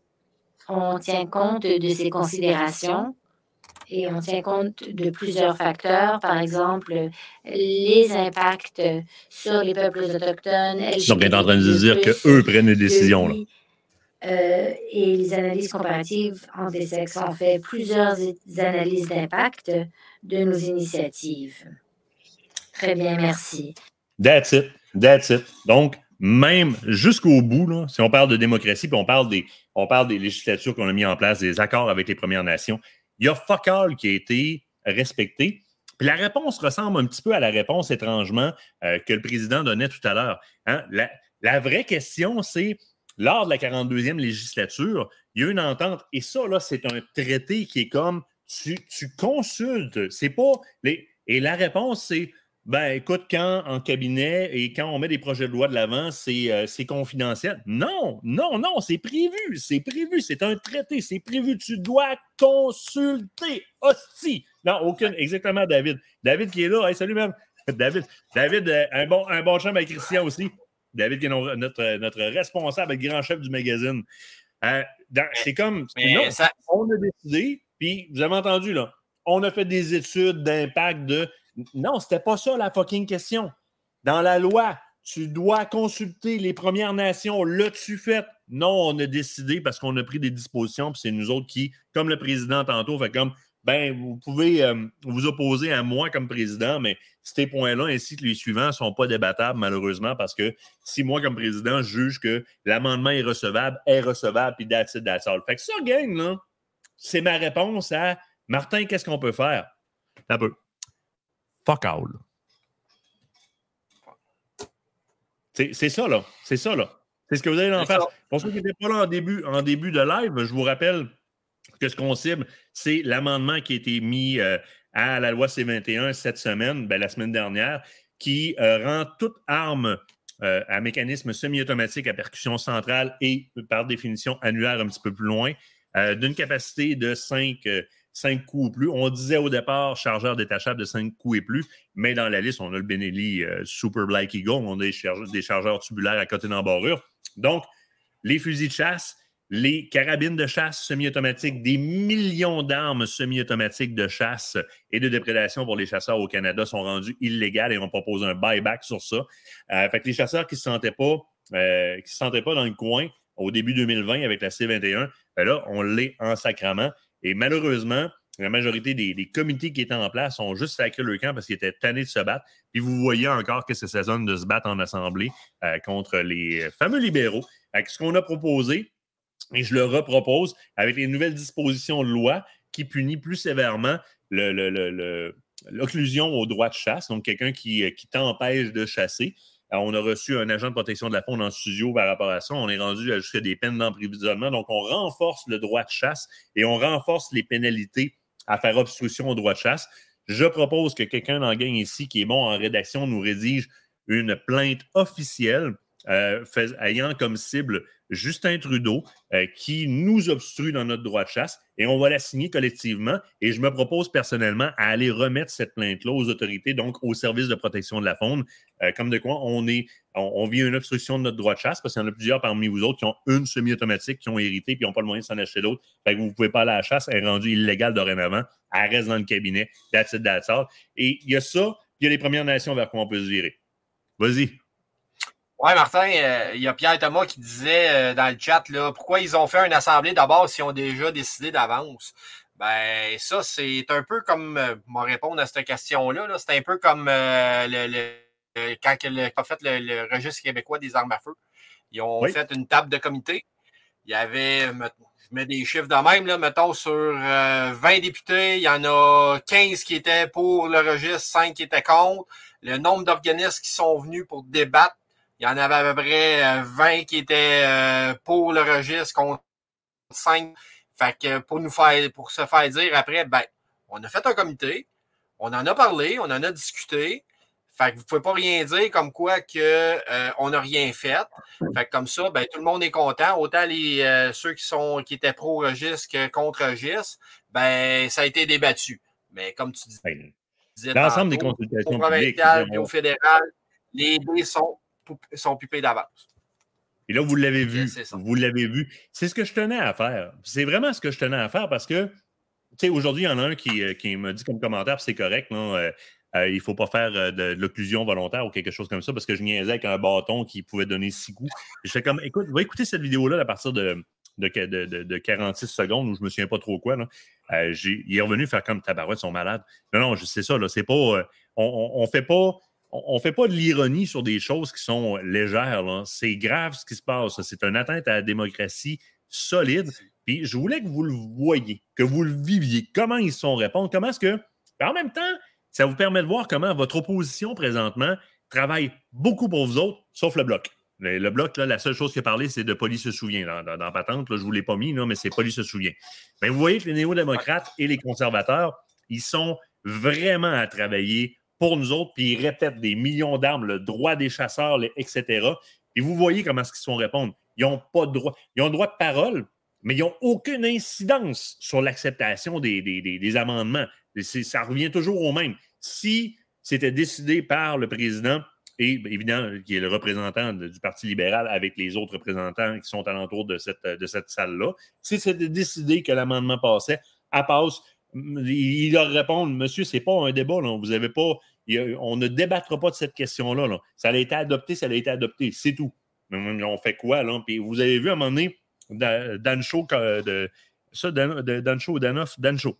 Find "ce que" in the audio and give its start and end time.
117.36-117.50, 299.28-299.44, 300.92-301.10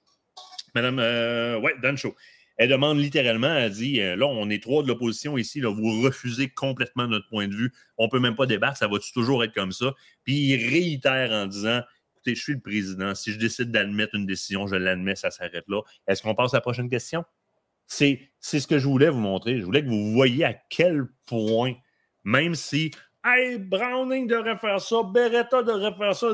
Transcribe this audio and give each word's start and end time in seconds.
Madame, 0.74 0.98
euh, 0.98 1.58
ouais, 1.60 1.74
Dancho. 1.82 2.14
Elle 2.58 2.70
demande 2.70 2.98
littéralement, 2.98 3.54
elle 3.54 3.70
dit 3.70 4.00
euh, 4.00 4.16
là, 4.16 4.26
on 4.26 4.48
est 4.48 4.62
trois 4.62 4.82
de 4.82 4.88
l'opposition 4.88 5.36
ici, 5.36 5.60
vous 5.60 6.00
refusez 6.00 6.48
complètement 6.48 7.06
notre 7.06 7.28
point 7.28 7.48
de 7.48 7.54
vue. 7.54 7.72
On 7.98 8.06
ne 8.06 8.10
peut 8.10 8.18
même 8.18 8.34
pas 8.34 8.46
débattre, 8.46 8.78
ça 8.78 8.88
va 8.88 8.96
toujours 9.12 9.44
être 9.44 9.52
comme 9.52 9.72
ça? 9.72 9.92
Puis 10.24 10.34
il 10.34 10.70
réitère 10.70 11.32
en 11.32 11.46
disant 11.46 11.82
je 12.34 12.42
suis 12.42 12.54
le 12.54 12.60
président. 12.60 13.14
Si 13.14 13.32
je 13.32 13.38
décide 13.38 13.70
d'admettre 13.70 14.14
une 14.14 14.26
décision, 14.26 14.66
je 14.66 14.76
l'admets, 14.76 15.16
ça 15.16 15.30
s'arrête 15.30 15.64
là. 15.68 15.82
Est-ce 16.06 16.22
qu'on 16.22 16.34
passe 16.34 16.54
à 16.54 16.58
la 16.58 16.62
prochaine 16.62 16.88
question? 16.88 17.24
C'est 17.86 18.30
ce 18.40 18.66
que 18.66 18.78
je 18.78 18.88
voulais 18.88 19.10
vous 19.10 19.20
montrer. 19.20 19.60
Je 19.60 19.64
voulais 19.64 19.82
que 19.82 19.88
vous 19.88 20.12
voyiez 20.12 20.44
à 20.44 20.54
quel 20.54 21.06
point, 21.26 21.74
même 22.24 22.54
si 22.54 22.90
Hey, 23.24 23.58
Browning 23.58 24.28
devrait 24.28 24.56
faire 24.56 24.80
ça, 24.80 25.02
Beretta 25.02 25.62
devrait 25.62 25.94
faire 25.96 26.14
ça. 26.14 26.28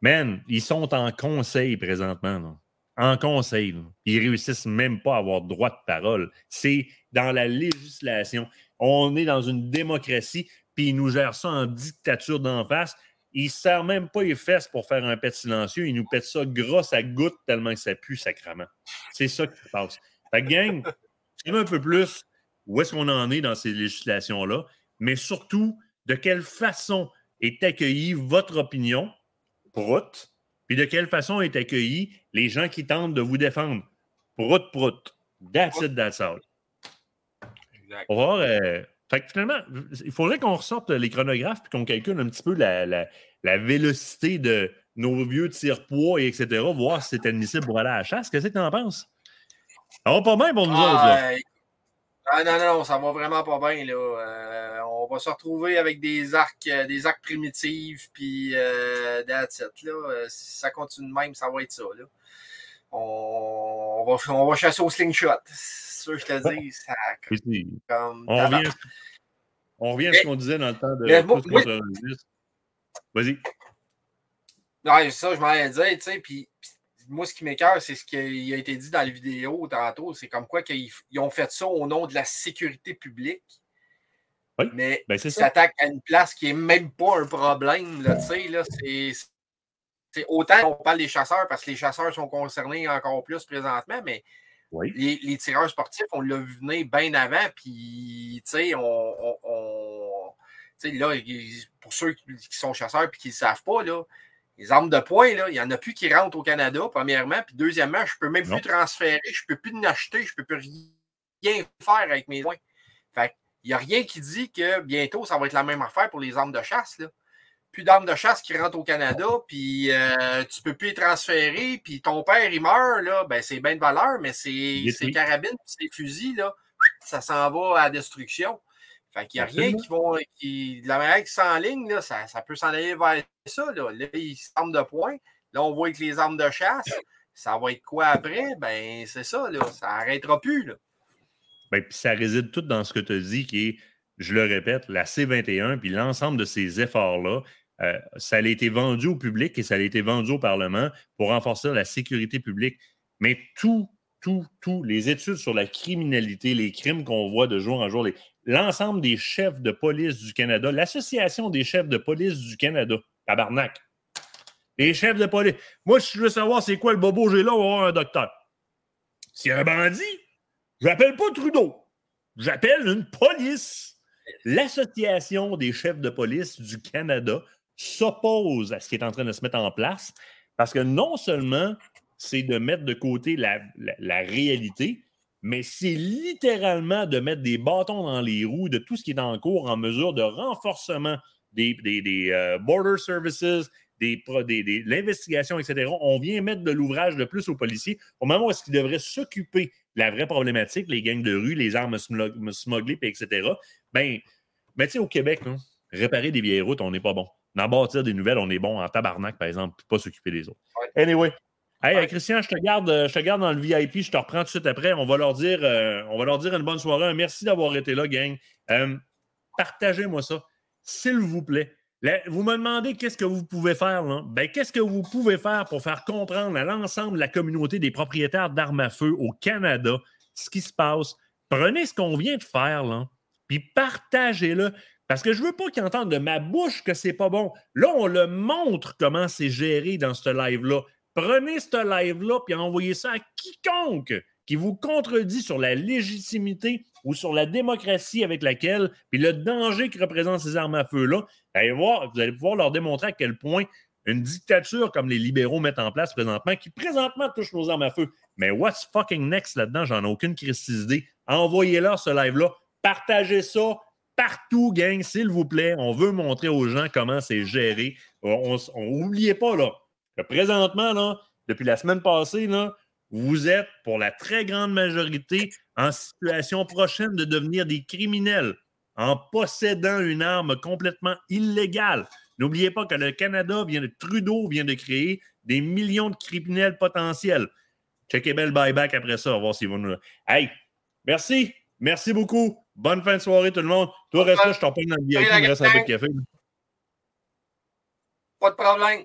Man, 0.00 0.40
ils 0.48 0.62
sont 0.62 0.94
en 0.94 1.10
conseil 1.10 1.76
présentement. 1.76 2.60
En 2.96 3.16
conseil. 3.16 3.74
Ils 4.04 4.20
réussissent 4.20 4.66
même 4.66 5.02
pas 5.02 5.16
à 5.16 5.18
avoir 5.18 5.40
droit 5.40 5.70
de 5.70 5.76
parole. 5.84 6.30
C'est 6.48 6.86
dans 7.12 7.32
la 7.32 7.48
législation. 7.48 8.48
On 8.78 9.16
est 9.16 9.24
dans 9.24 9.42
une 9.42 9.70
démocratie, 9.70 10.48
puis 10.76 10.90
ils 10.90 10.96
nous 10.96 11.10
gèrent 11.10 11.34
ça 11.34 11.48
en 11.48 11.66
dictature 11.66 12.38
d'en 12.38 12.64
face. 12.64 12.94
Ils 13.32 13.46
ne 13.46 13.50
serrent 13.50 13.84
même 13.84 14.08
pas 14.08 14.22
les 14.22 14.34
fesses 14.34 14.68
pour 14.68 14.86
faire 14.86 15.04
un 15.04 15.16
pet 15.16 15.34
silencieux. 15.34 15.86
Ils 15.86 15.94
nous 15.94 16.06
pètent 16.10 16.24
ça 16.24 16.44
gros 16.44 16.82
à 16.92 17.02
goutte 17.02 17.36
tellement 17.46 17.74
que 17.74 17.80
ça 17.80 17.94
pue 17.94 18.16
sacrement. 18.16 18.66
C'est 19.12 19.28
ça 19.28 19.46
qui 19.46 19.58
se 19.58 19.68
passe. 19.68 19.98
Fait 20.30 20.42
que, 20.42 20.48
gang, 20.48 20.82
un 21.46 21.64
peu 21.64 21.80
plus 21.80 22.24
où 22.66 22.80
est-ce 22.80 22.92
qu'on 22.92 23.08
en 23.08 23.30
est 23.30 23.40
dans 23.40 23.54
ces 23.54 23.72
législations-là, 23.72 24.64
mais 24.98 25.16
surtout 25.16 25.78
de 26.06 26.14
quelle 26.14 26.42
façon 26.42 27.10
est 27.40 27.62
accueillie 27.62 28.12
votre 28.12 28.58
opinion, 28.58 29.12
prout, 29.72 30.32
puis 30.66 30.76
de 30.76 30.84
quelle 30.84 31.06
façon 31.06 31.40
est 31.40 31.56
accueillie 31.56 32.12
les 32.32 32.48
gens 32.48 32.68
qui 32.68 32.86
tentent 32.86 33.14
de 33.14 33.22
vous 33.22 33.38
défendre? 33.38 33.82
Prout, 34.36 34.70
prout. 34.70 35.14
That's 35.52 35.80
it, 35.80 35.94
that's 35.94 36.20
all. 36.20 36.40
On 38.08 38.16
va 38.16 38.24
voir. 38.24 38.36
Euh, 38.40 38.82
fait 39.10 39.22
que 39.22 39.28
finalement, 39.28 39.58
il 40.04 40.12
faudrait 40.12 40.38
qu'on 40.38 40.54
ressorte 40.54 40.90
les 40.90 41.08
chronographes 41.08 41.60
et 41.66 41.70
qu'on 41.70 41.84
calcule 41.84 42.20
un 42.20 42.28
petit 42.28 42.42
peu 42.42 42.54
la, 42.54 42.84
la, 42.86 43.58
vélocité 43.58 44.38
de 44.38 44.70
nos 44.96 45.24
vieux 45.24 45.48
tire-poids, 45.48 46.20
etc., 46.20 46.46
voir 46.74 47.02
si 47.02 47.10
c'est 47.16 47.26
admissible 47.26 47.64
pour 47.64 47.78
aller 47.78 47.88
à 47.88 47.98
la 47.98 48.02
chasse. 48.02 48.28
Qu'est-ce 48.28 48.48
que 48.48 48.52
tu 48.52 48.58
en 48.58 48.70
penses? 48.70 49.06
Ça 50.04 50.12
va 50.12 50.20
pas 50.20 50.36
bien 50.36 50.52
pour 50.52 50.66
nous 50.66 50.76
autres. 50.76 51.06
Là. 51.06 51.32
Ah 52.30 52.44
non, 52.44 52.58
non, 52.58 52.84
ça 52.84 52.98
va 52.98 53.12
vraiment 53.12 53.42
pas 53.42 53.58
bien. 53.58 53.86
Là. 53.86 53.94
Euh, 53.94 54.80
on 54.84 55.06
va 55.06 55.18
se 55.18 55.30
retrouver 55.30 55.78
avec 55.78 56.00
des 56.00 56.34
arcs, 56.34 56.66
euh, 56.66 56.84
des 56.84 57.06
arcs 57.06 57.22
primitifs, 57.22 58.10
puis 58.12 58.54
euh, 58.54 59.24
Là. 59.26 59.42
Euh, 59.84 60.26
si 60.28 60.58
ça 60.58 60.70
continue 60.70 61.08
de 61.08 61.14
même, 61.14 61.34
ça 61.34 61.48
va 61.48 61.62
être 61.62 61.72
ça. 61.72 61.84
Là. 61.96 62.04
On, 62.90 64.04
va, 64.06 64.32
on 64.32 64.46
va 64.46 64.56
chasser 64.56 64.82
au 64.82 64.90
slingshot. 64.90 65.28
C'est 65.44 66.02
sûr, 66.02 66.18
je 66.18 66.24
te 66.24 66.54
dis. 66.54 66.72
Ça, 66.86 66.94
comme, 67.88 68.24
on, 68.28 68.46
revient, 68.46 68.70
on 69.78 69.92
revient 69.92 70.08
à 70.08 70.12
ce 70.14 70.22
qu'on 70.22 70.36
disait 70.36 70.58
dans 70.58 70.68
le 70.68 70.78
temps 70.78 70.96
de. 70.96 72.16
Vas-y. 73.14 73.38
Non, 74.84 75.10
ça, 75.10 75.34
je 75.34 75.40
m'en 75.40 75.52
ai 75.52 75.68
dit, 75.68 75.98
tu 75.98 76.00
sais, 76.00 76.20
puis 76.20 76.48
moi, 77.08 77.26
ce 77.26 77.34
qui 77.34 77.44
m'écœure, 77.44 77.82
c'est 77.82 77.94
ce 77.94 78.04
qui 78.04 78.16
a 78.16 78.56
été 78.56 78.76
dit 78.76 78.90
dans 78.90 79.00
la 79.00 79.10
vidéo 79.10 79.66
tantôt. 79.66 80.14
C'est 80.14 80.28
comme 80.28 80.46
quoi 80.46 80.62
qu'ils 80.62 80.90
ont 81.18 81.30
fait 81.30 81.50
ça 81.50 81.66
au 81.66 81.86
nom 81.86 82.06
de 82.06 82.14
la 82.14 82.24
sécurité 82.24 82.94
publique. 82.94 83.42
Oui, 84.58 84.66
mais 84.72 85.04
ben 85.08 85.18
ils 85.22 85.32
s'attaquent 85.32 85.80
à 85.80 85.86
une 85.86 86.02
place 86.02 86.34
qui 86.34 86.46
n'est 86.46 86.52
même 86.52 86.90
pas 86.90 87.20
un 87.20 87.26
problème. 87.26 88.02
Là, 88.02 88.14
là, 88.14 88.64
c'est, 88.64 89.12
autant 90.28 90.60
qu'on 90.62 90.82
parle 90.82 90.98
des 90.98 91.08
chasseurs 91.08 91.46
parce 91.48 91.64
que 91.64 91.70
les 91.70 91.76
chasseurs 91.76 92.12
sont 92.14 92.28
concernés 92.28 92.88
encore 92.88 93.22
plus 93.24 93.44
présentement, 93.44 94.00
mais 94.04 94.24
les, 94.72 95.38
tireurs 95.38 95.70
sportifs, 95.70 96.06
on 96.12 96.20
l'a 96.20 96.36
vu 96.36 96.58
venir 96.58 96.86
bien 96.86 97.14
avant. 97.14 97.48
Puis, 97.54 98.42
on, 98.74 99.36
on, 99.42 100.34
là, 100.84 101.14
pour 101.80 101.92
ceux 101.92 102.12
qui 102.12 102.58
sont 102.58 102.72
chasseurs 102.72 103.04
et 103.04 103.16
qui 103.16 103.28
ne 103.28 103.32
le 103.32 103.36
savent 103.36 103.62
pas, 103.62 103.82
là, 103.82 104.02
les 104.58 104.72
armes 104.72 104.90
de 104.90 104.98
poing, 104.98 105.28
il 105.28 105.52
n'y 105.52 105.60
en 105.60 105.70
a 105.70 105.78
plus 105.78 105.94
qui 105.94 106.12
rentrent 106.12 106.36
au 106.36 106.42
Canada, 106.42 106.80
premièrement. 106.92 107.40
Puis 107.46 107.54
deuxièmement, 107.54 108.04
je 108.04 108.14
ne 108.14 108.18
peux 108.18 108.28
même 108.28 108.44
plus 108.44 108.60
transférer, 108.60 109.20
je 109.24 109.42
ne 109.48 109.54
peux 109.54 109.60
plus 109.60 109.86
acheter, 109.86 110.22
je 110.24 110.32
ne 110.32 110.36
peux 110.36 110.44
plus 110.44 110.68
rien 111.42 111.64
faire 111.80 111.94
avec 111.94 112.26
mes 112.26 112.42
points. 112.42 112.56
Fait 113.14 113.34
il 113.62 113.68
n'y 113.68 113.74
a 113.74 113.78
rien 113.78 114.02
qui 114.02 114.20
dit 114.20 114.50
que 114.50 114.80
bientôt, 114.80 115.24
ça 115.24 115.38
va 115.38 115.46
être 115.46 115.52
la 115.52 115.62
même 115.62 115.82
affaire 115.82 116.10
pour 116.10 116.20
les 116.20 116.36
armes 116.36 116.52
de 116.52 116.62
chasse. 116.62 116.98
Là. 116.98 117.08
Plus 117.78 117.84
d'armes 117.84 118.06
de 118.06 118.16
chasse 118.16 118.42
qui 118.42 118.58
rentrent 118.58 118.76
au 118.76 118.82
Canada, 118.82 119.24
puis 119.46 119.92
euh, 119.92 120.42
tu 120.50 120.58
ne 120.58 120.64
peux 120.64 120.76
plus 120.76 120.88
les 120.88 120.94
transférer, 120.94 121.80
puis 121.84 122.00
ton 122.00 122.24
père, 122.24 122.52
il 122.52 122.60
meurt, 122.60 123.04
là, 123.04 123.24
ben, 123.30 123.40
c'est 123.40 123.60
bien 123.60 123.76
de 123.76 123.80
valeur, 123.80 124.18
mais 124.20 124.32
c'est 124.32 125.12
carabines, 125.12 125.56
ces 125.64 125.88
fusils, 125.92 126.34
là, 126.34 126.52
ça 126.98 127.20
s'en 127.20 127.48
va 127.52 127.78
à 127.78 127.84
la 127.84 127.90
destruction. 127.90 128.58
Fait 129.14 129.28
qu'il 129.28 129.40
n'y 129.40 129.42
a 129.42 129.46
rien 129.46 129.76
qui 129.76 129.86
vont. 129.86 130.16
Qui, 130.34 130.82
de 130.82 130.88
la 130.88 130.98
manière 130.98 131.18
qu'ils 131.18 131.28
s'enlignent, 131.28 131.88
là, 131.88 132.02
ça, 132.02 132.26
ça 132.26 132.42
peut 132.42 132.56
s'en 132.56 132.66
aller 132.66 132.96
vers 132.96 133.22
ça. 133.46 133.70
Là, 133.72 133.92
là 133.92 134.06
ils 134.12 134.34
s'arment 134.34 134.72
de 134.72 134.82
poing. 134.82 135.16
Là, 135.52 135.62
on 135.62 135.72
voit 135.72 135.92
que 135.92 136.00
les 136.00 136.18
armes 136.18 136.36
de 136.36 136.50
chasse, 136.50 136.92
ça 137.32 137.56
va 137.58 137.70
être 137.70 137.82
quoi 137.82 138.06
après? 138.06 138.56
Ben, 138.58 139.06
c'est 139.06 139.22
ça, 139.22 139.48
là. 139.52 139.64
Ça 139.70 139.86
n'arrêtera 139.86 140.40
plus. 140.40 140.64
Là. 140.64 140.74
Ben, 141.70 141.80
puis 141.84 141.96
ça 141.96 142.10
réside 142.10 142.50
tout 142.50 142.62
dans 142.62 142.82
ce 142.82 142.92
que 142.92 142.98
tu 142.98 143.12
as 143.12 143.20
dit, 143.20 143.46
qui 143.46 143.68
est, 143.68 143.76
je 144.18 144.34
le 144.34 144.42
répète, 144.42 144.88
la 144.88 145.04
C21, 145.04 145.78
puis 145.78 145.90
l'ensemble 145.90 146.38
de 146.38 146.44
ces 146.44 146.80
efforts-là, 146.80 147.42
euh, 147.80 147.98
ça 148.16 148.36
a 148.36 148.40
été 148.40 148.68
vendu 148.68 149.06
au 149.06 149.16
public 149.16 149.58
et 149.58 149.62
ça 149.62 149.74
a 149.74 149.78
été 149.78 150.00
vendu 150.00 150.32
au 150.32 150.38
Parlement 150.38 150.90
pour 151.16 151.28
renforcer 151.28 151.72
la 151.72 151.84
sécurité 151.84 152.40
publique. 152.40 152.78
Mais 153.20 153.38
tout, 153.56 153.88
tout, 154.20 154.44
tout, 154.60 154.82
les 154.82 155.08
études 155.08 155.36
sur 155.36 155.54
la 155.54 155.66
criminalité, 155.66 156.54
les 156.54 156.72
crimes 156.72 157.04
qu'on 157.04 157.28
voit 157.30 157.46
de 157.46 157.58
jour 157.58 157.80
en 157.80 157.88
jour, 157.88 158.06
l'ensemble 158.44 159.00
des 159.00 159.16
chefs 159.16 159.60
de 159.60 159.70
police 159.70 160.18
du 160.18 160.32
Canada, 160.32 160.72
l'Association 160.72 161.50
des 161.50 161.64
chefs 161.64 161.88
de 161.88 161.98
police 161.98 162.38
du 162.38 162.56
Canada, 162.56 162.96
tabarnak. 163.26 163.80
Les 164.76 164.94
chefs 164.94 165.18
de 165.18 165.26
police. 165.26 165.54
Moi, 165.84 166.00
si 166.00 166.18
je 166.18 166.22
veux 166.22 166.28
savoir 166.28 166.62
c'est 166.62 166.78
quoi 166.78 166.92
le 166.92 166.98
bobo 166.98 167.30
j'ai 167.30 167.42
là, 167.42 167.52
on 167.52 167.80
va 167.80 167.86
un 167.86 167.92
docteur. 167.92 168.30
C'est 169.32 169.50
un 169.52 169.62
bandit, 169.62 170.02
j'appelle 170.80 171.14
pas 171.16 171.30
Trudeau. 171.34 171.76
J'appelle 172.36 172.86
une 172.86 173.04
police. 173.04 173.96
L'Association 174.44 175.56
des 175.56 175.72
chefs 175.72 175.98
de 175.98 176.10
police 176.10 176.60
du 176.60 176.80
Canada 176.80 177.42
s'oppose 177.78 178.72
à 178.72 178.80
ce 178.80 178.88
qui 178.88 178.96
est 178.96 179.04
en 179.04 179.10
train 179.10 179.24
de 179.24 179.32
se 179.32 179.40
mettre 179.42 179.58
en 179.58 179.70
place 179.70 180.12
parce 180.56 180.72
que 180.72 180.80
non 180.80 181.16
seulement 181.16 181.74
c'est 182.16 182.42
de 182.42 182.58
mettre 182.58 182.84
de 182.84 182.94
côté 182.94 183.36
la 183.36 184.18
réalité, 184.20 185.04
mais 185.42 185.62
c'est 185.62 185.94
littéralement 185.94 187.06
de 187.06 187.20
mettre 187.20 187.42
des 187.42 187.58
bâtons 187.58 188.02
dans 188.02 188.20
les 188.20 188.44
roues 188.44 188.68
de 188.68 188.78
tout 188.78 188.96
ce 188.96 189.04
qui 189.04 189.12
est 189.12 189.20
en 189.20 189.38
cours 189.38 189.70
en 189.70 189.76
mesure 189.76 190.12
de 190.12 190.22
renforcement 190.22 191.16
des, 191.52 191.76
euh, 192.32 192.58
border 192.58 192.98
services, 192.98 193.70
des, 194.00 194.22
des, 194.46 194.82
l'investigation, 194.84 195.58
etc. 195.58 195.90
On 196.00 196.18
vient 196.18 196.42
mettre 196.42 196.62
de 196.62 196.70
l'ouvrage 196.70 197.16
de 197.16 197.24
plus 197.24 197.48
aux 197.48 197.56
policiers 197.56 197.98
au 198.20 198.26
moment 198.26 198.46
où 198.46 198.50
est-ce 198.50 198.64
qu'ils 198.64 198.74
devraient 198.74 198.98
s'occuper 198.98 199.72
de 199.96 200.00
la 200.00 200.10
vraie 200.10 200.26
problématique, 200.26 200.86
les 200.88 201.02
gangs 201.02 201.22
de 201.22 201.34
rue, 201.34 201.54
les 201.54 201.76
armes 201.76 201.98
smugglées, 201.98 202.98
etc. 203.02 203.48
Ben, 203.92 204.18
mais 204.76 204.86
tu 204.86 204.94
sais, 204.94 204.98
au 204.98 205.08
Québec, 205.08 205.40
réparer 205.90 206.30
des 206.30 206.40
vieilles 206.40 206.60
routes, 206.60 206.80
on 206.80 206.90
n'est 206.90 207.00
pas 207.00 207.14
bon. 207.14 207.26
D'en 207.54 207.68
bâtir 207.68 208.02
des 208.02 208.14
nouvelles, 208.14 208.38
on 208.38 208.50
est 208.50 208.58
bon 208.58 208.80
en 208.80 208.88
tabarnak, 208.88 209.38
par 209.38 209.48
exemple, 209.48 209.74
puis 209.78 209.86
pas 209.88 209.98
s'occuper 209.98 210.30
des 210.30 210.48
autres. 210.48 210.60
Anyway. 210.96 211.32
Hey, 211.80 212.08
Christian, 212.08 212.42
je 212.42 212.48
te, 212.48 212.56
garde, 212.56 213.06
je 213.08 213.12
te 213.12 213.20
garde 213.20 213.40
dans 213.40 213.52
le 213.52 213.60
VIP, 213.60 213.98
je 213.98 214.10
te 214.10 214.16
reprends 214.16 214.38
tout 214.38 214.44
de 214.44 214.48
suite 214.48 214.66
après. 214.66 214.92
On 214.94 215.06
va 215.06 215.16
leur 215.16 215.32
dire, 215.32 215.60
euh, 215.62 216.02
on 216.10 216.18
va 216.18 216.24
leur 216.24 216.38
dire 216.38 216.52
une 216.54 216.64
bonne 216.64 216.80
soirée. 216.80 217.14
Merci 217.14 217.44
d'avoir 217.44 217.76
été 217.76 217.94
là, 217.94 218.08
gang. 218.08 218.36
Euh, 218.70 218.96
partagez-moi 219.56 220.22
ça, 220.22 220.42
s'il 220.82 221.18
vous 221.18 221.42
plaît. 221.42 221.72
vous 222.26 222.42
me 222.42 222.56
demandez 222.56 222.94
qu'est-ce 222.94 223.16
que 223.16 223.24
vous 223.24 223.44
pouvez 223.44 223.76
faire. 223.76 224.02
Là? 224.02 224.22
Ben, 224.26 224.50
qu'est-ce 224.50 224.72
que 224.72 224.80
vous 224.80 225.02
pouvez 225.02 225.38
faire 225.38 225.66
pour 225.66 225.80
faire 225.80 226.04
comprendre 226.04 226.56
à 226.56 226.64
l'ensemble 226.64 227.14
de 227.14 227.20
la 227.20 227.28
communauté 227.28 227.78
des 227.78 227.92
propriétaires 227.92 228.50
d'armes 228.50 228.80
à 228.80 228.90
feu 228.90 229.14
au 229.16 229.30
Canada 229.30 229.98
ce 230.34 230.50
qui 230.50 230.60
se 230.60 230.72
passe? 230.72 231.14
Prenez 231.48 231.86
ce 231.86 231.94
qu'on 231.94 232.16
vient 232.16 232.38
de 232.38 232.44
faire, 232.44 232.82
là, 232.82 233.08
puis 233.46 233.60
partagez-le. 233.60 234.72
Parce 235.08 235.22
que 235.22 235.32
je 235.32 235.42
veux 235.42 235.52
pas 235.52 235.70
qu'ils 235.70 235.82
entendent 235.82 236.10
de 236.10 236.18
ma 236.18 236.38
bouche 236.38 236.84
que 236.84 236.94
c'est 236.94 237.14
pas 237.14 237.30
bon. 237.30 237.52
Là, 237.74 237.88
on 237.96 238.06
le 238.06 238.26
montre 238.26 238.96
comment 238.98 239.26
c'est 239.26 239.48
géré 239.48 239.96
dans 239.96 240.14
ce 240.14 240.28
live-là. 240.28 240.82
Prenez 241.14 241.58
ce 241.60 241.82
live-là 241.82 242.40
puis 242.46 242.54
envoyez 242.54 242.94
ça 242.94 243.12
à 243.12 243.18
quiconque 243.36 244.14
qui 244.46 244.54
vous 244.54 244.74
contredit 244.74 245.42
sur 245.42 245.58
la 245.58 245.74
légitimité 245.74 246.84
ou 247.04 247.14
sur 247.14 247.32
la 247.32 247.46
démocratie 247.46 248.24
avec 248.24 248.42
laquelle, 248.42 248.90
puis 249.10 249.20
le 249.20 249.32
danger 249.32 249.88
que 249.88 250.00
représentent 250.00 250.40
ces 250.40 250.56
armes 250.56 250.74
à 250.74 250.84
feu-là. 250.84 251.22
Allez 251.54 251.72
voir, 251.72 252.10
vous 252.12 252.20
allez 252.20 252.32
pouvoir 252.32 252.56
leur 252.56 252.70
démontrer 252.70 253.08
à 253.08 253.12
quel 253.12 253.36
point 253.36 253.64
une 254.04 254.22
dictature 254.22 254.90
comme 254.90 255.08
les 255.08 255.18
libéraux 255.18 255.60
mettent 255.60 255.78
en 255.78 255.92
place 255.92 256.14
présentement, 256.14 256.56
qui 256.56 256.70
présentement 256.70 257.28
touche 257.34 257.52
nos 257.52 257.68
armes 257.68 257.82
à 257.82 257.90
feu. 257.90 258.10
Mais 258.36 258.50
what's 258.50 258.88
fucking 258.90 259.28
next 259.28 259.56
là-dedans? 259.56 259.84
J'en 259.84 260.04
ai 260.04 260.08
aucune 260.08 260.34
crise 260.34 260.64
d'idée. 260.66 261.06
Envoyez-leur 261.26 261.98
ce 261.98 262.10
live-là. 262.10 262.50
Partagez 262.80 263.42
ça 263.42 263.76
partout, 264.18 264.72
gang, 264.72 265.00
s'il 265.02 265.28
vous 265.28 265.44
plaît. 265.44 265.76
On 265.78 265.92
veut 265.92 266.10
montrer 266.10 266.48
aux 266.48 266.68
gens 266.68 266.88
comment 266.92 267.20
c'est 267.20 267.44
géré. 267.44 267.96
On 268.22 268.58
n'oubliez 268.76 269.34
pas, 269.34 269.56
là, 269.56 269.70
que 270.16 270.22
présentement, 270.22 270.92
là, 270.92 271.20
depuis 271.46 271.64
la 271.64 271.76
semaine 271.76 272.02
passée, 272.02 272.48
là, 272.48 272.76
vous 273.10 273.48
êtes, 273.48 273.68
pour 273.84 273.96
la 273.96 274.10
très 274.10 274.44
grande 274.44 274.72
majorité, 274.72 275.50
en 275.76 275.92
situation 275.92 276.66
prochaine 276.66 277.14
de 277.14 277.24
devenir 277.24 277.64
des 277.64 277.84
criminels 277.84 278.54
en 278.96 279.16
possédant 279.30 280.00
une 280.00 280.22
arme 280.22 280.56
complètement 280.60 281.14
illégale. 281.30 282.08
N'oubliez 282.38 282.72
pas 282.72 282.84
que 282.86 282.96
le 282.96 283.12
Canada 283.12 283.64
vient 283.66 283.80
de 283.80 283.92
Trudeau 284.00 284.48
vient 284.48 284.64
de 284.64 284.74
créer 284.74 285.22
des 285.44 285.60
millions 285.60 286.10
de 286.10 286.16
criminels 286.16 286.76
potentiels. 286.76 287.46
Checkez 288.10 288.34
belle 288.34 288.50
buyback 288.50 288.94
après 288.94 289.16
ça, 289.16 289.30
on 289.30 289.34
va 289.34 289.38
voir 289.38 289.54
s'ils 289.54 289.68
vont 289.68 289.78
nous. 289.78 289.94
Hey, 290.26 290.50
merci. 291.04 291.54
Merci 291.80 292.12
beaucoup. 292.12 292.64
Bonne 292.74 293.02
fin 293.02 293.14
de 293.14 293.18
soirée, 293.18 293.52
tout 293.52 293.60
le 293.60 293.66
monde. 293.66 293.90
Toi, 294.10 294.24
reste 294.24 294.44
là, 294.44 294.52
je 294.52 294.60
t'en 294.60 294.72
parle 294.72 294.86
dans 294.86 294.96
le 294.96 295.06
VIP, 295.06 295.20
il 295.20 295.42
me 295.42 295.48
reste 295.48 295.62
un 295.62 295.70
peu 295.70 295.80
de 295.80 295.84
café. 295.84 296.06
Pas 298.40 298.50
de 298.50 298.56
problème. 298.56 299.04